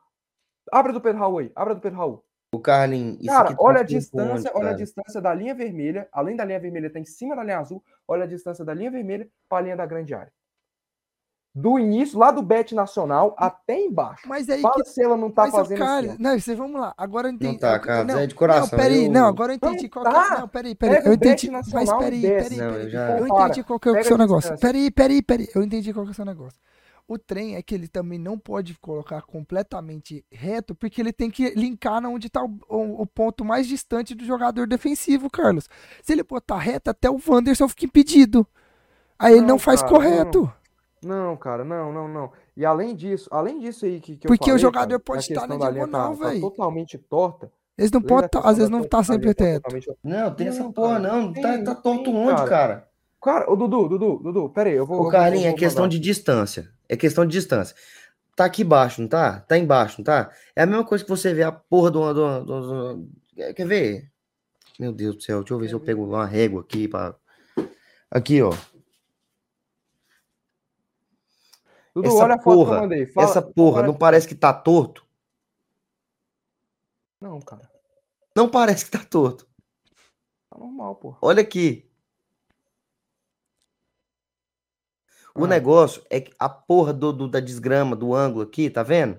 Abre 0.73 0.91
a 0.91 0.95
do 0.95 1.01
Pedro 1.01 1.21
Raul 1.21 1.39
aí. 1.39 1.53
Abre 1.55 1.73
a 1.73 1.75
do 1.77 1.81
Pedro 1.81 1.99
Raul. 1.99 2.25
O 2.53 2.61
Carlinhos, 2.61 3.19
isso 3.21 3.27
Cara, 3.27 3.49
aqui 3.49 3.57
tá 3.57 3.63
olha 3.63 3.81
a 3.81 3.83
distância, 3.83 4.33
onde, 4.35 4.49
olha 4.55 4.59
a 4.59 4.71
cara? 4.71 4.75
distância 4.77 5.21
da 5.21 5.35
linha 5.35 5.55
vermelha. 5.55 6.09
Além 6.13 6.37
da 6.37 6.45
linha 6.45 6.61
vermelha, 6.61 6.91
tá 6.91 6.99
em 6.99 7.05
cima 7.05 7.35
da 7.37 7.43
linha 7.43 7.59
azul. 7.59 7.83
Olha 8.09 8.25
a 8.25 8.27
distância 8.27 8.65
da 8.65 8.73
linha 8.73 8.91
vermelha 8.91 9.29
para 9.49 9.59
a 9.59 9.61
linha 9.63 9.77
da 9.77 9.85
grande 9.85 10.15
área. 10.15 10.33
Do 11.55 11.79
início, 11.79 12.19
lá 12.19 12.31
do 12.31 12.43
Bet 12.43 12.75
Nacional 12.75 13.35
até 13.39 13.81
embaixo. 13.81 14.29
Mas 14.29 14.47
aí 14.51 14.61
Fala 14.61 14.75
que 14.75 14.91
se 14.91 15.03
ela 15.03 15.17
não 15.17 15.31
tá 15.31 15.45
mas, 15.45 15.55
fazendo 15.55 15.83
assim. 15.83 16.09
ó. 16.11 16.15
não, 16.19 16.39
você 16.39 16.55
vamos 16.55 16.79
lá. 16.79 16.93
Agora 16.99 17.29
eu 17.29 17.33
entendi. 17.33 17.59
tá, 17.59 17.77
eu- 17.77 17.81
Carlos, 17.81 18.15
não, 18.15 18.21
é 18.21 18.27
de 18.27 18.35
coração, 18.35 18.69
Não, 18.71 18.85
peraí, 18.85 19.07
eu- 19.07 19.11
não, 19.11 19.27
agora 19.27 19.53
eu 19.53 19.57
entendi 19.57 19.83
Não 19.85 19.89
qual 19.91 20.05
que 20.05 20.11
é. 20.11 20.13
tá. 20.29 20.41
Não, 20.41 20.49
peraí, 20.49 20.75
peraí. 20.75 20.97
Pega 20.97 21.09
Eu 21.09 21.15
entendi. 21.15 21.51
Mas 21.51 21.67
peraí, 21.71 21.87
peraí, 22.23 22.57
Não, 22.59 22.73
peraí. 22.73 22.83
eu 22.85 22.91
já- 22.91 23.19
Eu 23.19 23.27
entendi 23.27 23.65
qual 23.65 23.81
que 23.81 23.89
é 23.89 23.93
o 23.93 24.05
seu 24.05 24.19
negócio. 24.19 24.59
Peraí, 24.59 24.91
peraí, 24.91 25.23
peraí. 25.23 25.49
Eu 25.55 25.63
entendi 25.63 25.95
qual 25.95 26.05
que 26.05 26.11
é 26.11 26.13
o 26.13 26.15
seu 26.15 26.25
negócio. 26.27 26.61
O 27.09 27.17
trem 27.19 27.55
é 27.55 27.63
que 27.63 27.73
ele 27.75 27.87
também 27.87 28.19
não 28.19 28.37
pode 28.37 28.75
colocar 28.81 29.23
completamente 29.23 30.25
reto, 30.31 30.75
porque 30.75 31.01
ele 31.01 31.13
tem 31.13 31.31
que 31.31 31.51
linkar 31.51 32.01
na 32.01 32.09
onde 32.09 32.29
tá 32.29 32.43
o, 32.45 32.59
o- 32.69 33.03
o 33.03 33.07
ponto 33.07 33.45
mais 33.45 33.67
distante 33.69 34.13
do 34.15 34.25
jogador 34.25 34.67
defensivo, 34.67 35.31
Carlos. 35.31 35.69
Se 36.03 36.13
ele 36.13 36.25
botar 36.25 36.59
reto, 36.59 36.91
até 36.91 37.09
o 37.09 37.21
Wanderson 37.29 37.69
fica 37.69 37.85
impedido. 37.85 38.45
Aí 39.19 39.33
ele 39.35 39.43
Não, 39.43 39.49
não 39.51 39.59
faz 39.59 39.83
cara, 39.83 39.93
correto. 39.95 40.53
Não, 41.05 41.37
cara, 41.37 41.65
não, 41.65 41.93
não, 41.93 42.09
não. 42.09 42.33
E 42.57 42.65
além 42.67 42.95
disso, 42.97 43.29
além 43.31 43.61
disso 43.61 43.85
aí 43.85 44.01
que, 44.01 44.17
que 44.17 44.27
eu 44.27 44.29
Porque 44.29 44.45
o 44.51 44.55
falei, 44.55 44.59
jogador 44.63 44.89
cara, 44.89 45.01
pode 45.01 45.33
estar 45.33 45.47
na 45.47 45.57
da 45.57 45.71
linha 45.71 45.87
tá- 45.87 45.99
diagonal, 46.09 46.17
tá 46.35 46.41
totalmente 46.41 46.99
torta. 46.99 47.53
Eles 47.79 47.93
não 47.93 48.03
podem, 48.03 48.29
tá- 48.31 48.41
às 48.41 48.57
vezes 48.57 48.69
uma 48.71 48.79
não 48.81 48.85
tá 48.89 49.05
sempre 49.05 49.33
totalmente- 49.33 49.37
teto. 49.37 49.63
totalmente- 49.63 49.99
Não, 50.03 50.35
tem 50.35 50.49
essa 50.49 50.63
Não, 50.65 50.73
porra, 50.73 50.99
não. 50.99 51.33
Tá, 51.33 51.41
tem, 51.53 51.63
tá 51.65 51.75
torto 51.75 52.05
tem, 52.05 52.17
onde, 52.17 52.45
cara. 52.49 52.89
Cara? 53.27 53.51
Ô 53.51 53.57
Dudu, 53.57 53.89
Dudu, 53.89 54.17
Dudu, 54.23 54.49
pera 54.51 54.71
aí, 54.71 54.77
eu 54.77 54.87
vou. 54.87 54.99
Ô, 55.01 55.03
vou- 55.03 55.11
Carlinhos, 55.13 55.47
é 55.47 55.53
questão 55.55 55.89
de 55.89 55.99
distância. 55.99 56.73
É 56.89 56.97
questão 56.97 57.27
de 57.27 57.33
distância. 57.33 57.75
Tá 58.37 58.45
aqui 58.45 58.63
embaixo, 58.63 59.01
não 59.01 59.09
tá? 59.09 59.41
Tá 59.41 59.59
embaixo, 59.59 59.97
não 59.99 60.05
tá? 60.05 60.31
É 60.55 60.63
a 60.63 60.67
mesma 60.67 60.85
coisa 60.85 61.03
que 61.03 61.11
você 61.11 61.35
vê 61.35 61.43
a 61.43 61.51
porra 61.53 61.91
do. 61.91 62.15
do, 62.15 62.45
do- 62.45 62.95
do- 62.95 63.53
Quer 63.55 63.67
ver? 63.67 64.11
Meu 64.79 64.93
Deus 64.93 65.17
do 65.17 65.23
céu, 65.23 65.41
deixa 65.41 65.55
eu 65.55 65.59
ver 65.59 65.69
se 65.69 65.75
eu 65.75 65.81
pego 65.81 66.05
uma 66.05 66.25
régua 66.27 66.61
aqui 66.61 66.87
pra. 66.87 67.15
Aqui, 68.11 68.41
ó. 68.43 68.53
Dudu, 71.95 72.09
essa 72.09 72.17
olha 72.25 72.35
a 72.35 72.39
foto 72.39 72.43
que 72.45 72.49
eu 72.51 72.55
porra, 72.55 72.81
mandei. 72.81 73.07
Fala- 73.07 73.29
essa 73.31 73.43
porra, 73.43 73.83
não 73.83 73.95
parece 73.95 74.29
que 74.29 74.35
tá 74.35 74.53
torto? 74.53 75.05
Não, 77.21 77.41
cara. 77.41 77.69
Não 78.37 78.49
parece 78.49 78.85
que 78.85 78.91
tá 78.91 79.03
torto. 79.03 79.49
Tá 80.51 80.59
normal, 80.59 80.95
pô. 80.97 81.17
Olha 81.23 81.41
aqui. 81.41 81.91
O 85.37 85.45
Ah. 85.45 85.49
negócio 85.49 86.03
é 86.11 86.21
que 86.21 86.33
a 86.39 86.49
porra 86.49 86.93
do, 86.93 87.13
do- 87.13 87.29
da 87.29 87.41
desgrama, 87.41 87.95
do 87.95 88.15
ângulo 88.15 88.43
aqui, 88.43 88.71
tá 88.71 88.83
vendo? 88.83 89.19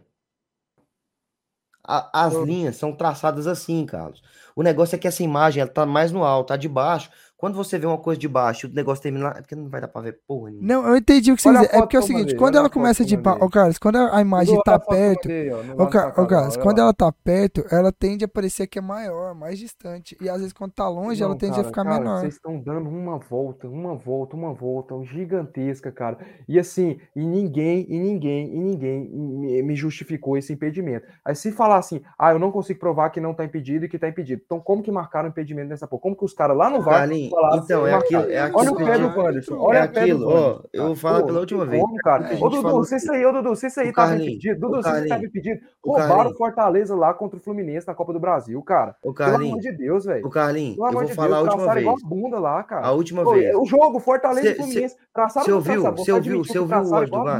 A- 1.83 2.25
as 2.25 2.33
linhas 2.33 2.75
são 2.75 2.91
traçadas 2.91 3.47
assim, 3.47 3.85
Carlos. 3.85 4.21
O 4.55 4.61
negócio 4.61 4.95
é 4.95 4.99
que 4.99 5.07
essa 5.07 5.23
imagem 5.23 5.61
ela 5.61 5.69
tá 5.71 5.85
mais 5.85 6.11
no 6.11 6.23
alto, 6.23 6.47
tá 6.49 6.57
de 6.57 6.67
baixo. 6.67 7.09
Quando 7.37 7.55
você 7.55 7.77
vê 7.77 7.85
uma 7.85 7.99
coisa 7.99 8.19
de 8.19 8.27
baixo 8.27 8.65
e 8.67 8.69
o 8.69 8.73
negócio 8.73 9.03
termina 9.03 9.25
lá, 9.25 9.35
é 9.37 9.41
porque 9.41 9.55
não 9.55 9.69
vai 9.69 9.79
dar 9.79 9.87
pra 9.87 10.01
ver 10.01 10.19
porra 10.27 10.49
nenhuma. 10.49 10.67
Não, 10.67 10.87
eu 10.87 10.97
entendi 10.97 11.31
o 11.31 11.35
que 11.35 11.41
você 11.41 11.49
a 11.49 11.53
dizer. 11.53 11.69
É 11.71 11.79
porque 11.79 11.95
é 11.95 11.99
o 11.99 12.03
seguinte, 12.03 12.35
quando 12.35 12.55
a 12.55 12.59
ela 12.59 12.69
começa 12.69 13.05
de 13.05 13.15
mandei. 13.15 13.43
Ô, 13.43 13.49
Carlos, 13.49 13.77
quando 13.77 13.97
a 13.97 14.17
a 14.17 14.21
imagem 14.21 14.59
tá 14.63 14.75
a 14.75 14.79
perto. 14.79 15.29
Ô, 15.77 16.25
Carlos, 16.25 16.57
quando 16.57 16.79
ela 16.79 16.93
tá 16.93 17.11
perto, 17.11 17.63
ela 17.71 17.91
tende 17.91 18.25
a 18.25 18.27
parecer 18.27 18.67
que 18.67 18.79
é 18.79 18.81
maior, 18.81 19.35
mais 19.35 19.59
distante. 19.59 20.17
E 20.19 20.27
às 20.29 20.37
vezes 20.37 20.53
quando 20.53 20.71
tá 20.71 20.87
longe, 20.87 21.21
ela 21.21 21.33
Não, 21.33 21.37
tende 21.37 21.53
a 21.53 21.55
cara, 21.57 21.67
ficar 21.67 21.83
cara, 21.83 21.99
menor. 21.99 22.19
Vocês 22.21 22.33
estão 22.33 22.59
dando 22.59 22.89
uma 22.89 23.19
volta, 23.19 23.67
uma 23.67 23.95
volta, 23.95 24.35
uma 24.35 24.53
volta 24.53 24.95
gigantesca, 25.03 25.91
cara. 25.91 26.17
E 26.47 26.57
assim, 26.57 26.99
e 27.15 27.25
ninguém, 27.25 27.85
e 27.87 27.99
ninguém, 27.99 28.55
e 28.55 28.59
ninguém 28.59 29.09
me, 29.09 29.61
me 29.61 29.75
justificou 29.75 30.37
esse 30.37 30.51
impedimento. 30.53 31.05
Aí 31.23 31.35
se 31.35 31.51
falar 31.51 31.77
assim, 31.77 32.01
ah, 32.17 32.31
eu 32.31 32.39
não 32.39 32.51
consigo 32.51 32.79
provar 32.79 33.09
que 33.11 33.21
não 33.21 33.33
tá 33.33 33.45
impedido 33.45 33.85
e 33.85 33.89
que 33.89 33.99
tá 33.99 34.07
impedido. 34.07 34.41
Então 34.43 34.59
como 34.59 34.81
que 34.81 34.91
marcaram 34.91 35.29
impedimento 35.29 35.69
nessa 35.69 35.87
porra? 35.87 36.01
Como 36.01 36.15
que 36.15 36.25
os 36.25 36.33
caras 36.33 36.57
lá 36.57 36.69
no 36.69 36.81
VAR 36.81 37.07
Carlinhos, 37.29 37.65
então, 37.65 37.87
é 37.87 37.93
aquilo, 37.93 38.21
é 38.21 38.25
Olha 38.25 38.43
aquilo 38.45 38.59
Olha 38.59 38.71
o 38.71 38.75
que 38.75 38.83
pé 38.85 38.97
do. 38.99 39.07
Wanderson, 39.19 39.53
É 39.53 39.57
olha 39.57 39.83
o 39.83 39.87
do 39.87 39.99
aquilo, 39.99 40.27
ó, 40.29 40.61
eu 40.73 40.81
vou 40.83 40.95
cara. 40.95 40.95
falar 40.95 41.23
pela 41.23 41.39
última 41.39 41.61
tem 41.63 41.69
vez. 41.71 41.81
como, 41.83 41.95
cara. 41.97 42.27
A 42.27 42.45
Ô, 42.45 42.49
Dudu, 42.49 42.83
se 42.85 42.95
isso 42.95 43.11
aí, 43.11 43.25
ô, 43.25 43.31
Dudu, 43.31 43.55
se 43.55 43.67
isso 43.67 43.79
aí 43.79 43.89
O 43.89 43.93
tava 43.93 44.07
Carlinhos, 44.09 44.33
impedido, 44.33 44.55
o 44.57 44.69
Dudu, 44.69 44.83
se 44.83 44.89
isso 44.89 44.89
aí 44.89 44.93
tava 44.95 45.09
Carlinhos, 45.09 45.29
impedido, 45.35 45.61
o 45.83 45.89
roubaram 45.89 46.07
o 46.07 46.15
Carlinhos. 46.17 46.37
Fortaleza 46.37 46.95
lá 46.95 47.13
contra 47.13 47.37
o 47.37 47.41
Fluminense 47.41 47.87
na 47.87 47.95
Copa 47.95 48.13
do 48.13 48.19
Brasil, 48.19 48.61
cara. 48.63 48.95
Ô, 49.03 49.13
Pelo 49.13 49.27
amor 49.29 49.37
Carlinhos, 49.39 49.61
de 49.61 49.71
Deus, 49.71 50.05
velho. 50.05 50.25
ô, 50.25 50.29
Carlinhos, 50.29 50.75
Pelo 50.77 50.87
eu 50.87 50.93
vou 50.99 51.07
falar 51.09 51.37
a 51.37 51.41
última 51.41 51.57
traçaram 51.63 51.81
igual 51.81 51.95
vez. 51.95 52.05
a 52.05 52.09
bunda 52.09 52.39
lá, 52.39 52.63
cara. 52.63 52.85
A 52.87 52.91
última 52.91 53.23
vez. 53.33 53.55
o 53.55 53.65
jogo, 53.65 53.99
Fortaleza 53.99 54.49
e 54.49 54.55
Fluminense, 54.55 54.95
traçaram 55.13 55.45
cê 55.45 55.51
ou 55.51 55.61
não 55.61 55.67
ouviu? 55.67 55.81
Você 55.95 56.11
ouviu? 56.11 56.33
admitiu 56.35 56.43
Cê 56.45 56.51
que 56.53 56.59
ouviu 56.59 56.77
o 56.77 56.95
áudio 56.95 57.11
do 57.11 57.23
VAR? 57.23 57.39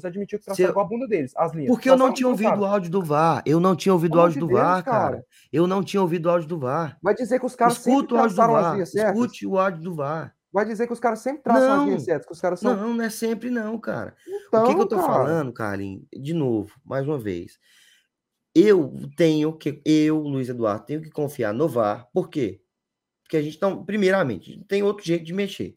Você 0.00 0.08
admitiu 0.08 0.38
que 0.38 0.44
traçaram 0.44 0.70
igual 0.70 0.84
a 0.84 0.88
bunda 0.88 1.08
deles, 1.08 1.32
as 1.36 1.54
linhas. 1.54 1.68
Porque 1.68 1.88
eu 1.88 1.96
não 1.96 2.12
tinha 2.12 2.26
ou 2.26 2.32
ouvido 2.32 2.60
o 2.60 2.64
áudio 2.64 2.90
do 2.90 3.02
VAR. 3.02 3.42
Eu 3.46 3.58
não 3.58 3.74
tinha 3.74 3.92
ouvido 3.92 4.16
o 4.16 4.20
áudio 4.20 4.40
do 4.40 4.48
VAR, 4.48 4.84
cara. 4.84 5.24
Eu 5.50 5.66
não 5.66 5.82
tinha 5.82 6.02
ouvido 6.02 6.26
o 6.26 6.30
áudio 6.30 6.48
do 6.48 6.58
VAR. 6.58 6.98
Vai 7.02 7.14
dizer 7.14 7.40
que 7.40 7.46
os 7.46 7.56
caras 7.56 7.78
sempre 7.78 7.92
Escuta 7.92 8.14
do 8.14 8.20
traçaram 8.20 8.56
as 8.56 8.72
linhas 8.74 8.90
certas? 8.90 9.14
Escute 9.14 9.46
o 9.46 9.58
áudio 9.58 9.82
do 9.82 9.94
VAR. 9.94 10.36
Vai 10.52 10.64
dizer 10.64 10.86
que 10.86 10.92
os 10.92 11.00
caras 11.00 11.18
sempre 11.20 11.42
traçam 11.42 11.70
as 11.70 11.76
Não. 11.78 11.84
linhas 11.86 12.04
certas, 12.04 12.26
que 12.26 12.32
os 12.32 12.40
caras 12.40 12.60
são... 12.60 12.76
Não, 12.76 12.94
não 12.94 13.04
é 13.04 13.10
sempre 13.10 13.50
não, 13.50 13.78
cara. 13.78 14.14
Então, 14.48 14.64
o 14.64 14.66
que, 14.66 14.74
que 14.74 14.80
eu 14.80 14.86
tô 14.86 14.96
cara, 14.96 15.06
falando, 15.06 15.52
Carlinhos? 15.52 16.04
De 16.12 16.32
novo, 16.32 16.72
mais 16.84 17.06
uma 17.06 17.18
vez. 17.18 17.58
Eu 18.54 18.92
tenho 19.16 19.52
que, 19.52 19.82
eu, 19.84 20.18
Luiz 20.18 20.48
Eduardo, 20.48 20.86
tenho 20.86 21.02
que 21.02 21.10
confiar 21.10 21.52
no 21.52 21.68
VAR. 21.68 22.08
Por 22.12 22.30
quê? 22.30 22.62
Porque 23.22 23.36
a 23.36 23.42
gente 23.42 23.60
não, 23.60 23.84
primeiramente, 23.84 24.64
tem 24.66 24.82
outro 24.82 25.04
jeito 25.04 25.24
de 25.24 25.34
mexer. 25.34 25.76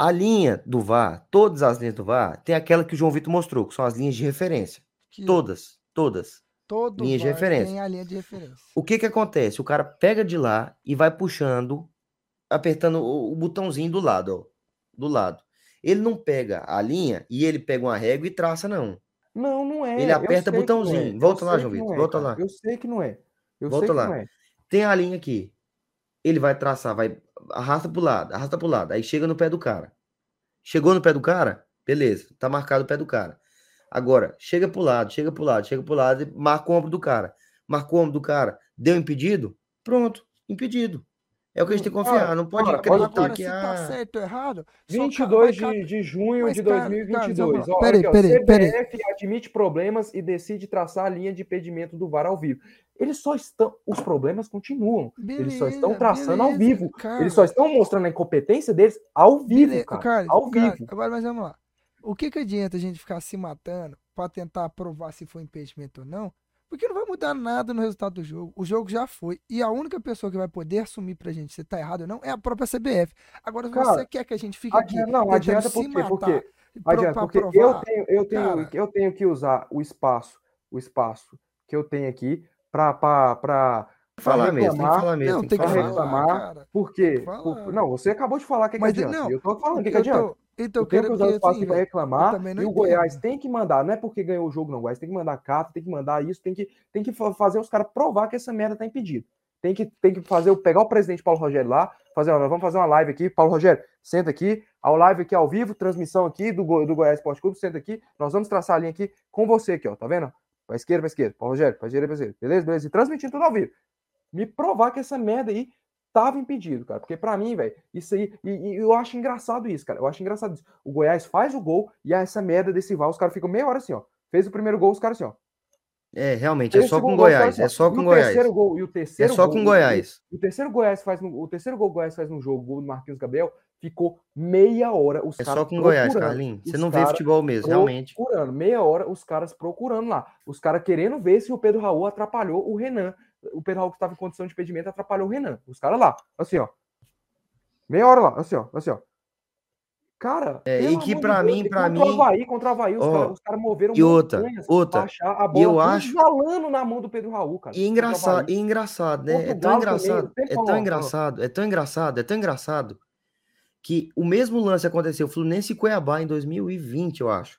A 0.00 0.10
linha 0.10 0.62
do 0.64 0.80
VAR, 0.80 1.26
todas 1.30 1.62
as 1.62 1.76
linhas 1.76 1.94
do 1.94 2.02
VAR, 2.02 2.42
tem 2.42 2.54
aquela 2.54 2.82
que 2.82 2.94
o 2.94 2.96
João 2.96 3.10
Vitor 3.10 3.30
mostrou, 3.30 3.66
que 3.66 3.74
são 3.74 3.84
as 3.84 3.94
linhas 3.98 4.14
de 4.14 4.24
referência. 4.24 4.82
Que 5.10 5.22
Todas, 5.26 5.78
todas. 5.92 6.42
todo 6.66 7.04
linha 7.04 7.18
de 7.18 7.24
referência. 7.24 7.66
tem 7.66 7.80
a 7.80 7.86
linha 7.86 8.04
de 8.06 8.14
referência. 8.14 8.56
O 8.74 8.82
que 8.82 8.98
que 8.98 9.04
acontece? 9.04 9.60
O 9.60 9.64
cara 9.64 9.84
pega 9.84 10.24
de 10.24 10.38
lá 10.38 10.74
e 10.82 10.94
vai 10.94 11.10
puxando, 11.14 11.86
apertando 12.48 13.02
o, 13.02 13.32
o 13.32 13.36
botãozinho 13.36 13.90
do 13.92 14.00
lado, 14.00 14.38
ó, 14.38 14.46
do 14.96 15.06
lado. 15.06 15.42
Ele 15.82 16.00
não 16.00 16.16
pega 16.16 16.64
a 16.66 16.80
linha 16.80 17.26
e 17.28 17.44
ele 17.44 17.58
pega 17.58 17.84
uma 17.84 17.96
régua 17.98 18.26
e 18.26 18.30
traça, 18.30 18.66
não. 18.66 18.98
Não, 19.34 19.64
não 19.66 19.84
é. 19.84 20.00
Ele 20.00 20.12
aperta 20.12 20.50
que 20.50 20.56
não 20.56 20.60
botãozinho. 20.62 21.16
é. 21.16 21.18
Volta 21.18 21.44
lá, 21.44 21.58
João 21.58 21.72
Vitor, 21.72 21.92
é, 21.92 21.96
volta 21.96 22.18
cara. 22.20 22.34
lá. 22.34 22.40
Eu 22.40 22.48
sei 22.48 22.76
que 22.78 22.86
não 22.86 23.02
é. 23.02 23.18
Eu 23.60 23.68
Volta 23.68 23.92
lá. 23.92 24.06
não 24.06 24.14
é. 24.14 24.24
Tem 24.68 24.82
a 24.84 24.94
linha 24.94 25.16
aqui. 25.16 25.52
Ele 26.24 26.38
vai 26.38 26.56
traçar, 26.58 26.94
vai 26.96 27.18
arrasta 27.52 27.88
pro 27.88 28.00
lado, 28.00 28.32
arrasta 28.34 28.56
pro 28.58 28.66
lado, 28.68 28.92
aí 28.92 29.02
chega 29.02 29.26
no 29.26 29.34
pé 29.36 29.48
do 29.48 29.58
cara. 29.58 29.92
Chegou 30.62 30.94
no 30.94 31.00
pé 31.00 31.12
do 31.12 31.20
cara? 31.20 31.64
Beleza, 31.86 32.28
tá 32.38 32.48
marcado 32.48 32.84
o 32.84 32.86
pé 32.86 32.96
do 32.96 33.06
cara. 33.06 33.38
Agora, 33.90 34.36
chega 34.38 34.68
pro 34.68 34.80
lado, 34.80 35.12
chega 35.12 35.32
pro 35.32 35.42
lado, 35.42 35.66
chega 35.66 35.82
pro 35.82 35.94
lado 35.94 36.22
e 36.22 36.32
marca 36.34 36.70
o 36.70 36.74
ombro 36.74 36.90
do 36.90 37.00
cara. 37.00 37.34
Marcou 37.66 37.98
o 37.98 38.02
ombro 38.02 38.12
do 38.12 38.20
cara, 38.20 38.58
deu 38.76 38.96
impedido? 38.96 39.56
Pronto, 39.82 40.24
impedido. 40.48 41.04
É 41.52 41.62
o 41.64 41.66
que 41.66 41.72
a 41.72 41.76
gente 41.76 41.82
tem 41.84 41.92
que 41.92 41.98
confiar, 41.98 42.20
Cara, 42.20 42.34
não 42.36 42.46
pode 42.46 42.66
cara, 42.66 42.78
acreditar 42.78 43.30
que 43.30 43.42
se 43.42 43.50
tá 43.50 43.72
ah, 43.72 43.76
certo 43.76 44.16
ou 44.16 44.22
errado, 44.22 44.66
só 44.88 44.96
ca- 44.98 45.02
22 45.02 45.30
vai 45.30 45.52
de, 45.52 45.60
ca- 45.60 45.86
de 45.86 46.02
junho 46.02 46.44
Mas, 46.44 46.54
de 46.54 46.62
cara, 46.62 46.88
2022. 46.88 47.50
Carlos, 47.50 47.68
Ó, 47.68 47.80
peraí, 47.80 48.02
peraí, 48.02 48.44
peraí. 48.44 48.70
CBF 48.70 48.98
admite 49.10 49.50
problemas 49.50 50.14
e 50.14 50.22
decide 50.22 50.68
traçar 50.68 51.06
a 51.06 51.08
linha 51.08 51.32
de 51.34 51.42
impedimento 51.42 51.96
do 51.96 52.08
VAR 52.08 52.26
ao 52.26 52.38
vivo. 52.38 52.60
Eles 53.00 53.22
só 53.22 53.34
estão. 53.34 53.74
Os 53.86 53.98
problemas 53.98 54.46
continuam. 54.46 55.10
Eles 55.18 55.54
só 55.54 55.66
estão 55.66 55.88
Beleza, 55.88 55.98
traçando 55.98 56.42
ao 56.42 56.52
beleza, 56.52 56.76
vivo. 56.78 56.90
cara. 56.90 57.20
Eles 57.22 57.32
só 57.32 57.42
estão 57.44 57.66
mostrando 57.72 58.04
a 58.04 58.10
incompetência 58.10 58.74
deles 58.74 59.00
ao 59.14 59.38
vivo, 59.40 59.70
Beleza, 59.70 59.86
cara. 59.86 60.02
Carlos, 60.02 60.30
ao 60.30 60.50
Carlos, 60.50 60.78
vivo. 60.78 60.86
Agora, 60.92 61.10
mas 61.10 61.24
vamos 61.24 61.42
lá. 61.44 61.56
O 62.02 62.14
que 62.14 62.30
que 62.30 62.38
adianta 62.38 62.76
a 62.76 62.80
gente 62.80 62.98
ficar 62.98 63.20
se 63.22 63.36
matando 63.38 63.96
pra 64.14 64.28
tentar 64.28 64.68
provar 64.68 65.12
se 65.12 65.24
foi 65.24 65.42
impedimento 65.42 66.02
ou 66.02 66.06
não? 66.06 66.30
Porque 66.68 66.86
não 66.86 66.94
vai 66.94 67.04
mudar 67.04 67.34
nada 67.34 67.74
no 67.74 67.80
resultado 67.80 68.14
do 68.14 68.22
jogo. 68.22 68.52
O 68.54 68.64
jogo 68.64 68.88
já 68.88 69.06
foi. 69.06 69.40
E 69.50 69.60
a 69.60 69.68
única 69.70 69.98
pessoa 69.98 70.30
que 70.30 70.36
vai 70.38 70.46
poder 70.46 70.78
assumir 70.80 71.16
pra 71.16 71.32
gente 71.32 71.52
se 71.52 71.64
tá 71.64 71.78
errado 71.80 72.02
ou 72.02 72.06
não 72.06 72.20
é 72.22 72.30
a 72.30 72.38
própria 72.38 72.66
CBF. 72.66 73.12
Agora, 73.42 73.66
se 73.66 73.74
Cara, 73.74 73.86
você 73.94 74.06
quer 74.06 74.24
que 74.24 74.34
a 74.34 74.38
gente 74.38 74.56
fique 74.58 74.76
aqui 74.76 74.94
não, 75.06 75.32
adianta 75.32 75.68
se 75.68 75.74
por 75.74 75.82
quê? 75.82 75.88
matar 75.88 76.08
Porque, 76.08 76.30
pro- 76.84 76.92
adianta, 76.92 77.20
porque 77.20 77.38
eu 77.38 77.74
tenho, 77.80 78.04
eu, 78.08 78.24
tenho, 78.28 78.42
cara. 78.56 78.70
eu 78.72 78.86
tenho 78.86 79.12
que 79.12 79.26
usar 79.26 79.66
o 79.70 79.80
espaço, 79.80 80.38
o 80.70 80.78
espaço 80.78 81.36
que 81.66 81.74
eu 81.74 81.82
tenho 81.82 82.08
aqui 82.08 82.44
pra, 82.70 82.92
pra, 82.92 83.36
pra, 83.36 83.86
pra 84.16 84.24
falar 84.24 84.52
mesmo, 84.52 84.70
tem 84.70 84.70
que 84.70 84.76
reclamar. 84.82 85.00
falar 85.00 85.16
mesmo, 85.16 85.34
Não, 85.34 85.40
tem 85.48 85.58
que 85.58 85.68
falar. 85.68 85.86
reclamar, 85.88 86.26
cara. 86.26 86.68
Por 86.72 86.92
quê? 86.92 87.22
Por- 87.24 87.72
não, 87.72 87.88
você 87.90 88.10
acabou 88.10 88.38
de 88.38 88.44
falar 88.44 88.66
o 88.66 88.68
que, 88.70 88.76
que 88.76 88.80
Mas, 88.80 88.90
adianta. 88.90 89.18
não, 89.18 89.30
eu 89.30 89.40
tô 89.40 89.58
falando 89.58 89.80
o 89.80 89.82
que, 89.82 89.90
que 89.90 89.96
eu 89.96 90.00
adianta. 90.00 90.20
tô- 90.22 90.36
então, 90.58 90.82
Eu 90.82 90.86
tenho 90.86 91.02
que 91.04 91.08
o 91.12 91.16
que, 91.16 91.24
espaço 91.24 91.56
assim, 91.56 91.66
para 91.66 91.74
eu 91.76 91.78
reclamar 91.80 92.34
e 92.34 92.36
o 92.36 92.40
entendo. 92.50 92.70
Goiás 92.72 93.16
tem 93.16 93.38
que 93.38 93.48
mandar, 93.48 93.82
não 93.82 93.94
é 93.94 93.96
porque 93.96 94.22
ganhou 94.22 94.46
o 94.46 94.50
jogo, 94.50 94.70
não. 94.70 94.78
O 94.78 94.82
Goiás 94.82 94.98
tem 94.98 95.08
que 95.08 95.14
mandar 95.14 95.38
carta, 95.38 95.72
tem 95.72 95.82
que 95.82 95.88
mandar 95.90 96.22
isso, 96.22 96.42
tem 96.42 96.52
que, 96.52 96.68
tem 96.92 97.02
que 97.02 97.12
fa- 97.12 97.32
fazer 97.32 97.58
os 97.58 97.68
caras 97.70 97.86
provar 97.94 98.28
que 98.28 98.36
essa 98.36 98.52
merda 98.52 98.76
tá 98.76 98.84
impedido. 98.84 99.24
Tem 99.62 99.74
que, 99.74 99.86
tem 100.02 100.12
que 100.12 100.20
fazer, 100.20 100.50
o- 100.50 100.56
pegar 100.56 100.82
o 100.82 100.88
presidente 100.88 101.22
Paulo 101.22 101.40
Rogério 101.40 101.70
lá, 101.70 101.90
fazer, 102.14 102.30
ó, 102.30 102.38
nós 102.38 102.48
vamos 102.50 102.60
fazer 102.62 102.76
uma 102.76 102.84
live 102.86 103.10
aqui, 103.10 103.30
Paulo 103.30 103.52
Rogério, 103.52 103.82
senta 104.02 104.28
aqui, 104.28 104.62
a 104.82 104.90
live 104.90 105.22
aqui 105.22 105.34
ao 105.34 105.48
vivo, 105.48 105.74
transmissão 105.74 106.26
aqui 106.26 106.52
do, 106.52 106.62
do 106.84 106.94
Goiás 106.94 107.18
Esporte 107.18 107.40
Clube, 107.40 107.58
senta 107.58 107.78
aqui, 107.78 108.00
nós 108.18 108.32
vamos 108.32 108.46
traçar 108.48 108.76
a 108.76 108.78
linha 108.78 108.90
aqui 108.90 109.10
com 109.30 109.46
você 109.46 109.72
aqui, 109.72 109.88
ó, 109.88 109.96
tá 109.96 110.06
vendo? 110.06 110.30
Pra 110.70 110.76
esquerda, 110.76 111.00
pra 111.00 111.06
esquerda, 111.08 111.34
Paulo 111.36 111.52
Rogério, 111.52 111.76
pra 111.76 111.88
direita, 111.88 112.06
pra 112.06 112.14
esquerda, 112.14 112.36
beleza, 112.40 112.64
beleza, 112.64 112.86
e 112.86 112.90
transmitindo 112.90 113.32
tudo 113.32 113.42
ao 113.42 113.52
vivo. 113.52 113.72
Me 114.32 114.46
provar 114.46 114.92
que 114.92 115.00
essa 115.00 115.18
merda 115.18 115.50
aí 115.50 115.68
tava 116.12 116.38
impedido, 116.38 116.84
cara, 116.84 117.00
porque 117.00 117.16
pra 117.16 117.36
mim, 117.36 117.56
velho, 117.56 117.74
isso 117.92 118.14
aí, 118.14 118.32
e, 118.44 118.50
e 118.50 118.76
eu 118.76 118.92
acho 118.92 119.16
engraçado 119.16 119.66
isso, 119.68 119.84
cara, 119.84 119.98
eu 119.98 120.06
acho 120.06 120.22
engraçado 120.22 120.54
isso. 120.54 120.64
O 120.84 120.92
Goiás 120.92 121.26
faz 121.26 121.56
o 121.56 121.60
gol 121.60 121.90
e 122.04 122.14
essa 122.14 122.40
merda 122.40 122.72
desse 122.72 122.94
VAR, 122.94 123.08
os 123.10 123.18
caras 123.18 123.34
ficam 123.34 123.50
meia 123.50 123.66
hora 123.66 123.78
assim, 123.78 123.92
ó, 123.92 124.02
fez 124.30 124.46
o 124.46 124.50
primeiro 124.52 124.78
gol, 124.78 124.92
os 124.92 125.00
caras 125.00 125.20
assim, 125.20 125.24
ó. 125.28 125.32
É, 126.14 126.36
realmente, 126.36 126.78
é 126.78 126.80
o 126.82 126.88
só 126.88 127.00
com 127.00 127.06
caras 127.08 127.18
Goiás, 127.18 127.48
assim, 127.54 127.62
é 127.62 127.68
só 127.68 127.90
com 127.90 127.98
o 128.00 128.04
Goiás. 128.04 128.26
terceiro 128.26 128.52
gol, 128.52 128.78
e 128.78 128.82
o 128.82 128.84
É 128.84 128.88
terceiro 128.88 129.34
só 129.34 129.46
gol, 129.46 129.54
com 129.56 129.60
o- 129.62 129.64
Goiás. 129.64 130.20
O 130.30 130.38
terceiro 130.38 130.70
Goiás 130.70 131.02
faz 131.02 131.20
no, 131.20 131.36
o 131.42 131.48
terceiro 131.48 131.76
gol 131.76 131.88
o 131.88 131.92
Goiás 131.92 132.14
faz 132.14 132.30
no 132.30 132.40
jogo, 132.40 132.62
o 132.62 132.64
gol 132.66 132.80
do 132.80 132.86
Marquinhos 132.86 133.18
Gabriel, 133.18 133.52
ficou 133.80 134.20
meia 134.36 134.92
hora 134.92 135.26
os 135.26 135.40
É 135.40 135.44
caras 135.44 135.60
só 135.62 135.68
com 135.68 135.80
Goiás, 135.80 136.14
Carlinhos. 136.14 136.60
Você 136.64 136.76
não 136.76 136.90
vê 136.90 137.04
futebol 137.06 137.42
mesmo, 137.42 137.66
realmente. 137.68 138.14
procurando, 138.14 138.52
meia 138.52 138.82
hora 138.82 139.08
os 139.10 139.24
caras 139.24 139.52
procurando 139.54 140.08
lá, 140.08 140.26
os 140.46 140.60
caras 140.60 140.82
querendo 140.82 141.18
ver 141.18 141.40
se 141.40 141.52
o 141.52 141.58
Pedro 141.58 141.80
Raul 141.80 142.06
atrapalhou 142.06 142.70
o 142.70 142.76
Renan, 142.76 143.14
o 143.54 143.62
Pedro 143.62 143.80
Raul 143.80 143.90
que 143.90 143.96
estava 143.96 144.12
em 144.12 144.16
condição 144.16 144.46
de 144.46 144.52
impedimento 144.52 144.88
atrapalhou 144.88 145.26
o 145.26 145.30
Renan, 145.30 145.58
os 145.66 145.78
caras 145.78 145.98
lá, 145.98 146.14
assim 146.36 146.58
ó, 146.58 146.68
meia 147.88 148.06
hora 148.06 148.20
lá, 148.20 148.34
assim 148.36 148.54
ó, 148.56 148.66
assim 148.74 148.90
ó. 148.90 148.98
Cara, 150.18 150.60
É, 150.66 150.82
e 150.82 150.98
que 150.98 151.14
Deus, 151.14 151.34
mim- 151.44 151.66
pra 151.70 151.88
contra 151.88 152.04
o 152.04 152.08
mim- 152.08 152.12
Havaí, 152.20 152.44
contra 152.44 152.68
o 152.68 152.72
Havaí, 152.72 152.94
os 152.98 153.02
Ó, 153.06 153.10
caras 153.10 153.40
cara 153.40 153.56
moveram 153.56 153.94
e 153.96 154.02
outra, 154.02 154.44
outra, 154.68 155.00
achar 155.04 155.30
a 155.32 155.48
bola 155.48 155.64
eu 155.64 155.80
acho- 155.80 156.08
resvalando 156.08 156.68
na 156.68 156.84
mão 156.84 157.00
do 157.00 157.08
Pedro 157.08 157.30
Raul, 157.30 157.58
cara. 157.58 157.74
E 157.74 157.86
engraçado, 157.88 158.50
e 158.50 158.54
engraçado, 158.54 159.24
né? 159.24 159.32
É 159.48 159.54
tão 159.54 159.60
também, 159.60 159.76
engraçado, 159.78 160.28
tempo, 160.34 160.52
é 160.52 160.54
tão 160.66 160.76
engraçado, 160.76 161.42
é 161.42 161.48
tão 161.48 161.64
engraçado, 161.64 162.20
é 162.20 162.22
tão 162.22 162.36
engraçado 162.36 162.98
que 163.82 164.10
o 164.14 164.24
mesmo 164.24 164.60
lance 164.60 164.86
aconteceu 164.86 165.26
Fluminense 165.28 165.72
e 165.72 165.76
Cuiabá 165.76 166.20
em 166.20 166.26
2020, 166.26 167.20
eu 167.20 167.30
acho. 167.30 167.58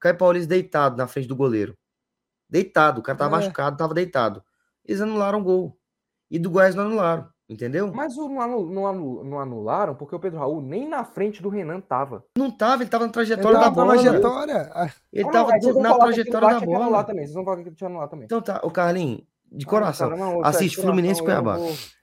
Caio 0.00 0.16
Paulista 0.16 0.48
deitado 0.48 0.96
na 0.96 1.06
frente 1.06 1.28
do 1.28 1.36
goleiro. 1.36 1.74
Deitado. 2.48 3.00
O 3.00 3.02
cara 3.02 3.18
tava 3.18 3.36
É. 3.36 3.38
machucado, 3.40 3.76
tava 3.76 3.92
deitado. 3.94 4.42
Eles 4.84 5.00
anularam 5.00 5.40
o 5.40 5.44
gol. 5.44 5.78
E 6.30 6.38
do 6.38 6.50
Goiás 6.50 6.74
não 6.74 6.84
anularam. 6.84 7.28
Entendeu? 7.50 7.90
Mas 7.94 8.14
o- 8.18 8.28
não, 8.28 8.40
anu- 8.42 8.66
não 8.66 8.86
anu- 8.86 9.24
não 9.24 9.40
anularam 9.40 9.94
porque 9.94 10.14
o 10.14 10.20
Pedro 10.20 10.38
Raul 10.38 10.60
nem 10.60 10.86
na 10.86 11.02
frente 11.02 11.40
do 11.42 11.48
Renan 11.48 11.80
tava. 11.80 12.22
Não 12.36 12.50
tava, 12.50 12.82
ele 12.82 12.90
tava 12.90 13.06
na 13.06 13.12
trajetória 13.12 13.56
da 13.58 13.64
tava 13.64 13.74
bola. 13.74 13.94
trajetória. 13.94 14.70
Ah, 14.74 14.90
Ele 15.10 15.22
Ah, 15.22 15.26
não, 15.26 15.32
tava 15.32 15.50
vocês 15.52 15.72
vão 15.74 15.82
na 15.82 15.94
trajetória 15.98 16.40
da 16.48 16.54
tinha 16.58 16.68
que 16.68 16.74
anular 16.74 16.90
bola. 16.90 17.04
também. 17.04 17.24
Vocês 17.24 17.34
vão 17.34 17.44
falar 17.46 17.62
que 17.64 17.70
tinha 17.70 17.88
anular 17.88 18.08
também. 18.08 18.24
Então 18.26 18.42
tá, 18.42 18.60
o 18.62 18.70
Carlinhos, 18.70 19.22
de 19.50 19.64
Ah, 19.64 19.68
coração. 19.68 20.10
cara, 20.10 20.20
não, 20.20 20.44
assiste 20.44 20.76
de 20.76 20.82
Fluminense 20.82 21.20
e 21.22 21.24
Cuiabá. 21.24 21.56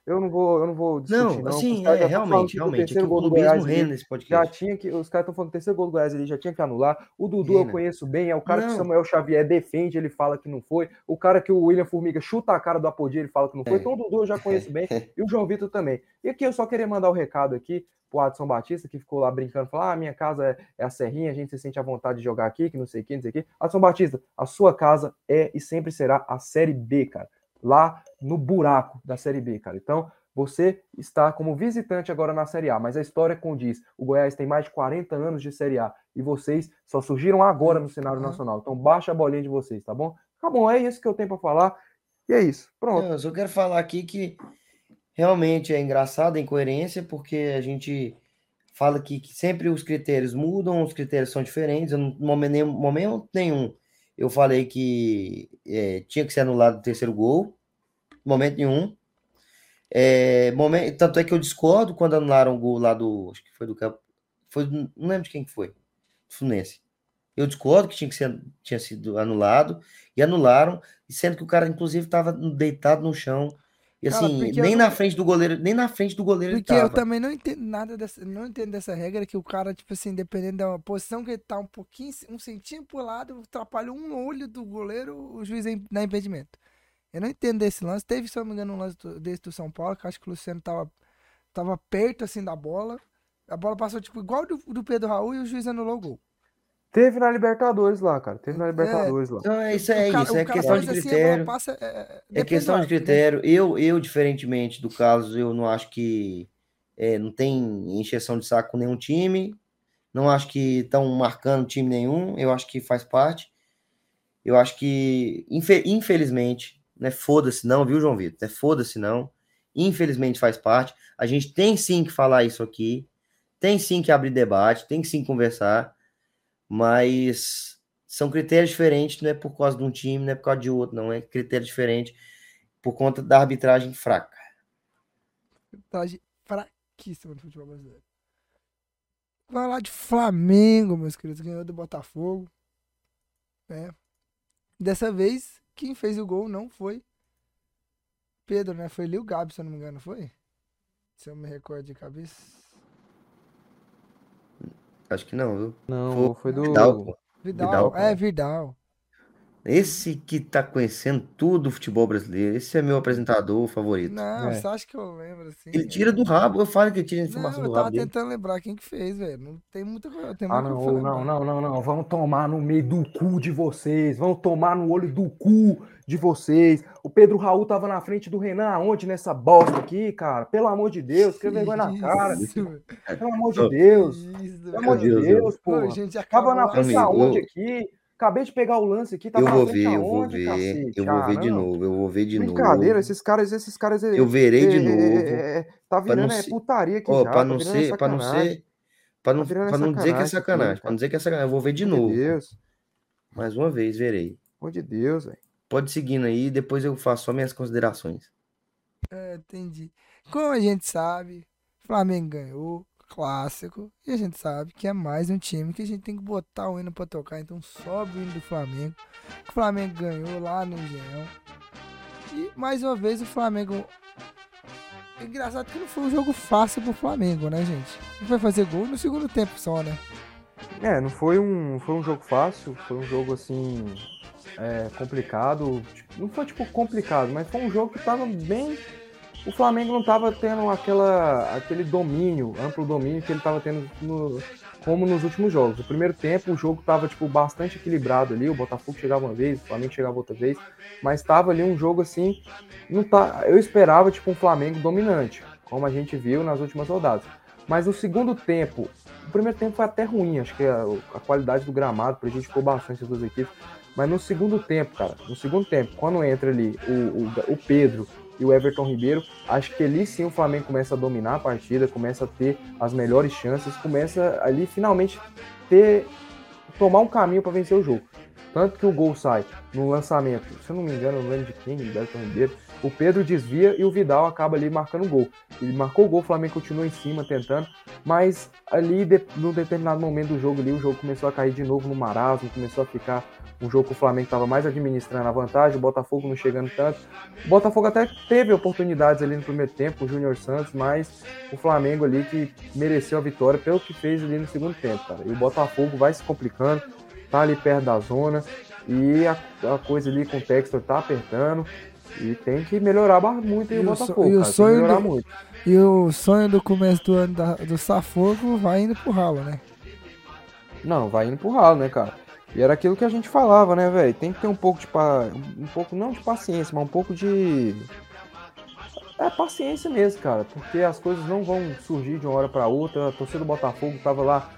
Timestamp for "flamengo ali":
301.57-302.23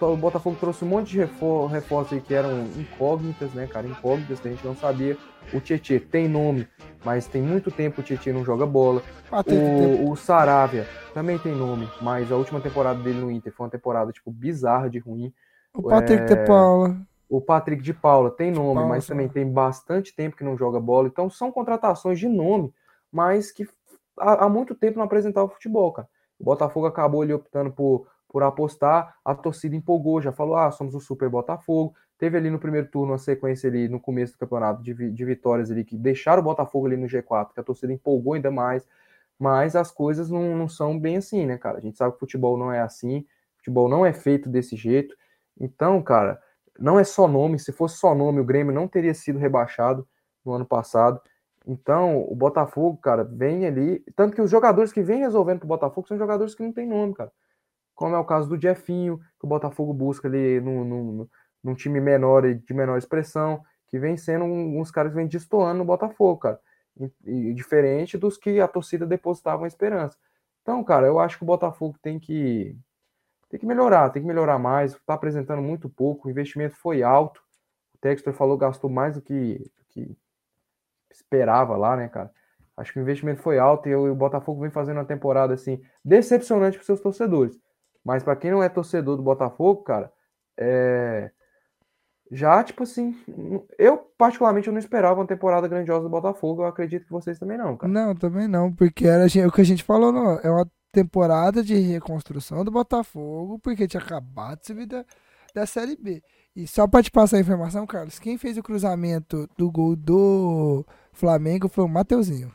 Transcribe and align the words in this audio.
o 0.00 0.16
Botafogo 0.16 0.56
trouxe 0.58 0.84
um 0.84 0.88
monte 0.88 1.10
de 1.10 1.18
refor- 1.18 1.68
reforços 1.68 2.12
aí 2.14 2.20
que 2.20 2.34
eram 2.34 2.64
incógnitas, 2.76 3.52
né, 3.52 3.66
cara? 3.66 3.86
Incógnitas 3.86 4.40
que 4.40 4.48
a 4.48 4.50
gente 4.50 4.64
não 4.66 4.74
sabia. 4.76 5.16
O 5.52 5.60
Tietê 5.60 5.98
tem 6.00 6.28
nome, 6.28 6.68
mas 7.04 7.26
tem 7.26 7.40
muito 7.40 7.70
tempo 7.70 8.00
o 8.00 8.04
Tietê 8.04 8.32
não 8.32 8.44
joga 8.44 8.66
bola. 8.66 9.02
Tem- 9.44 9.58
O, 9.58 10.10
o 10.10 10.16
Saravia 10.16 10.86
também 11.14 11.38
tem 11.38 11.54
nome, 11.54 11.88
mas 12.00 12.30
a 12.30 12.36
última 12.36 12.60
temporada 12.60 13.00
dele 13.00 13.20
no 13.20 13.30
Inter 13.30 13.52
foi 13.52 13.66
uma 13.66 13.70
temporada, 13.70 14.12
tipo, 14.12 14.30
bizarra 14.30 14.88
de 14.90 14.98
ruim. 14.98 15.32
o 15.74 15.82
Patrick 15.82 16.22
é, 16.22 16.34
de 16.34 16.46
Paula. 16.46 16.96
O 17.30 17.40
Patrick 17.40 17.80
de 17.80 17.94
Paula 17.94 18.28
tem 18.28 18.50
nome, 18.50 18.74
Paula, 18.74 18.88
mas 18.88 19.06
também 19.06 19.28
tem 19.28 19.48
bastante 19.48 20.12
tempo 20.16 20.36
que 20.36 20.42
não 20.42 20.58
joga 20.58 20.80
bola. 20.80 21.06
Então 21.06 21.30
são 21.30 21.52
contratações 21.52 22.18
de 22.18 22.28
nome, 22.28 22.74
mas 23.10 23.52
que 23.52 23.68
há, 24.18 24.46
há 24.46 24.48
muito 24.48 24.74
tempo 24.74 24.98
não 24.98 25.04
apresentavam 25.04 25.48
futebol, 25.48 25.92
cara. 25.92 26.08
O 26.40 26.44
Botafogo 26.44 26.86
acabou 26.86 27.22
ali 27.22 27.32
optando 27.32 27.70
por, 27.70 28.08
por 28.28 28.42
apostar, 28.42 29.16
a 29.24 29.32
torcida 29.32 29.76
empolgou, 29.76 30.20
já 30.20 30.32
falou: 30.32 30.56
ah, 30.56 30.72
somos 30.72 30.92
o 30.92 31.00
Super 31.00 31.28
Botafogo. 31.28 31.94
Teve 32.18 32.36
ali 32.36 32.50
no 32.50 32.58
primeiro 32.58 32.88
turno 32.88 33.12
uma 33.12 33.18
sequência 33.18 33.70
ali 33.70 33.88
no 33.88 34.00
começo 34.00 34.32
do 34.32 34.38
campeonato 34.40 34.82
de, 34.82 34.92
de 34.92 35.24
vitórias 35.24 35.70
ali 35.70 35.84
que 35.84 35.96
deixaram 35.96 36.40
o 36.40 36.44
Botafogo 36.44 36.86
ali 36.86 36.96
no 36.96 37.06
G4, 37.06 37.54
que 37.54 37.60
a 37.60 37.62
torcida 37.62 37.92
empolgou 37.92 38.34
ainda 38.34 38.50
mais. 38.50 38.84
Mas 39.38 39.76
as 39.76 39.90
coisas 39.90 40.28
não, 40.28 40.56
não 40.56 40.68
são 40.68 40.98
bem 40.98 41.16
assim, 41.16 41.46
né, 41.46 41.56
cara? 41.56 41.78
A 41.78 41.80
gente 41.80 41.96
sabe 41.96 42.10
que 42.10 42.16
o 42.16 42.20
futebol 42.20 42.58
não 42.58 42.72
é 42.72 42.80
assim, 42.80 43.24
futebol 43.56 43.88
não 43.88 44.04
é 44.04 44.12
feito 44.12 44.48
desse 44.48 44.76
jeito. 44.76 45.16
Então, 45.58 46.02
cara, 46.02 46.40
não 46.78 46.98
é 46.98 47.04
só 47.04 47.26
nome. 47.28 47.58
Se 47.58 47.72
fosse 47.72 47.96
só 47.96 48.14
nome, 48.14 48.40
o 48.40 48.44
Grêmio 48.44 48.74
não 48.74 48.88
teria 48.88 49.14
sido 49.14 49.38
rebaixado 49.38 50.06
no 50.44 50.52
ano 50.52 50.66
passado. 50.66 51.20
Então, 51.66 52.24
o 52.28 52.34
Botafogo, 52.34 52.98
cara, 52.98 53.24
vem 53.24 53.66
ali. 53.66 54.04
Tanto 54.16 54.34
que 54.34 54.42
os 54.42 54.50
jogadores 54.50 54.92
que 54.92 55.02
vêm 55.02 55.20
resolvendo 55.20 55.60
pro 55.60 55.68
Botafogo 55.68 56.08
são 56.08 56.16
jogadores 56.16 56.54
que 56.54 56.62
não 56.62 56.72
tem 56.72 56.86
nome, 56.86 57.14
cara. 57.14 57.30
Como 57.94 58.14
é 58.14 58.18
o 58.18 58.24
caso 58.24 58.48
do 58.48 58.60
Jefinho, 58.60 59.18
que 59.38 59.44
o 59.44 59.48
Botafogo 59.48 59.92
busca 59.92 60.26
ali 60.26 60.60
num, 60.60 60.84
num, 60.84 61.28
num 61.62 61.74
time 61.74 62.00
menor 62.00 62.46
e 62.46 62.54
de 62.54 62.74
menor 62.74 62.96
expressão, 62.96 63.62
que 63.88 63.98
vem 63.98 64.16
sendo 64.16 64.44
uns 64.44 64.90
caras 64.90 65.12
que 65.12 65.16
vêm 65.16 65.26
destoando 65.26 65.78
no 65.78 65.84
Botafogo, 65.84 66.38
cara. 66.40 66.60
E, 67.26 67.50
e 67.50 67.54
diferente 67.54 68.16
dos 68.16 68.38
que 68.38 68.60
a 68.60 68.68
torcida 68.68 69.06
depositava 69.06 69.62
uma 69.62 69.68
esperança. 69.68 70.16
Então, 70.62 70.82
cara, 70.82 71.06
eu 71.06 71.18
acho 71.18 71.36
que 71.36 71.44
o 71.44 71.46
Botafogo 71.46 71.96
tem 72.02 72.18
que 72.18 72.76
tem 73.50 73.58
que 73.58 73.66
melhorar, 73.66 74.10
tem 74.10 74.22
que 74.22 74.28
melhorar 74.28 74.58
mais. 74.58 74.92
Está 74.92 75.14
apresentando 75.14 75.60
muito 75.60 75.88
pouco, 75.88 76.28
o 76.28 76.30
investimento 76.30 76.76
foi 76.76 77.02
alto. 77.02 77.42
O 77.94 77.98
Textor 77.98 78.32
falou 78.32 78.56
gastou 78.56 78.88
mais 78.88 79.16
do 79.16 79.20
que, 79.20 79.60
que 79.88 80.16
esperava 81.10 81.76
lá, 81.76 81.96
né, 81.96 82.08
cara? 82.08 82.30
Acho 82.76 82.92
que 82.92 83.00
o 83.00 83.02
investimento 83.02 83.42
foi 83.42 83.58
alto 83.58 83.88
e 83.88 83.94
o, 83.94 84.14
Botafogo 84.14 84.62
vem 84.62 84.70
fazendo 84.70 84.98
uma 84.98 85.04
temporada 85.04 85.52
assim 85.52 85.82
decepcionante 86.04 86.78
para 86.78 86.86
seus 86.86 87.00
torcedores. 87.00 87.58
Mas 88.04 88.22
para 88.22 88.36
quem 88.36 88.52
não 88.52 88.62
é 88.62 88.68
torcedor 88.68 89.16
do 89.16 89.22
Botafogo, 89.22 89.82
cara, 89.82 90.10
é 90.56 91.30
já 92.32 92.62
tipo 92.62 92.84
assim, 92.84 93.16
eu 93.76 93.98
particularmente 94.16 94.68
eu 94.68 94.72
não 94.72 94.78
esperava 94.78 95.18
uma 95.18 95.26
temporada 95.26 95.66
grandiosa 95.66 96.04
do 96.04 96.08
Botafogo. 96.08 96.62
Eu 96.62 96.66
acredito 96.66 97.04
que 97.04 97.10
vocês 97.10 97.40
também 97.40 97.58
não, 97.58 97.76
cara. 97.76 97.92
Não, 97.92 98.14
também 98.14 98.46
não, 98.46 98.72
porque 98.72 99.04
era 99.04 99.26
o 99.26 99.52
que 99.52 99.60
a 99.60 99.64
gente 99.64 99.82
falou, 99.82 100.12
não, 100.12 100.38
é 100.38 100.48
uma 100.48 100.70
temporada 100.92 101.62
de 101.62 101.74
reconstrução 101.76 102.64
do 102.64 102.70
Botafogo, 102.70 103.58
porque 103.58 103.86
tinha 103.88 104.02
acabado 104.02 104.60
de 104.60 104.66
subir 104.66 104.86
da, 104.86 105.04
da 105.54 105.66
Série 105.66 105.96
B. 105.96 106.22
E 106.54 106.66
só 106.66 106.86
pra 106.86 107.02
te 107.02 107.10
passar 107.10 107.36
a 107.36 107.40
informação, 107.40 107.86
Carlos, 107.86 108.18
quem 108.18 108.36
fez 108.36 108.58
o 108.58 108.62
cruzamento 108.62 109.48
do 109.56 109.70
gol 109.70 109.94
do 109.96 110.84
Flamengo 111.12 111.68
foi 111.68 111.84
o 111.84 111.88
Mateuzinho. 111.88 112.52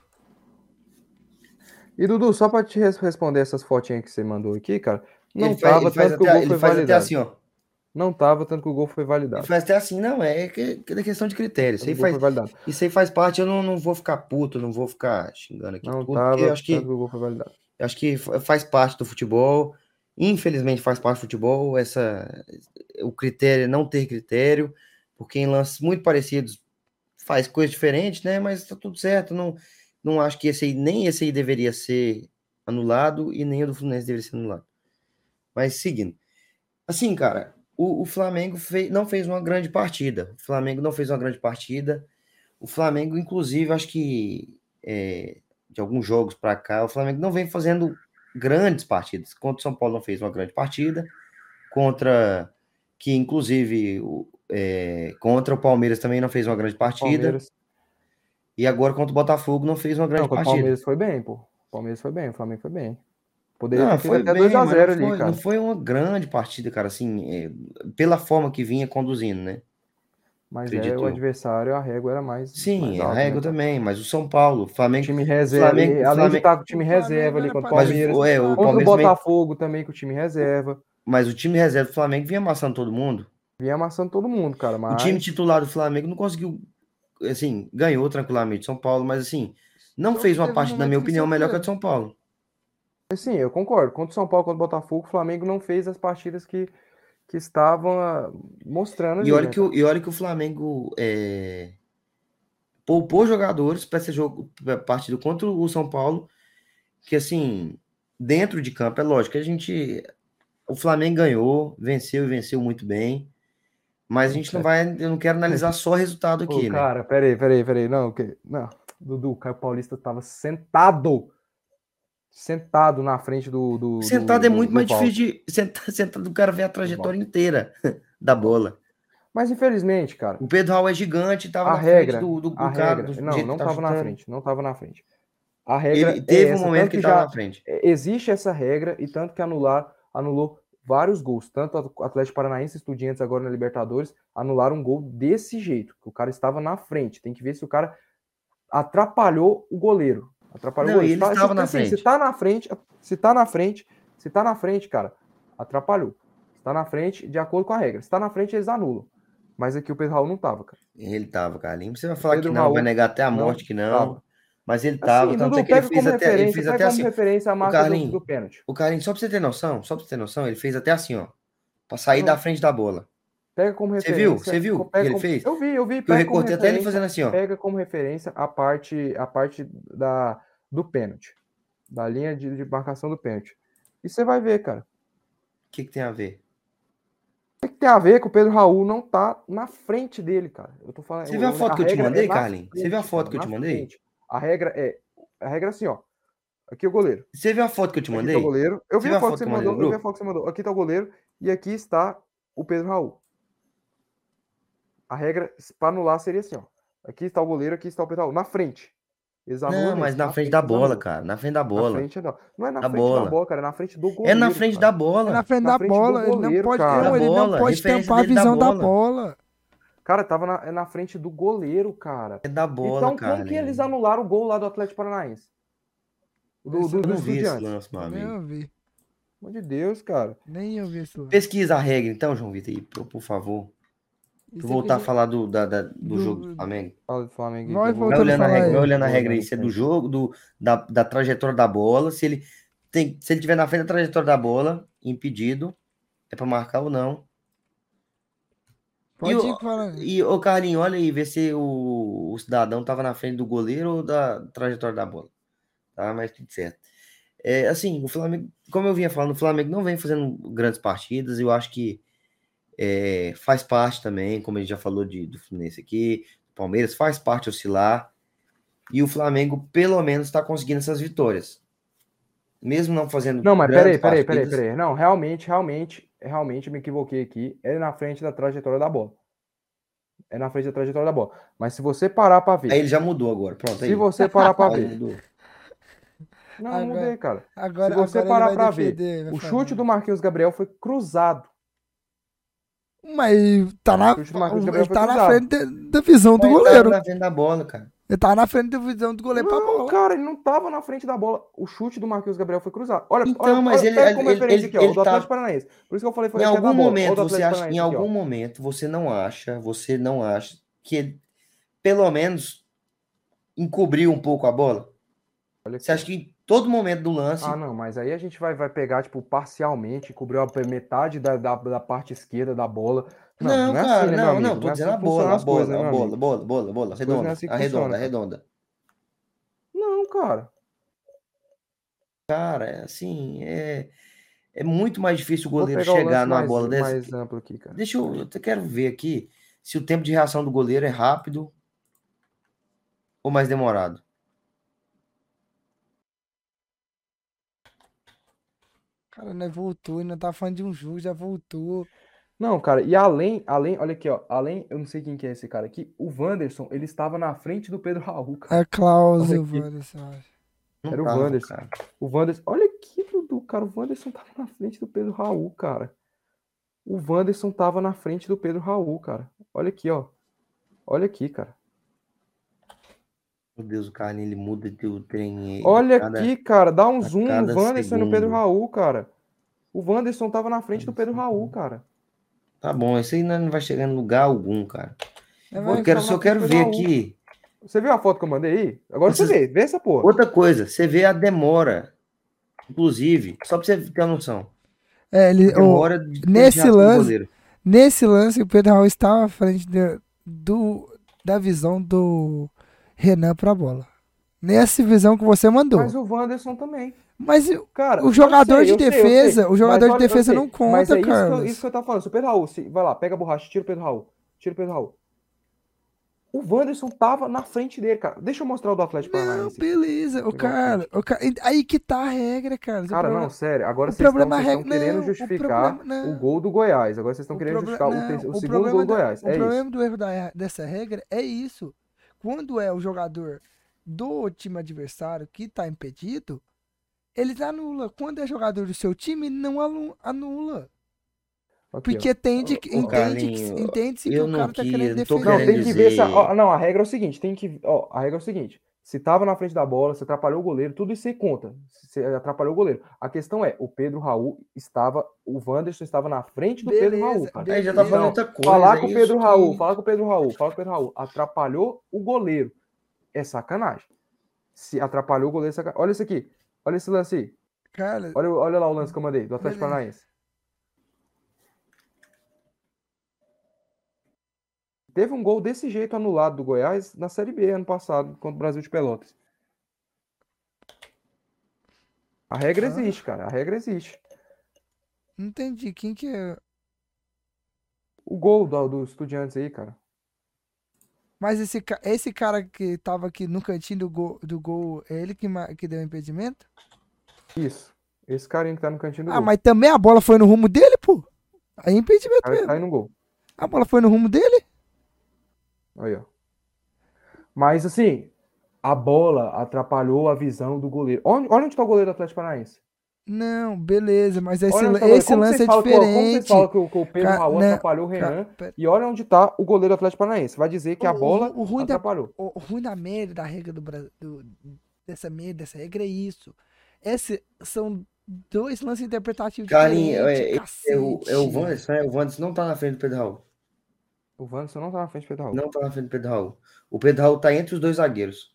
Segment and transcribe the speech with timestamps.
[1.98, 5.03] E Dudu, só para te res- responder essas fotinhas que você mandou aqui, cara,
[5.34, 7.03] não ele tava faz tanto que o gol ele foi validado.
[7.03, 7.32] assim, ó.
[7.94, 9.40] Não tava tanto que o gol foi validado.
[9.41, 11.76] Ele faz até assim, não, é que, que é questão de critério.
[11.76, 12.18] Isso aí, faz,
[12.68, 15.88] isso aí faz parte, eu não, não vou ficar puto, não vou ficar xingando aqui
[15.88, 17.52] Não tudo, tava eu acho que, tanto que o gol foi validado.
[17.80, 19.76] Acho que fa- faz parte do futebol.
[20.18, 22.27] Infelizmente faz parte do futebol, essa,
[23.03, 24.73] o critério não ter critério,
[25.18, 26.61] porque em lances muito parecidos
[27.26, 28.39] faz coisa diferente, né?
[28.39, 29.34] Mas tá tudo certo.
[29.34, 29.56] Não,
[30.03, 32.30] não acho que esse aí, nem esse aí deveria ser
[32.65, 34.65] anulado e nem o do Fluminense deveria ser anulado.
[35.56, 36.15] Mas seguindo.
[36.88, 40.35] Assim, cara, o, o Flamengo fez, não fez uma grande partida.
[40.39, 42.07] O Flamengo não fez uma grande partida.
[42.60, 45.39] O Flamengo, inclusive, acho que é,
[45.76, 47.95] de alguns jogos para cá, o Flamengo não vem fazendo
[48.34, 49.34] grandes partidas.
[49.34, 51.06] Contra o São Paulo não fez uma grande partida.
[51.69, 52.49] Contra
[52.97, 54.02] que, inclusive,
[54.49, 57.23] é, contra o Palmeiras também não fez uma grande partida.
[57.23, 57.52] Palmeiras.
[58.57, 60.56] E agora contra o Botafogo não fez uma grande Não, contra o partida.
[60.56, 61.34] Palmeiras foi bem, pô.
[61.34, 62.97] O Palmeiras foi bem, o Flamengo foi bem.
[63.60, 65.31] Poderia Não, foi até bem, 2x0 mas não ali, cara.
[65.31, 67.52] não foi uma grande partida, cara, assim, é,
[67.97, 69.61] pela forma que vinha conduzindo, né?
[70.56, 72.52] Mas é, o adversário, a régua era mais.
[72.52, 75.68] Sim, mais a alta, régua né, também, mas o São Paulo, o Flamengo, Time reserva.
[75.68, 78.15] Flamengo- além de Flamengo- estar com o time reserva ali contra o mas Palmeiras.
[78.15, 80.82] o, é, o Contra o Palmeiras também, Botafogo também com o time reserva.
[81.06, 83.27] mas o time reserva do Flamengo vinha amassando todo mundo.
[83.60, 84.77] Vinha amassando todo mundo, cara.
[84.77, 84.94] Mas...
[84.94, 86.57] O time titular do Flamengo não conseguiu,
[87.22, 89.53] assim, ganhou tranquilamente o São Paulo, mas assim,
[89.98, 92.15] não fez uma um partida, na minha opinião, melhor que a de São Paulo.
[93.15, 93.91] Sim, eu concordo.
[93.91, 96.68] Contra o São Paulo, contra o Botafogo, o Flamengo não fez as partidas que,
[97.27, 98.31] que estavam ah,
[98.65, 101.73] mostrando E olha né, que o, e olha que o Flamengo é,
[102.85, 106.30] poupou jogadores para esse jogo, pra partida contra o São Paulo,
[107.02, 107.77] que assim,
[108.19, 110.03] dentro de campo, é lógico que a gente.
[110.68, 113.30] O Flamengo ganhou, venceu e venceu muito bem.
[114.07, 114.95] Mas a gente não vai.
[114.99, 116.76] Eu não quero analisar só o resultado aqui, né?
[116.76, 117.88] cara, peraí, peraí, peraí.
[117.88, 118.38] Não, que...
[118.43, 118.69] não.
[118.99, 121.31] Dudu, o Caio Paulista tava sentado.
[122.38, 123.78] Sentado na frente do.
[123.78, 125.06] do Sentado do- é muito mais palco.
[125.06, 125.52] difícil de.
[125.53, 127.72] Sentado, sentado o cara vê a trajetória inteira
[128.20, 128.78] da bola.
[129.34, 132.49] Mas infelizmente, cara, O Pedro Raul é gigante, tava a na regra, frente do, do,
[132.49, 132.95] do a cara.
[133.03, 135.03] regra, do não, não tava na frente, não tava na frente.
[135.66, 137.64] A regra Ele teve é um momento que que tava já na frente.
[137.66, 142.78] é, existe essa regra e tanto que anular anulou vários gols, tanto o Atlético Paranaense
[142.78, 147.22] Estudiantes agora na Libertadores anularam um gol desse jeito, que o cara estava na frente.
[147.22, 147.98] Tem que ver se o cara
[148.72, 150.30] atrapalhou o goleiro.
[150.56, 151.98] Atrapalhou Não, o ele estava na assim, frente.
[151.98, 152.69] Se tá na frente,
[153.02, 153.88] se tá na frente,
[154.18, 155.11] se tá na frente, cara,
[155.57, 156.15] atrapalhou.
[156.56, 158.02] Se tá na frente, de acordo com a regra.
[158.02, 159.06] Se tá na frente, eles anulam.
[159.57, 160.82] Mas aqui o Pedro Raul não tava, cara.
[160.98, 161.99] Ele tava, Carlinhos.
[161.99, 163.98] Você vai falar Pedro que não, Raul vai negar até a não morte que não.
[163.99, 164.23] tava.
[164.65, 166.77] Mas ele tava, Assim, tanto é que ele fez como até, ele referência, fez até
[166.77, 167.03] como assim.
[167.03, 168.64] referência a marca do, Carlinhos, do pênalti.
[168.65, 170.90] O Carlinhos, só pra você ter noção, só pra você ter noção, ele fez até
[170.91, 171.27] assim, ó.
[171.88, 172.27] Pra sair Não.
[172.27, 173.07] da frente da bola.
[173.53, 174.30] Pega como Você referência.
[174.30, 174.38] viu?
[174.40, 175.45] Você viu o que ele como- fez?
[175.45, 176.03] Eu vi, eu vi.
[176.06, 177.30] Eu recortei até ele fazendo assim, ó.
[177.30, 180.41] Pega como referência a parte, a parte da,
[180.72, 181.36] do pênalti.
[181.90, 183.58] Da linha de, de marcação do pênalti.
[184.04, 184.82] E você vai ver, cara.
[184.82, 186.42] O que, que tem a ver?
[187.58, 190.50] O que que tem a ver que o Pedro Raul não tá na frente dele,
[190.50, 190.76] cara?
[190.82, 191.28] Eu tô falando.
[191.28, 192.70] Você viu a o- foto que eu te regra mandei, é Carlinhos?
[192.74, 193.78] Você viu a foto cara, que eu te mandei?
[193.78, 194.02] frente.
[194.30, 195.00] A regra é.
[195.40, 196.00] A regra é assim, ó.
[196.72, 197.26] Aqui é o goleiro.
[197.34, 198.34] Você viu a foto que eu te Aqui mandei?
[198.34, 198.82] tá o goleiro.
[198.90, 199.82] Eu vi a foto que você mandou.
[199.82, 200.48] Eu vi a foto que você mandou.
[200.48, 202.20] Aqui tá o goleiro e aqui está
[202.56, 203.22] o Pedro Raul.
[205.08, 206.64] A regra para anular seria assim, ó.
[207.04, 208.34] Aqui está o goleiro, aqui está o Pedro Raul.
[208.34, 208.94] Na frente.
[209.47, 211.23] Não, mas na frente da bola, cara.
[211.23, 211.97] Na frente da Na bola.
[211.97, 212.35] frente não.
[212.57, 213.23] Não é na Da frente bola.
[213.23, 213.61] da bola, cara.
[213.61, 214.30] É na frente do goleiro.
[214.31, 214.81] É na frente cara.
[214.88, 215.30] da bola.
[215.30, 216.22] É na frente Na da bola.
[216.23, 217.03] Ele não goleiro, pode, cara.
[217.03, 218.81] não, Da ele não pode tampar a da visão da bola.
[218.81, 219.38] bola.
[220.03, 222.39] Cara, tava na, é na frente do goleiro, cara.
[222.43, 223.38] É da bola, então, cara.
[223.38, 225.47] como que eles anularam o gol lá do Atlético Paranaense?
[226.63, 228.35] Do, do, não vi esse lance, meu Nem amigo.
[228.38, 228.59] eu vi.
[229.39, 230.35] Pelo amor de Deus, cara.
[230.47, 231.30] Nem eu vi esse lance.
[231.30, 233.69] Pesquisa a regra, então, João Vitor, aí, por, por favor.
[234.56, 236.95] Isso Vou voltar a falar do, da, da- do, do- jogo do Flamengo.
[237.06, 237.73] Fala do Flamengo.
[237.73, 239.69] Vai eu vou- Vai olhando a regra, vai olhando a regra aí, se é do
[239.69, 242.10] jogo, do, da, da trajetória da bola.
[242.11, 242.44] Se ele
[242.90, 245.76] tem, se ele tiver na frente da trajetória da bola, impedido,
[246.32, 247.26] é pra marcar ou não.
[249.18, 250.02] Pode E o- ir falando.
[250.02, 253.98] E, ô Carlinho, olha aí, vê se o, o cidadão tava na frente do goleiro
[253.98, 255.30] ou da trajetória da bola.
[255.95, 256.77] Tá, mas tudo certo.
[257.44, 261.40] É, assim, o Flamengo, como eu vinha falando, o Flamengo não vem fazendo grandes partidas,
[261.40, 262.02] eu acho que
[262.77, 266.93] é, faz parte também, como a gente já falou de, do Fluminense aqui, do Palmeiras,
[266.95, 268.11] faz parte oscilar,
[268.91, 271.61] e o Flamengo, pelo menos, está conseguindo essas vitórias.
[272.61, 274.76] Mesmo não fazendo Não, mas peraí, peraí, peraí, peraí.
[274.76, 277.60] Não, realmente, realmente, realmente me equivoquei aqui.
[277.61, 279.11] É na frente da trajetória da bola.
[280.30, 281.31] É na frente da trajetória da bola.
[281.60, 282.72] Mas se você parar pra ver.
[282.73, 283.77] Aí ele já mudou agora, pronto.
[283.77, 284.88] se Aí, você parar pra Aí ver.
[284.99, 285.15] mudou.
[286.60, 287.45] Não, Agora- mudei, cara.
[287.56, 290.65] Agora, se você parar vai pra ver, defender, vai O chute do Marquinhos Gabriel foi
[290.65, 291.47] cruzado.
[293.14, 295.30] Mas tá na, O chute do Marquinhos Gabriel ele foi tá na cruzado.
[295.49, 296.90] frente da- visão do Ele tava goleiro.
[296.90, 297.91] na frente da bola, cara.
[298.07, 299.90] Ele tá na frente da visão do goleiro pra Não, bola.
[299.90, 301.41] cara, ele não tava na frente da bola.
[301.57, 303.06] O chute do Marquinhos Gabriel foi cruzado.
[303.10, 305.10] Olha, Então, olha, mas olha, ele- ele- referência ele- aqui, ó, ele o do tá-
[305.10, 305.68] Atlético Paranaense.
[305.90, 307.86] Por isso que eu falei foi Em algum momento você acha, em ó.
[307.86, 311.19] algum momento você não acha, você não acha que ele,
[311.82, 312.64] pelo menos
[313.57, 314.88] encobriu um pouco a bola?
[315.65, 318.53] Olha Você acha que todo momento do lance, Ah, não, mas aí a gente vai,
[318.53, 323.07] vai pegar, tipo, parcialmente, cobriu a metade da, da, da parte esquerda da bola.
[323.39, 325.30] Não, não, não é cara, assim, né, não, não, tô é dizendo assim a bola,
[325.30, 328.45] a as coisas, bola, né, bola, bola, bola, bola, não é assim arredonda.
[329.73, 330.49] Não, cara.
[332.27, 333.89] Cara, é assim, é,
[334.53, 336.84] é muito mais difícil o goleiro chegar numa mais, bola dessa.
[336.84, 337.76] mais amplo aqui, cara.
[337.76, 339.30] Deixa eu, eu quero ver aqui
[339.61, 341.51] se o tempo de reação do goleiro é rápido
[343.22, 344.05] ou mais demorado.
[349.16, 351.88] Cara, né, voltou, ainda tá falando de um jogo, já voltou.
[352.38, 355.32] Não, cara, e além, além, olha aqui, ó, além, eu não sei quem que é
[355.32, 358.62] esse cara aqui, o Wanderson, ele estava na frente do Pedro Raul, cara.
[358.62, 359.44] É Klaus e o.
[359.44, 360.36] Wanderson, eu acho.
[360.84, 361.56] Não Era o Wanderson.
[361.56, 361.70] cara.
[361.98, 365.96] O Wanderson, olha aqui, Dudu, cara, o Wanderson tava na frente do Pedro Raul, cara.
[366.86, 369.32] O Wanderson tava na frente do Pedro Raul, cara.
[369.54, 370.08] Olha aqui, ó.
[370.86, 371.55] Olha aqui, cara.
[373.57, 375.61] Meu Deus, o Carlinhos, ele muda de o trem.
[375.64, 378.30] Olha cada- aqui, cara, dá um a zoom no Wanderson e no Pedro.
[378.30, 379.10] Raul, cara.
[379.72, 381.82] O Wanderson tava na frente do Pedro Raul, cara.
[382.60, 384.95] Tá bom, isso aí não vai chegar em lugar algum, cara.
[385.53, 386.68] É, Eu quero, só quero o ver Raul.
[386.69, 387.15] aqui.
[387.61, 388.80] Você viu a foto que eu mandei aí?
[388.91, 390.03] Agora você vê, vê essa porra.
[390.06, 391.94] Outra coisa, você vê a demora.
[392.69, 394.48] Inclusive, só pra você ter uma noção.
[395.11, 397.30] É, ele, a o- demora de nesse lance- goleiro.
[397.64, 400.90] nesse lance, o Pedro Raul estava à frente de- do,
[401.23, 402.49] da visão do
[402.95, 403.88] Renan pra bola.
[404.41, 405.80] Nessa visão que você mandou.
[405.80, 406.93] Mas o Wanderson também.
[407.17, 409.51] Mas o- Cara, O jogador sei, de eu sei, defesa- sei.
[409.51, 411.49] o jogador Mas de defesa não conta, Mas é isso que, eu, Carlos.
[411.49, 412.01] isso que eu tava falando.
[412.01, 414.07] Se o Pedro Raul, se, vai lá, pega a borracha, tira o Pedro Raul.
[414.38, 414.95] Tira o Pedro Raul.
[416.34, 418.17] O Wanderson tava na frente dele, cara.
[418.19, 419.57] Deixa eu mostrar o do Atlético Não, Paranaense.
[419.57, 420.26] beleza.
[420.26, 421.22] O o cara, o cara.
[421.41, 422.84] Aí que tá a regra, cara.
[422.84, 423.65] O Cara, problema- não, sério.
[423.65, 426.11] Agora o vocês estão, problema estão querendo não, o justificar problema- não.
[426.11, 426.99] o gol do Goiás.
[426.99, 428.88] Agora vocês estão O querendo proble- justificar o, não, o o segundo problema gol do
[428.88, 429.23] Goiás.
[429.23, 429.72] O É problema isso.
[429.72, 431.73] do erro da- dessa regra é isso.
[432.26, 433.39] Quando é o jogador
[433.85, 436.41] do time adversário que tá impedido,
[437.15, 437.88] eles anula.
[437.88, 439.61] Quando é jogador do seu time, não
[440.02, 440.68] anula.
[441.72, 441.80] Ó.
[441.80, 445.23] Porque tende, Ô, entende, entende-se que o não cara tá querendo não tô defender.
[445.30, 446.02] Não, querendo tem que ver se.
[446.02, 447.60] a- ó, não, a regra é o seguinte: tem que.
[447.64, 450.44] Ó, a regra é o seguinte: se tava na frente da bola, se atrapalhou o
[450.44, 451.56] goleiro, tudo isso aí conta.
[451.72, 452.84] Se atrapalhou o goleiro.
[453.02, 455.03] A questão é: o Pedro Raul estava.
[455.26, 457.53] O Wanderson estava na frente do Pedro Beleza, Raul, cara.
[457.56, 458.44] Aí já tá falando outra coisa.
[458.52, 460.57] Falar é com o Pedro que- Raul, falar com o Pedro Raul, falar com o
[460.57, 462.52] Pedro Raul, atrapalhou o goleiro.
[463.12, 463.88] É sacanagem.
[464.53, 465.82] Se atrapalhou o goleiro, é sacanagem.
[465.82, 466.30] Olha isso aqui.
[466.64, 467.34] Olha esse lance aí.
[467.74, 469.76] Cara, Olha, olha lá o lance que eu mandei, do Atlético Beleza.
[469.76, 470.06] Paranaense.
[474.95, 478.39] Teve um gol desse jeito anulado do Goiás na Série B ano passado, contra o
[478.39, 479.13] Brasil de Pelotas.
[482.30, 482.69] A regra Ah.
[482.69, 483.26] existe, cara.
[483.26, 483.99] A regra existe.
[485.17, 485.72] não entendi.
[485.73, 486.38] Quem que é?
[488.05, 489.76] O gol do, do Estudiantes aí, cara.
[491.19, 495.13] Mas esse, esse cara que tava aqui no cantinho do gol, do gol é ele
[495.15, 495.27] que,
[495.57, 496.47] que deu o impedimento?
[497.35, 497.73] Isso.
[498.07, 499.23] Esse carinha que tá no cantinho do Ah, gol.
[499.26, 501.03] mas também a bola foi no rumo dele, pô.
[501.57, 502.51] Aí é impedimento mesmo.
[502.51, 502.91] aí no gol.
[503.38, 504.44] A bola foi no rumo dele?
[505.77, 506.02] Aí, ó.
[507.34, 508.10] Mas assim,
[508.64, 511.02] a bola atrapalhou a visão do goleiro.
[511.03, 512.60] Onde, olha onde tá o goleiro do Atlético Paranaense.
[513.07, 516.27] Não, beleza, mas esse, Olha tá esse Como lance é que o- Como vocês diferente.
[516.27, 518.26] falam que o, que o Pedro Ca- Raul não, atrapalhou o Renan?
[518.57, 520.35] E olha onde tá o goleiro do Atlético Paranaense.
[520.38, 522.11] Vai dizer que a O- o- bola o ruim da- atrapalhou.
[522.18, 523.91] O o ruim da merda da regra do Brasil,
[524.88, 526.34] dessa merda, dessa regra é isso.
[526.84, 527.85] Esse são
[528.31, 531.31] dois lances interpretativos Carlinhos, é, diferentes, é, o, é o.
[531.31, 533.22] Wanderson, é, o Wanderson não tá na frente do Pedro Raul.
[534.18, 535.36] O Wanderson não tá na frente do Pedro Raul.
[535.36, 536.38] Não tá na frente do Pedro Raul.
[536.70, 538.34] O Pedro Raul tá entre os dois zagueiros.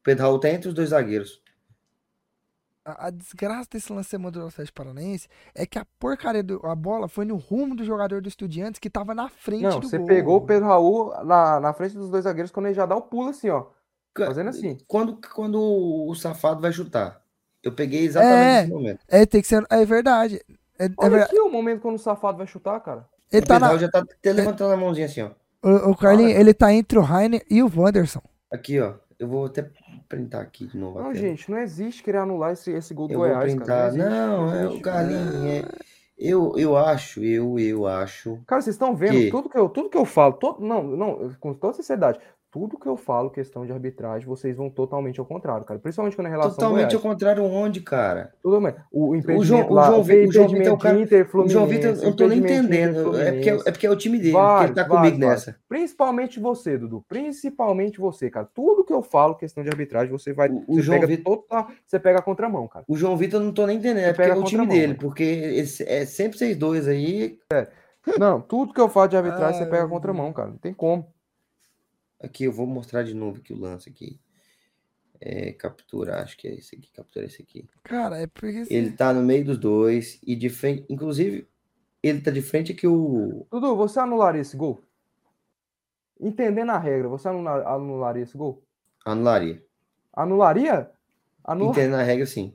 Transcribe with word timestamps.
O 0.00 0.02
Pedro 0.02 0.24
Raul 0.24 0.38
tá 0.40 0.50
entre 0.50 0.68
os 0.68 0.74
dois 0.74 0.90
zagueiros. 0.90 1.42
A, 2.84 3.06
a 3.06 3.10
desgraça 3.10 3.68
desse 3.72 3.90
lance 3.90 4.16
do 4.18 4.46
Atlético 4.46 4.74
Paranaense 4.76 5.26
é 5.54 5.64
que 5.64 5.78
a 5.78 5.86
porcaria 5.98 6.42
do, 6.42 6.60
a 6.66 6.74
bola 6.74 7.08
foi 7.08 7.24
no 7.24 7.36
rumo 7.36 7.74
do 7.74 7.82
jogador 7.82 8.20
do 8.20 8.28
Estudiantes 8.28 8.78
que 8.78 8.90
tava 8.90 9.14
na 9.14 9.30
frente 9.30 9.62
Não, 9.62 9.80
do 9.80 9.88
você 9.88 9.96
gol. 9.96 10.06
pegou 10.06 10.36
o 10.36 10.46
Pedro 10.46 10.66
Raul 10.68 11.24
na, 11.24 11.58
na 11.60 11.72
frente 11.72 11.94
dos 11.96 12.10
dois 12.10 12.24
zagueiros 12.24 12.50
quando 12.52 12.66
ele 12.66 12.74
já 12.74 12.84
dá 12.84 12.94
o 12.94 13.00
pulo 13.02 13.30
assim, 13.30 13.48
ó. 13.48 13.68
Fazendo 14.16 14.50
assim. 14.50 14.78
Quando, 14.86 15.18
quando 15.34 15.58
o 15.60 16.14
safado 16.14 16.60
vai 16.60 16.72
chutar. 16.72 17.22
Eu 17.62 17.72
peguei 17.74 18.04
exatamente 18.04 18.44
É. 18.44 18.60
esse 18.64 18.70
momento. 18.70 19.00
É, 19.08 19.24
tem 19.26 19.40
que 19.40 19.48
ser. 19.48 19.64
É 19.70 19.84
verdade. 19.86 20.44
É, 20.78 20.84
é 20.84 20.88
Olha 20.98 21.10
verdade. 21.10 21.32
aqui 21.32 21.40
o 21.40 21.48
momento 21.50 21.80
quando 21.80 21.94
o 21.96 21.98
safado 21.98 22.36
vai 22.36 22.46
chutar, 22.46 22.78
cara. 22.80 23.08
Ele 23.36 23.44
o 23.44 23.46
tá 23.48 23.54
Pedro 23.54 23.72
na. 23.74 23.78
Já 23.78 23.88
tá 23.90 23.98
até 24.00 24.32
levantando 24.32 24.72
a 24.72 24.76
mãozinha 24.76 25.06
assim, 25.06 25.22
ó. 25.22 25.30
O, 25.62 25.90
o 25.90 25.96
Carlinhos, 25.96 26.32
ele 26.38 26.52
tá 26.54 26.72
entre 26.72 26.98
o 26.98 27.02
Rainer 27.02 27.42
e 27.50 27.62
o 27.62 27.70
Wanderson. 27.74 28.20
Aqui, 28.52 28.78
ó. 28.80 28.94
Eu 29.18 29.28
vou 29.28 29.46
até 29.46 29.70
printar 30.08 30.42
aqui 30.42 30.66
de 30.66 30.76
novo. 30.76 31.00
Não, 31.00 31.14
gente, 31.14 31.50
não 31.50 31.58
existe 31.58 32.02
querer 32.02 32.18
anular 32.18 32.52
esse, 32.52 32.70
esse 32.72 32.92
gol 32.92 33.06
do 33.08 33.14
Eu 33.14 33.18
vou 33.20 33.28
Goiás, 33.28 33.44
printar. 33.44 33.66
cara. 33.66 33.88
existe, 33.88 34.08
Não, 34.08 34.54
é 34.54 34.68
o. 34.68 34.80
Carlinhos. 34.80 35.44
É, 35.46 35.64
eu, 36.18 36.52
eu 36.56 36.76
acho, 36.76 37.24
eu, 37.24 37.58
eu 37.58 37.86
acho. 37.86 38.38
Cara, 38.46 38.60
vocês 38.60 38.74
estão 38.74 38.94
vendo 38.94 39.12
Que? 39.12 39.30
tudo 39.30 39.48
que 39.48 39.58
eu, 39.58 39.68
tudo 39.68 39.88
que 39.88 39.96
eu 39.98 40.04
falo, 40.04 40.34
todo, 40.34 40.64
não, 40.64 40.82
não, 40.82 41.30
com 41.40 41.52
toda 41.54 41.72
sinceridade, 41.74 42.20
tudo 42.54 42.78
que 42.78 42.86
eu 42.88 42.96
falo 42.96 43.30
questão 43.30 43.66
de 43.66 43.72
arbitragem, 43.72 44.28
vocês 44.28 44.56
vão 44.56 44.70
totalmente 44.70 45.18
ao 45.18 45.26
contrário, 45.26 45.64
cara. 45.66 45.80
Principalmente 45.80 46.14
quando 46.14 46.28
é 46.28 46.30
relação 46.30 46.52
Totalmente 46.54 46.84
Goiás. 46.84 46.94
ao 46.94 47.00
contrário, 47.00 47.42
onde, 47.42 47.80
cara? 47.80 48.32
Totalmente. 48.40 48.76
O 48.92 49.16
impedimento 49.16 49.44
João- 49.44 49.68
o 49.68 49.74
lá, 49.74 49.86
João 49.86 49.98
o 50.00 50.04
Vi- 50.04 50.26
o 50.28 50.32
João 50.32 50.48
Vitor 50.48 50.66
é 50.68 50.70
o 50.72 50.78
cara- 50.78 51.00
Inter, 51.00 51.28
João 51.46 51.66
Vitor, 51.66 51.90
eu 51.90 52.02
não 52.04 52.12
tô 52.12 52.28
nem 52.28 52.38
entendendo. 52.38 52.98
É 53.00 53.02
porque, 53.02 53.18
é 53.18 53.32
Fluminense. 53.32 53.64
porque 53.72 53.86
é 53.88 53.90
o 53.90 53.96
time 53.96 54.18
dele, 54.18 54.30
Vários, 54.30 54.60
que 54.60 54.66
ele 54.66 54.74
tá 54.74 54.82
vários, 54.94 55.10
comigo 55.10 55.26
vários. 55.26 55.46
nessa. 55.46 55.58
Principalmente 55.68 56.38
você, 56.38 56.78
Dudu. 56.78 57.04
Principalmente 57.08 57.98
você, 57.98 58.30
cara. 58.30 58.48
Tudo 58.54 58.84
que 58.84 58.92
eu 58.92 59.02
falo, 59.02 59.34
questão 59.34 59.64
de 59.64 59.68
arbitragem, 59.70 60.12
você 60.12 60.32
vai. 60.32 60.48
O- 60.48 60.62
você, 60.76 60.82
João 60.82 61.00
pega 61.00 61.08
Vitor- 61.08 61.42
toda- 61.48 61.66
você 61.84 61.98
pega 61.98 62.20
a 62.20 62.22
contramão, 62.22 62.68
cara. 62.68 62.84
O 62.86 62.96
João 62.96 63.16
Vitor 63.16 63.40
eu 63.40 63.44
não 63.46 63.52
tô 63.52 63.66
nem 63.66 63.78
entendendo, 63.78 64.04
é 64.04 64.12
porque 64.12 64.30
é 64.30 64.34
o 64.36 64.44
time 64.44 64.64
dele, 64.68 64.92
né? 64.92 64.98
porque 65.00 65.24
esse- 65.24 65.82
é 65.82 66.06
sempre 66.06 66.38
vocês 66.38 66.56
dois 66.56 66.86
aí. 66.86 67.36
Não, 68.18 68.40
tudo 68.40 68.72
que 68.72 68.80
eu 68.80 68.88
falo 68.88 69.08
de 69.08 69.16
arbitragem, 69.16 69.58
você 69.58 69.66
pega 69.66 69.84
a 69.84 69.88
contramão, 69.88 70.32
cara. 70.32 70.50
Não 70.50 70.58
tem 70.58 70.72
como. 70.72 71.06
Aqui, 72.24 72.44
eu 72.44 72.52
vou 72.52 72.66
mostrar 72.66 73.02
de 73.02 73.14
novo 73.14 73.38
aqui 73.38 73.52
o 73.52 73.58
lance 73.58 73.88
aqui. 73.88 74.18
É, 75.20 75.52
capturar, 75.52 76.22
acho 76.22 76.36
que 76.36 76.48
é 76.48 76.54
esse 76.54 76.76
aqui, 76.76 76.90
capturar 76.92 77.26
esse 77.28 77.40
aqui. 77.40 77.66
Cara, 77.84 78.18
é 78.18 78.26
porque. 78.26 78.64
Ele 78.68 78.90
tá 78.92 79.12
no 79.12 79.22
meio 79.22 79.44
dos 79.44 79.56
dois 79.58 80.18
e 80.26 80.34
de 80.36 80.50
frente, 80.50 80.84
inclusive, 80.88 81.48
ele 82.02 82.20
tá 82.20 82.30
de 82.30 82.42
frente 82.42 82.72
aqui 82.72 82.86
o. 82.86 83.46
Dudu, 83.50 83.76
você 83.76 84.00
anularia 84.00 84.42
esse 84.42 84.56
gol? 84.56 84.82
Entendendo 86.20 86.70
a 86.70 86.78
regra, 86.78 87.08
você 87.08 87.28
anula- 87.28 87.66
anularia 87.66 88.22
esse 88.22 88.36
gol? 88.36 88.62
Anularia. 89.04 89.64
Anularia? 90.12 90.90
Anula... 91.42 91.70
Entendendo 91.72 91.94
a 91.96 92.02
regra, 92.02 92.26
sim. 92.26 92.54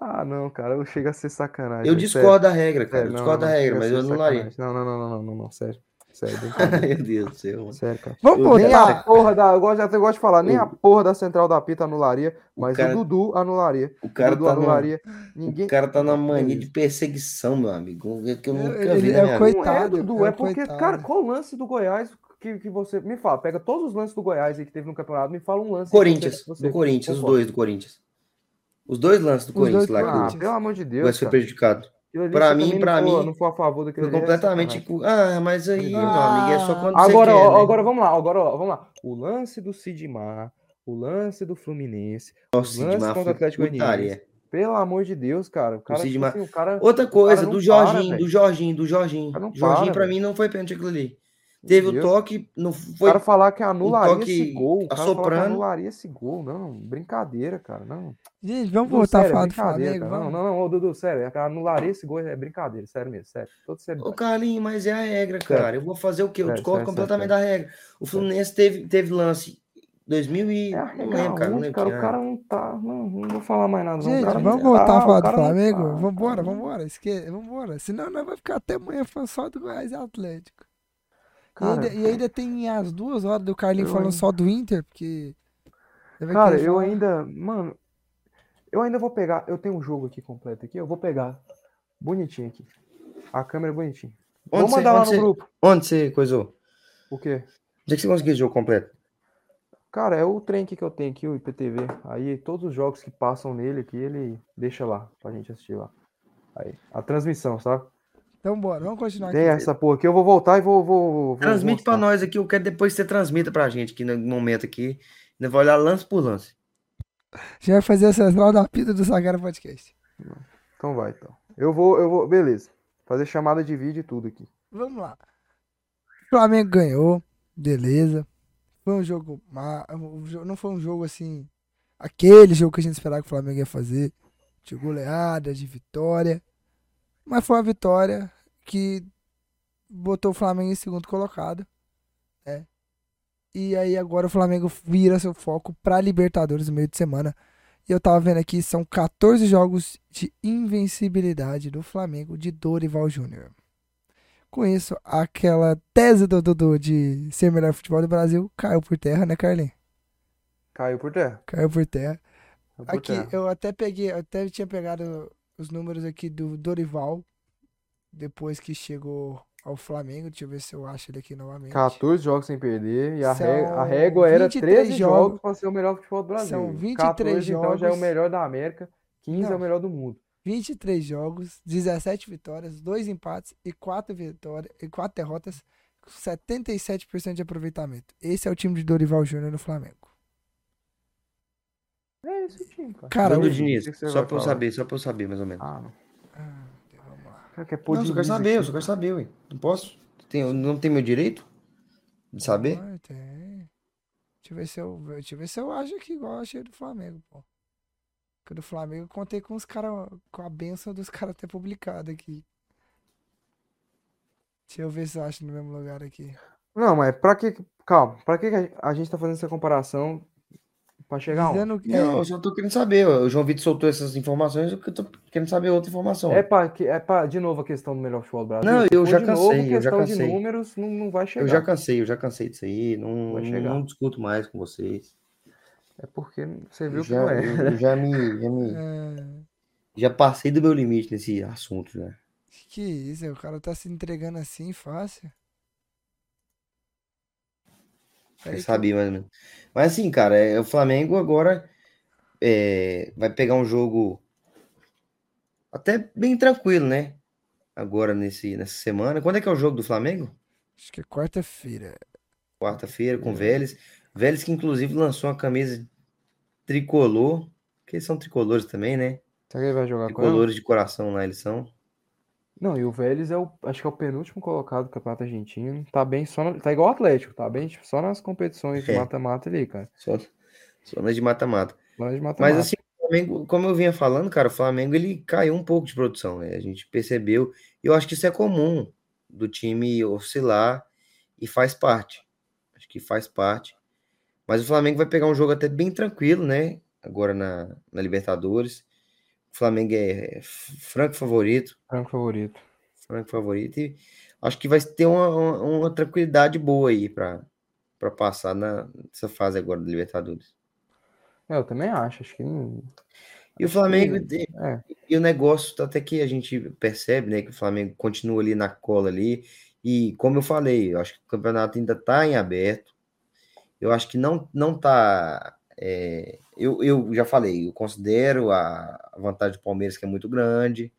Ah, 0.00 0.24
não, 0.24 0.50
cara, 0.50 0.74
eu 0.74 0.84
chego 0.84 1.08
a 1.08 1.12
ser 1.12 1.30
sacanagem. 1.30 1.86
Eu 1.86 1.94
velho, 1.94 2.06
discordo 2.06 2.42
da 2.42 2.50
regra, 2.50 2.86
sério. 2.86 2.90
cara. 2.90 3.02
Sério, 3.04 3.08
Eu 3.08 3.12
não, 3.12 3.18
discordo 3.20 3.40
da 3.40 3.46
não, 3.46 3.52
regra, 3.54 3.74
chega 3.74 3.76
a 3.76 3.80
mas 3.80 3.90
eu 3.92 3.98
anularia. 3.98 4.50
sacanagem. 4.50 4.58
Não, 4.58 4.74
não, 4.74 4.84
não, 4.84 4.98
não, 4.98 5.08
não, 5.10 5.22
não, 5.22 5.34
não, 5.44 5.50
sério. 5.50 5.80
Sério. 6.14 6.38
Meu 6.80 7.04
Deus 7.04 7.30
do 7.30 7.34
céu. 7.36 7.58
mano. 7.60 7.72
sério, 7.72 7.98
cara. 8.00 8.16
Vamos 8.22 8.46
Eu- 8.46 8.54
Nem 8.68 8.72
a 8.72 8.94
porra 9.02 9.34
da. 9.34 9.52
Eu 9.52 9.60
gosto, 9.60 9.80
eu 9.80 10.00
gosto 10.00 10.14
de 10.14 10.20
falar, 10.20 10.42
nem 10.44 10.56
O- 10.56 10.62
a 10.62 10.66
porra 10.66 11.04
da 11.04 11.12
central 11.14 11.48
da 11.48 11.60
pita 11.60 11.84
anularia, 11.84 12.36
mas 12.56 12.76
cara- 12.76 12.96
o 12.96 13.04
Dudu 13.04 13.36
anularia. 13.36 13.92
O 14.02 14.08
cara 14.08 14.32
o 14.32 14.36
Dudu 14.36 14.46
tá 14.46 14.52
anularia. 14.52 15.00
Ninguém. 15.34 15.66
o 15.66 15.68
cara 15.68 15.88
tá 15.88 16.02
numa 16.04 16.16
mania 16.16 16.56
de 16.56 16.66
perseguição, 16.68 17.56
meu 17.56 17.70
amigo. 17.70 18.20
Que 18.40 18.48
eu 18.48 18.54
nunca 18.54 18.78
Ele 18.78 19.00
vi 19.00 19.10
é 19.10 19.16
na 19.16 19.22
o 19.22 19.26
minha 19.26 19.38
coi- 19.38 19.52
vida. 19.52 19.64
Não 19.64 19.70
é, 19.72 19.74
Coitado, 19.74 19.96
Dudu, 20.04 20.24
é 20.24 20.28
é 20.28 20.30
porque, 20.32 20.54
coitado. 20.54 20.78
cara, 20.78 20.98
qual 20.98 21.20
lance 21.26 21.56
do 21.56 21.66
Goiás 21.66 22.10
que, 22.40 22.58
que 22.58 22.70
você. 22.70 23.00
Me 23.00 23.16
fala, 23.16 23.38
pega 23.38 23.58
todos 23.58 23.88
os 23.88 23.94
lances 23.94 24.14
do 24.14 24.22
Goiás 24.22 24.58
aí 24.58 24.64
que 24.64 24.72
teve 24.72 24.86
no 24.86 24.94
campeonato, 24.94 25.32
me 25.32 25.40
fala 25.40 25.60
um 25.62 25.72
lance. 25.72 25.90
Corinthians, 25.90 26.44
você- 26.44 26.44
você 26.54 26.66
do 26.68 26.72
Corinthians, 26.72 27.16
os 27.16 27.22
dois 27.24 27.46
do 27.46 27.52
Corinthians. 27.52 27.98
Os 28.86 28.98
dois 28.98 29.20
lances 29.20 29.46
do 29.46 29.50
Os 29.50 29.54
Corinthians 29.56 29.88
lá 29.88 30.00
Ah, 30.00 30.02
o 30.02 30.06
Corinthians. 30.12 30.34
pelo 30.40 30.52
amor 30.52 30.74
de 30.74 30.82
o 30.82 30.84
Deus. 30.84 31.10
Foi 31.18 31.20
Cara. 31.26 31.30
prejudicado. 31.30 31.88
Você 32.14 32.54
mim- 32.54 32.80
for, 32.80 33.02
mim, 33.02 33.26
não 33.26 33.34
for 33.34 33.46
a 33.46 33.52
favor 33.52 33.84
daquilo 33.84 34.08
Foi 34.08 34.14
ali, 34.14 34.16
é 34.16 34.20
completamente. 34.20 34.86
Ah, 35.02 35.40
mas 35.40 35.68
aí, 35.68 35.90
meu 35.90 35.98
amigo, 36.00 36.52
é 36.52 36.58
só 36.60 36.74
quando 36.76 36.96
Agora, 36.96 37.32
você 37.32 37.36
ó, 37.38 37.48
quer, 37.50 37.56
né? 37.56 37.62
agora 37.62 37.82
vamos 37.82 38.04
lá, 38.04 38.16
agora 38.16 38.38
ó, 38.38 38.50
vamos 38.52 38.68
lá. 38.68 38.88
O 39.02 39.14
lance 39.16 39.60
do 39.60 39.72
Sidmar, 39.72 40.52
o 40.86 40.94
lance 40.94 41.44
do 41.44 41.56
Fluminense, 41.56 42.32
Nossa, 42.54 42.70
os 42.70 42.78
lances 42.78 42.92
Sidmar 42.94 43.08
contra 43.14 43.20
o 43.20 43.24
foi 43.24 43.32
Atlético 43.32 43.62
Goianiense. 43.68 44.22
Pelo 44.50 44.76
amor 44.76 45.02
de 45.04 45.16
Deus, 45.16 45.48
cara. 45.48 45.78
O 45.78 45.80
cara, 45.80 45.98
tipo 45.98 46.08
Sidmar- 46.12 46.30
assim, 46.30 46.40
o 46.40 46.48
cara, 46.48 46.78
Outra 46.80 47.06
coisa, 47.08 47.44
do 47.44 47.50
para, 47.52 47.60
Jorginho, 47.60 48.10
velho. 48.10 48.18
do 48.24 48.28
Jorginho, 48.28 48.76
do 48.76 48.86
Jorginho. 48.86 49.28
O 49.30 49.32
cara 49.32 49.44
não 49.46 49.54
Jorginho, 49.54 49.86
para, 49.86 49.94
pra 50.02 50.06
mim, 50.06 50.20
não 50.20 50.36
foi 50.36 50.48
pênalti 50.48 50.74
aquilo 50.74 50.88
ali. 50.88 51.18
Meu 51.64 51.68
Teve 51.68 51.98
o 51.98 52.00
toque, 52.02 52.50
não 52.56 52.70
o 52.70 52.72
foi. 52.74 53.08
cara 53.08 53.20
falar 53.20 53.52
que 53.52 53.62
anularia 53.62 54.14
toque 54.16 54.30
esse 54.42 54.52
gol. 54.52 54.82
O 54.84 54.88
cara 54.88 55.02
falar 55.02 55.06
que 55.06 55.10
assoprando. 55.22 55.44
anularia 55.46 55.88
esse 55.88 56.08
gol. 56.08 56.42
Não, 56.44 56.72
brincadeira, 56.74 57.58
cara. 57.58 57.84
Não. 57.86 58.14
Gente, 58.42 58.70
vamos 58.70 58.90
Dudu, 58.90 58.96
voltar 58.98 59.20
a 59.20 59.22
sério, 59.22 59.30
é 59.30 59.32
falar 59.32 59.46
do 59.46 59.48
brincadeira, 59.48 59.92
Flamengo. 59.92 60.10
cara. 60.10 60.10
Não, 60.24 60.30
Vamos. 60.30 60.32
não, 60.32 60.44
não, 60.44 60.60
ô, 60.60 60.68
Dudu, 60.68 60.94
sério. 60.94 61.22
é 61.22 61.38
Anularia 61.38 61.90
esse 61.90 62.06
gol 62.06 62.20
é 62.20 62.36
brincadeira, 62.36 62.86
sério 62.86 63.10
mesmo, 63.10 63.26
sério. 63.26 63.48
Todo 63.66 63.78
sério. 63.80 64.02
Ô, 64.06 64.12
Carlinhos, 64.12 64.62
mas 64.62 64.86
é 64.86 64.92
a 64.92 65.00
regra, 65.02 65.38
Sério. 65.40 65.62
cara. 65.64 65.76
Eu 65.76 65.82
vou 65.82 65.96
fazer 65.96 66.22
o 66.22 66.28
quê? 66.28 66.42
Eu 66.42 66.46
Sério, 66.48 66.56
discordo 66.56 66.78
sério, 66.80 66.86
completamente 66.92 67.28
sério, 67.30 67.44
da 67.44 67.50
regra. 67.50 67.70
O 67.98 68.06
Fluminense 68.06 68.54
teve, 68.54 68.86
teve 68.86 69.12
lance 69.12 69.58
2000 70.06 70.50
e... 70.52 70.74
É 70.74 70.78
a 70.78 70.94
não 70.94 71.08
lembro, 71.08 71.34
cara. 71.34 71.50
Não 71.50 71.58
lembro 71.58 71.74
cara? 71.74 71.88
O 71.88 72.00
cara 72.00 72.18
não 72.18 72.36
tá. 72.36 72.72
Não, 72.82 73.08
não 73.08 73.28
vou 73.28 73.40
falar 73.40 73.68
mais 73.68 73.84
nada. 73.86 73.96
não. 73.96 74.04
O 74.04 74.10
Gente, 74.10 74.24
cara 74.26 74.38
vamos 74.38 74.62
não 74.62 74.70
voltar 74.70 74.86
tá, 74.86 74.98
a 74.98 75.00
falar 75.02 75.18
o 75.18 75.22
do 75.22 75.32
não 75.32 75.32
Flamengo? 75.32 75.82
tá, 75.82 75.94
Vambora, 75.96 76.42
cara. 76.42 76.42
vambora. 76.42 76.84
Esque... 76.84 77.20
Vambora. 77.30 77.78
Senão 77.78 78.10
nós 78.10 78.24
vamos 78.24 78.36
ficar 78.36 78.56
até 78.56 78.74
amanhã 78.74 79.04
falando 79.04 79.28
só 79.28 79.48
do 79.48 79.60
Goiás 79.60 79.90
e 79.92 79.94
Atlético. 79.94 80.64
Cara, 81.54 81.86
e, 81.86 81.88
ainda, 81.88 82.00
e 82.00 82.06
ainda 82.10 82.28
tem 82.28 82.68
as 82.68 82.92
duas 82.92 83.24
horas 83.24 83.44
do 83.44 83.54
Carlinho 83.54 83.86
falando 83.86 84.06
ainda- 84.06 84.16
só 84.16 84.32
do 84.32 84.48
Inter, 84.48 84.82
porque. 84.84 85.34
Cara, 86.32 86.58
eu 86.58 86.78
ainda. 86.78 87.24
Mano, 87.26 87.76
eu 88.72 88.82
ainda 88.82 88.98
vou 88.98 89.10
pegar. 89.10 89.44
Eu 89.46 89.56
tenho 89.58 89.76
um 89.76 89.82
jogo 89.82 90.06
aqui 90.06 90.20
completo 90.20 90.64
aqui. 90.64 90.76
Eu 90.78 90.86
vou 90.86 90.96
pegar. 90.96 91.38
Bonitinho 92.00 92.48
aqui. 92.48 92.66
A 93.32 93.44
câmera 93.44 93.72
é 93.72 93.76
bonitinha. 93.76 94.12
Vou 94.50 94.60
Onde 94.60 94.70
você- 94.70 94.76
mandar 94.76 94.92
lá 94.92 95.00
onde 95.00 95.10
no 95.10 95.14
você- 95.16 95.20
grupo. 95.22 95.48
Onde 95.62 95.86
você 95.86 96.10
coisou? 96.10 96.56
O 97.10 97.18
quê? 97.18 97.44
Onde 97.84 97.94
é 97.94 97.96
que 97.96 98.02
você 98.02 98.08
conseguiu 98.08 98.32
esse 98.32 98.40
jogo 98.40 98.52
completo? 98.52 98.90
Cara, 99.92 100.16
é 100.16 100.24
o 100.24 100.40
trem 100.40 100.64
aqui 100.64 100.74
que 100.76 100.82
eu 100.82 100.90
tenho 100.90 101.12
aqui, 101.12 101.28
o 101.28 101.36
IPTV. 101.36 101.86
Aí 102.04 102.36
todos 102.38 102.66
os 102.66 102.74
jogos 102.74 103.02
que 103.02 103.10
passam 103.12 103.54
nele 103.54 103.80
aqui, 103.80 103.96
ele 103.96 104.40
deixa 104.56 104.84
lá 104.84 105.08
pra 105.20 105.30
gente 105.30 105.52
assistir 105.52 105.76
lá. 105.76 105.88
Aí, 106.56 106.76
a 106.92 107.00
transmissão, 107.00 107.58
sabe? 107.60 107.84
Então 108.44 108.60
bora, 108.60 108.84
vamos 108.84 108.98
continuar 108.98 109.32
Tem 109.32 109.48
aqui. 109.48 109.62
essa 109.62 109.74
porra 109.74 109.96
aqui, 109.96 110.06
eu 110.06 110.12
vou 110.12 110.22
voltar 110.22 110.58
e 110.58 110.60
vou. 110.60 110.84
vou, 110.84 111.12
vou 111.28 111.36
Transmite 111.38 111.82
pra 111.82 111.94
mostrar. 111.94 112.06
nós 112.06 112.22
aqui, 112.22 112.36
eu 112.36 112.46
quero 112.46 112.62
depois 112.62 112.92
que 112.92 112.96
você 112.98 113.04
transmita 113.06 113.50
pra 113.50 113.70
gente 113.70 113.94
aqui 113.94 114.04
no 114.04 114.18
momento 114.18 114.66
aqui. 114.66 115.00
Ainda 115.40 115.50
vai 115.50 115.62
olhar 115.62 115.76
lance 115.76 116.04
por 116.04 116.22
lance. 116.22 116.54
A 117.32 117.38
gente 117.58 117.72
vai 117.72 117.80
fazer 117.80 118.04
a 118.04 118.12
central 118.12 118.52
da 118.52 118.68
pita 118.68 118.92
do 118.92 119.02
Sagrada 119.02 119.38
Podcast. 119.38 119.96
Então 120.76 120.94
vai, 120.94 121.12
então. 121.12 121.34
Eu 121.56 121.72
vou, 121.72 121.98
eu 121.98 122.10
vou. 122.10 122.28
Beleza. 122.28 122.68
Fazer 123.06 123.24
chamada 123.24 123.64
de 123.64 123.74
vídeo 123.78 124.00
e 124.00 124.04
tudo 124.04 124.28
aqui. 124.28 124.46
Vamos 124.70 124.98
lá. 124.98 125.16
O 126.26 126.28
Flamengo 126.28 126.68
ganhou, 126.68 127.22
beleza. 127.56 128.26
Foi 128.84 128.92
um 128.92 129.02
jogo. 129.02 129.40
Não 130.44 130.54
foi 130.54 130.70
um 130.70 130.78
jogo 130.80 131.02
assim. 131.04 131.48
Aquele 131.98 132.52
jogo 132.52 132.72
que 132.72 132.80
a 132.80 132.82
gente 132.82 132.92
esperava 132.92 133.22
que 133.22 133.26
o 133.26 133.30
Flamengo 133.30 133.58
ia 133.58 133.64
fazer. 133.64 134.12
De 134.62 134.74
goleada, 134.76 135.54
de 135.54 135.64
vitória. 135.66 136.42
Mas 137.24 137.46
foi 137.46 137.56
uma 137.56 137.62
vitória 137.62 138.30
que 138.64 139.04
botou 139.88 140.32
o 140.32 140.34
Flamengo 140.34 140.70
em 140.72 140.74
segundo 140.74 141.08
colocado. 141.08 141.66
Né? 142.46 142.66
E 143.54 143.76
aí 143.76 143.96
agora 143.96 144.26
o 144.26 144.30
Flamengo 144.30 144.70
vira 144.84 145.18
seu 145.18 145.34
foco 145.34 145.74
pra 145.82 146.00
Libertadores 146.00 146.68
no 146.68 146.74
meio 146.74 146.88
de 146.88 146.96
semana. 146.96 147.34
E 147.88 147.92
eu 147.92 148.00
tava 148.00 148.20
vendo 148.20 148.38
aqui, 148.38 148.62
são 148.62 148.84
14 148.84 149.46
jogos 149.46 149.98
de 150.10 150.32
invencibilidade 150.42 151.70
do 151.70 151.82
Flamengo 151.82 152.36
de 152.38 152.50
Dorival 152.50 153.08
Júnior. 153.10 153.50
Com 154.50 154.64
isso, 154.64 154.96
aquela 155.04 155.76
tese 155.92 156.26
do 156.26 156.40
Dudu 156.40 156.78
de 156.78 157.28
ser 157.32 157.50
melhor 157.52 157.72
futebol 157.74 158.00
do 158.00 158.08
Brasil 158.08 158.50
caiu 158.56 158.80
por 158.80 158.96
terra, 158.96 159.26
né, 159.26 159.36
Carlinhos? 159.36 159.72
Caiu 160.72 160.98
por 160.98 161.12
terra. 161.12 161.42
Caiu 161.46 161.70
por 161.70 161.86
terra. 161.86 162.20
Caiu 162.76 162.86
por 162.88 162.98
Aqui, 162.98 163.02
terra. 163.02 163.28
eu 163.32 163.48
até 163.48 163.72
peguei, 163.72 164.12
eu 164.12 164.18
até 164.18 164.48
tinha 164.48 164.66
pegado 164.66 165.30
os 165.58 165.70
números 165.70 166.04
aqui 166.04 166.28
do 166.30 166.56
Dorival 166.56 167.24
depois 168.14 168.58
que 168.60 168.74
chegou 168.74 169.40
ao 169.64 169.76
Flamengo. 169.76 170.28
Deixa 170.30 170.44
eu 170.44 170.48
ver 170.48 170.60
se 170.60 170.74
eu 170.74 170.86
acho 170.86 171.10
ele 171.10 171.18
aqui 171.18 171.34
novamente. 171.34 171.72
14 171.72 172.22
jogos 172.22 172.46
sem 172.46 172.58
perder 172.58 173.18
e 173.18 173.24
a, 173.24 173.32
ré- 173.32 173.64
a 173.66 173.84
régua 173.84 174.28
era 174.28 174.44
23 174.44 174.74
13 174.88 174.92
jogos 174.98 175.16
jogos. 175.18 175.40
para 175.40 175.54
ser 175.54 175.66
o 175.66 175.72
melhor 175.72 175.96
futebol 175.96 176.22
do 176.22 176.28
Brasil. 176.28 176.48
São 176.48 176.72
23 176.76 176.96
14 176.96 177.52
então 177.52 177.62
já 177.62 177.68
é 177.68 177.74
o 177.74 177.92
jogos. 177.92 177.98
melhor 177.98 178.30
da 178.30 178.44
América, 178.44 178.88
15 179.22 179.44
é 179.46 179.50
Não. 179.50 179.56
o 179.56 179.60
melhor 179.60 179.80
do 179.80 179.88
mundo. 179.88 180.18
23 180.44 181.02
jogos, 181.02 181.60
17 181.64 182.28
vitórias, 182.28 182.80
2 182.80 183.08
empates 183.08 183.54
e 183.64 183.72
4 183.72 184.14
vitórias 184.14 184.70
e 184.82 184.88
4 184.88 185.14
derrotas, 185.16 185.64
com 186.02 186.10
77% 186.10 187.32
de 187.32 187.40
aproveitamento. 187.40 188.14
Esse 188.20 188.46
é 188.46 188.50
o 188.50 188.54
time 188.54 188.74
de 188.74 188.84
Dorival 188.84 189.24
Júnior 189.24 189.50
no 189.50 189.56
Flamengo. 189.58 189.96
É 192.26 192.44
esse 192.44 192.62
o 192.62 192.66
time, 192.68 192.92
cara. 192.94 193.08
Cara, 193.08 193.34
Dudu 193.36 193.46
o- 193.46 193.50
Diniz, 193.50 193.84
só 193.98 194.10
vai 194.12 194.26
pra 194.26 194.36
eu 194.36 194.40
saber, 194.40 194.70
só 194.72 194.84
pra 194.84 194.94
eu 194.94 194.98
saber, 194.98 195.28
mais 195.28 195.40
ou 195.40 195.46
menos. 195.46 195.64
Ah. 195.64 195.82
Cara, 197.54 197.66
quer 197.66 197.76
pôr 197.76 197.94
não, 197.94 198.02
eu 198.02 198.08
só 198.08 198.14
quero 198.14 198.26
saber, 198.26 198.56
eu 198.56 198.64
só 198.64 198.72
quero 198.72 198.84
saber, 198.84 199.12
ué. 199.12 199.28
Não 199.48 199.58
posso? 199.58 199.96
Tem, 200.28 200.52
não 200.52 200.76
tem 200.76 200.90
meu 200.90 201.02
direito 201.02 201.46
de 202.32 202.42
saber? 202.42 202.80
Ah, 202.80 202.98
tem. 203.00 203.70
Deixa 204.42 204.50
eu 204.50 204.56
ver 204.56 204.66
se 204.66 204.80
eu, 204.80 204.98
deixa 205.06 205.34
eu 205.34 205.38
ver 205.38 205.48
se 205.48 205.60
eu 205.60 205.70
acho 205.70 205.94
aqui 205.94 206.14
igual 206.14 206.34
eu 206.34 206.40
achei 206.40 206.62
do 206.64 206.72
Flamengo, 206.72 207.22
pô. 207.30 207.44
Porque 208.42 208.54
do 208.54 208.62
Flamengo 208.62 209.04
eu 209.04 209.08
contei 209.08 209.40
com 209.40 209.54
os 209.54 209.64
caras, 209.64 210.08
com 210.32 210.42
a 210.42 210.50
benção 210.50 210.92
dos 210.92 211.08
caras 211.08 211.30
até 211.30 211.46
publicado 211.46 212.10
aqui. 212.10 212.44
Deixa 214.66 214.82
eu 214.82 214.90
ver 214.90 215.06
se 215.06 215.16
eu 215.16 215.22
acho 215.22 215.46
no 215.46 215.52
mesmo 215.52 215.70
lugar 215.70 216.02
aqui. 216.02 216.36
Não, 216.74 216.96
mas 216.96 217.16
pra 217.16 217.36
que. 217.36 217.54
Calma, 217.86 218.18
pra 218.24 218.36
que 218.36 218.50
que 218.50 218.74
a 218.82 218.94
gente 218.94 219.10
tá 219.10 219.16
fazendo 219.16 219.36
essa 219.36 219.48
comparação 219.48 220.26
pra 221.08 221.18
chegar? 221.18 221.52
Dizendo 221.52 221.78
que 221.78 221.88
Não, 221.88 222.18
eu 222.18 222.24
só 222.24 222.38
tô 222.38 222.54
querendo 222.54 222.70
saber. 222.70 223.06
O 223.06 223.28
João 223.28 223.44
Vitor 223.44 223.62
soltou 223.62 223.88
essas 223.88 224.16
informações, 224.16 224.72
eu 224.72 224.78
tô 224.92 225.04
querendo 225.30 225.48
saber 225.48 225.70
outra 225.70 225.88
informação. 225.90 226.32
É 226.32 226.42
pra, 226.42 226.68
que- 226.68 226.86
é 226.86 226.98
pra, 226.98 227.26
de 227.26 227.38
novo, 227.40 227.60
a 227.60 227.64
questão 227.64 227.94
do 227.94 228.00
melhor 228.02 228.22
futebol 228.22 228.44
do 228.44 228.48
Brasil. 228.48 228.70
Não, 228.70 228.86
eu 228.90 229.06
já 229.06 229.18
de 229.18 229.26
cansei, 229.26 229.44
novo, 229.58 229.68
eu 229.74 229.82
já 229.82 229.90
questão 229.90 230.04
de 230.04 230.10
cansei. 230.12 230.28
números 230.32 230.76
não, 230.76 230.90
não 230.90 231.10
vai 231.10 231.26
chegar. 231.26 231.44
eu 231.44 231.48
já 231.48 231.62
cansei, 231.62 232.00
eu 232.00 232.06
já 232.06 232.16
cansei 232.16 232.48
disso 232.48 232.64
aí. 232.64 232.96
Não, 232.96 233.32
Vai 233.34 233.42
não, 233.42 233.50
chegar. 233.50 233.70
não 233.70 233.82
discuto 233.84 234.20
mais 234.20 234.46
com 234.46 234.58
vocês. 234.58 235.14
É 235.98 236.06
porque 236.06 236.46
você 236.70 236.88
viu 236.88 236.98
Eu 236.98 237.04
que 237.04 237.10
já, 237.10 237.20
não 237.22 237.30
é. 237.30 237.38
eu- 237.46 237.56
eu 237.66 237.76
já 237.76 237.96
me, 237.96 238.12
já 238.40 238.50
me. 238.50 238.74
É, 239.96 240.00
Já 240.00 240.10
passei 240.10 240.50
do 240.50 240.60
meu 240.60 240.72
limite 240.72 241.12
nesse 241.12 241.42
assunto, 241.44 241.96
né? 241.98 242.14
que 242.68 242.82
isso, 242.82 243.26
o 243.30 243.36
cara 243.36 243.60
tá 243.60 243.72
se 243.74 243.88
entregando 243.88 244.38
assim 244.38 244.72
fácil. 244.72 245.30
Quer 248.44 248.56
que 248.56 248.62
saber 248.62 248.94
mais 248.94 249.06
ou 249.06 249.12
menos. 249.12 249.28
Mas 249.74 249.92
assim, 249.92 250.10
cara, 250.10 250.36
é, 250.36 250.60
o 250.60 250.64
Flamengo 250.64 251.16
agora 251.16 251.68
é, 252.40 253.12
vai 253.16 253.30
pegar 253.30 253.54
um 253.54 253.64
jogo 253.64 254.22
até 255.72 256.10
bem 256.14 256.36
tranquilo, 256.36 256.86
né? 256.86 257.14
Agora 257.74 258.14
nesse, 258.14 258.56
nessa 258.56 258.74
semana. 258.74 259.20
Quando 259.20 259.36
é 259.36 259.40
que 259.40 259.48
é 259.48 259.52
o 259.52 259.56
jogo 259.56 259.76
do 259.76 259.82
Flamengo? 259.82 260.30
Acho 260.78 260.92
que 260.92 261.00
é 261.00 261.04
quarta-feira. 261.04 261.96
Quarta-feira 262.60 263.18
com 263.18 263.32
o 263.32 263.34
Vélez. 263.34 263.76
Vélez 264.14 264.44
que 264.44 264.52
inclusive 264.52 264.94
lançou 264.94 265.30
uma 265.30 265.36
camisa 265.36 265.84
tricolor, 266.64 267.50
que 267.86 267.96
eles 267.96 268.04
são 268.04 268.16
tricolores 268.16 268.66
também, 268.66 268.96
né? 268.96 269.20
Será 269.48 269.64
que 269.64 269.68
ele 269.68 269.72
vai 269.72 269.88
jogar 269.88 270.12
com 270.12 270.20
ela? 270.20 270.30
Tricolores 270.30 270.54
de 270.54 270.62
coração 270.62 271.12
lá 271.12 271.24
eles 271.24 271.38
são. 271.38 271.66
Não, 272.64 272.78
e 272.78 272.82
o 272.84 272.90
Vélez 272.90 273.30
é 273.30 273.36
o, 273.36 273.46
acho 273.64 273.82
que 273.82 273.86
é 273.86 273.90
o 273.90 273.92
penúltimo 273.92 274.40
colocado 274.40 274.84
do 274.84 274.88
Campeonato 274.88 275.22
Argentino. 275.22 275.84
Tá 275.92 276.02
bem 276.02 276.24
só, 276.24 276.42
na- 276.44 276.58
tá 276.58 276.72
igual 276.72 276.88
o 276.88 276.92
Atlético, 276.92 277.34
tá 277.34 277.46
bem 277.50 277.68
tipo, 277.68 277.86
só 277.86 278.00
nas 278.00 278.22
competições 278.22 278.82
de 278.86 278.90
É. 278.90 278.96
mata-mata 278.96 279.50
ali, 279.50 279.66
cara. 279.66 279.86
Só, 279.94 280.18
só 280.82 281.02
nas 281.02 281.14
de 281.14 281.20
mata-mata. 281.20 281.74
De 281.98 282.20
Mas 282.40 282.56
assim, 282.56 282.76
o 282.98 283.06
Flamengo, 283.06 283.44
como 283.46 283.68
eu 283.68 283.74
vinha 283.74 283.92
falando, 283.92 284.30
cara, 284.30 284.48
o 284.48 284.50
Flamengo 284.50 284.94
ele 284.94 285.22
caiu 285.26 285.54
um 285.54 285.62
pouco 285.62 285.86
de 285.86 285.94
produção, 285.94 286.38
né? 286.38 286.54
A 286.56 286.60
gente 286.60 286.88
percebeu. 286.88 287.52
E 287.82 287.86
eu 287.86 287.92
acho 287.92 288.08
que 288.08 288.14
isso 288.14 288.26
é 288.26 288.30
comum 288.30 288.90
do 289.28 289.46
time 289.46 290.02
oscilar 290.02 290.82
e 291.38 291.46
faz 291.46 291.74
parte. 291.74 292.22
Acho 292.74 292.88
que 292.88 292.98
faz 292.98 293.28
parte. 293.28 293.76
Mas 294.48 294.62
o 294.62 294.66
Flamengo 294.66 294.96
vai 294.96 295.06
pegar 295.06 295.26
um 295.26 295.34
jogo 295.34 295.52
até 295.52 295.68
bem 295.68 295.90
tranquilo, 295.90 296.46
né? 296.46 296.80
Agora 297.02 297.34
na, 297.34 297.76
na 297.92 298.00
Libertadores. 298.00 298.82
O 299.54 299.58
Flamengo 299.58 299.94
é 299.94 300.40
franco 300.42 301.14
favorito. 301.14 301.76
Franco 301.88 302.10
favorito. 302.10 302.60
Franco 303.06 303.30
favorito. 303.30 303.78
E 303.80 303.96
acho 304.42 304.58
que 304.58 304.68
vai 304.68 304.80
ter 304.80 305.06
uma, 305.06 305.28
uma, 305.28 305.62
uma 305.62 305.94
tranquilidade 305.94 306.58
boa 306.58 306.90
aí 306.90 307.08
para 307.08 307.44
passar 308.16 308.54
na- 308.54 308.88
nessa 308.94 309.28
fase 309.28 309.58
agora 309.58 309.80
da 309.80 309.86
Libertadores. 309.86 310.54
É, 311.48 311.56
eu 311.56 311.64
também 311.64 311.88
acho, 311.88 312.22
acho 312.22 312.36
que 312.36 312.42
E 313.58 313.64
o 313.64 313.68
Flamengo, 313.68 314.16
que- 314.28 314.46
é. 314.58 314.84
E 315.08 315.16
o 315.16 315.20
negócio, 315.20 315.82
até 315.84 316.00
que 316.00 316.20
a 316.22 316.26
gente 316.26 316.58
percebe, 316.80 317.30
né, 317.30 317.42
que 317.42 317.50
o 317.50 317.52
Flamengo 317.54 317.94
continua 317.96 318.42
ali 318.42 318.54
na 318.54 318.68
cola 318.68 319.08
ali. 319.08 319.44
E 319.84 320.14
como 320.18 320.38
eu 320.38 320.42
falei, 320.42 320.94
eu 320.94 321.00
acho 321.00 321.14
que 321.14 321.20
o 321.20 321.28
campeonato 321.28 321.78
ainda 321.78 321.94
está 321.94 322.26
em 322.26 322.36
aberto. 322.36 322.92
Eu 323.80 323.92
acho 323.92 324.08
que 324.08 324.18
não 324.18 324.48
não 324.54 324.78
tá. 324.78 325.53
É, 325.76 326.38
eu, 326.56 326.82
eu 326.82 327.14
já 327.14 327.24
falei, 327.24 327.68
eu 327.68 327.72
considero 327.72 328.50
a 328.50 329.10
vantagem 329.18 329.58
do 329.58 329.62
Palmeiras 329.62 329.96
que 329.96 330.04
é 330.04 330.08
muito 330.08 330.28
grande, 330.28 330.92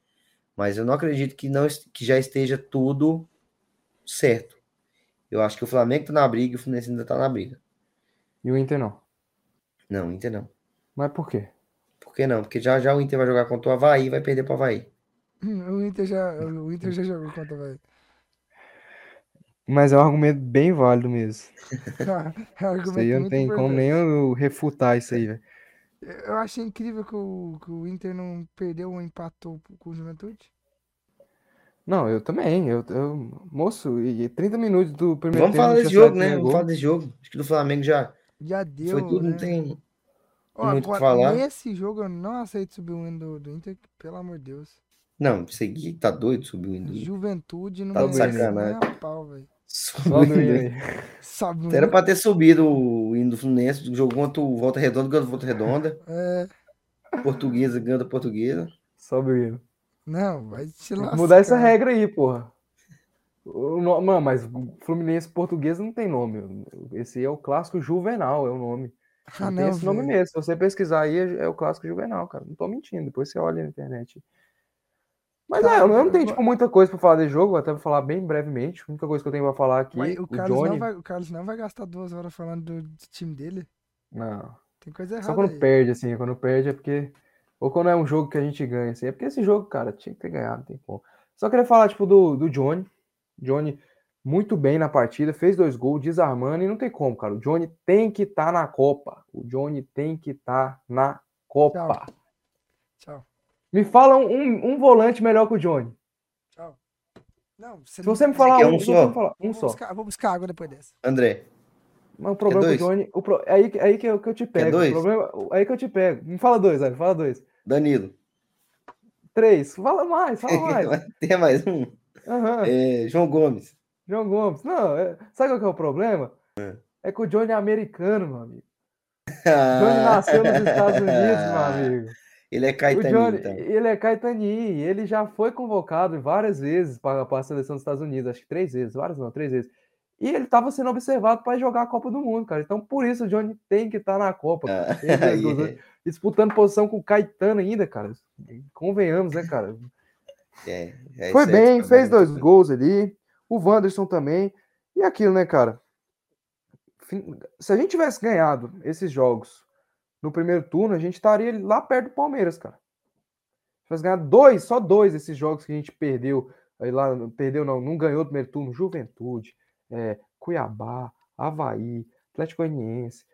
mas 0.56 0.78
eu 0.78 0.86
não 0.86 0.94
acredito 0.94 1.36
que 1.36 1.50
não 1.50 1.68
que 1.94 2.06
já 2.06 2.18
esteja 2.20 2.58
tudo 2.58 3.28
certo. 4.06 4.58
Eu 5.32 5.42
acho 5.42 5.58
que 5.58 5.64
o 5.64 5.68
Flamengo 5.68 6.06
tá 6.08 6.14
na 6.14 6.28
briga 6.28 6.54
e 6.54 6.56
o 6.56 6.60
Fluminense 6.60 6.90
ainda 6.90 7.06
tá 7.06 7.18
na 7.18 7.30
briga. 7.30 7.60
E 8.44 8.52
o 8.52 8.58
Inter 8.58 8.80
não. 8.80 9.00
Não, 9.90 10.12
Inter 10.12 10.32
não. 10.32 10.50
Mas 10.96 11.12
por 11.12 11.28
quê? 11.28 11.50
Por 12.00 12.14
que 12.14 12.28
não? 12.28 12.42
Porque 12.42 12.62
já 12.62 12.80
já 12.80 12.96
o 12.96 13.02
Inter 13.02 13.18
vai 13.18 13.28
jogar 13.28 13.46
contra 13.46 13.72
o 13.72 13.74
Havaí 13.74 14.06
e 14.06 14.10
vai 14.10 14.22
perder 14.22 14.44
para 14.44 14.54
o 14.54 14.56
Havaí. 14.56 14.88
Hum, 15.44 15.62
O 15.70 15.86
Inter 15.86 16.06
já, 16.06 16.34
o 16.34 16.72
Inter 16.72 16.92
já 16.92 17.04
jogou 17.04 17.32
contra 17.32 17.54
o 17.56 17.58
Havaí. 17.62 17.80
Mas 19.68 19.92
é 19.94 19.98
um 19.98 20.02
argumento 20.02 20.40
bem 20.40 20.72
válido 20.74 21.10
mesmo. 21.10 21.50
É 22.62 22.70
um 22.72 22.82
Isso 22.82 23.00
aí 23.00 23.12
não 23.14 23.26
tem 23.26 23.50
como 23.50 23.70
nem 23.74 23.90
eu 23.90 24.34
refutar 24.34 24.98
isso 24.98 25.14
aí, 25.16 25.28
velho. 25.28 25.42
Eu 26.02 26.38
achei 26.38 26.64
incrível 26.64 27.04
que 27.04 27.16
o, 27.16 27.60
que 27.64 27.70
o 27.72 27.86
Inter 27.88 28.14
não 28.14 28.48
perdeu 28.56 28.92
ou 28.94 29.02
empatou 29.02 29.62
com 29.80 29.90
o 29.90 29.96
Juventude. 29.96 30.52
Não, 31.86 32.10
eu 32.10 32.22
também. 32.22 32.68
Eu, 32.70 32.84
eu- 32.90 33.48
moço, 33.52 34.00
e 34.02 34.28
30 34.30 34.58
minutos 34.58 34.92
do 34.94 35.16
primeiro 35.18 35.48
Vamos 35.48 35.52
tempo 35.52 35.64
falar 35.64 35.68
não 35.68 35.76
desse 35.76 35.86
tinha 35.86 35.92
jogo, 35.94 36.16
saído 36.16 36.18
né? 36.18 36.36
Vamos 36.36 36.52
falar 36.52 36.64
desse 36.64 36.82
jogo. 36.82 37.14
Acho 37.22 37.32
que 37.32 37.38
do 37.38 37.44
Flamengo 37.44 37.84
já 37.84 38.14
Já 38.40 38.64
deu, 38.64 38.92
foi 38.92 39.04
tudo, 39.04 39.24
né? 39.26 39.32
não 39.32 39.38
tem. 39.38 39.82
Ó, 40.56 40.68
muito 40.68 40.86
o 40.86 40.90
que 40.90 40.96
agora, 40.96 41.00
falar. 41.00 41.34
nesse 41.34 41.76
jogo 41.76 42.04
eu 42.04 42.10
não 42.10 42.38
aceito 42.38 42.74
subir 42.76 42.94
o 42.94 43.08
hino 43.08 43.20
do, 43.20 43.40
do 43.40 43.52
Inter, 43.52 43.78
pelo 43.98 44.18
amor 44.18 44.38
de 44.40 44.46
Deus. 44.46 44.82
Não, 45.20 45.46
seguir 45.48 45.94
tá 45.96 46.10
doido, 46.12 46.46
subiu 46.46 46.74
indo. 46.76 46.94
Juventude 46.94 47.84
não 47.84 47.96
Tá 47.96 48.08
merece 48.08 48.50
nem 48.50 48.72
sacanagem. 48.72 48.80
a 48.80 48.86
pau, 48.86 49.26
velho. 49.28 49.48
Sobe 49.68 50.34
o 50.34 50.42
hino 50.42 50.54
aí. 50.54 50.72
Sobe 51.22 51.76
Era 51.76 51.88
pra 51.88 52.04
ter 52.04 52.16
subido 52.16 52.68
o 52.68 53.16
hino 53.16 53.32
do 53.32 53.38
Fluminense, 53.38 53.94
jogou 53.94 54.16
contra 54.16 54.42
o 54.42 54.58
Volta 54.58 54.80
Redonda, 54.80 55.10
ganhou 55.10 55.26
do 55.26 55.30
Volta 55.32 55.46
Redonda. 55.46 56.00
É, 56.08 56.48
Portuguesa, 57.24 57.80
ganhou 57.80 58.00
da 58.00 58.06
Portuguesa. 58.06 58.70
Sobe 58.98 59.32
o 59.32 59.38
hino. 59.38 59.62
não, 60.06 60.50
vai 60.50 60.68
te 60.68 60.96
Tem 60.96 61.06
lascar. 61.06 61.16
mudar 61.16 61.38
essa 61.40 61.58
regra 61.58 61.92
aí, 61.92 62.08
porra. 62.08 62.52
Mano, 63.46 64.22
mas 64.22 64.50
Fluminense 64.84 65.30
português 65.30 65.78
não 65.80 65.94
tem 65.94 66.08
nome. 66.08 66.66
Esse 66.94 67.20
aí 67.20 67.26
é 67.26 67.30
o 67.30 67.38
clássico 67.38 67.80
juvenal, 67.80 68.48
é 68.48 68.52
o 68.52 68.58
nome. 68.58 68.92
Ah, 69.40 69.52
Não 69.52 69.54
tem 69.54 69.66
não, 69.66 69.70
esse 69.70 69.84
nome 69.86 70.04
mesmo. 70.04 70.28
Se 70.28 70.34
você 70.36 70.56
pesquisar 70.56 71.02
aí, 71.02 71.18
é 71.18 71.44
é 71.44 71.48
o 71.48 71.54
clássico 71.54 71.88
juvenal, 71.88 72.28
cara. 72.28 72.44
Não 72.48 72.56
tô 72.56 72.68
mentindo. 72.68 73.06
Depois 73.06 73.30
você 73.32 73.40
olha 73.40 73.64
na 73.64 73.70
internet. 73.70 74.22
Mas 75.48 75.62
Tá, 75.62 75.78
é, 75.78 75.80
eu 75.82 75.88
não 75.88 76.10
tenho, 76.10 76.26
tipo, 76.26 76.42
muita 76.42 76.68
coisa 76.68 76.90
pra 76.90 77.00
falar 77.00 77.16
desse 77.18 77.30
jogo. 77.30 77.56
Até 77.56 77.72
vou 77.72 77.80
falar 77.80 78.02
bem 78.02 78.26
brevemente. 78.26 78.82
A 78.82 78.92
única 78.92 79.08
coisa 79.08 79.24
que 79.24 79.28
eu 79.28 79.32
tenho 79.32 79.44
pra 79.44 79.54
falar 79.54 79.82
aqui. 79.82 79.98
Mas 79.98 80.18
o 80.18 80.24
o 80.24 80.28
Carlos, 80.28 80.50
não 80.50 80.66
Johnny. 80.66 80.80
vai, 80.80 80.94
o 80.96 81.04
Carlos 81.04 81.32
não 81.32 81.46
vai 81.46 81.58
gastar 81.58 81.86
duas 81.86 82.14
horas 82.14 82.34
falando 82.34 82.64
do, 82.64 82.82
do 82.82 82.96
time 83.12 83.34
dele. 83.36 83.68
Não. 84.12 84.56
Tem 84.80 84.92
coisa 84.92 85.16
errada 85.16 85.28
Só 85.28 85.36
quando 85.36 85.52
aí. 85.52 85.60
perde, 85.60 85.92
assim. 85.92 86.16
Quando 86.18 86.36
perde 86.36 86.70
é 86.70 86.74
porque. 86.74 87.12
Ou 87.60 87.72
quando 87.72 87.90
é 87.90 87.96
um 87.96 88.06
jogo 88.06 88.30
que 88.30 88.38
a 88.38 88.42
gente 88.42 88.66
ganha, 88.66 88.92
assim. 88.92 89.06
É 89.08 89.12
porque 89.12 89.26
esse 89.26 89.44
jogo, 89.44 89.66
cara, 89.68 89.92
tinha 89.92 90.14
que 90.14 90.22
ter 90.22 90.30
ganhado, 90.30 90.58
não 90.58 90.66
tem 90.66 90.80
como. 90.86 91.02
Só 91.36 91.50
queria 91.50 91.66
falar, 91.66 91.90
tipo, 91.90 92.06
do, 92.06 92.36
do 92.36 92.50
Johnny. 92.50 92.86
Johnny 93.38 93.80
muito 94.24 94.58
bem 94.58 94.80
na 94.80 94.90
partida, 94.90 95.32
fez 95.34 95.56
dois 95.56 95.76
gols, 95.76 96.02
desarmando, 96.02 96.64
e 96.64 96.68
não 96.68 96.76
tem 96.78 96.90
como, 96.90 97.16
cara. 97.16 97.36
O 97.36 97.40
Johnny 97.40 97.72
tem 97.86 98.10
que 98.10 98.24
estar 98.24 98.52
na 98.52 98.68
Copa. 98.68 99.24
O 99.32 99.44
Johnny 99.44 99.84
tem 99.84 100.18
que 100.18 100.32
estar 100.32 100.82
na 100.90 101.20
Copa. 101.48 102.06
Tchau. 102.06 102.16
Me 103.76 103.84
fala 103.84 104.16
um, 104.16 104.26
um, 104.32 104.66
um 104.74 104.80
volante 104.80 105.22
melhor 105.22 105.48
que 105.50 105.56
o 105.56 105.58
Johnny. 105.60 105.92
Tchau. 106.52 106.78
Não, 107.60 107.82
você 107.86 108.02
Se 108.02 108.02
você 108.04 108.26
me 108.26 108.32
não- 108.32 108.38
falar 108.38 108.58
quer 108.60 108.68
um, 108.68 108.76
um 108.76 108.80
só? 108.80 108.94
você 109.02 109.08
me 109.08 109.14
falar 109.14 109.34
um 109.38 109.52
vou 109.52 109.54
só. 109.54 109.68
Buscar, 109.68 109.94
vou 109.94 110.06
buscar 110.06 110.32
água 110.32 110.48
depois 110.48 110.70
dessa. 110.70 110.94
André, 111.04 111.44
Mas 112.18 112.32
o 112.32 112.36
problema 112.38 112.66
com 112.66 112.72
o 112.74 112.78
Johnny. 112.78 113.10
O 113.14 113.22
pro, 113.22 113.44
é 113.46 113.54
aí, 113.54 113.70
que- 113.70 113.78
é 113.78 113.84
aí 113.84 113.98
que, 113.98 114.08
eu, 114.08 114.18
que 114.18 114.30
eu 114.30 114.34
te 114.34 114.48
pego. 114.48 114.70
O 114.70 114.72
dois? 114.72 114.92
problema, 114.94 115.30
é 115.52 115.58
aí 115.58 115.66
que 115.66 115.72
eu 115.74 115.78
te 115.78 115.90
pego. 115.90 116.24
Me 116.24 116.38
fala 116.38 116.58
dois, 116.58 116.80
velho. 116.80 116.96
Fala 116.96 117.16
dois. 117.16 117.44
Danilo. 117.66 118.14
Três. 119.34 119.76
Fala 119.76 120.06
mais, 120.06 120.40
fala 120.40 120.58
mais. 120.72 120.88
Tem 121.20 121.38
mais 121.38 121.68
um. 121.68 121.86
Aham. 122.26 122.64
É, 122.66 123.10
João 123.10 123.28
Gomes. 123.28 123.76
João 124.08 124.30
Gomes. 124.30 124.64
Não, 124.64 124.98
é- 124.98 125.18
sabe 125.34 125.50
qual 125.50 125.60
que 125.60 125.66
é 125.66 125.68
o 125.68 125.74
problema? 125.74 126.32
É 127.04 127.12
que 127.12 127.22
o 127.22 127.26
Johnny 127.28 127.52
é 127.52 127.56
americano, 127.56 128.26
meu 128.26 128.38
amigo. 128.38 128.64
O 129.28 129.28
Johnny 129.84 130.00
nasceu 130.06 130.44
nos 130.46 130.56
Estados 130.66 131.02
Unidos, 131.02 131.44
meu 131.52 131.58
amigo. 131.66 132.10
Ele 132.56 132.66
é 132.68 132.74
Johnny, 133.12 133.38
então. 133.38 133.54
ele 133.54 133.88
é 133.88 133.98
Caetani, 133.98 134.82
ele 134.82 135.06
já 135.06 135.28
foi 135.28 135.52
convocado 135.52 136.22
várias 136.22 136.60
vezes 136.60 136.98
para, 136.98 137.26
para 137.26 137.40
a 137.40 137.44
seleção 137.44 137.76
dos 137.76 137.82
Estados 137.82 138.02
Unidos, 138.02 138.32
acho 138.32 138.42
que 138.42 138.48
três 138.48 138.72
vezes, 138.72 138.94
várias 138.94 139.18
não, 139.18 139.30
três 139.30 139.52
vezes. 139.52 139.70
E 140.20 140.30
ele 140.30 140.46
estava 140.46 140.72
sendo 140.72 140.90
observado 140.90 141.44
para 141.44 141.60
jogar 141.60 141.82
a 141.82 141.88
Copa 141.88 142.10
do 142.10 142.22
Mundo, 142.22 142.46
cara. 142.46 142.62
Então, 142.62 142.80
por 142.80 143.06
isso 143.06 143.26
o 143.26 143.28
Johnny 143.28 143.60
tem 143.68 143.90
que 143.90 143.98
estar 143.98 144.18
na 144.18 144.32
Copa. 144.32 144.68
Ah, 144.72 144.98
aí, 145.26 145.78
disputando 146.06 146.54
posição 146.54 146.88
com 146.88 146.98
o 146.98 147.04
Caetano 147.04 147.60
ainda, 147.60 147.86
cara. 147.86 148.14
Convenhamos, 148.74 149.34
né, 149.34 149.46
cara? 149.46 149.76
é, 150.66 150.94
é, 151.18 151.32
Foi 151.32 151.46
bem, 151.46 151.82
tá 151.82 151.88
fez 151.90 152.08
dois 152.08 152.32
gols 152.32 152.72
ali. 152.72 153.14
O 153.50 153.60
Wanderson 153.60 154.06
também. 154.06 154.54
E 154.96 155.04
aquilo, 155.04 155.34
né, 155.34 155.46
cara? 155.46 155.82
Se 157.60 157.74
a 157.74 157.76
gente 157.76 157.92
tivesse 157.92 158.22
ganhado 158.22 158.72
esses 158.86 159.12
jogos 159.12 159.65
no 160.22 160.32
primeiro 160.32 160.64
turno, 160.68 160.96
a 160.96 161.00
gente 161.00 161.16
estaria 161.16 161.58
lá 161.64 161.82
perto 161.82 162.10
do 162.10 162.16
Palmeiras, 162.16 162.58
cara. 162.58 162.80
Se 163.88 164.02
ganhado 164.02 164.28
dois, 164.28 164.64
só 164.64 164.80
dois 164.80 165.14
desses 165.14 165.38
jogos 165.38 165.66
que 165.66 165.72
a 165.72 165.76
gente 165.76 165.92
perdeu. 165.92 166.50
Aí 166.80 166.90
lá, 166.90 167.10
perdeu 167.38 167.64
não, 167.64 167.80
não 167.80 167.98
ganhou 167.98 168.20
no 168.20 168.26
primeiro 168.26 168.50
turno. 168.50 168.74
Juventude, 168.74 169.56
é, 169.92 170.20
Cuiabá, 170.40 171.12
Havaí, 171.38 172.06
Atlético 172.34 172.64
Goianiense. 172.64 173.26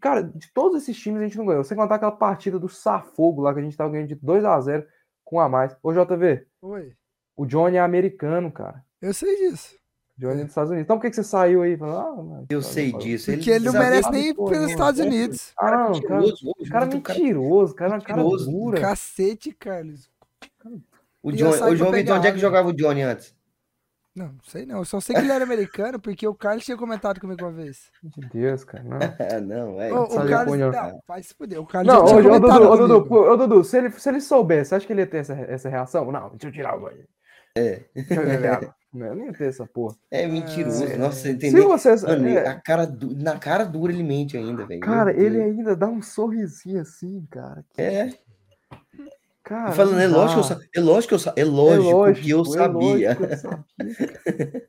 Cara, 0.00 0.22
de 0.22 0.52
todos 0.52 0.82
esses 0.82 0.98
times 0.98 1.20
a 1.20 1.24
gente 1.24 1.38
não 1.38 1.46
ganhou. 1.46 1.64
Sem 1.64 1.76
contar 1.76 1.94
aquela 1.94 2.12
partida 2.12 2.58
do 2.58 2.68
Safogo 2.68 3.42
lá 3.42 3.54
que 3.54 3.60
a 3.60 3.62
gente 3.62 3.76
tava 3.76 3.90
ganhando 3.90 4.08
de 4.08 4.16
2 4.16 4.44
a 4.44 4.60
0 4.60 4.86
com 5.24 5.40
a 5.40 5.48
mais. 5.48 5.74
Ô, 5.82 5.92
JV, 5.92 6.46
Oi. 6.60 6.92
o 7.36 7.46
Johnny 7.46 7.76
é 7.76 7.80
americano, 7.80 8.50
cara. 8.52 8.84
Eu 9.00 9.14
sei 9.14 9.34
disso. 9.36 9.81
Johnny 10.22 10.40
é 10.40 10.44
dos 10.44 10.50
Estados 10.52 10.70
Unidos. 10.70 10.84
Então 10.84 10.96
por 10.96 11.02
que, 11.02 11.10
que 11.10 11.16
você 11.16 11.24
saiu 11.24 11.62
aí? 11.62 11.76
Falou, 11.76 11.98
ah, 11.98 12.22
mas- 12.22 12.46
Eu 12.48 12.62
sei 12.62 12.92
disso. 12.92 13.32
Porque 13.32 13.50
ele 13.50 13.64
não 13.64 13.72
merece 13.72 14.10
nem 14.10 14.28
ir 14.28 14.34
pô, 14.34 14.44
pelos 14.44 14.70
Estados 14.70 15.00
é, 15.00 15.04
Unidos. 15.04 15.52
Ah, 15.58 15.70
não, 15.70 16.00
cara, 16.00 16.20
mentiroso, 16.20 16.64
cara 16.70 16.86
mentiroso, 16.86 17.74
cara, 17.74 17.98
dura. 17.98 18.80
Cacete, 18.80 19.52
Carlos. 19.52 20.08
O 21.22 21.32
Johnny, 21.32 21.50
o 21.50 21.76
João 21.76 21.90
Vitor, 21.90 21.92
pegar 21.92 22.14
onde 22.16 22.26
é 22.28 22.32
que 22.32 22.38
jogava 22.38 22.68
o 22.68 22.72
Johnny 22.72 23.02
antes? 23.02 23.34
Não, 24.14 24.26
não 24.26 24.44
sei 24.46 24.66
não. 24.66 24.78
Eu 24.78 24.84
só 24.84 25.00
sei 25.00 25.16
que 25.16 25.22
ele 25.22 25.32
era 25.32 25.42
americano 25.42 25.98
porque 25.98 26.28
o 26.28 26.34
Carlos 26.34 26.64
tinha 26.64 26.76
comentado 26.76 27.18
comigo 27.18 27.42
uma 27.42 27.50
vez. 27.50 27.90
Meu 28.02 28.28
Deus, 28.28 28.62
cara. 28.62 28.84
Não, 28.84 29.40
não, 29.74 29.80
é. 29.80 29.92
O 29.92 30.04
a 30.04 30.28
Carlos. 30.28 30.58
Não, 30.58 31.02
vai 31.08 31.22
se 31.22 31.34
fuder. 31.34 31.58
O 31.58 31.66
Carlos 31.66 31.92
não 31.92 32.04
ô, 32.04 32.06
tinha 32.06 32.32
ô, 32.32 32.76
Dudu, 32.76 33.14
ô, 33.14 33.36
Dudu, 33.36 33.64
se 33.64 33.78
ele, 33.78 33.90
se 33.90 34.08
ele 34.08 34.20
soubesse, 34.20 34.68
você 34.68 34.74
acha 34.74 34.86
que 34.86 34.92
ele 34.92 35.00
ia 35.00 35.06
ter 35.06 35.18
essa, 35.18 35.32
essa 35.32 35.68
reação? 35.68 36.12
Não, 36.12 36.30
deixa 36.30 36.48
eu 36.48 36.52
tirar 36.52 36.76
o 36.76 36.80
banho. 36.82 37.04
É. 37.56 37.84
Deixa 37.94 38.14
eu 39.10 39.14
não 39.16 39.24
ia 39.26 39.32
ter 39.32 39.48
essa 39.48 39.66
porra. 39.66 39.96
É 40.10 40.26
mentiroso. 40.26 40.84
É. 40.84 40.96
Nossa, 40.96 41.16
você 41.18 41.28
Se 41.28 41.34
entendeu? 41.34 41.68
vocês. 41.68 42.02
Mano, 42.02 42.28
é, 42.28 42.46
a 42.46 42.60
cara 42.60 42.86
du- 42.86 43.14
na 43.16 43.38
cara 43.38 43.64
dura 43.64 43.90
ele 43.92 44.02
mente 44.02 44.36
ainda, 44.36 44.66
velho. 44.66 44.80
cara, 44.80 45.12
ele 45.12 45.40
ainda 45.40 45.74
dá 45.74 45.86
um 45.88 46.02
sorrisinho 46.02 46.80
assim, 46.80 47.26
cara. 47.30 47.64
que- 47.72 47.80
É. 47.80 48.12
Cara, 49.44 49.72
falando, 49.72 49.98
é 50.00 50.06
lógico, 50.06 50.34
que 50.34 50.38
eu, 50.40 50.56
sa- 50.56 50.60
é 50.76 50.80
lógico 50.80 51.08
que 51.08 51.14
eu, 51.14 51.18
sa- 51.18 51.34
é 51.36 51.44
lógico 51.44 52.14
que 52.22 52.30
eu 52.30 52.40
é 52.42 52.44
sabia. 52.44 53.18
lógico 53.18 53.26
que 53.26 53.32
eu 53.32 53.36
sabia. 53.38 54.66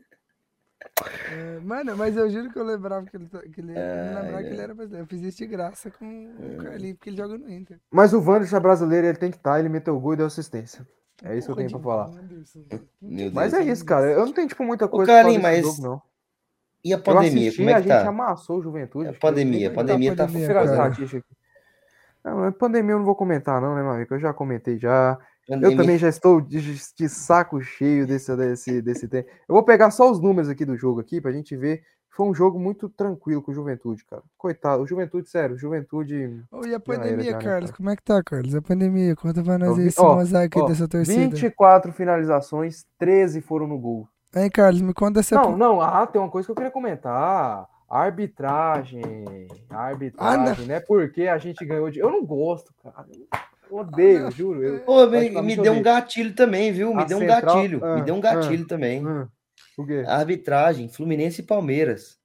É, 1.31 1.59
mano, 1.59 1.95
mas 1.97 2.15
eu 2.17 2.29
juro 2.29 2.51
que 2.51 2.57
eu 2.57 2.63
lembrava 2.63 3.05
que 3.05 3.15
ele, 3.17 3.27
tá- 3.27 3.41
que 3.41 3.61
ele, 3.61 3.73
não 3.73 4.15
lembrava 4.15 4.37
Ai, 4.37 4.43
que 4.43 4.49
ele 4.49 4.61
era 4.61 4.73
brasileiro. 4.73 5.03
Eu 5.03 5.07
fiz 5.07 5.21
isso 5.21 5.37
de 5.37 5.47
graça 5.47 5.91
com 5.91 6.05
o 6.05 6.63
Carlinhos, 6.63 6.97
porque 6.97 7.09
ele 7.09 7.17
joga 7.17 7.37
no 7.37 7.51
Inter. 7.51 7.79
Mas 7.91 8.13
o 8.13 8.19
Wanderson 8.21 8.57
é 8.57 8.59
brasileiro, 8.59 9.07
ele 9.07 9.17
tem 9.17 9.31
que 9.31 9.37
estar, 9.37 9.59
ele 9.59 9.69
meteu 9.69 9.95
o 9.95 9.99
gol 9.99 10.13
e 10.13 10.17
deu 10.17 10.25
assistência. 10.25 10.85
É 11.23 11.37
isso 11.37 11.47
que 11.47 11.51
eu 11.53 11.55
tenho 11.55 11.69
pra 11.69 11.79
falar. 11.79 12.11
Mas 13.33 13.53
é 13.53 13.63
isso, 13.63 13.85
cara. 13.85 14.11
Eu 14.11 14.25
não 14.25 14.33
tenho, 14.33 14.47
tipo, 14.47 14.63
muita 14.63 14.87
coisa 14.87 15.11
pra 15.11 15.23
falar 15.23 15.39
mas 15.39 15.65
jogo, 15.65 15.81
não. 15.81 16.01
E 16.83 16.93
a 16.93 16.97
Eu 16.97 17.01
pandemia, 17.01 17.43
assisti, 17.47 17.57
como 17.57 17.69
é 17.69 17.73
a 17.73 17.81
que 17.81 17.87
gente 17.87 18.03
tá? 18.03 18.09
amassou 18.09 18.59
o 18.59 18.61
Juventude. 18.61 19.07
A 19.07 19.11
que 19.11 19.15
eu 19.17 19.19
pandemia, 19.21 19.69
a 19.69 19.73
pandemia 19.73 20.15
tá 20.15 20.25
pandemia, 20.27 20.61
aqui. 20.83 21.23
Não, 22.23 22.51
pandemia 22.51 22.91
eu 22.93 22.97
não 22.99 23.05
vou 23.05 23.15
comentar, 23.15 23.61
não, 23.61 23.73
né, 23.73 23.81
meu 23.81 23.91
amigo? 23.91 24.13
Eu 24.13 24.19
já 24.19 24.33
comentei 24.33 24.77
já. 24.77 25.17
Eu 25.47 25.55
Pandemia- 25.55 25.77
também 25.77 25.97
já 25.97 26.07
estou 26.07 26.39
de, 26.39 26.61
de 26.61 27.09
saco 27.09 27.61
cheio 27.61 28.05
desse, 28.07 28.33
desse, 28.35 28.81
desse 28.81 29.07
tempo. 29.07 29.29
Eu 29.47 29.53
vou 29.55 29.63
pegar 29.63 29.91
só 29.91 30.09
os 30.09 30.19
números 30.21 30.49
aqui 30.49 30.63
do 30.65 30.77
jogo 30.77 30.99
aqui 31.01 31.19
pra 31.21 31.31
gente 31.31 31.55
ver. 31.55 31.83
Foi 32.15 32.27
um 32.27 32.33
jogo 32.33 32.59
muito 32.59 32.87
tranquilo 32.89 33.41
com 33.41 33.51
o 33.51 33.55
Juventude, 33.55 34.05
cara. 34.05 34.21
Coitado, 34.37 34.83
o 34.83 34.87
Juventude, 34.87 35.27
sério, 35.27 35.55
o 35.55 35.57
Juventude. 35.57 36.43
Ô, 36.51 36.63
e 36.63 36.67
a 36.67 36.73
era, 36.73 36.79
pandemia, 36.79 37.31
né, 37.31 37.41
Carlos? 37.41 37.71
cara? 37.71 37.77
Como 37.77 37.89
é 37.89 37.95
que 37.95 38.03
tá, 38.03 38.21
Carlos? 38.21 38.53
A 38.53 38.61
pandemia, 38.61 39.15
conta 39.15 39.43
pra 39.43 39.57
nós 39.57 39.79
aí 39.79 39.87
esse 39.87 39.99
ó, 39.99 40.13
mosaico 40.15 40.59
ó, 40.59 40.67
dessa 40.67 40.87
torcida. 40.87 41.35
24 41.35 41.91
finalizações, 41.91 42.85
13 42.99 43.41
foram 43.41 43.67
no 43.67 43.79
gol. 43.79 44.07
Hein, 44.35 44.47
Carlos, 44.51 44.81
me 44.81 44.93
conta 44.93 45.21
essa. 45.21 45.35
Não, 45.35 45.57
não, 45.57 45.81
ah, 45.81 46.05
tem 46.05 46.21
uma 46.21 46.29
coisa 46.29 46.45
que 46.45 46.51
eu 46.51 46.55
queria 46.55 46.69
comentar. 46.69 47.67
Arbitragem. 47.89 49.47
Arbitragem, 49.69 50.67
né? 50.67 50.79
Porque 50.79 51.23
a 51.23 51.39
gente 51.39 51.65
ganhou 51.65 51.89
de. 51.89 51.99
Eu 51.99 52.11
não 52.11 52.23
gosto, 52.23 52.71
cara. 52.83 53.07
Eu 53.71 53.77
odeio, 53.77 54.29
juro. 54.29 54.63
Eu... 54.63 54.79
Pô, 54.81 55.07
me, 55.07 55.29
me 55.29 55.55
eu 55.55 55.63
deu 55.63 55.73
um 55.73 55.81
gatilho 55.81 56.35
também, 56.35 56.71
viu? 56.71 56.93
Me 56.93 57.01
A 57.01 57.05
deu 57.05 57.17
um 57.17 57.21
central- 57.21 57.55
gatilho. 57.55 57.83
Ah, 57.83 57.95
me 57.95 58.01
deu 58.03 58.13
um 58.13 58.19
ah, 58.19 58.21
gatilho 58.21 58.67
também. 58.67 59.03
O 59.77 59.85
quê? 59.85 60.03
Arbitragem, 60.07 60.87
Fluminense 60.89 61.41
e 61.41 61.45
Palmeiras. 61.45 62.19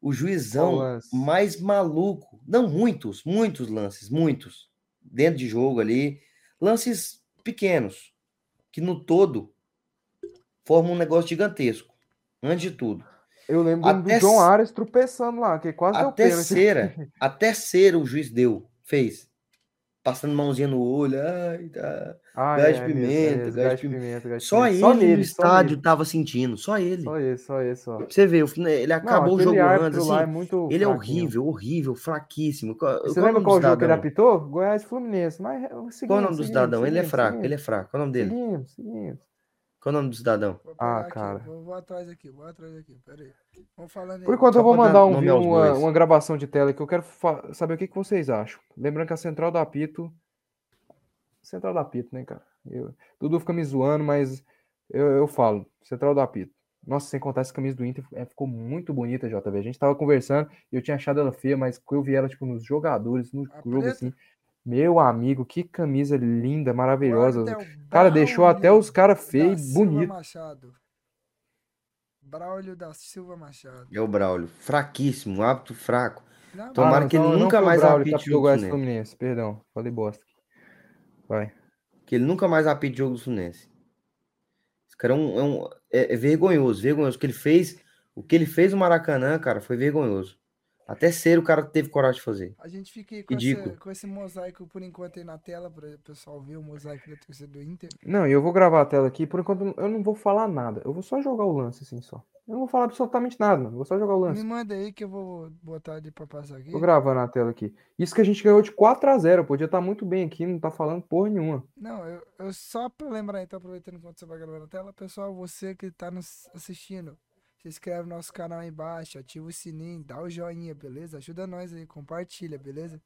O 0.00 0.12
juizão 0.12 0.76
lance? 0.76 1.14
mais 1.14 1.60
maluco. 1.60 2.40
Não, 2.46 2.68
muitos, 2.68 3.22
muitos 3.24 3.68
lances, 3.68 4.08
muitos. 4.08 4.68
Dentro 5.00 5.38
de 5.38 5.48
jogo 5.48 5.80
ali. 5.80 6.20
Lances 6.60 7.22
pequenos. 7.44 8.12
Que 8.72 8.80
no 8.80 9.04
todo 9.04 9.54
formam 10.64 10.92
um 10.92 10.98
negócio 10.98 11.28
gigantesco. 11.28 11.94
Antes 12.42 12.62
de 12.62 12.70
tudo. 12.72 13.04
Eu 13.48 13.62
lembro 13.62 13.82
do 13.82 13.88
Até 14.10 14.18
John 14.18 14.34
s- 14.36 14.42
Ares 14.42 14.70
tropeçando 14.70 15.40
lá, 15.40 15.58
que 15.58 15.72
quase 15.72 15.98
deu 15.98 16.08
Até 16.08 16.28
pênalti. 16.28 16.46
cera, 16.46 17.10
até 17.20 17.52
cera 17.52 17.98
o 17.98 18.06
juiz 18.06 18.30
deu, 18.30 18.68
fez. 18.84 19.28
Passando 20.02 20.34
mãozinha 20.34 20.66
no 20.66 20.80
olho, 20.82 21.16
ai, 21.20 21.68
tá. 21.68 22.16
Ah, 22.34 22.56
Gás 22.56 22.76
de 22.76 22.82
é 22.82 22.86
pimenta, 22.86 23.48
é 23.48 23.50
gás 23.52 23.80
de 23.80 23.88
pimenta, 23.88 24.28
gás 24.28 24.42
de 24.42 24.48
Só 24.48 24.56
pimenta. 24.66 24.70
ele 24.72 24.80
Só 24.80 24.94
no 24.94 25.00
nele, 25.00 25.24
só 25.24 25.32
estádio 25.32 25.80
tava 25.80 26.04
sentindo, 26.04 26.56
só 26.56 26.78
ele. 26.78 27.02
Só 27.02 27.18
esse, 27.20 27.44
só 27.44 27.62
esse, 27.62 27.82
só. 27.84 27.98
Você 27.98 28.26
vê, 28.26 28.38
ele 28.38 28.86
Não, 28.86 28.96
acabou 28.96 29.34
o 29.36 29.36
aquele 29.36 29.44
jogo 29.44 29.60
antes, 29.60 29.98
árbitro 29.98 30.00
assim, 30.00 30.22
é 30.22 30.26
muito 30.26 30.66
ele 30.70 30.84
é 30.84 30.86
fraquinho. 30.88 30.96
horrível, 30.96 31.46
horrível, 31.46 31.94
fraquíssimo. 31.94 32.74
Você 32.74 33.20
qual 33.20 33.28
é 33.28 33.32
lembra 33.32 33.42
qual 33.42 33.60
jogo 33.62 33.76
que 33.76 33.84
ele 33.84 33.92
apitou? 33.92 34.40
Goiás 34.40 34.82
Fluminense. 34.84 35.40
Mas 35.40 35.62
é, 35.64 35.68
Qual 35.68 36.18
é 36.18 36.22
o 36.22 36.24
nome 36.24 36.36
do 36.36 36.44
cidadão? 36.44 36.86
Ele 36.86 36.98
é 36.98 37.04
fraco, 37.04 37.44
ele 37.44 37.54
é 37.54 37.58
fraco. 37.58 37.90
Qual 37.90 38.00
é 38.00 38.04
o 38.04 38.06
nome 38.06 38.12
dele? 38.12 38.30
Seguimos, 38.30 38.72
seguimos. 38.72 39.31
Qual 39.82 39.92
é 39.92 39.96
o 39.96 40.00
nome 40.00 40.10
do 40.10 40.16
cidadão? 40.16 40.60
Vou 40.64 40.76
Ah, 40.78 41.00
aqui, 41.00 41.10
cara. 41.10 41.38
Vou, 41.40 41.64
vou 41.64 41.74
atrás 41.74 42.08
aqui, 42.08 42.30
vou 42.30 42.46
atrás 42.46 42.72
aqui. 42.76 42.96
Pera 43.04 43.20
aí. 43.20 43.32
Vamos 43.76 43.92
falando. 43.92 44.24
Por 44.24 44.32
enquanto 44.32 44.54
eu 44.54 44.62
vou 44.62 44.76
mandar 44.76 45.04
um, 45.04 45.18
uma, 45.18 45.72
uma 45.72 45.92
gravação 45.92 46.36
de 46.36 46.46
tela 46.46 46.72
que 46.72 46.80
eu 46.80 46.86
quero 46.86 47.04
saber 47.52 47.74
o 47.74 47.76
que, 47.76 47.88
que 47.88 47.94
vocês 47.96 48.30
acham. 48.30 48.60
Lembrando 48.76 49.08
que 49.08 49.12
a 49.12 49.16
central 49.16 49.50
do 49.50 49.58
apito. 49.58 50.12
Central 51.42 51.72
do 51.72 51.80
apito, 51.80 52.14
né, 52.14 52.24
cara? 52.24 52.44
Eu, 52.64 52.94
Dudu 53.20 53.40
fica 53.40 53.52
me 53.52 53.64
zoando, 53.64 54.04
mas 54.04 54.44
eu, 54.88 55.16
eu 55.16 55.26
falo. 55.26 55.66
Central 55.82 56.14
do 56.14 56.20
apito. 56.20 56.54
Nossa, 56.86 57.08
sem 57.08 57.18
contar 57.18 57.40
essa 57.40 57.52
camisa 57.52 57.76
do 57.76 57.84
Inter, 57.84 58.04
é, 58.14 58.24
ficou 58.24 58.46
muito 58.46 58.94
bonita, 58.94 59.28
JV. 59.28 59.58
A 59.58 59.62
gente 59.62 59.78
tava 59.80 59.96
conversando 59.96 60.48
e 60.70 60.76
eu 60.76 60.82
tinha 60.82 60.94
achado 60.94 61.18
ela 61.18 61.32
feia, 61.32 61.56
mas 61.56 61.76
quando 61.78 62.00
eu 62.00 62.04
vi 62.04 62.14
ela, 62.14 62.28
tipo, 62.28 62.46
nos 62.46 62.64
jogadores, 62.64 63.32
no 63.32 63.42
A 63.52 63.56
jogo, 63.56 63.80
preta? 63.80 63.88
assim. 63.88 64.12
Meu 64.64 65.00
amigo, 65.00 65.44
que 65.44 65.64
camisa 65.64 66.16
linda, 66.16 66.72
maravilhosa. 66.72 67.42
O 67.42 67.88
Cara, 67.90 68.10
deixou 68.10 68.46
até 68.46 68.70
os 68.72 68.90
caras 68.90 69.28
feios 69.28 69.60
e 69.60 69.64
Silva 69.64 69.84
bonitos. 69.84 70.08
Machado. 70.08 70.74
Braulio 72.20 72.76
da 72.76 72.94
Silva 72.94 73.36
Machado. 73.36 73.86
É 73.92 74.00
o 74.00 74.06
Braulio. 74.06 74.46
Fraquíssimo, 74.48 75.42
hábito 75.42 75.74
fraco. 75.74 76.22
Não, 76.54 76.72
Tomara 76.72 76.96
Ah, 76.96 77.00
não, 77.00 77.08
que 77.08 77.16
ele 77.16 77.24
então 77.24 77.32
não 77.36 77.44
nunca 77.44 77.60
mais 77.60 77.80
Braulio 77.80 78.14
apite 78.14 78.30
jogo 78.30 78.46
o 78.46 78.50
do. 78.50 78.68
Fluminense. 78.68 79.16
Perdão, 79.16 79.60
falei 79.74 79.90
bosta. 79.90 80.24
Vai. 81.28 81.52
Que 82.06 82.14
ele 82.14 82.24
nunca 82.24 82.46
mais 82.46 82.66
apite 82.66 82.98
jogo 82.98 83.14
do 83.16 83.20
Fluminense. 83.20 83.68
Esse 84.86 84.96
cara 84.96 85.12
é 85.14 85.16
um, 85.16 85.38
é, 85.38 85.42
um- 85.42 85.68
é- 85.92 86.14
é 86.14 86.16
vergonhoso, 86.16 86.80
vergonhoso. 86.80 87.16
O 87.16 87.20
que 87.20 87.26
ele 87.26 87.32
fez, 87.32 87.82
o 88.14 88.22
que 88.22 88.34
ele 88.36 88.46
fez 88.46 88.72
no 88.72 88.78
Maracanã, 88.78 89.38
cara, 89.38 89.60
foi 89.60 89.76
vergonhoso. 89.76 90.38
Até 90.92 91.10
ser 91.10 91.38
o 91.38 91.42
cara 91.42 91.62
teve 91.62 91.88
coragem 91.88 92.18
de 92.18 92.24
fazer. 92.24 92.54
A 92.58 92.68
gente 92.68 92.92
fica 92.92 93.14
aí 93.16 93.22
com, 93.22 93.34
essa- 93.34 93.76
com 93.80 93.90
esse 93.90 94.06
mosaico 94.06 94.66
por 94.66 94.82
enquanto 94.82 95.18
aí 95.18 95.24
na 95.24 95.38
tela 95.38 95.70
para 95.70 95.88
o 95.94 95.98
pessoal 96.00 96.40
ver 96.40 96.56
o 96.58 96.62
mosaico 96.62 97.08
da 97.08 97.16
torcida 97.16 97.48
do 97.50 97.62
Inter. 97.62 97.88
Não, 98.04 98.26
e 98.26 98.32
eu 98.32 98.42
vou 98.42 98.52
gravar 98.52 98.82
a 98.82 98.86
tela 98.86 99.08
aqui. 99.08 99.26
Por 99.26 99.40
enquanto, 99.40 99.74
eu 99.76 99.88
não 99.88 100.02
vou 100.02 100.14
falar 100.14 100.46
nada. 100.48 100.82
Eu 100.84 100.92
vou 100.92 101.02
só 101.02 101.20
jogar 101.22 101.44
o 101.44 101.52
lance, 101.56 101.82
assim, 101.82 102.00
só. 102.02 102.22
Eu 102.46 102.52
não 102.54 102.58
vou 102.58 102.68
falar 102.68 102.84
absolutamente 102.86 103.38
nada, 103.38 103.56
mano. 103.56 103.70
Eu 103.70 103.76
vou 103.76 103.84
só 103.84 103.96
jogar 103.98 104.14
o 104.16 104.18
lance. 104.20 104.42
Me 104.42 104.48
manda 104.48 104.74
aí 104.74 104.92
que 104.92 105.04
eu 105.04 105.08
vou 105.08 105.48
botar 105.62 105.94
ali 105.94 106.10
pra 106.10 106.26
passar 106.26 106.56
aqui. 106.58 106.72
Tô 106.72 106.80
gravando 106.80 107.20
a 107.20 107.28
tela 107.28 107.50
aqui. 107.50 107.72
Isso 107.98 108.14
que 108.14 108.20
a 108.20 108.24
gente 108.24 108.42
ganhou 108.42 108.60
de 108.60 108.72
4 108.72 109.08
a 109.08 109.16
0 109.16 109.44
Podia 109.44 109.64
estar 109.66 109.80
muito 109.80 110.04
bem 110.04 110.26
aqui, 110.26 110.44
não 110.44 110.58
tá 110.58 110.70
falando 110.70 111.00
porra 111.02 111.30
nenhuma. 111.30 111.64
Não, 111.76 112.04
eu, 112.04 112.20
eu 112.40 112.52
só 112.52 112.88
pra 112.88 113.08
lembrar, 113.08 113.42
então, 113.42 113.56
aproveitando 113.58 113.94
enquanto 113.94 114.18
você 114.18 114.26
vai 114.26 114.38
gravando 114.38 114.64
a 114.64 114.68
tela, 114.68 114.92
pessoal, 114.92 115.32
você 115.32 115.74
que 115.74 115.90
tá 115.92 116.10
nos 116.10 116.48
assistindo, 116.52 117.16
se 117.62 117.68
inscreve 117.68 118.08
no 118.08 118.16
nosso 118.16 118.32
canal 118.32 118.58
aí 118.58 118.68
embaixo, 118.68 119.18
ativa 119.18 119.46
o 119.46 119.52
sininho, 119.52 120.02
dá 120.02 120.20
o 120.20 120.28
joinha, 120.28 120.74
beleza? 120.74 121.18
Ajuda 121.18 121.46
nós 121.46 121.72
aí, 121.72 121.86
compartilha, 121.86 122.58
beleza? 122.58 123.00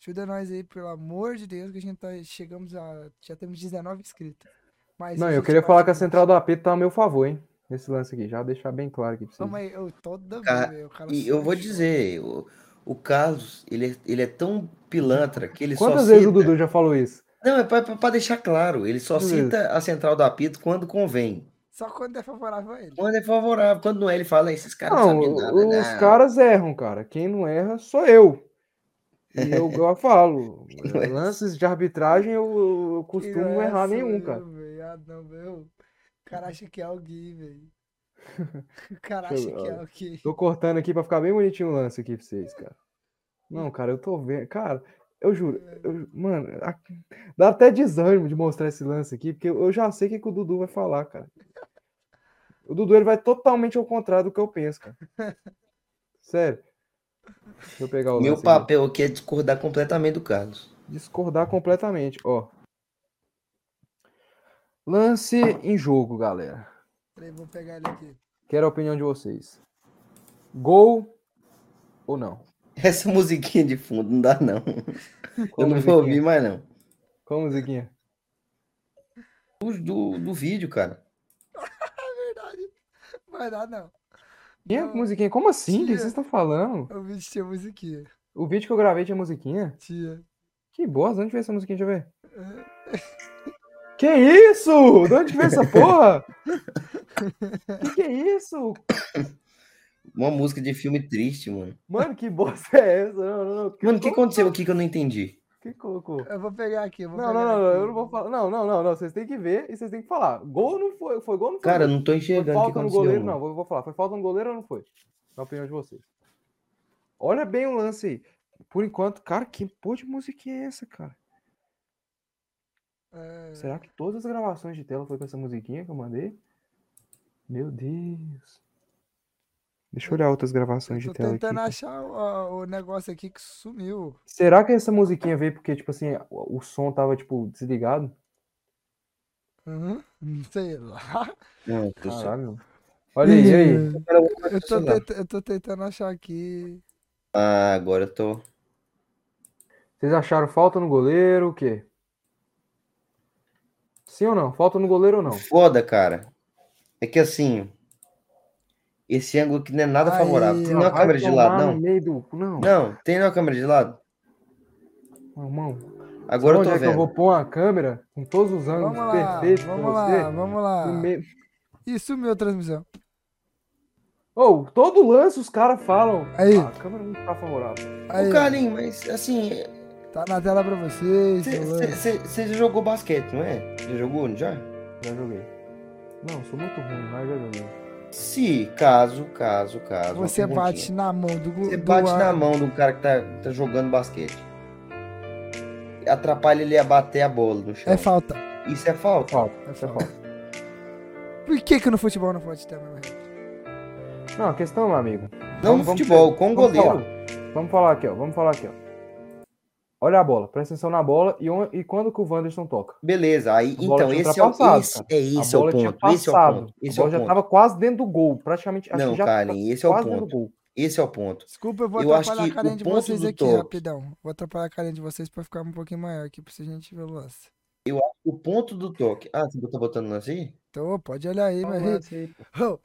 Ajuda 0.00 0.24
nós 0.24 0.50
aí, 0.52 0.62
pelo 0.62 0.86
amor 0.86 1.34
de 1.34 1.46
Deus, 1.46 1.72
que 1.72 1.78
a 1.78 1.82
gente 1.82 1.96
tá, 1.96 2.08
chegamos 2.22 2.74
a, 2.76 3.08
já 3.20 3.34
temos 3.34 3.58
19 3.58 4.00
inscritos. 4.00 4.48
Mas 4.96 5.18
Não, 5.18 5.30
eu 5.30 5.42
queria 5.42 5.62
falar 5.62 5.82
que 5.84 5.90
a 5.90 5.94
central 5.94 6.26
do 6.26 6.32
AP 6.32 6.50
tá 6.62 6.72
a 6.72 6.76
meu 6.76 6.90
favor, 6.90 7.26
hein? 7.26 7.42
Nesse 7.68 7.90
lance 7.90 8.14
aqui. 8.14 8.28
Já 8.28 8.42
deixar 8.42 8.72
bem 8.72 8.88
claro 8.88 9.14
aqui 9.14 9.24
pra 9.26 9.34
vocês. 9.34 9.38
Calma 9.38 9.58
aí, 9.58 9.72
eu 9.72 9.90
toda 10.02 10.40
Cara, 10.40 10.68
vez, 10.68 10.86
o 10.86 11.12
E 11.12 11.28
eu 11.28 11.42
vou 11.42 11.54
dizer, 11.54 12.20
o, 12.20 12.46
o 12.84 12.94
Carlos, 12.94 13.66
ele 13.70 13.90
é, 13.92 13.96
ele 14.06 14.22
é 14.22 14.26
tão 14.26 14.68
pilantra 14.88 15.48
que 15.48 15.62
ele 15.62 15.76
Quantas 15.76 16.02
só 16.02 16.06
vezes 16.06 16.26
o 16.26 16.30
cita... 16.30 16.42
Dudu 16.44 16.56
já 16.56 16.68
falou 16.68 16.96
isso? 16.96 17.22
Não, 17.44 17.58
é 17.58 17.64
pra, 17.64 17.82
pra- 17.82 17.96
pra 17.96 18.10
deixar 18.10 18.38
claro, 18.38 18.86
ele 18.86 18.98
só 18.98 19.14
Quantas 19.16 19.30
vezes? 19.30 19.44
cita 19.46 19.68
a 19.72 19.80
central 19.80 20.16
do 20.16 20.22
apito 20.22 20.60
quando 20.60 20.86
convém. 20.86 21.46
Só 21.78 21.88
quando 21.90 22.16
é 22.16 22.22
favorável 22.24 22.72
a 22.72 22.82
ele. 22.82 22.96
Quando 22.96 23.14
é 23.14 23.22
favorável, 23.22 23.80
quando 23.80 24.00
não 24.00 24.10
é, 24.10 24.16
ele 24.16 24.24
fala, 24.24 24.52
esses 24.52 24.74
caras 24.74 24.98
não, 24.98 25.14
Não, 25.14 25.22
sabem 25.22 25.36
nada, 25.36 25.54
os 25.54 25.92
não. 25.92 26.00
caras 26.00 26.36
erram, 26.36 26.74
cara. 26.74 27.04
Quem 27.04 27.28
não 27.28 27.46
erra 27.46 27.78
sou 27.78 28.04
eu. 28.04 28.44
E 29.32 29.48
eu, 29.52 29.70
eu 29.70 29.94
falo, 29.94 30.66
lances 31.08 31.56
de 31.56 31.64
arbitragem 31.64 32.32
eu, 32.32 32.96
eu- 32.96 33.04
costumo 33.04 33.44
não 33.44 33.62
é 33.62 33.66
errar 33.66 33.86
nenhum, 33.86 34.10
eu, 34.10 34.22
cara. 34.24 34.40
velho. 34.44 34.82
Ah, 34.84 34.98
não, 35.06 35.22
meu. 35.22 35.52
O 35.60 35.68
cara 36.24 36.48
acha 36.48 36.68
que 36.68 36.80
é 36.80 36.84
alguém, 36.84 37.36
velho. 37.36 37.70
O 38.90 39.00
cara 39.00 39.28
acha 39.28 39.48
eu- 39.48 39.56
que 39.56 39.68
é 39.68 39.78
alguém. 39.78 40.18
Tô 40.20 40.34
cortando 40.34 40.78
aqui 40.78 40.92
pra 40.92 41.04
ficar 41.04 41.20
bem 41.20 41.32
bonitinho 41.32 41.68
o 41.68 41.72
lance 41.72 42.00
aqui 42.00 42.16
pra 42.16 42.26
vocês, 42.26 42.52
cara. 42.54 42.74
Não, 43.48 43.70
cara, 43.70 43.92
eu 43.92 43.98
tô 43.98 44.18
vendo. 44.18 44.48
Cara, 44.48 44.82
eu 45.20 45.32
juro, 45.32 45.62
eu- 45.84 46.08
mano, 46.12 46.48
dá 47.36 47.50
até 47.50 47.70
desânimo 47.70 48.26
de 48.26 48.34
mostrar 48.34 48.66
esse 48.66 48.82
lance 48.82 49.14
aqui, 49.14 49.32
porque 49.32 49.48
eu 49.48 49.70
já 49.70 49.92
sei 49.92 50.08
o 50.08 50.10
que, 50.10 50.18
que 50.18 50.28
o 50.28 50.32
Dudu 50.32 50.58
vai 50.58 50.66
falar, 50.66 51.04
cara. 51.04 51.30
O 52.68 52.74
Dudu 52.74 52.94
ele 52.94 53.04
vai 53.04 53.16
totalmente 53.16 53.78
ao 53.78 53.86
contrário 53.86 54.24
do 54.24 54.32
que 54.32 54.38
eu 54.38 54.46
penso, 54.46 54.78
cara. 54.78 54.96
Sério. 56.20 56.62
Deixa 57.60 57.84
eu 57.84 57.88
pegar 57.88 58.14
o 58.14 58.20
Meu 58.20 58.34
aqui. 58.34 58.42
papel 58.42 58.84
aqui 58.84 59.02
é 59.02 59.08
discordar 59.08 59.58
completamente 59.58 60.14
do 60.14 60.20
Carlos. 60.20 60.70
Discordar 60.86 61.48
completamente, 61.48 62.18
ó. 62.24 62.46
Lance 64.86 65.38
em 65.62 65.78
jogo, 65.78 66.18
galera. 66.18 66.70
Peraí, 67.14 67.30
vou 67.30 67.46
pegar 67.46 67.76
ele 67.76 67.88
aqui. 67.88 68.16
Quero 68.46 68.66
a 68.66 68.68
opinião 68.68 68.96
de 68.96 69.02
vocês. 69.02 69.60
Gol 70.54 71.18
ou 72.06 72.18
não? 72.18 72.40
Essa 72.76 73.10
musiquinha 73.10 73.64
de 73.64 73.78
fundo 73.78 74.10
não 74.10 74.20
dá, 74.20 74.38
não. 74.40 74.62
Qual 75.50 75.66
Eu 75.66 75.74
não 75.74 75.80
vou 75.80 75.96
ouvir 75.96 76.20
mais, 76.20 76.42
não. 76.42 76.62
Qual 77.24 77.40
musiquinha? 77.40 77.90
Do, 79.60 79.82
do, 79.82 80.18
do 80.18 80.34
vídeo, 80.34 80.68
cara. 80.68 81.02
É. 83.38 83.42
Vai 83.42 83.50
dar, 83.50 83.66
não. 83.68 83.90
Que 84.66 84.80
Não, 84.80 84.94
musiquinha? 84.94 85.30
Como 85.30 85.48
assim? 85.48 85.84
O 85.84 85.86
que 85.86 85.96
vocês 85.96 86.08
estão 86.08 86.24
falando? 86.24 86.92
O 86.94 87.02
vídeo 87.02 87.22
tinha 87.30 87.44
musiquinha. 87.44 88.04
O 88.34 88.46
vídeo 88.46 88.66
que 88.66 88.72
eu 88.72 88.76
gravei 88.76 89.04
tinha 89.04 89.16
musiquinha? 89.16 89.74
Tinha. 89.78 90.22
Que 90.72 90.86
bosta, 90.86 91.22
onde 91.22 91.30
veio 91.30 91.40
essa 91.40 91.52
musiquinha? 91.52 91.78
Deixa 91.78 91.90
eu 91.90 91.96
ver. 91.96 92.06
Que 93.96 94.06
isso? 94.06 95.06
De 95.08 95.14
onde 95.14 95.32
veio 95.32 95.46
essa 95.46 95.66
porra? 95.66 96.24
Que 97.80 97.90
que 97.94 98.02
é 98.02 98.36
isso? 98.36 98.74
Uma 100.14 100.30
música 100.30 100.60
de 100.60 100.74
filme 100.74 101.00
triste, 101.00 101.50
mano. 101.50 101.76
Mano, 101.88 102.14
que 102.14 102.28
bosta 102.28 102.76
é 102.76 103.08
essa? 103.08 103.12
Não, 103.14 103.44
não, 103.44 103.54
não. 103.54 103.76
Mano, 103.82 103.98
o 103.98 104.00
que 104.00 104.08
aconteceu 104.08 104.48
aqui 104.48 104.64
que 104.64 104.70
eu 104.70 104.74
não 104.74 104.82
entendi? 104.82 105.38
Quem 105.68 105.74
colocou? 105.74 106.20
Eu 106.22 106.40
vou 106.40 106.50
pegar 106.50 106.84
aqui, 106.84 107.02
eu 107.02 107.10
vou 107.10 107.18
Não, 107.18 107.28
pegar 107.28 107.44
não, 107.44 107.46
não, 107.46 107.58
não, 107.62 107.68
aqui. 107.68 107.76
eu 107.78 107.86
não 107.88 107.94
vou 107.94 108.08
falar. 108.08 108.30
Não, 108.30 108.50
não, 108.50 108.66
não, 108.66 108.82
não. 108.82 108.96
Vocês 108.96 109.12
têm 109.12 109.26
que 109.26 109.36
ver 109.36 109.70
e 109.70 109.76
vocês 109.76 109.90
têm 109.90 110.00
que 110.00 110.08
falar. 110.08 110.38
Gol 110.38 110.78
não 110.78 110.92
foi? 110.92 111.20
Foi 111.20 111.36
gol 111.36 111.48
ou 111.48 111.52
não 111.54 111.60
foi? 111.60 111.70
Cara, 111.70 111.86
não 111.86 112.02
tô 112.02 112.12
Foi 112.12 112.16
enxergando 112.18 112.58
que 112.58 112.64
falta 112.64 112.82
no 112.82 112.88
goleiro? 112.88 113.22
não. 113.22 113.34
Não, 113.34 113.40
vou, 113.40 113.54
vou 113.54 113.64
falar. 113.66 113.82
Foi 113.82 113.92
falta 113.92 114.16
no 114.16 114.22
goleiro 114.22 114.48
ou 114.50 114.56
não 114.56 114.62
foi? 114.62 114.82
Na 115.36 115.42
opinião 115.42 115.66
de 115.66 115.72
vocês. 115.72 116.00
Olha 117.18 117.44
bem 117.44 117.66
o 117.66 117.74
lance 117.74 118.06
aí. 118.06 118.22
Por 118.70 118.82
enquanto, 118.82 119.20
cara, 119.22 119.44
que 119.44 119.66
porra 119.66 119.96
de 119.96 120.06
musiquinha 120.06 120.56
é 120.56 120.64
essa, 120.64 120.86
cara? 120.86 121.14
É, 123.12 123.54
Será 123.54 123.78
que 123.78 123.88
todas 123.90 124.24
as 124.24 124.30
gravações 124.30 124.74
de 124.76 124.84
tela 124.84 125.06
foi 125.06 125.18
com 125.18 125.24
essa 125.24 125.36
musiquinha 125.36 125.84
que 125.84 125.90
eu 125.90 125.94
mandei? 125.94 126.38
Meu 127.48 127.70
Deus. 127.70 128.62
Deixa 129.92 130.10
eu 130.10 130.14
olhar 130.14 130.30
outras 130.30 130.52
gravações 130.52 131.02
de 131.02 131.08
tô 131.08 131.14
tela 131.14 131.30
aqui. 131.30 131.38
tentando 131.40 131.56
cara. 131.56 131.68
achar 131.68 132.02
o, 132.02 132.60
o 132.60 132.64
negócio 132.66 133.12
aqui 133.12 133.30
que 133.30 133.40
sumiu. 133.40 134.14
Será 134.26 134.62
que 134.62 134.72
essa 134.72 134.92
musiquinha 134.92 135.36
veio 135.36 135.54
porque, 135.54 135.74
tipo 135.74 135.90
assim, 135.90 136.14
o 136.30 136.58
o 136.58 136.60
som 136.60 136.92
tava, 136.92 137.16
tipo, 137.16 137.48
desligado? 137.52 138.12
Uhum. 139.66 140.02
Sei 140.50 140.76
lá. 140.76 141.34
Não, 141.66 141.90
tô 141.92 142.10
só- 142.10 142.22
Caralho. 142.24 142.60
Olha 143.14 143.34
aí, 143.34 143.44
e 143.46 143.54
aí. 143.54 143.74
Eu 144.52 144.60
tô, 144.60 144.80
tenta- 144.84 145.12
eu 145.14 145.26
tô 145.26 145.42
tentando 145.42 145.82
achar 145.84 146.08
aqui. 146.10 146.80
Ah, 147.32 147.74
agora 147.74 148.04
eu 148.04 148.14
tô. 148.14 148.40
Vocês 149.98 150.12
acharam 150.12 150.48
falta 150.48 150.78
no 150.80 150.88
goleiro, 150.88 151.48
o 151.48 151.54
quê? 151.54 151.84
Sim 154.06 154.26
ou 154.26 154.34
não? 154.34 154.52
Falta 154.52 154.78
no 154.78 154.88
goleiro 154.88 155.18
ou 155.18 155.22
não? 155.22 155.32
Foda, 155.32 155.82
cara. 155.82 156.26
É 157.00 157.06
que 157.06 157.18
assim. 157.18 157.70
Esse 159.08 159.38
ângulo 159.38 159.60
aqui 159.60 159.72
não 159.72 159.84
é 159.84 159.86
nada 159.86 160.12
Aí, 160.12 160.18
favorável. 160.18 160.62
Tem 160.62 160.74
uma 160.74 160.90
câmera 160.90 161.18
de 161.18 161.30
lado, 161.30 161.64
não? 161.64 162.00
do... 162.00 162.24
Não, 162.32 162.60
Não, 162.60 162.96
tem 163.04 163.18
uma 163.20 163.30
câmera 163.30 163.56
de 163.56 163.64
lado? 163.64 163.98
irmão. 165.36 165.78
Agora 166.28 166.58
eu 166.58 166.62
tô 166.64 166.70
é 166.70 166.78
que 166.78 166.84
eu 166.84 166.92
vou 166.92 167.06
vendo. 167.06 167.14
pôr 167.14 167.30
uma 167.32 167.44
câmera 167.44 168.02
com 168.14 168.22
todos 168.24 168.52
os 168.52 168.68
ângulos 168.68 168.96
Vamos 168.96 169.14
lá, 169.14 169.38
perfeitos 169.40 169.64
pra 169.64 169.74
vamos 169.76 169.92
você? 169.92 170.16
lá, 170.22 170.30
vamos 170.30 170.62
lá. 170.62 170.86
No 170.86 171.00
meio- 171.00 171.22
Ih, 171.86 171.98
sumiu 171.98 172.32
a 172.32 172.36
transmissão. 172.36 172.84
Ô, 174.36 174.64
todo 174.64 175.06
lance 175.08 175.40
os 175.40 175.48
caras 175.48 175.80
falam. 175.82 176.26
Aí. 176.36 176.56
"Ah, 176.58 176.68
a 176.68 176.70
câmera 176.72 177.02
não 177.02 177.12
tá 177.14 177.34
favorável. 177.34 177.84
Aí, 178.10 178.26
Ô, 178.26 178.28
ó, 178.28 178.32
Carlinhos, 178.32 178.72
mas 178.74 179.08
assim. 179.08 179.50
tá 180.12 180.24
na 180.28 180.40
tela 180.40 180.62
pra 180.62 180.74
vocês. 180.76 181.46
o. 181.46 182.18
Você 182.26 182.46
já 182.48 182.54
jogou 182.54 182.82
basquete, 182.82 183.32
não 183.32 183.42
é? 183.42 183.74
Já 183.80 183.96
jogou, 183.96 184.28
não 184.28 184.36
já? 184.36 184.52
Já 185.02 185.14
joguei. 185.14 185.40
Não, 186.30 186.44
sou 186.44 186.58
muito 186.58 186.78
ruim, 186.78 187.08
mas 187.10 187.28
já 187.28 187.36
joguei. 187.38 187.87
Se, 188.10 188.70
caso, 188.76 189.24
caso, 189.34 189.80
caso. 189.80 190.14
Você 190.16 190.46
bate 190.46 190.90
na 190.92 191.12
mão 191.12 191.36
do 191.36 191.52
Você 191.52 191.76
do 191.76 191.84
bate 191.84 192.10
ar- 192.10 192.18
na 192.18 192.32
mão 192.32 192.52
do 192.52 192.68
cara 192.68 192.92
que 192.94 193.02
tá, 193.02 193.20
tá 193.42 193.50
jogando 193.50 193.90
basquete. 193.90 194.36
Atrapalha 196.08 196.62
ele 196.62 196.78
a 196.78 196.84
bater 196.84 197.20
a 197.22 197.28
bola 197.28 197.60
no 197.60 197.74
chão. 197.74 197.92
É 197.92 197.96
falta. 197.96 198.34
Isso 198.66 198.88
é 198.88 198.94
falta? 198.94 199.32
Falta, 199.32 199.54
É 199.68 199.72
isso 199.72 199.84
é 199.84 199.88
falta. 199.88 200.04
falta. 200.06 200.28
Por 201.46 201.60
que 201.60 201.80
que 201.80 201.90
no 201.90 201.98
futebol 201.98 202.32
não 202.32 202.40
pode 202.40 202.66
ter 202.66 202.76
a 202.76 202.78
mesma 202.78 202.94
regra? 202.96 203.28
Não, 204.38 204.48
a 204.50 204.54
questão, 204.54 204.88
meu 204.88 204.96
amigo. 204.96 205.28
Não 205.62 205.78
no 205.78 205.84
futebol, 205.84 206.34
com 206.34 206.52
o 206.52 206.54
vamos 206.54 206.72
goleiro. 206.72 206.86
falar. 207.04 207.52
Vamos 207.54 207.70
falar 207.70 207.92
aqui, 207.92 208.06
ó. 208.08 208.14
Vamos 208.14 208.34
falar 208.34 208.50
aqui, 208.50 208.68
ó. 208.68 208.87
Olha 210.00 210.20
a 210.20 210.24
bola, 210.24 210.46
presta 210.46 210.74
atenção 210.74 210.90
na 210.90 211.02
bola 211.02 211.36
e, 211.40 211.50
on- 211.50 211.68
e 211.72 211.82
quando 211.82 212.12
que 212.12 212.20
o 212.20 212.24
Wanderson 212.24 212.66
toca? 212.66 212.94
Beleza, 213.02 213.52
aí 213.52 213.72
A 213.72 213.76
bola 213.82 214.04
então 214.04 214.12
esse 214.12 214.38
é, 214.40 214.44
o, 214.44 214.50
esse, 214.78 215.02
é 215.10 215.16
esse 215.18 215.56
a 215.56 215.58
é 215.58 215.60
o 215.60 215.60
bola 215.60 215.72
tinha 215.72 215.92
ponto. 215.92 216.14
Esse 216.14 216.28
é 216.28 216.30
o 216.30 216.34
passado. 216.34 216.60
ponto. 216.60 216.68
a 216.70 216.86
Esse 216.86 216.98
é 216.98 217.02
bola 217.02 217.08
o 217.08 217.10
já 217.12 217.18
ponto. 217.18 217.28
tava 217.28 217.42
quase 217.42 217.78
dentro 217.78 217.96
do 217.96 218.06
gol, 218.06 218.36
praticamente. 218.38 218.92
Acho 218.92 219.04
Não, 219.04 219.10
que 219.12 219.18
já 219.18 219.24
Karen, 219.24 219.58
esse 219.68 219.84
é 219.84 219.88
o 219.88 219.94
ponto. 219.94 220.20
do 220.20 220.26
gol. 220.28 220.52
Esse 220.76 221.00
é 221.00 221.02
o 221.02 221.08
ponto. 221.08 221.44
Desculpa, 221.44 221.82
eu 221.82 221.88
vou 221.88 222.02
Eu 222.04 222.14
acho 222.14 222.30
atrapalhar 222.30 222.44
a 222.44 222.48
que 222.48 222.54
carinha 222.54 222.76
de 222.76 222.84
ponto 222.84 222.94
vocês 223.02 223.24
aqui, 223.24 223.32
toque- 223.38 223.56
rapidão. 223.56 224.12
Vou 224.22 224.30
atrapalhar 224.30 224.64
a 224.66 224.70
carinha 224.70 224.92
de 224.92 225.00
vocês 225.00 225.28
pra 225.28 225.42
ficar 225.42 225.62
um 225.62 225.72
pouquinho 225.72 225.98
maior 226.00 226.24
aqui, 226.24 226.40
pra 226.40 226.52
gente 226.64 226.94
ver 226.94 227.02
o 227.02 227.10
lance. 227.10 227.48
O 228.24 228.32
ponto 228.34 228.76
do 228.76 228.92
toque. 228.92 229.28
Ah, 229.32 229.46
você 229.46 229.60
tá 229.60 229.78
botando 229.78 230.08
lance 230.10 230.30
aí? 230.30 230.52
Então, 230.70 231.00
pode 231.00 231.26
olhar 231.26 231.46
aí, 231.46 231.66
meu 231.66 231.80
rei. 231.80 231.98
Pô. 232.56 232.78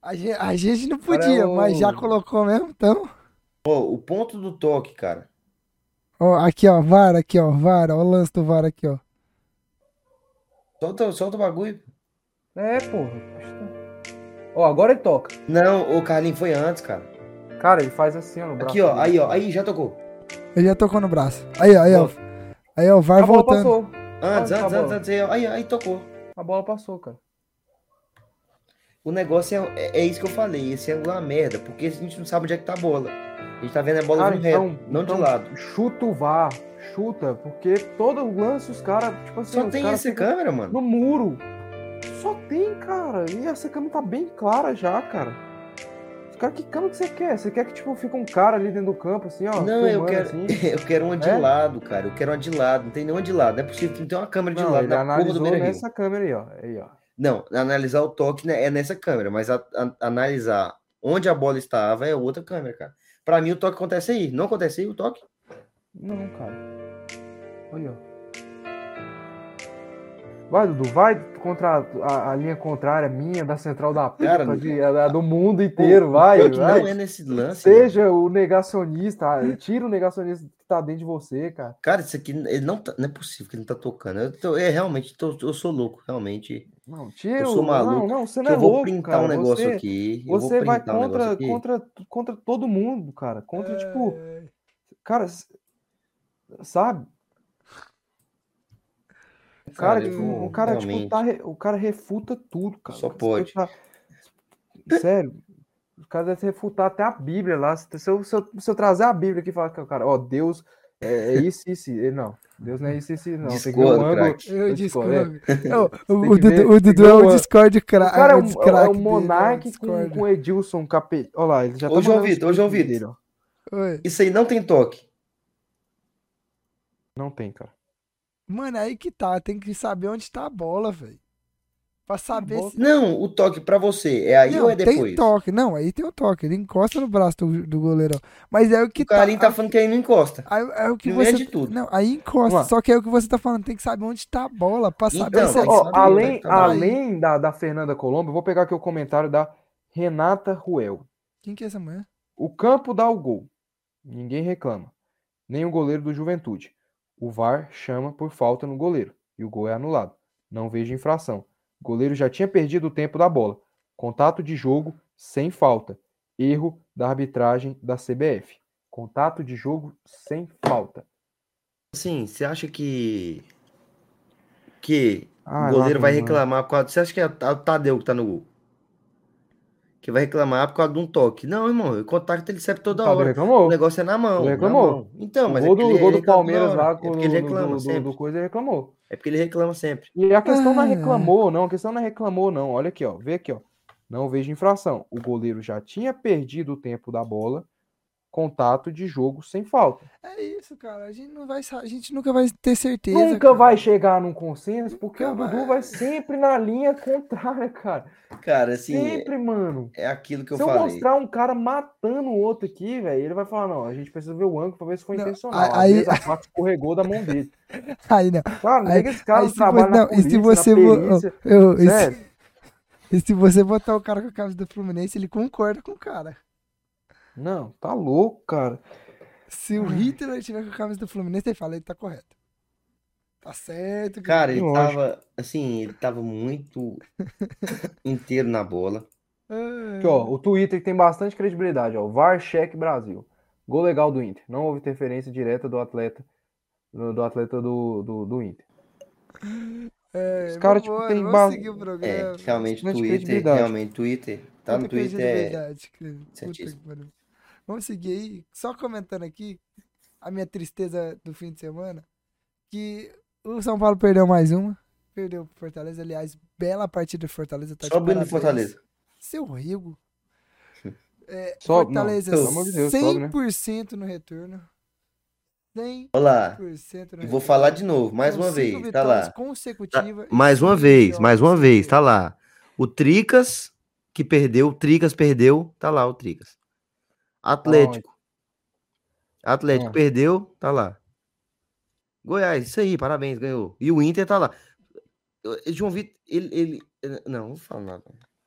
A 0.00 0.14
gente, 0.14 0.32
a 0.32 0.54
gente 0.54 0.86
não 0.86 0.98
podia, 0.98 1.48
o- 1.48 1.56
mas 1.56 1.78
já 1.78 1.92
colocou 1.92 2.44
mesmo, 2.44 2.68
então. 2.68 3.08
Ó, 3.66 3.80
o 3.80 3.98
ponto 3.98 4.38
do 4.38 4.52
toque, 4.52 4.92
cara. 4.94 5.28
Ó, 6.18 6.34
aqui, 6.36 6.68
ó, 6.68 6.80
VAR, 6.80 7.16
aqui, 7.16 7.38
ó, 7.38 7.50
VAR, 7.50 7.90
ó, 7.90 7.96
o 7.96 8.10
lance 8.10 8.32
do 8.32 8.44
VAR 8.44 8.64
aqui, 8.64 8.86
ó. 8.86 8.98
Solta, 10.80 11.12
solta 11.12 11.36
o 11.36 11.40
bagulho. 11.40 11.80
É, 12.54 12.78
porra. 12.78 13.10
Ó, 14.54 14.64
agora 14.64 14.92
ele 14.92 15.00
toca. 15.00 15.34
Não, 15.48 15.96
o 15.98 16.02
Carlinho 16.02 16.36
foi 16.36 16.52
antes, 16.52 16.82
cara. 16.82 17.02
Cara, 17.60 17.82
ele 17.82 17.90
faz 17.90 18.14
assim, 18.14 18.40
ó, 18.42 18.46
no 18.46 18.56
braço. 18.56 18.70
Aqui, 18.70 18.80
ó. 18.80 18.98
Aí, 18.98 19.18
ó. 19.18 19.30
Aí, 19.30 19.50
já 19.50 19.64
tocou. 19.64 19.96
Ele 20.54 20.66
já 20.68 20.74
tocou 20.74 21.00
no 21.00 21.08
braço. 21.08 21.44
Aí, 21.58 21.74
ó, 21.76 21.82
aí, 21.82 21.94
ó. 21.94 22.08
Aí, 22.76 22.90
ó, 22.90 22.98
o 22.98 23.02
VAR 23.02 23.22
A 23.22 23.26
bola 23.26 23.42
voltando. 23.42 23.56
passou. 23.64 23.90
Antes, 24.22 24.52
Onde 24.52 24.60
tá 24.60 24.60
a 24.60 24.64
antes, 24.66 24.78
antes, 24.78 24.92
antes. 24.92 25.08
Aí, 25.08 25.20
ó. 25.22 25.30
aí, 25.32 25.46
aí 25.46 25.64
tocou. 25.64 26.00
A 26.36 26.42
bola 26.42 26.62
passou, 26.62 26.98
cara. 26.98 27.16
O 29.02 29.10
negócio 29.10 29.56
é, 29.56 29.80
é, 29.80 30.00
é 30.00 30.04
isso 30.04 30.20
que 30.20 30.26
eu 30.26 30.30
falei. 30.30 30.72
Esse 30.72 30.92
ângulo 30.92 31.10
é 31.10 31.14
uma 31.14 31.20
merda. 31.20 31.58
Porque 31.58 31.86
a 31.86 31.90
gente 31.90 32.18
não 32.18 32.26
sabe 32.26 32.44
onde 32.44 32.54
é 32.54 32.56
que 32.56 32.64
tá 32.64 32.74
a 32.74 32.76
bola. 32.80 33.10
A 33.64 33.66
gente 33.66 33.72
tá 33.74 33.82
vendo 33.82 34.00
a 34.00 34.02
bola 34.02 34.22
Cara, 34.24 34.34
vindo 34.36 34.42
reto, 34.44 34.56
então, 34.64 34.78
não 34.88 35.02
então 35.02 35.16
de 35.16 35.22
lado. 35.22 35.56
Chuta 35.56 36.04
o 36.04 36.12
VAR. 36.12 36.50
Chuta, 36.94 37.34
porque 37.34 37.74
todo 37.96 38.30
lance 38.38 38.70
os 38.70 38.82
caras, 38.82 39.14
tipo 39.24 39.40
assim, 39.40 39.52
Só 39.60 39.70
tem 39.70 39.88
essa 39.88 40.12
câmera, 40.12 40.52
mano. 40.52 40.70
no 40.72 40.82
muro. 40.82 41.38
Só 42.20 42.34
tem, 42.48 42.74
cara. 42.74 43.24
E 43.30 43.46
essa 43.46 43.68
câmera 43.70 43.94
tá 43.94 44.02
bem 44.02 44.26
clara 44.36 44.74
já, 44.74 45.00
cara. 45.00 45.32
Os 46.30 46.36
caras, 46.36 46.56
que 46.56 46.62
câmera 46.64 46.90
que 46.90 46.96
você 46.98 47.08
quer? 47.08 47.38
Você 47.38 47.50
quer 47.50 47.64
que, 47.64 47.72
tipo, 47.72 47.94
fica 47.94 48.14
um 48.16 48.24
cara 48.26 48.56
ali 48.58 48.70
dentro 48.70 48.92
do 48.92 48.94
campo, 48.98 49.28
assim, 49.28 49.46
ó? 49.46 49.62
Não, 49.62 49.86
eu 49.86 50.04
quero, 50.04 50.22
assim? 50.24 50.46
eu 50.62 50.78
quero 50.78 51.04
uma 51.06 51.16
de 51.16 51.28
É? 51.30 51.38
lado, 51.38 51.80
cara. 51.80 52.06
Eu 52.08 52.14
quero 52.14 52.32
uma 52.32 52.38
de 52.38 52.50
lado. 52.50 52.84
Não 52.84 52.90
tem 52.90 53.04
nenhuma 53.04 53.22
de 53.22 53.32
lado. 53.32 53.56
Não 53.56 53.64
é 53.64 53.66
possível 53.66 53.94
que 53.94 54.00
não 54.02 54.08
tenha 54.08 54.20
uma 54.20 54.26
câmera 54.26 54.54
de 54.56 54.62
Não, 54.62 54.70
lado 54.72 54.86
na 54.88 55.16
porra 55.16 55.32
do 55.32 55.40
Beira 55.40 55.56
Rio. 55.56 55.66
nessa 55.66 55.88
câmera 55.90 56.24
aí, 56.24 56.34
ó. 56.34 56.44
Aí, 56.62 56.78
ó. 56.78 56.86
Não, 57.16 57.44
analisar 57.52 58.02
o 58.02 58.08
toque 58.10 58.46
né, 58.46 58.64
é 58.64 58.70
nessa 58.70 58.94
câmera, 58.94 59.30
mas 59.30 59.48
a- 59.48 59.64
a- 59.74 59.94
analisar 60.00 60.74
onde 61.02 61.28
a 61.28 61.34
bola 61.34 61.56
estava 61.58 62.06
é 62.06 62.14
outra 62.14 62.42
câmera, 62.42 62.76
cara. 62.76 62.92
Pra 63.24 63.40
mim, 63.40 63.52
o 63.52 63.56
toque 63.56 63.76
acontece 63.76 64.12
aí. 64.12 64.30
Não 64.30 64.44
acontece 64.44 64.80
aí 64.80 64.86
o 64.86 64.94
toque? 64.94 65.22
Não, 65.94 66.28
cara. 66.30 66.54
Olha, 67.72 67.92
ó. 67.92 68.13
Vai, 70.54 70.68
Dudu, 70.68 70.88
vai 70.90 71.20
contra 71.40 71.78
a, 72.04 72.30
a 72.30 72.36
linha 72.36 72.54
contrária 72.54 73.08
minha, 73.08 73.44
da 73.44 73.56
central 73.56 73.92
da 73.92 74.08
Cara, 74.08 74.56
de- 74.56 74.80
a- 74.80 75.06
a 75.06 75.08
do 75.08 75.20
mundo 75.20 75.60
inteiro, 75.64 76.06
O 76.06 76.10
vai, 76.12 76.38
toque 76.38 76.56
vai. 76.58 76.80
não 76.80 76.86
é 76.86 76.94
nesse 76.94 77.24
lance. 77.24 77.62
Seja 77.62 78.08
o 78.12 78.28
negacionista, 78.28 79.26
tira 79.56 79.84
o 79.84 79.88
negacionista 79.88 80.46
que 80.56 80.64
tá 80.68 80.80
dentro 80.80 81.00
de 81.00 81.04
você, 81.06 81.50
cara. 81.50 81.74
Cara, 81.82 82.02
isso 82.02 82.16
aqui 82.16 82.30
ele 82.30 82.60
não, 82.64 82.76
tá- 82.76 82.94
não 82.96 83.06
é 83.06 83.08
possível 83.08 83.50
que 83.50 83.56
ele 83.56 83.62
não 83.62 83.66
tá 83.66 83.74
tocando. 83.74 84.20
Eu, 84.20 84.38
tô, 84.40 84.56
é 84.56 84.68
realmente, 84.70 85.16
tô- 85.16 85.36
eu 85.42 85.52
sou 85.52 85.72
louco, 85.72 86.04
realmente. 86.06 86.70
Não, 86.86 87.10
tira 87.10 87.40
Eu 87.40 87.48
o. 87.48 87.52
sou 87.54 87.62
maluco, 87.64 88.06
Não, 88.06 88.18
não, 88.18 88.24
você 88.28 88.40
não 88.40 88.52
é 88.52 88.54
eu 88.54 88.60
vou 88.60 88.68
louco, 88.70 88.82
printar 88.84 89.10
cara. 89.14 89.24
um 89.24 89.28
negócio 89.28 89.56
você, 89.56 89.72
aqui. 89.72 90.22
eu 90.24 90.38
vou 90.38 90.48
Você 90.48 90.60
vai 90.62 90.78
printar 90.78 90.96
um 90.96 91.00
contra, 91.00 91.32
aqui. 91.32 91.48
contra, 91.48 91.82
contra 92.08 92.36
todo 92.36 92.68
mundo, 92.68 93.12
cara. 93.12 93.42
Contra, 93.42 93.76
tipo, 93.76 94.14
É, 94.16 94.44
cara, 95.02 95.24
s- 95.24 95.46
sabe? 96.62 97.12
O 99.74 99.76
Cara, 99.76 100.00
cara, 100.00 100.04
eu 100.06 100.10
tipo, 100.10 100.22
o 100.44 100.50
cara, 100.50 100.76
tipo, 100.76 101.08
tá, 101.08 101.22
re- 101.22 101.40
o 101.42 101.56
cara 101.56 101.76
refuta 101.76 102.36
tudo, 102.50 102.78
cara. 102.78 102.98
Só 102.98 103.08
pode. 103.10 103.52
tá- 103.52 103.68
Sério, 105.00 105.34
o 105.98 106.06
cara 106.06 106.26
deve 106.26 106.46
refutar 106.46 106.86
até 106.86 107.02
a 107.02 107.10
Bíblia 107.10 107.56
lá. 107.56 107.76
Se 107.76 107.88
eu, 108.08 108.22
se 108.22 108.34
eu, 108.34 108.48
se 108.58 108.70
eu 108.70 108.74
trazer 108.74 109.04
a 109.04 109.12
Bíblia 109.12 109.40
aqui 109.40 109.50
e 109.50 109.52
falar 109.52 109.70
que 109.70 109.80
o 109.80 109.86
cara, 109.86 110.06
ó, 110.06 110.16
Deus 110.16 110.64
é, 111.00 111.34
é 111.34 111.40
isso, 111.42 111.62
isso, 111.66 111.90
ele 111.90 112.12
não. 112.12 112.36
Deus 112.56 112.80
não 112.80 112.88
é 112.88 112.96
isso, 112.96 113.12
isso, 113.12 113.28
não. 113.30 113.48
Tem 113.48 113.58
que 113.58 113.64
ver 113.64 113.72
Discordo, 113.72 114.04
um. 114.04 114.54
Eu 114.56 114.74
discordo. 114.74 115.40
o, 116.08 116.38
tem 116.38 116.60
o 116.64 116.80
Dudu, 116.80 116.90
o 116.90 116.94
tem 116.94 117.06
é 117.06 117.12
o 117.12 117.26
o- 117.26 117.30
Discord 117.36 117.78
O 117.78 117.84
craque. 117.84 118.14
cara 118.14 118.32
é, 118.34 118.36
um, 118.36 118.46
é, 118.48 118.52
craque 118.54 118.86
é 118.86 118.88
o 118.88 118.92
dele, 118.92 119.02
Monark 119.04 119.62
com, 119.64 119.68
Discord. 119.70 120.10
com 120.14 120.20
o 120.20 120.28
Edilson 120.28 120.86
Capet. 120.86 121.30
Olha 121.34 121.46
lá, 121.46 121.64
ele 121.64 121.76
já 121.78 121.88
tá 121.88 121.94
Ô, 121.96 122.00
João 122.00 122.22
Vitor, 122.22 122.50
ô, 122.50 122.52
João 122.52 122.68
Vitor. 122.70 123.16
Isso 124.04 124.22
aí 124.22 124.30
não 124.30 124.44
tem 124.44 124.62
toque. 124.62 125.04
Não 127.16 127.28
tem, 127.30 127.50
cara. 127.52 127.72
Mano, 128.46 128.78
aí 128.78 128.96
que 128.96 129.10
tá. 129.10 129.40
Tem 129.40 129.58
que 129.58 129.74
saber 129.74 130.08
onde 130.08 130.30
tá 130.30 130.46
a 130.46 130.50
bola, 130.50 130.92
velho. 130.92 131.18
Pra 132.06 132.18
saber 132.18 132.60
se. 132.70 132.78
Não, 132.78 133.18
o 133.18 133.26
toque 133.30 133.60
pra 133.62 133.78
você 133.78 134.26
é 134.26 134.36
aí 134.36 134.50
Não, 134.54 134.64
ou 134.64 134.70
é 134.70 134.76
tem 134.76 134.84
depois? 134.84 135.14
toque. 135.16 135.50
Não, 135.50 135.74
aí 135.74 135.90
tem 135.90 136.04
o 136.04 136.12
toque. 136.12 136.44
Ele 136.44 136.54
encosta 136.54 137.00
no 137.00 137.08
braço 137.08 137.38
do, 137.38 137.66
do 137.66 137.80
goleirão. 137.80 138.20
Mas 138.50 138.70
é 138.70 138.82
o 138.82 138.90
que 138.90 139.04
O 139.04 139.06
Carlinho 139.06 139.38
tá. 139.38 139.46
tá 139.46 139.52
falando 139.54 139.70
que 139.70 139.78
aí 139.78 139.88
não 139.88 139.96
encosta. 139.96 140.44
Aí, 140.46 140.62
é 140.76 140.90
o 140.90 140.98
que 140.98 141.10
meio 141.10 141.24
você. 141.24 141.32
de 141.32 141.46
tudo. 141.46 141.72
Não, 141.72 141.88
aí 141.90 142.16
encosta. 142.16 142.58
Lá. 142.58 142.64
Só 142.64 142.82
que 142.82 142.92
é 142.92 142.96
o 142.98 143.02
que 143.02 143.08
você 143.08 143.26
tá 143.26 143.38
falando. 143.38 143.64
Tem 143.64 143.74
que 143.74 143.82
saber 143.82 144.04
onde 144.04 144.28
tá 144.28 144.44
a 144.44 144.48
bola. 144.50 144.92
Pra 144.92 145.08
saber 145.08 145.38
Então, 145.38 145.48
se 145.48 145.54
tem 145.54 145.62
é 145.62 145.66
Ó, 145.66 145.90
além, 145.94 146.40
tá 146.40 146.54
além 146.64 147.18
da, 147.18 147.38
da 147.38 147.52
Fernanda 147.54 147.96
Colombo, 147.96 148.28
eu 148.28 148.34
vou 148.34 148.42
pegar 148.42 148.62
aqui 148.62 148.74
o 148.74 148.78
comentário 148.78 149.30
da 149.30 149.50
Renata 149.90 150.52
Ruel. 150.52 151.06
Quem 151.40 151.54
que 151.54 151.64
é 151.64 151.68
essa 151.68 151.80
mulher? 151.80 152.06
O 152.36 152.50
campo 152.50 152.92
dá 152.92 153.08
o 153.08 153.18
gol. 153.18 153.48
Ninguém 154.04 154.42
reclama. 154.42 154.92
Nem 155.48 155.64
o 155.64 155.70
goleiro 155.70 156.02
do 156.02 156.12
Juventude. 156.12 156.74
O 157.18 157.30
VAR 157.30 157.68
chama 157.70 158.12
por 158.12 158.30
falta 158.30 158.66
no 158.66 158.76
goleiro. 158.76 159.14
E 159.38 159.44
o 159.44 159.50
gol 159.50 159.68
é 159.68 159.74
anulado. 159.74 160.14
Não 160.50 160.68
vejo 160.70 160.94
infração. 160.94 161.44
O 161.80 161.84
goleiro 161.84 162.14
já 162.14 162.28
tinha 162.30 162.46
perdido 162.48 162.86
o 162.88 162.90
tempo 162.90 163.18
da 163.18 163.28
bola. 163.28 163.58
Contato 163.96 164.42
de 164.42 164.56
jogo 164.56 164.94
sem 165.16 165.50
falta. 165.50 165.98
Erro 166.38 166.80
da 166.94 167.08
arbitragem 167.08 167.78
da 167.82 167.96
CBF. 167.96 168.56
Contato 168.90 169.42
de 169.42 169.56
jogo 169.56 169.94
sem 170.04 170.48
falta. 170.64 171.04
Assim, 171.92 172.26
você 172.26 172.44
acha 172.44 172.68
que. 172.68 173.44
Que 174.80 175.28
Ah, 175.44 175.68
o 175.68 175.72
goleiro 175.72 175.98
lá 175.98 176.02
vai 176.02 176.12
mano. 176.12 176.26
reclamar. 176.26 176.68
Você 176.88 177.00
acha 177.00 177.12
que 177.14 177.20
é 177.20 177.26
o 177.26 177.56
Tadeu 177.56 177.98
que 177.98 178.04
tá 178.04 178.14
no 178.14 178.24
gol? 178.24 178.46
Que 180.04 180.12
vai 180.12 180.20
reclamar 180.26 180.68
por 180.68 180.74
causa 180.74 180.92
de 180.92 180.98
um 180.98 181.06
toque. 181.06 181.46
Não, 181.46 181.66
irmão, 181.66 181.98
o 181.98 182.04
contato 182.04 182.46
ele 182.50 182.60
serve 182.60 182.82
toda 182.82 183.10
hora. 183.10 183.28
reclamou. 183.28 183.64
O 183.64 183.68
negócio 183.70 184.02
é 184.02 184.04
na 184.04 184.18
mão. 184.18 184.40
Ele 184.40 184.44
na 184.44 184.50
reclamou. 184.50 184.90
mão. 184.90 185.10
Então, 185.18 185.48
mas 185.48 185.62
o 185.62 185.64
é 185.64 185.68
gol 185.68 185.76
porque 185.78 185.92
do, 185.94 185.98
gol 185.98 186.12
do 186.12 186.22
Palmeiras 186.22 186.74
lá, 186.74 186.90
É 186.90 186.94
com 186.94 187.00
porque 187.12 187.24
ele 187.24 187.40
do, 187.40 187.46
reclama 187.46 187.66
do, 187.68 187.72
do, 187.72 187.80
sempre. 187.80 188.00
do 188.02 188.14
coisa, 188.14 188.36
ele 188.36 188.44
reclamou. 188.44 188.94
É 189.08 189.16
porque 189.16 189.30
ele 189.30 189.38
reclama 189.38 189.72
sempre. 189.72 190.10
E 190.14 190.34
a 190.34 190.42
questão 190.42 190.74
não 190.74 190.82
é 190.82 190.84
Ah. 190.84 190.88
reclamou, 190.88 191.50
não. 191.50 191.64
A 191.64 191.70
questão 191.70 191.90
não 191.90 192.02
é 192.02 192.04
reclamou, 192.04 192.50
não. 192.50 192.72
Olha 192.72 192.88
aqui, 192.88 193.02
ó. 193.02 193.16
Vê 193.16 193.32
aqui, 193.34 193.50
ó. 193.50 193.60
Não 194.10 194.28
vejo 194.28 194.52
infração. 194.52 195.06
O 195.10 195.18
goleiro 195.18 195.62
já 195.62 195.80
tinha 195.80 196.12
perdido 196.12 196.74
o 196.74 196.76
tempo 196.76 197.10
da 197.10 197.24
bola. 197.24 197.64
Contato 198.34 198.90
de 198.90 199.06
jogo 199.06 199.44
sem 199.44 199.62
falta. 199.62 200.04
É 200.20 200.42
isso, 200.42 200.76
cara. 200.76 201.04
A 201.04 201.12
gente, 201.12 201.32
não 201.32 201.46
vai, 201.46 201.60
a 201.60 201.86
gente 201.86 202.12
nunca 202.12 202.32
vai 202.32 202.48
ter 202.60 202.74
certeza. 202.74 203.16
Nunca 203.16 203.38
cara. 203.38 203.54
vai 203.54 203.76
chegar 203.76 204.20
num 204.20 204.32
consenso, 204.34 204.96
porque 204.98 205.24
Nunca 205.24 205.44
o 205.44 205.46
Dudu 205.46 205.56
vai. 205.58 205.66
vai 205.68 205.82
sempre 205.82 206.36
na 206.36 206.58
linha 206.58 206.92
contrária, 206.94 207.68
cara. 207.68 208.06
Cara, 208.42 208.72
assim, 208.74 208.94
sempre, 209.00 209.38
mano. 209.38 209.88
é 209.96 210.08
aquilo 210.08 210.44
que 210.44 210.52
eu 210.52 210.56
Se 210.56 210.64
eu 210.64 210.66
falei. 210.66 210.82
mostrar 210.82 211.14
um 211.14 211.28
cara 211.28 211.54
matando 211.54 212.28
o 212.28 212.40
outro 212.40 212.66
aqui, 212.66 213.00
velho, 213.00 213.22
ele 213.24 213.34
vai 213.34 213.46
falar, 213.46 213.68
não, 213.68 213.84
a 213.84 213.94
gente 213.94 214.10
precisa 214.10 214.34
ver 214.34 214.46
o 214.46 214.58
ângulo 214.58 214.78
pra 214.78 214.88
ver 214.88 214.98
se 214.98 215.04
foi 215.04 215.16
Não, 215.16 215.22
intencional. 215.22 215.72
Aí- 215.72 216.04
a 216.04 216.16
faca 216.16 216.42
escorregou 216.42 216.96
da 216.96 217.04
mão 217.04 217.22
dele. 217.22 217.52
Aí 218.10 218.32
não. 218.32 218.42
Cara, 218.42 218.82
não 218.82 218.90
Aí- 218.90 219.02
esse 219.06 219.24
cara 219.24 219.42
aí 219.42 219.48
se 219.48 219.54
trabalha 219.54 219.90
não, 219.90 220.08
e 220.10 220.22
se 220.22 220.40
polícia, 220.40 220.40
você 220.40 220.74
perícia. 220.74 221.34
Eu, 221.44 221.74
e, 221.74 221.78
se, 221.78 221.86
Sério. 221.88 222.16
e 223.12 223.20
se 223.20 223.32
você 223.32 223.62
botar 223.62 223.94
o 223.94 224.00
cara 224.00 224.20
com 224.20 224.26
a 224.26 224.32
camisa 224.32 224.56
do 224.56 224.66
Fluminense, 224.66 225.16
ele 225.16 225.28
concorda 225.28 225.80
com 225.80 225.92
o 225.92 225.96
cara. 225.98 226.36
Não, 227.36 227.70
tá 227.80 227.92
louco, 227.92 228.42
cara. 228.46 228.78
Se 229.48 229.78
o 229.78 229.84
Hitler 229.84 230.42
tiver 230.42 230.64
com 230.64 230.70
a 230.70 230.76
camisa 230.76 231.00
do 231.00 231.08
Fluminense, 231.08 231.48
ele 231.48 231.54
fala, 231.54 231.74
ele 231.76 231.84
tá 231.84 231.94
correto. 231.94 232.36
Tá 233.40 233.52
certo. 233.52 234.22
Cara, 234.22 234.52
ele 234.52 234.62
Lógico. 234.62 234.96
tava, 234.96 235.20
assim, 235.36 235.82
ele 235.82 235.92
tava 235.92 236.22
muito 236.22 236.98
inteiro 238.04 238.48
na 238.48 238.64
bola. 238.64 239.06
Ah, 239.48 239.98
Aqui, 239.98 240.06
ó, 240.06 240.24
o 240.24 240.38
Twitter 240.38 240.82
tem 240.82 240.94
bastante 240.96 241.36
credibilidade, 241.36 241.96
ó. 241.96 242.06
VAR 242.08 242.40
Check 242.40 242.74
Brasil. 242.74 243.26
Gol 243.68 243.82
legal 243.82 244.10
do 244.10 244.22
Inter. 244.22 244.42
Não 244.48 244.64
houve 244.64 244.78
interferência 244.78 245.30
direta 245.30 245.68
do 245.68 245.78
atleta 245.78 246.24
do, 246.92 247.12
do 247.12 247.22
atleta 247.22 247.60
do, 247.60 248.02
do, 248.02 248.24
do 248.24 248.42
Inter. 248.42 248.64
é, 250.12 250.46
os 250.46 250.56
cara, 250.56 250.80
tipo, 250.80 250.96
tem 251.06 251.16
vamos 251.16 251.32
ba- 251.32 251.50
seguir 251.50 251.70
o 251.70 252.04
É, 252.04 252.36
realmente, 252.44 252.82
bastante 252.82 253.08
Twitter, 253.08 253.42
realmente, 253.44 253.92
Twitter, 253.92 254.40
tá 254.64 254.78
no 254.78 254.88
Twitter, 254.88 255.20
é... 255.20 255.32
credibilidade, 255.32 255.90
Vamos 257.66 257.86
seguir 257.86 258.12
aí, 258.12 258.46
só 258.52 258.74
comentando 258.74 259.22
aqui 259.22 259.58
a 260.20 260.30
minha 260.30 260.46
tristeza 260.46 261.18
do 261.24 261.32
fim 261.32 261.52
de 261.52 261.60
semana, 261.60 262.06
que 262.70 263.10
o 263.42 263.60
São 263.62 263.78
Paulo 263.78 263.96
perdeu 263.96 264.26
mais 264.26 264.52
uma, 264.52 264.78
perdeu 265.14 265.46
pro 265.46 265.60
Fortaleza, 265.60 266.02
aliás, 266.02 266.36
bela 266.58 266.86
partida 266.86 267.26
do 267.26 267.30
Fortaleza, 267.30 267.74
tá 267.76 267.86
Só 267.86 267.98
o. 268.00 268.26
Fortaleza. 268.26 268.80
Seu 269.18 269.44
Rigo. 269.46 269.98
É, 271.26 271.56
Sobe, 271.58 271.90
não, 271.94 272.02
Fortaleza 272.02 272.30
de 272.64 272.72
Deus, 272.72 272.92
sobe, 272.92 273.18
né? 273.18 273.28
100% 273.30 273.92
no 273.92 274.04
retorno. 274.04 274.62
100% 275.74 276.10
Olá, 276.12 276.56
no 276.60 276.68
retorno. 276.68 277.28
vou 277.28 277.40
falar 277.40 277.70
de 277.70 277.82
novo, 277.82 278.14
mais 278.14 278.34
São 278.34 278.42
uma 278.42 278.52
cinco 278.52 278.82
vez, 278.82 278.92
tá 278.92 279.02
lá. 279.02 279.22
e 279.22 280.12
Mais 280.30 280.60
uma 280.60 280.76
vez, 280.76 281.18
mais 281.18 281.40
uma 281.40 281.56
vez, 281.56 281.86
tá 281.86 281.98
lá. 281.98 282.36
O 282.76 282.86
Tricas, 282.86 283.72
que 284.12 284.22
perdeu, 284.22 284.68
o 284.68 284.74
Tricas 284.74 285.14
perdeu, 285.14 285.74
tá 285.78 285.88
lá 285.88 286.06
o 286.06 286.12
Tricas. 286.12 286.58
Atlético. 287.52 288.12
Atlético 289.44 289.90
Ah. 289.90 289.92
perdeu, 289.92 290.56
tá 290.58 290.70
lá. 290.70 290.98
Goiás, 292.24 292.66
isso 292.68 292.80
aí, 292.80 292.96
parabéns, 292.96 293.38
ganhou. 293.38 293.76
E 293.78 293.92
o 293.92 294.00
Inter 294.00 294.26
tá 294.26 294.38
lá. 294.38 294.50
Eu- 295.42 295.60
João 295.72 295.90
Vitor, 295.90 296.14
ele, 296.26 296.48
ele. 296.58 296.82
Não, 297.26 297.40
não 297.40 297.48
vou 297.48 297.56
falar 297.56 297.82
nada. 297.82 298.02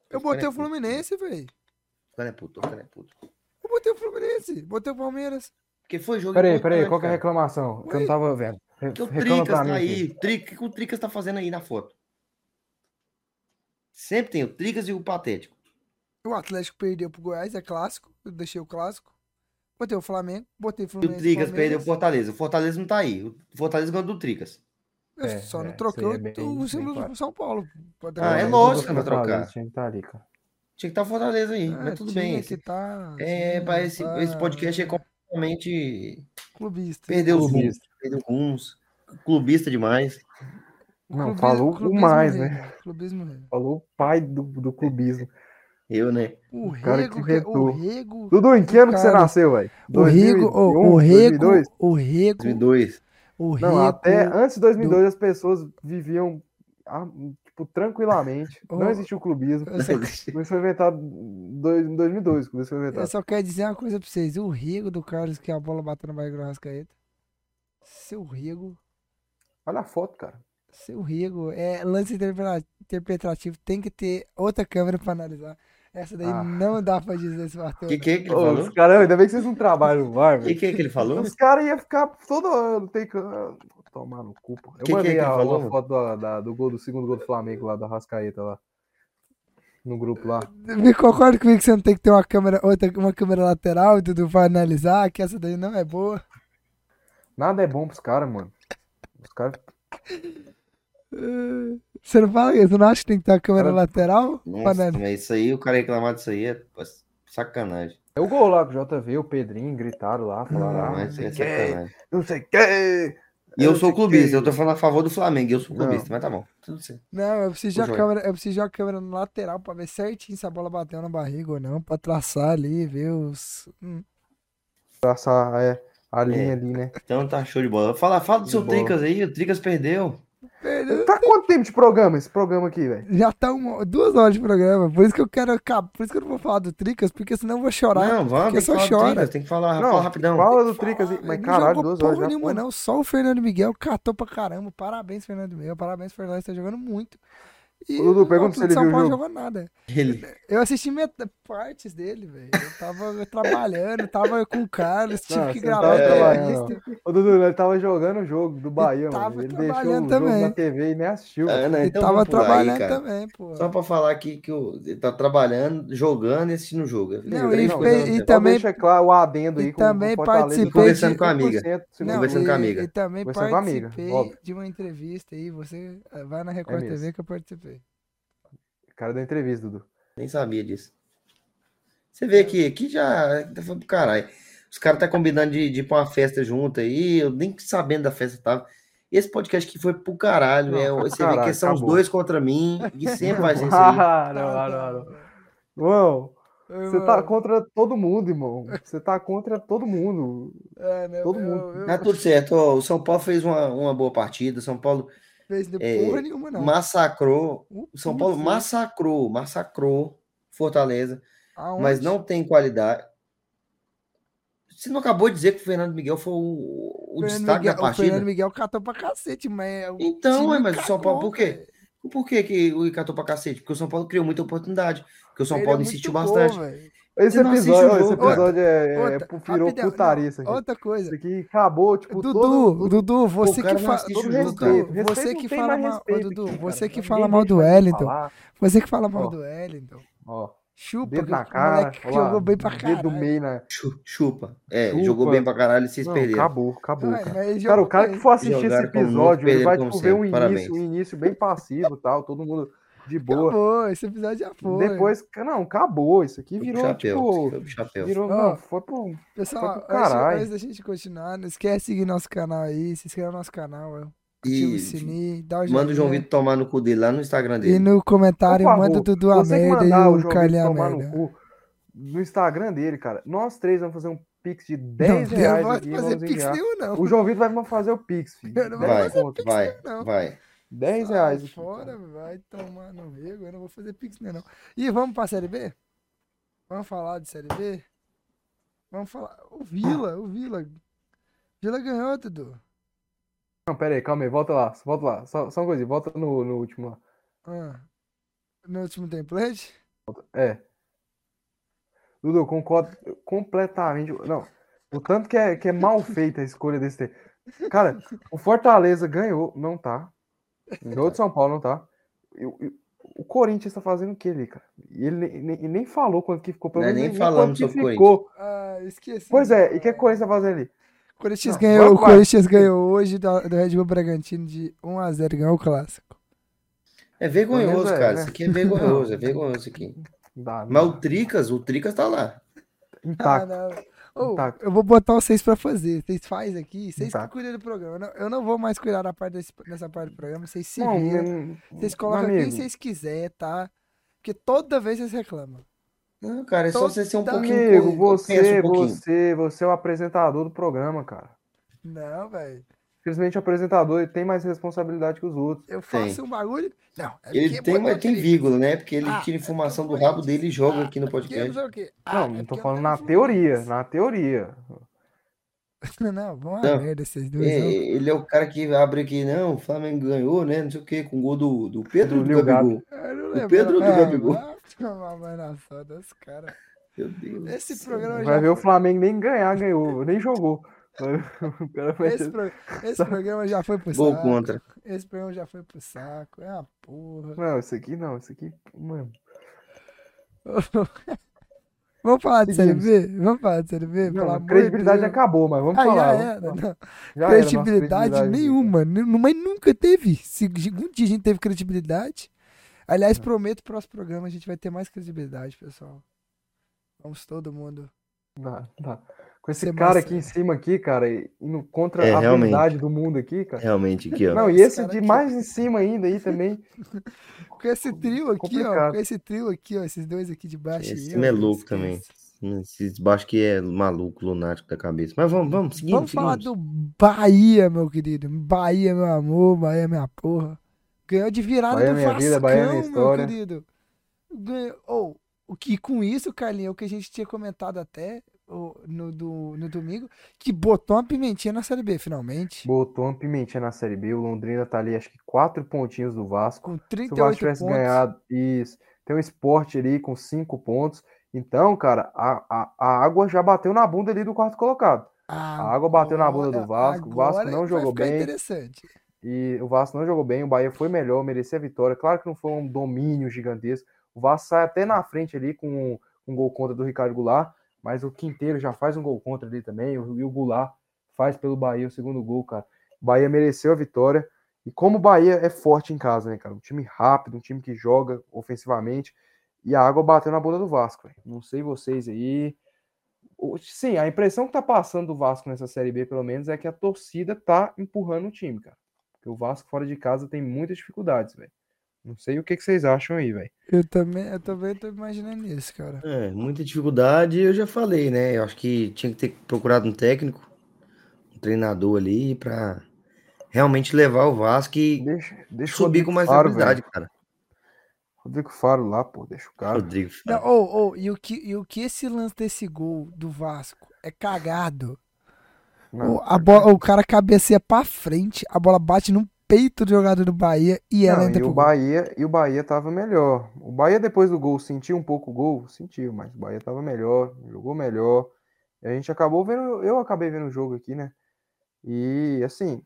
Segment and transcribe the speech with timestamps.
[0.10, 0.56] Eu Os botei o é puto.
[0.56, 1.46] Fluminense, velho.
[2.16, 3.14] Cara é puto, cara é puto.
[3.22, 4.62] Eu botei o Fluminense.
[4.64, 5.54] Botei o Palmeiras.
[5.82, 7.84] Porque foi jogo Peraí, peraí, qual que é a reclamação?
[7.84, 8.60] Que eu Ué, não tava vendo.
[8.78, 9.68] Re- o Tricas mim.
[9.70, 10.04] tá aí.
[10.12, 11.96] O que o Tricas tá fazendo aí na foto?
[13.92, 15.57] Sempre tem o Tricas e o Patético.
[16.28, 18.12] O Atlético perdeu pro Goiás, é clássico.
[18.26, 19.14] Eu deixei o clássico.
[19.80, 21.20] Botei o Flamengo, botei o E o Fluminense.
[21.20, 22.32] Tricas perdeu o Fortaleza.
[22.32, 23.24] O Fortaleza não tá aí.
[23.24, 24.60] O Fortaleza ganhou do Tricas.
[25.16, 27.10] Eu É, só é, não isso troquei é o- bem- o bem símbolo claro.
[27.10, 27.68] do São Paulo.
[28.20, 29.48] Ah, é lógico que vai trocar.
[29.48, 30.24] Tinha que estar ali, cara.
[30.76, 32.34] Tinha que estar o Fortaleza aí, Ah, mas tudo tinha bem.
[32.36, 36.24] que Esse, tá, é, tinha, pra esse, pá, esse podcast é completamente.
[36.56, 37.08] Clubista.
[37.08, 37.54] Perdeu os rumos.
[37.62, 37.86] Clubista.
[38.02, 38.78] Perdeu rumos.
[39.26, 40.20] Clubista demais.
[41.10, 42.74] Não, Clubi- falou o clubismo mais, rei, né?
[42.84, 43.40] Clubismo rei.
[43.50, 45.28] Falou o pai do, do clubismo.
[45.90, 46.34] Eu, né?
[46.52, 47.72] O cara Rego, que que- o.
[47.72, 49.72] Rego, Dudu, em que ano que você nasceu, velho?
[49.94, 51.68] o Rego, o, o Rego, 2002?
[51.80, 53.02] o Rego, 2002.
[53.38, 56.42] o Rego, Não, até antes de 2002 as pessoas viviam
[56.86, 57.08] ah,
[57.46, 58.62] tipo, tranquilamente.
[58.70, 58.76] Oh.
[58.76, 59.70] Não existiu clubismo.
[59.70, 62.50] eu só, Isso foi inventado em dois- em 2002.
[62.50, 63.08] Quando isso foi eu inventado.
[63.08, 64.36] só quero dizer uma coisa pra vocês.
[64.36, 66.94] O Rego do Carlos, que a bola bateu na barriga do Rascaeta.
[67.84, 68.78] Seu Rego,
[69.66, 70.40] Olha a foto, cara.
[70.70, 75.58] seu Rego, é lance interpreta- interpretativo, tem que ter outra câmera pra analisar.
[75.98, 76.44] Essa daí Ah.
[76.44, 77.88] não dá pra dizer se bateu.
[77.88, 78.60] O que, que é que ele Ô, falou?
[78.62, 80.60] os caras, ainda bem que vocês não trabalham no VAR, O que, velho.
[80.60, 81.20] que é que ele falou?
[81.22, 82.88] Os caras iam ficar todo ano.
[82.88, 83.18] Tem que.
[83.18, 83.54] ah,
[83.92, 84.74] Tomar no cu, pô.
[84.78, 86.78] Eu Que que é mandei que ele a, falou, foto da- da- do, gol, do
[86.78, 88.60] segundo gol do Flamengo lá, da Rascaeta lá.
[89.84, 90.40] No grupo lá.
[90.56, 94.00] Me concorda comigo que você não tem que ter uma câmera, outra, uma câmera lateral,
[94.02, 96.22] Dudu, pra analisar, que essa daí não é boa.
[97.36, 98.52] Nada é bom pros caras, mano.
[99.24, 99.60] Os caras.
[102.04, 102.68] Você não fala isso?
[102.70, 104.42] Você não acha que tem que ter uma câmera Cara, lateral?
[104.46, 106.62] Nossa, mas isso aí, o cara reclamar disso aí é
[107.26, 107.98] sacanagem.
[108.16, 111.12] É o gol lá com o JV, o Pedrinho gritaram lá, falaram, Não, ah, não
[111.12, 111.96] sei é sacanagem.
[112.12, 113.18] não sei o quê.
[113.60, 114.36] E eu não sou clubista, quê.
[114.36, 115.86] eu tô falando a favor do Flamengo, eu sou Não.
[115.86, 116.46] clubista, mas tá bom.
[116.64, 117.02] Tudo certo.
[117.12, 117.98] Não, eu preciso de Joia.
[117.98, 121.02] câmera, eu preciso de uma câmera no lateral pra ver certinho se a bola bateu
[121.02, 123.68] na barriga ou não, pra traçar ali, ver os.
[123.82, 124.04] Hum.
[125.02, 126.52] Traçar é, a linha É.
[126.54, 126.92] ali, né?
[127.04, 127.96] Então tá show de bola.
[127.96, 128.78] Fala, fala do De seu bola.
[128.78, 130.20] Tricas aí, o Tricas perdeu.
[131.06, 133.06] Tá quanto tempo de programa esse programa aqui, velho?
[133.10, 136.12] Já tá uma, duas horas de programa, por isso que eu quero acabar, por isso
[136.12, 138.08] que eu não vou falar do Tricas, porque senão eu vou chorar.
[138.08, 139.12] Não, vamos, porque só chora.
[139.12, 140.38] Tricas, tem que falar, Não, fala rapidão.
[140.38, 141.20] Fala do Tricas aí.
[141.24, 142.28] Mas Ele caralho, jogou duas horas já.
[142.28, 142.72] nenhuma, não.
[142.72, 144.72] Só o Fernando Miguel catou pra caramba.
[144.72, 145.76] Parabéns, Fernando Miguel.
[145.76, 146.44] Parabéns, Fernando.
[146.44, 147.18] Tá jogando muito.
[147.90, 149.24] E Ô, Dudu, o pergunta se ele São viu o Paulo jogo.
[149.24, 149.72] jogou nada.
[149.88, 151.14] Ele, Eu assisti met...
[151.48, 152.50] partes dele, velho.
[152.54, 157.00] Eu tava trabalhando, tava com o Carlos, tive Não, que não gravar tava entrevista.
[157.06, 159.42] Ô, Dudu, ele tava jogando o jogo do Bahia, mano.
[159.42, 161.50] Ele deixou o jogo na TV e nem assistiu.
[161.50, 161.70] Ah, velho.
[161.70, 162.96] não, Ele então tava aí, trabalhando cara.
[163.00, 163.56] também, pô.
[163.56, 167.14] Só pra falar aqui que o, ele tá trabalhando, jogando e assistindo o jogo.
[167.24, 170.44] Não, e ao e também- deixa claro o adendo aí e com- com também Fortaleza
[170.48, 171.62] participei Conversando de- com a amiga.
[171.62, 172.84] 100% segundo Não, conversando e, com a amiga.
[172.84, 175.50] e também com participei de uma entrevista aí.
[175.52, 176.98] Você eh, vai na Record mesmo.
[176.98, 177.77] TV que eu participei.
[178.98, 179.86] Cara da entrevista, Dudu.
[180.18, 180.92] Nem sabia disso.
[182.12, 184.28] Você vê aqui, aqui já tá caralho.
[184.70, 188.04] Os caras tá combinando de, de ir pra uma festa junto aí, eu nem sabendo
[188.04, 188.66] da festa tava.
[189.12, 190.72] Esse podcast aqui foi pro caralho.
[190.72, 191.96] Não, é, foi pro você vê que caralho, são os acabou.
[191.96, 194.00] dois contra mim, e sempre vai ser isso aí.
[194.00, 195.16] Ah, não, não, não.
[195.78, 196.34] João,
[196.68, 198.66] você tá contra todo mundo, irmão.
[198.84, 200.52] Você tá contra todo mundo.
[200.78, 201.80] é, né, todo eu- mundo.
[201.80, 202.54] eu- Tá tudo certo.
[202.56, 204.60] ó, o São Paulo fez uma, uma boa partida.
[204.60, 205.08] O São Paulo
[205.48, 206.62] fez é, porra nenhuma, não.
[206.62, 207.66] massacrou.
[207.70, 208.44] O São uh, Paulo foi.
[208.44, 210.22] massacrou, massacrou
[210.52, 211.22] Fortaleza,
[211.56, 211.84] Aonde?
[211.84, 213.06] mas não tem qualidade.
[214.76, 217.80] Você não acabou de dizer que o Fernando Miguel foi o, o destaque Miguel, da
[217.80, 218.08] O partida?
[218.08, 219.68] Fernando Miguel catou pra cacete, mas.
[219.68, 221.68] é o Então, é, mas o São Paulo, cagou, por quê?
[222.12, 223.62] Por que, que o catou pra cacete?
[223.62, 225.04] Porque o São Paulo criou muita oportunidade.
[225.30, 226.60] Porque o São Ele Paulo é insistiu bom, bastante.
[226.60, 226.92] velho.
[227.18, 228.30] Esse episódio, esse cara.
[228.30, 230.52] episódio é, é, Outra, virou rapidão, putaria isso aqui.
[230.52, 231.16] Outra Isso coisa.
[231.16, 232.90] aqui acabou, tipo, Dudu, todo...
[232.90, 233.98] Dudu, você cara que fala.
[234.56, 234.72] cara.
[234.72, 234.90] respeito.
[234.94, 236.04] Dudu, você que fala mais mal.
[236.08, 236.62] Dudu, aqui, cara.
[236.62, 237.98] você que fala mal do Wellington.
[238.06, 238.32] falar.
[238.62, 239.28] Você que fala mal Ó.
[239.30, 240.00] do Wellington.
[240.28, 243.02] Ó, Chupa, dedo que na cara, moleque ó lá, jogou bem pra dedo caralho.
[243.02, 243.62] do meio na...
[243.68, 244.56] Chu- Chupa.
[244.72, 245.04] É, Chupa.
[245.04, 246.40] jogou bem pra caralho e vocês Não, perderam.
[246.40, 247.46] acabou, acabou, cara.
[247.48, 250.74] ele Cara, o cara que for assistir esse episódio, ele vai tipo, ver um início,
[250.74, 252.70] um início bem passivo e tal, todo mundo
[253.08, 253.50] de boa.
[253.50, 254.88] Acabou, esse episódio já foi.
[254.90, 256.24] Depois, não, acabou.
[256.24, 257.52] Isso aqui virou, chapéu.
[257.52, 257.66] tipo...
[257.70, 258.06] Chapéu.
[258.06, 259.12] Virou, não, foi pro...
[259.36, 260.38] Pessoal, Foi pro antes, caralho.
[260.38, 263.52] antes da gente continuar, não esquece de seguir nosso canal aí, se inscreve no nosso
[263.52, 263.98] canal, ó.
[263.98, 266.10] ativa o E sininho, dá o manda o João.
[266.10, 267.80] Vitor tomar no cu dele lá no Instagram E dele.
[267.80, 269.92] no comentário, Por manda o favor, Dudu a merda e
[270.26, 271.12] o Carlinhos a no merda.
[271.12, 271.34] cu
[271.94, 275.66] no Instagram dele, cara, nós três vamos fazer um pix de Não, 10 eu reais
[275.66, 277.00] não e fazer pix nenhum, não.
[277.02, 278.54] O João Vitor vai fazer o pix, filho.
[278.56, 279.34] Eu não vou 10 fazer conto.
[279.34, 280.06] pix Vai, nenhum, não.
[280.06, 280.38] vai.
[280.70, 281.54] 10 Sai reais aqui.
[281.54, 281.98] fora, cara.
[281.98, 284.44] vai tomar no rego, eu não vou fazer pix nenhum, não.
[284.76, 285.74] E vamos pra Série B?
[286.70, 287.84] Vamos falar de Série B?
[288.92, 289.38] Vamos falar.
[289.52, 290.66] O Vila, o Vila.
[291.62, 292.60] Vila ganhou, Dudu.
[293.68, 295.26] Não, pera aí, calma aí, volta lá, volta lá.
[295.26, 296.98] Só, só uma coisinha, volta no, no último lá.
[297.46, 297.82] Ah,
[298.68, 299.74] no último template?
[300.34, 300.62] É.
[302.22, 302.96] Dudu, eu concordo
[303.26, 304.12] completamente.
[304.28, 304.48] Não,
[304.94, 307.16] o tanto que é, que é mal feita a escolha desse tempo.
[307.70, 307.98] Cara,
[308.32, 310.12] o Fortaleza ganhou, não tá.
[310.84, 311.84] Ganhou de São Paulo, não tá.
[312.38, 312.72] E o- e
[313.16, 314.64] o Corinthians tá fazendo o que ali, cara?
[314.92, 316.70] E ele nem, nem- nem falou quanto que ficou.
[316.70, 318.30] Pelo Nós menos nem quanto falamos que sobre o ficou.
[318.38, 319.30] Ah, esqueci.
[319.30, 320.70] Pois é, e o que, o Corinthians tá fazendo ali?
[321.18, 321.98] O Corinthians Não, ganhou, o.
[321.98, 326.16] Corinthians ganhou hoje do, do Red Bull Bragantino de 1x0, ganhou o clássico.
[327.20, 328.14] É vergonhoso, é, cara.
[328.14, 328.20] né?
[328.22, 329.96] Isso aqui é vergonhoso, é vergonhoso isso aqui.
[330.36, 330.98] Dá, Mas o dá.
[331.00, 332.40] Tricas, o Tricas tá lá.
[333.04, 333.52] Intacto.
[333.52, 333.84] Ah,
[334.34, 334.64] Intacto.
[334.66, 336.04] eu vou botar vocês pra fazer.
[336.04, 337.34] Vocês fazem aqui, vocês que Intacto.
[337.34, 337.96] cuidam do programa.
[337.96, 340.46] Eu não, eu não vou mais cuidar da parte desse, dessa parte do programa.
[340.48, 341.58] Vocês se Não, viram.
[341.72, 343.70] Vocês colocam quem vocês quiserem, tá?
[344.18, 345.64] Porque toda vez vocês reclamam.
[346.22, 347.82] Não, cara, é só você ser um Toda- pouquinho.
[347.84, 348.90] Amigo, você, um pouquinho.
[348.90, 351.30] você, você é o apresentador do programa, cara.
[351.84, 352.66] Não, velho.
[353.08, 355.66] Infelizmente o apresentador ele tem mais responsabilidade que os outros.
[355.70, 356.70] Eu faço um bagulho.
[356.98, 358.76] Não, é Ele porque tem, mas tem vírgula, né?
[358.76, 361.06] Porque ele Ah, tira é informação do porque eu rabo dele e joga aqui no
[361.06, 361.70] Ah, é podcast.
[361.72, 361.92] quê.
[362.06, 364.50] Ah, Não, é não tô falando na teoria, na teoria.
[366.02, 366.82] Não, vão a Não.
[366.82, 367.48] merda esses dois.
[367.48, 370.64] É, ele é o cara que abre aqui, não, o Flamengo ganhou, né?
[370.64, 372.82] Não sei o quê, com o gol do, do Pedro Do do Gabi.
[372.92, 373.46] Gabigol.
[373.46, 373.48] O.
[373.48, 374.36] Pedro do Ah, Gabigol.
[376.98, 377.50] Meu Deus.
[377.52, 380.66] Esse do programa Vai já ver o Flamengo nem ganhar, ganhou, nem jogou.
[382.00, 382.52] O Esse, pro-
[382.84, 384.24] esse programa já foi pro Gol saco.
[384.24, 384.62] contra.
[384.84, 386.42] Esse programa já foi pro saco.
[386.42, 387.36] É uma porra.
[387.36, 389.12] Não, isso aqui não, isso aqui, mano.
[392.04, 392.86] Vamos falar de Série Seguimos.
[393.10, 393.18] B?
[393.24, 394.12] Vamos falar de Série B?
[394.12, 395.12] Pelo Não, a de credibilidade Deus.
[395.12, 396.18] acabou, mas vamos Ah, falar.
[396.18, 396.76] já vamos era.
[396.76, 396.78] falar.
[397.16, 398.30] Já era credibilidade credibilidade.
[398.30, 398.86] nenhuma.
[398.86, 400.16] nu- Mas nunca teve.
[400.16, 402.32] Se um dia a gente teve credibilidade.
[402.88, 406.02] Aliás, prometo, próximo programa a gente vai ter mais credibilidade, pessoal.
[407.04, 407.90] Vamos todo mundo.
[408.40, 409.00] Dá, dá.
[409.48, 412.50] Com esse cara mais aqui em cima aqui, cara, e- indo contra É, a realmente.
[412.50, 413.64] verdade do mundo aqui, cara.
[413.64, 414.36] Realmente aqui, ó.
[414.36, 415.08] Não, e Esse esse de aqui.
[415.08, 416.62] mais em cima ainda aí também.
[417.50, 418.38] Com esse trio aqui, ó.
[418.40, 418.94] Complicado.
[418.94, 419.86] Com esse trio aqui, ó.
[419.86, 420.92] Esses dois aqui de baixo.
[420.92, 422.02] Esse time é louco também.
[422.62, 425.14] Esse baixo que é maluco, lunático da cabeça.
[425.16, 426.54] Mas vamos, vamos, seguindo, Vamos falar do
[427.00, 428.28] Bahia, meu querido.
[428.30, 429.56] Bahia, meu amor.
[429.56, 430.60] Bahia, minha porra.
[431.08, 433.26] Ganhou de virada Bahia, do minha Vascão, vida, Bahia, minha meu história.
[433.26, 433.66] querido.
[434.30, 434.76] Ganhou...
[434.86, 435.16] Oh,
[435.48, 439.56] o que com isso, Carlinhos, é o que a gente tinha comentado até no, do,
[439.58, 440.10] no domingo,
[440.40, 442.68] que botou uma pimentinha na Série B, finalmente.
[442.68, 444.14] Botou uma pimentinha na Série B.
[444.14, 446.72] O Londrina tá ali, acho que quatro pontinhos do Vasco.
[446.72, 447.76] Com Se o 38 Vasco tivesse pontos.
[447.76, 448.78] ganhado, isso.
[449.06, 451.04] Tem um esporte ali com cinco pontos.
[451.34, 455.06] Então, cara, a, a, a água já bateu na bunda ali do quarto colocado.
[455.28, 458.16] A água bateu na bunda do Vasco, o Vasco agora não jogou bem.
[458.16, 458.82] interessante.
[459.22, 461.96] E o Vasco não jogou bem, o Bahia foi melhor, merecia a vitória.
[461.98, 463.88] Claro que não foi um domínio gigantesco.
[464.16, 467.54] O Vasco sai até na frente ali com um gol contra do Ricardo Goulart,
[467.88, 469.94] mas o Quinteiro já faz um gol contra ali também.
[469.94, 470.76] E o Goulart
[471.16, 472.66] faz pelo Bahia o segundo gol, cara.
[473.02, 474.28] Bahia mereceu a vitória.
[474.66, 476.54] E como o Bahia é forte em casa, né, cara?
[476.54, 479.16] Um time rápido, um time que joga ofensivamente.
[479.64, 481.16] E a água bateu na bunda do Vasco, velho.
[481.26, 482.58] Não sei vocês aí.
[483.62, 486.68] Sim, a impressão que tá passando do Vasco nessa Série B, pelo menos, é que
[486.68, 488.76] a torcida tá empurrando o time, cara.
[489.14, 491.52] Porque o Vasco fora de casa tem muitas dificuldades, velho.
[492.08, 493.52] Não sei o que, que vocês acham aí, velho.
[493.70, 496.02] Eu também, eu também tô imaginando isso, cara.
[496.06, 498.38] É, muita dificuldade, eu já falei, né?
[498.38, 500.50] Eu acho que tinha que ter procurado um técnico,
[501.36, 502.82] um treinador ali pra
[503.50, 506.92] realmente levar o Vasco e Deixa, deixa subir com mais Faro, habilidade, velho.
[506.92, 507.12] cara.
[508.24, 509.74] Rodrigo Faro lá, pô, deixa o cara.
[509.80, 510.12] Rodrigo.
[510.26, 510.50] Não, Faro.
[510.50, 514.12] oh, oh, e, o que, e o que esse lance desse gol do Vasco é
[514.12, 514.98] cagado.
[515.92, 519.92] Não, O, a bola, o cara cabeceia pra frente, a bola bate no peito do
[519.92, 521.54] jogador do Bahia e ela Não, e o gol.
[521.54, 523.50] Bahia, e o Bahia tava melhor.
[523.60, 526.82] O Bahia depois do gol sentiu um pouco o gol, sentiu, mas o Bahia tava
[526.82, 528.30] melhor, jogou melhor.
[528.82, 531.12] E a gente acabou vendo, eu acabei vendo o jogo aqui, né?
[531.84, 532.84] E assim,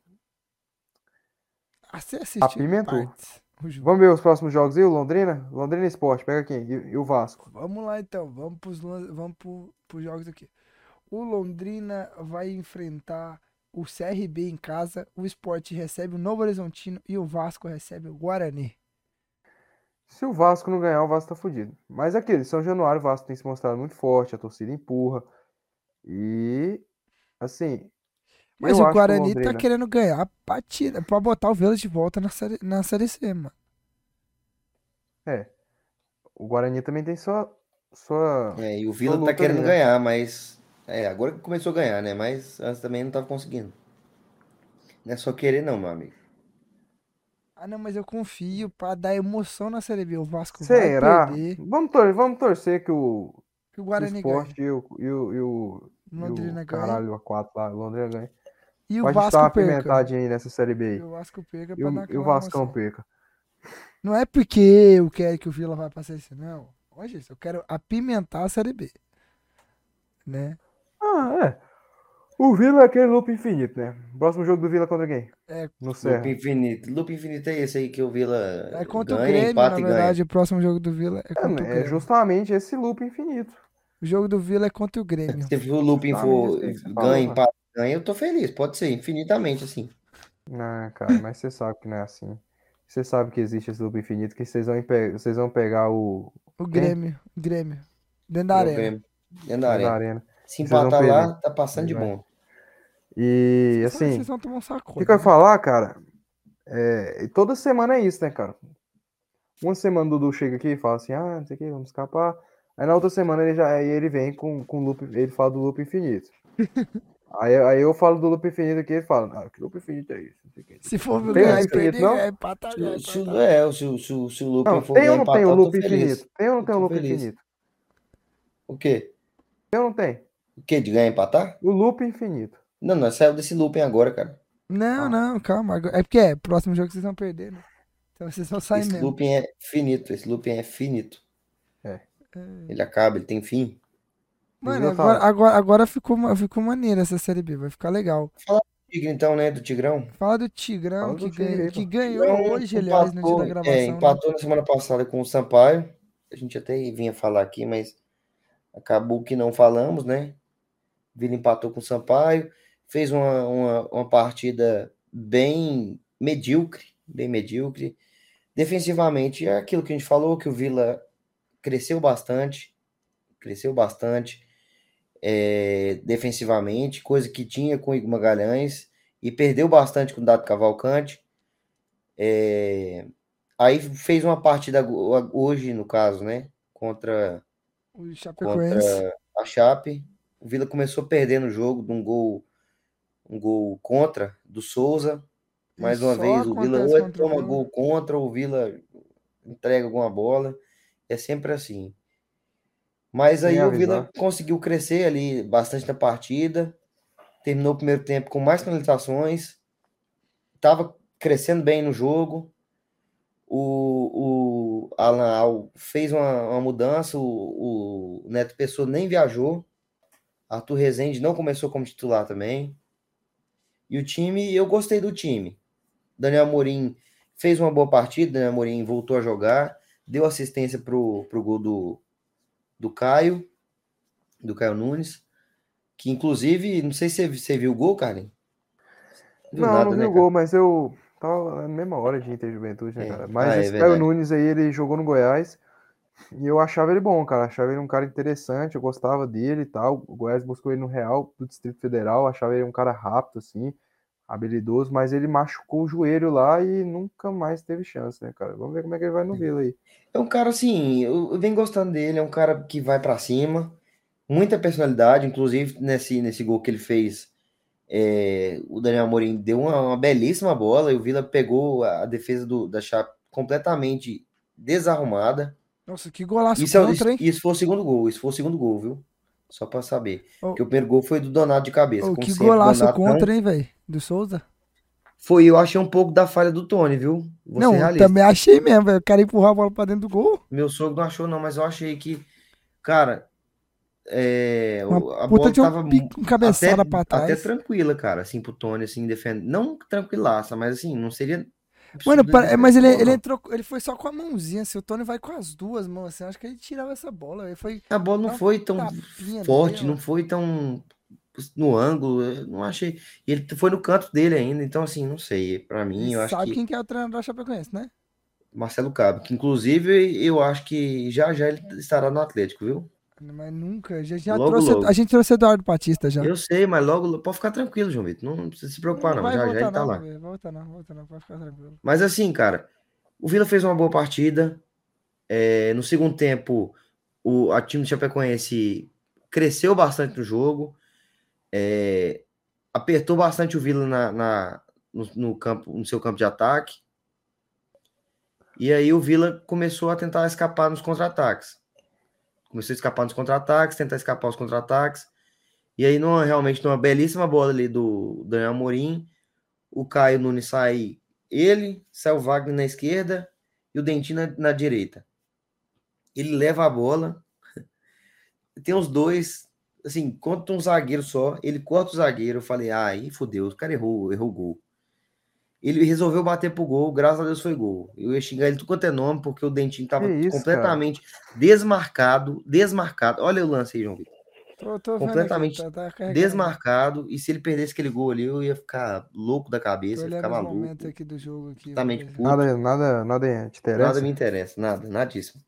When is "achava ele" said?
246.59-246.99, 247.45-247.79, 252.27-252.63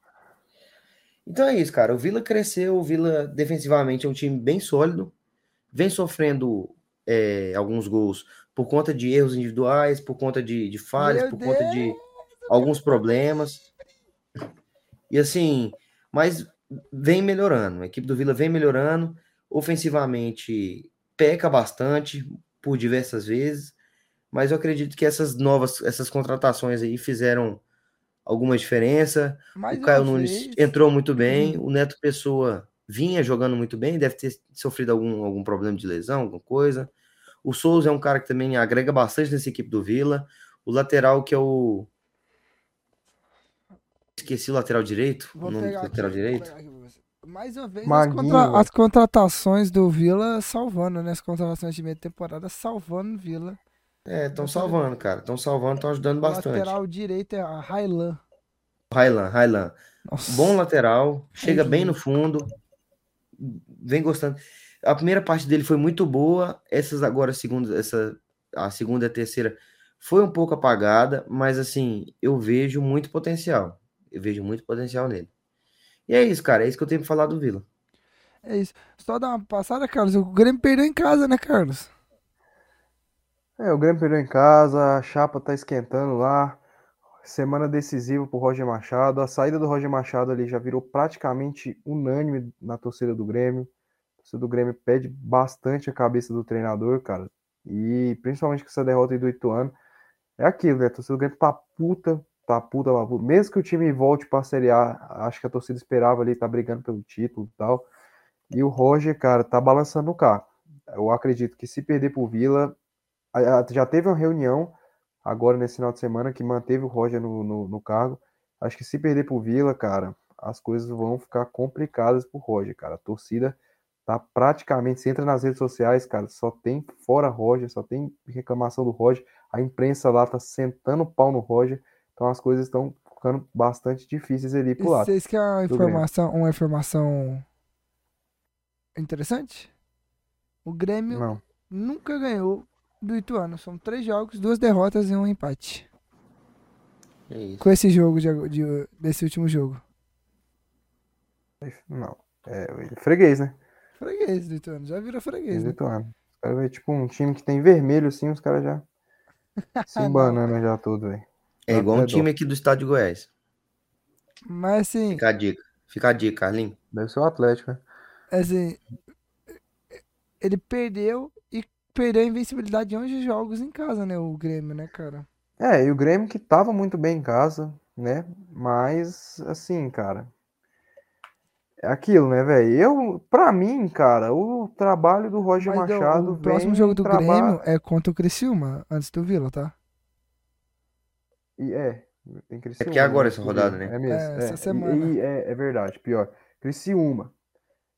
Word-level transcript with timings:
Então 1.26 1.48
é 1.48 1.56
isso, 1.56 1.72
cara. 1.72 1.94
O 1.94 1.98
Vila 1.98 2.22
cresceu, 2.22 2.76
o 2.76 2.84
Vila 2.84 3.28
defensivamente 3.28 4.06
é 4.06 4.10
um 4.10 4.14
time 4.14 4.40
bem 4.40 4.60
sólido, 4.60 5.14
vem 5.72 5.90
sofrendo 5.90 6.70
é, 7.06 7.54
alguns 7.56 7.88
gols 7.88 8.26
por 8.56 8.68
conta 8.68 8.94
de 8.94 9.12
erros 9.12 9.36
individuais, 9.36 10.00
por 10.00 10.16
conta 10.18 10.42
de, 10.42 10.70
de 10.70 10.78
falhas, 10.78 11.24
Meu 11.24 11.32
por 11.32 11.40
conta 11.40 11.64
de 11.72 11.94
alguns 12.50 12.80
problemas. 12.80 13.60
E 15.10 15.18
assim, 15.18 15.72
mas 16.12 16.46
vem 16.92 17.22
melhorando. 17.22 17.82
A 17.82 17.86
equipe 17.86 18.08
do 18.08 18.16
Vila 18.16 18.34
vem 18.34 18.50
melhorando. 18.50 19.16
Ofensivamente 19.50 20.92
peca 21.16 21.50
bastante 21.50 22.28
por 22.62 22.78
diversas 22.78 23.26
vezes, 23.28 23.74
mas 24.32 24.52
eu 24.52 24.58
acredito 24.58 24.96
que 24.96 25.06
essas 25.06 25.38
novas, 25.38 25.82
essas 25.82 26.10
contratações 26.10 26.82
aí 26.82 26.98
fizeram 26.98 27.60
alguma 28.26 28.58
diferença. 28.58 29.38
Mais 29.56 29.78
o 29.78 29.82
Caio 29.82 30.06
Nunes 30.06 30.50
entrou 30.58 30.90
muito 30.90 31.14
bem, 31.14 31.58
o 31.58 31.70
Neto 31.70 31.98
Pessoa 32.02 32.68
vinha 32.88 33.22
jogando 33.22 33.56
muito 33.56 33.78
bem, 33.78 34.00
deve 34.00 34.16
ter 34.16 34.34
sofrido 34.52 34.92
algum, 34.92 35.24
algum 35.24 35.44
problema 35.44 35.78
de 35.78 35.86
lesão, 35.86 36.22
alguma 36.22 36.40
coisa. 36.40 36.90
O 37.44 37.54
Souza 37.54 37.90
é 37.90 37.92
um 37.92 38.00
cara 38.00 38.20
que 38.20 38.28
também 38.28 38.56
agrega 38.56 38.92
bastante 38.92 39.32
nessa 39.32 39.50
equipe 39.50 39.70
do 39.70 39.84
Vila. 39.84 40.26
O 40.66 40.72
lateral, 40.72 41.24
que 41.24 41.36
é 41.36 41.38
o. 41.38 41.86
Esqueci 44.18 44.52
o 44.52 44.54
lateral 44.54 44.84
direito. 44.84 45.30
Vou 45.36 45.50
o 45.50 45.52
nome 45.52 45.70
do 45.70 45.78
aqui, 45.78 45.88
lateral 45.88 46.12
direito. 46.12 46.52
aqui 46.52 46.70
você. 46.70 47.02
Mais 47.26 47.56
uma 47.56 47.68
vez, 47.70 47.90
as, 47.90 48.14
contra- 48.14 48.60
as 48.60 48.70
contratações 48.70 49.72
do 49.72 49.90
Vila 49.90 50.42
salvando, 50.42 51.02
né? 51.02 51.12
As 51.12 51.22
contratações 51.22 51.74
de 51.74 51.82
meia 51.82 51.96
temporada 51.96 52.50
salvando 52.50 53.16
o 53.16 53.18
Vila. 53.18 53.58
É, 54.06 54.28
estão 54.28 54.46
salvando, 54.46 54.98
cara. 54.98 55.20
Estão 55.22 55.38
salvando, 55.38 55.76
estão 55.76 55.90
ajudando 55.92 56.18
O 56.18 56.22
bastante. 56.22 56.48
lateral 56.58 56.86
direito 56.86 57.34
é 57.34 57.42
a 57.42 57.62
Railan. 57.62 58.20
Railan, 58.94 59.30
Railan. 59.30 59.72
Bom 60.36 60.58
lateral, 60.58 61.26
chega 61.34 61.64
Ai, 61.64 61.70
bem 61.70 61.86
no 61.86 61.94
fundo, 61.94 62.46
vem 63.40 64.04
gostando. 64.04 64.38
A 64.84 64.96
primeira 64.96 65.22
parte 65.22 65.48
dele 65.48 65.64
foi 65.64 65.78
muito 65.78 66.06
boa, 66.06 66.62
essas 66.70 67.04
agora, 67.04 67.32
a 67.32 67.34
segunda, 67.34 67.78
essa, 67.78 68.18
a 68.56 68.70
segunda 68.70 69.06
e 69.06 69.08
a 69.08 69.14
terceira 69.14 69.58
foi 70.00 70.24
um 70.24 70.32
pouco 70.32 70.54
apagada, 70.54 71.26
mas 71.30 71.58
assim, 71.58 72.08
eu 72.22 72.38
vejo 72.38 72.82
muito 72.82 73.10
potencial. 73.10 73.80
Eu 74.12 74.22
vejo 74.22 74.44
muito 74.44 74.64
potencial 74.66 75.08
nele. 75.08 75.30
E 76.08 76.14
é 76.14 76.24
isso, 76.24 76.44
cara, 76.44 76.66
é 76.66 76.68
isso 76.68 76.78
que 76.78 76.84
eu 76.84 76.88
tenho 76.88 77.02
pra 77.02 77.08
falar 77.08 77.26
do 77.26 77.40
Vila. 77.40 77.64
É 78.44 78.58
isso. 78.58 78.74
Só 78.98 79.18
dar 79.18 79.30
uma 79.30 79.46
passada, 79.46 79.88
Carlos. 79.88 80.16
O 80.16 80.26
Grêmio 80.26 80.60
perdeu 80.62 80.86
em 80.86 80.94
casa, 80.94 81.28
né, 81.28 81.38
Carlos? 81.38 81.90
É, 83.58 83.72
o 83.72 83.78
Grêmio 83.78 84.00
perdeu 84.00 84.20
em 84.20 84.28
casa, 84.28 84.98
a 84.98 85.02
chapa 85.02 85.40
tá 85.40 85.54
esquentando 85.54 86.18
lá. 86.18 86.60
Semana 87.24 87.70
decisiva 87.70 88.28
pro 88.28 88.40
Roger 88.40 88.66
Machado. 88.66 89.22
A 89.22 89.28
saída 89.28 89.58
do 89.58 89.66
Roger 89.66 89.90
Machado 89.90 90.32
ali 90.32 90.46
já 90.46 90.60
virou 90.60 90.82
praticamente 90.82 91.80
unânime 91.86 92.54
na 92.62 92.78
torcida 92.78 93.16
do 93.16 93.26
Grêmio. 93.26 93.66
Torcida 94.24 94.40
do 94.40 94.48
Grêmio 94.48 94.74
pede 94.74 95.10
bastante 95.10 95.90
a 95.90 95.94
cabeça 95.94 96.34
do 96.34 96.44
treinador, 96.44 97.02
cara. 97.02 97.30
E 97.66 98.18
principalmente 98.22 98.64
com 98.64 98.70
essa 98.70 98.84
derrota 98.84 99.14
aí 99.14 99.20
do 99.20 99.28
Ituano. 99.28 99.72
É 100.38 100.46
aquilo, 100.46 100.80
né? 100.80 100.88
A 100.88 100.90
torcida 100.90 101.14
do 101.16 101.20
Grêmio 101.20 101.38
tá 101.38 101.54
puta, 101.54 102.26
tá 102.48 102.60
puta, 102.62 102.92
tá 102.92 103.06
puta. 103.06 103.24
Mesmo 103.24 103.54
que 103.54 103.60
o 103.60 103.64
time 103.64 103.92
volte 103.92 104.26
pra 104.26 104.44
Série 104.44 104.72
A, 104.72 104.98
acho 105.28 105.42
que 105.42 105.48
a 105.48 105.50
torcida 105.50 105.78
esperava 105.78 106.22
ali, 106.22 106.36
tá 106.36 106.48
brigando 106.48 106.84
pelo 106.84 107.04
título 107.04 107.48
e 107.54 107.58
tal. 107.58 107.86
E 108.50 108.64
o 108.64 108.70
Roger, 108.70 109.18
cara, 109.18 109.44
tá 109.44 109.60
balançando 109.60 110.10
o 110.12 110.16
carro. 110.16 110.46
Eu 110.88 111.12
acredito 111.12 111.58
que 111.58 111.68
se 111.68 111.82
perder 111.82 112.12
pro 112.12 112.28
Vila, 112.28 112.76
já 113.72 113.86
teve 113.86 114.08
uma 114.08 114.16
reunião 114.16 114.74
agora 115.24 115.58
nesse 115.58 115.76
final 115.76 115.92
de 115.92 116.00
semana 116.00 116.34
que 116.34 116.44
manteve 116.44 116.84
o 116.84 116.88
Roger 116.88 117.22
no, 117.22 117.44
no, 117.44 117.68
no 117.68 117.82
cargo. 117.82 118.20
Acho 118.62 118.78
que 118.78 118.84
se 118.84 118.98
perder 119.00 119.26
pro 119.26 119.40
Vila, 119.40 119.74
cara, 119.74 120.16
as 120.38 120.60
coisas 120.60 120.90
vão 120.90 121.20
ficar 121.20 121.46
complicadas 121.48 122.26
pro 122.26 122.40
Roger, 122.40 122.76
cara. 122.76 122.96
A 122.96 122.98
torcida 122.98 123.58
tá 124.06 124.20
praticamente, 124.20 125.00
você 125.00 125.10
entra 125.10 125.24
nas 125.26 125.44
redes 125.44 125.58
sociais, 125.58 126.06
cara, 126.06 126.28
só 126.28 126.52
tem 126.52 126.86
fora 127.06 127.28
Roger, 127.30 127.70
só 127.72 127.82
tem 127.84 128.14
reclamação 128.28 128.84
do 128.84 128.92
Roger. 128.92 129.26
A 129.52 129.62
imprensa 129.62 130.10
lá 130.10 130.26
tá 130.28 130.40
sentando 130.40 131.04
o 131.04 131.06
pau 131.06 131.32
no 131.32 131.40
Roger. 131.40 131.82
Então 132.14 132.28
as 132.28 132.40
coisas 132.40 132.66
estão 132.66 132.94
ficando 133.16 133.48
bastante 133.54 134.08
difíceis 134.08 134.54
ali 134.54 134.76
pro 134.76 134.90
lado. 134.90 135.06
vocês 135.06 135.26
querem 135.26 135.46
uma 135.46 135.68
do 135.68 135.76
Grêmio. 135.78 135.90
informação, 135.92 136.32
uma 136.36 136.50
informação 136.50 137.44
interessante? 138.98 139.72
O 140.66 140.74
Grêmio 140.74 141.20
Não. 141.20 141.42
nunca 141.70 142.18
ganhou 142.20 142.66
do 143.02 143.16
Ituano. 143.16 143.58
São 143.58 143.78
três 143.78 144.06
jogos, 144.06 144.40
duas 144.40 144.60
derrotas 144.60 145.10
e 145.10 145.16
um 145.16 145.26
empate. 145.28 145.90
É 147.30 147.38
isso. 147.38 147.60
Com 147.60 147.70
esse 147.72 147.90
jogo, 147.90 148.20
de, 148.20 148.50
de- 148.50 148.88
desse 149.00 149.24
último 149.24 149.48
jogo. 149.48 149.82
Não. 151.90 152.16
É 152.46 152.68
freguês, 152.98 153.40
né? 153.40 153.56
Freguês 154.04 154.48
do 154.48 154.56
Ituano. 154.56 154.86
Já 154.86 155.00
virou 155.00 155.22
freguês, 155.22 155.64
né? 155.64 155.70
Ituano. 155.70 156.06
Os 156.06 156.40
caras 156.42 156.58
vê 156.58 156.70
tipo 156.70 156.92
um 156.92 157.08
time 157.08 157.34
que 157.34 157.44
tem 157.44 157.62
vermelho 157.62 158.08
assim, 158.08 158.30
os 158.30 158.40
caras 158.40 158.64
já 158.64 158.82
se 159.88 160.02
embanando 160.02 160.60
já 160.62 160.78
tudo, 160.78 161.10
velho. 161.10 161.24
É 161.66 161.78
igual 161.78 162.00
um 162.00 162.06
time 162.06 162.30
aqui 162.30 162.44
do 162.44 162.54
estado 162.54 162.80
de 162.80 162.86
Goiás. 162.86 163.30
Mas 164.46 164.82
assim, 164.82 165.12
Fica 165.12 165.30
a 165.30 165.32
dica. 165.32 165.64
Fica 165.88 166.10
a 166.10 166.14
dica, 166.14 166.40
Carlinhos. 166.42 166.76
Deve 166.92 167.10
ser 167.10 167.20
o 167.20 167.26
Atlético, 167.26 167.72
né? 167.72 167.78
assim, 168.32 168.76
ele 170.42 170.58
perdeu 170.58 171.32
e 171.52 171.64
perdeu 171.94 172.24
a 172.24 172.26
invencibilidade 172.26 172.90
de 172.90 172.98
11 172.98 173.24
jogos 173.24 173.62
em 173.62 173.72
casa, 173.72 174.06
né? 174.06 174.18
O 174.18 174.36
Grêmio, 174.36 174.76
né, 174.76 174.88
cara? 174.88 175.26
É, 175.60 175.86
e 175.86 175.92
o 175.92 175.96
Grêmio 175.96 176.28
que 176.28 176.40
tava 176.40 176.74
muito 176.74 176.98
bem 176.98 177.18
em 177.18 177.22
casa, 177.22 177.74
né? 177.96 178.26
Mas, 178.50 179.40
assim, 179.48 179.90
cara. 179.90 180.28
É 181.84 181.88
aquilo, 181.88 182.30
né, 182.30 182.44
velho? 182.44 182.74
Eu, 182.80 183.20
pra 183.30 183.52
mim, 183.52 183.90
cara, 183.90 184.34
o 184.34 184.70
trabalho 184.78 185.30
do 185.30 185.42
Roger 185.42 185.76
Mas 185.76 185.90
o- 185.92 185.94
Machado 185.94 186.32
o 186.32 186.38
próximo 186.38 186.72
vem 186.72 186.76
jogo 186.76 186.94
do 186.94 187.04
traba- 187.04 187.18
Grêmio 187.20 187.62
é 187.66 187.78
contra 187.78 188.10
o 188.10 188.16
Criciúma, 188.16 188.86
antes 188.90 189.12
do 189.12 189.22
Vila, 189.22 189.52
tá? 189.52 189.74
E 191.60 191.74
é, 191.74 192.06
tem 192.48 192.60
Criciúma. 192.62 192.86
porque 192.86 193.00
é 193.00 193.02
agora 193.02 193.26
né, 193.26 193.28
essa 193.28 193.42
que 193.42 193.48
rodada, 193.48 193.78
né? 193.78 193.86
É 193.86 194.00
mesmo. 194.00 194.14
É, 194.14 194.38
essa 194.38 194.54
é. 194.54 194.54
E- 194.54 194.58
semana. 194.58 195.06
E, 195.14 195.20
é, 195.20 195.52
é 195.52 195.56
verdade, 195.56 196.00
pior. 196.00 196.30
Criciúma. 196.62 197.34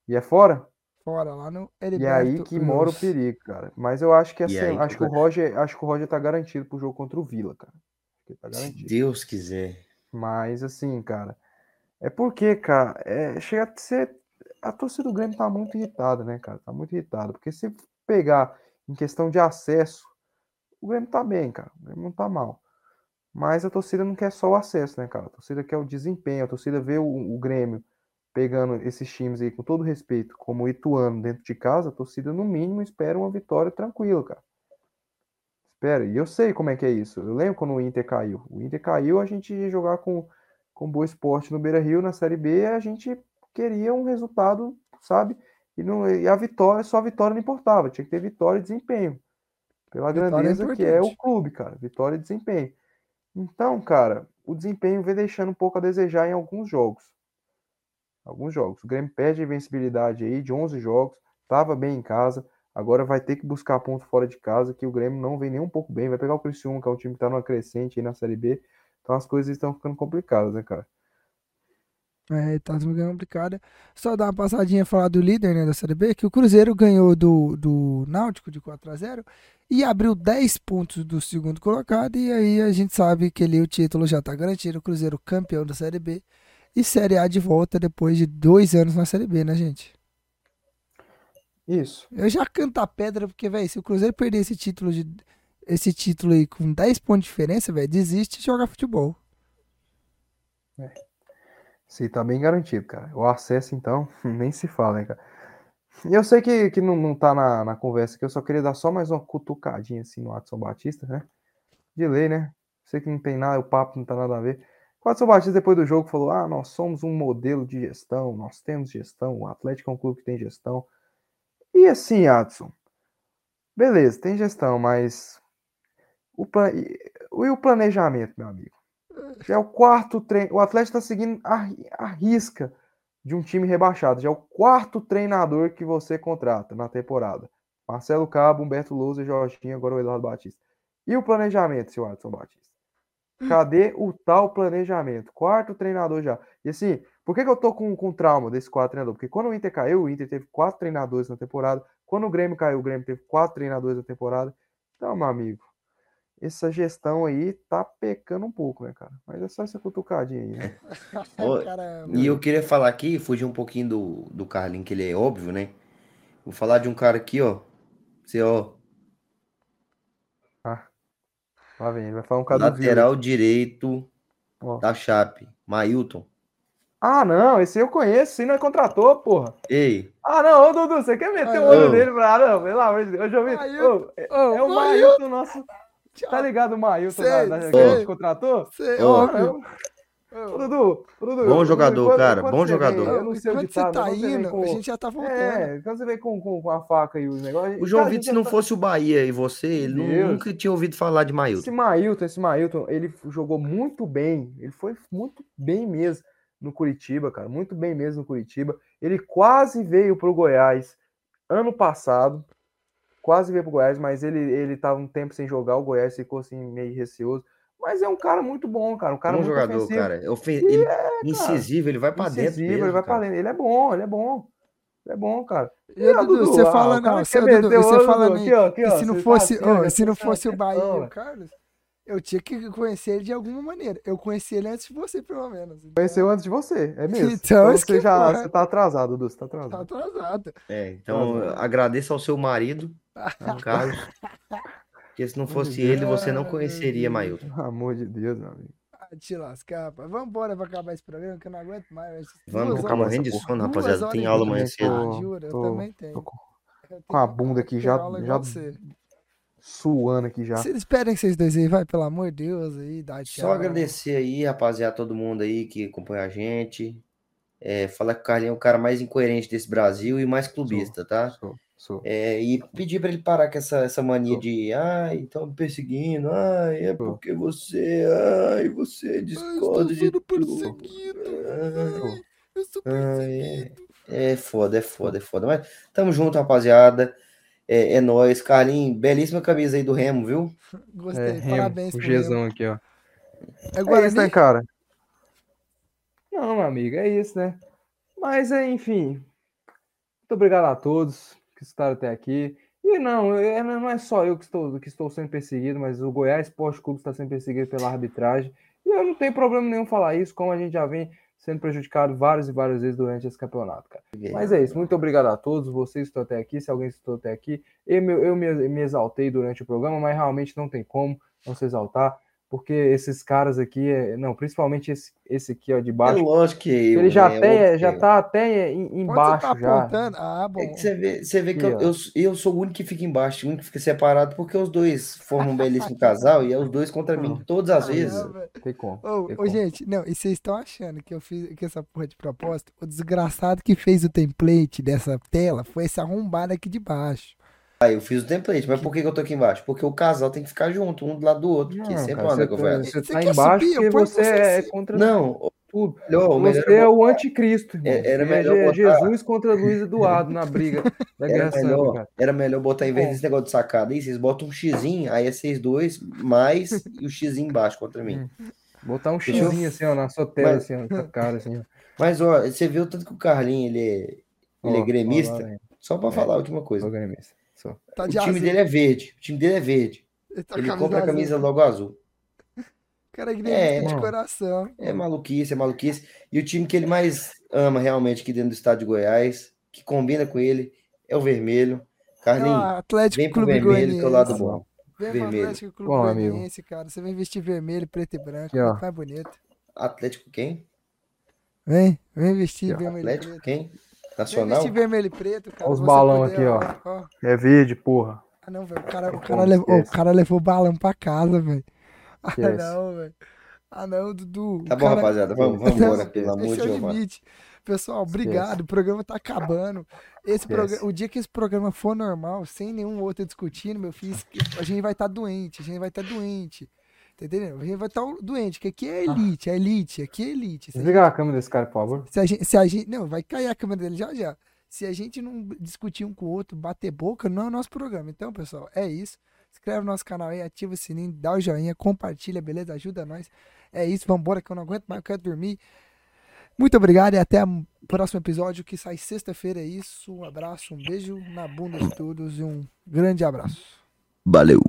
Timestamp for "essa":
156.41-156.71, 159.63-159.79, 273.57-273.79, 273.79-274.01, 341.65-341.83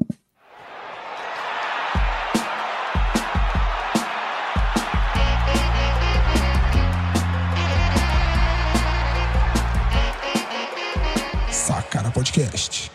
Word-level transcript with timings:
Podcast. 12.13 12.91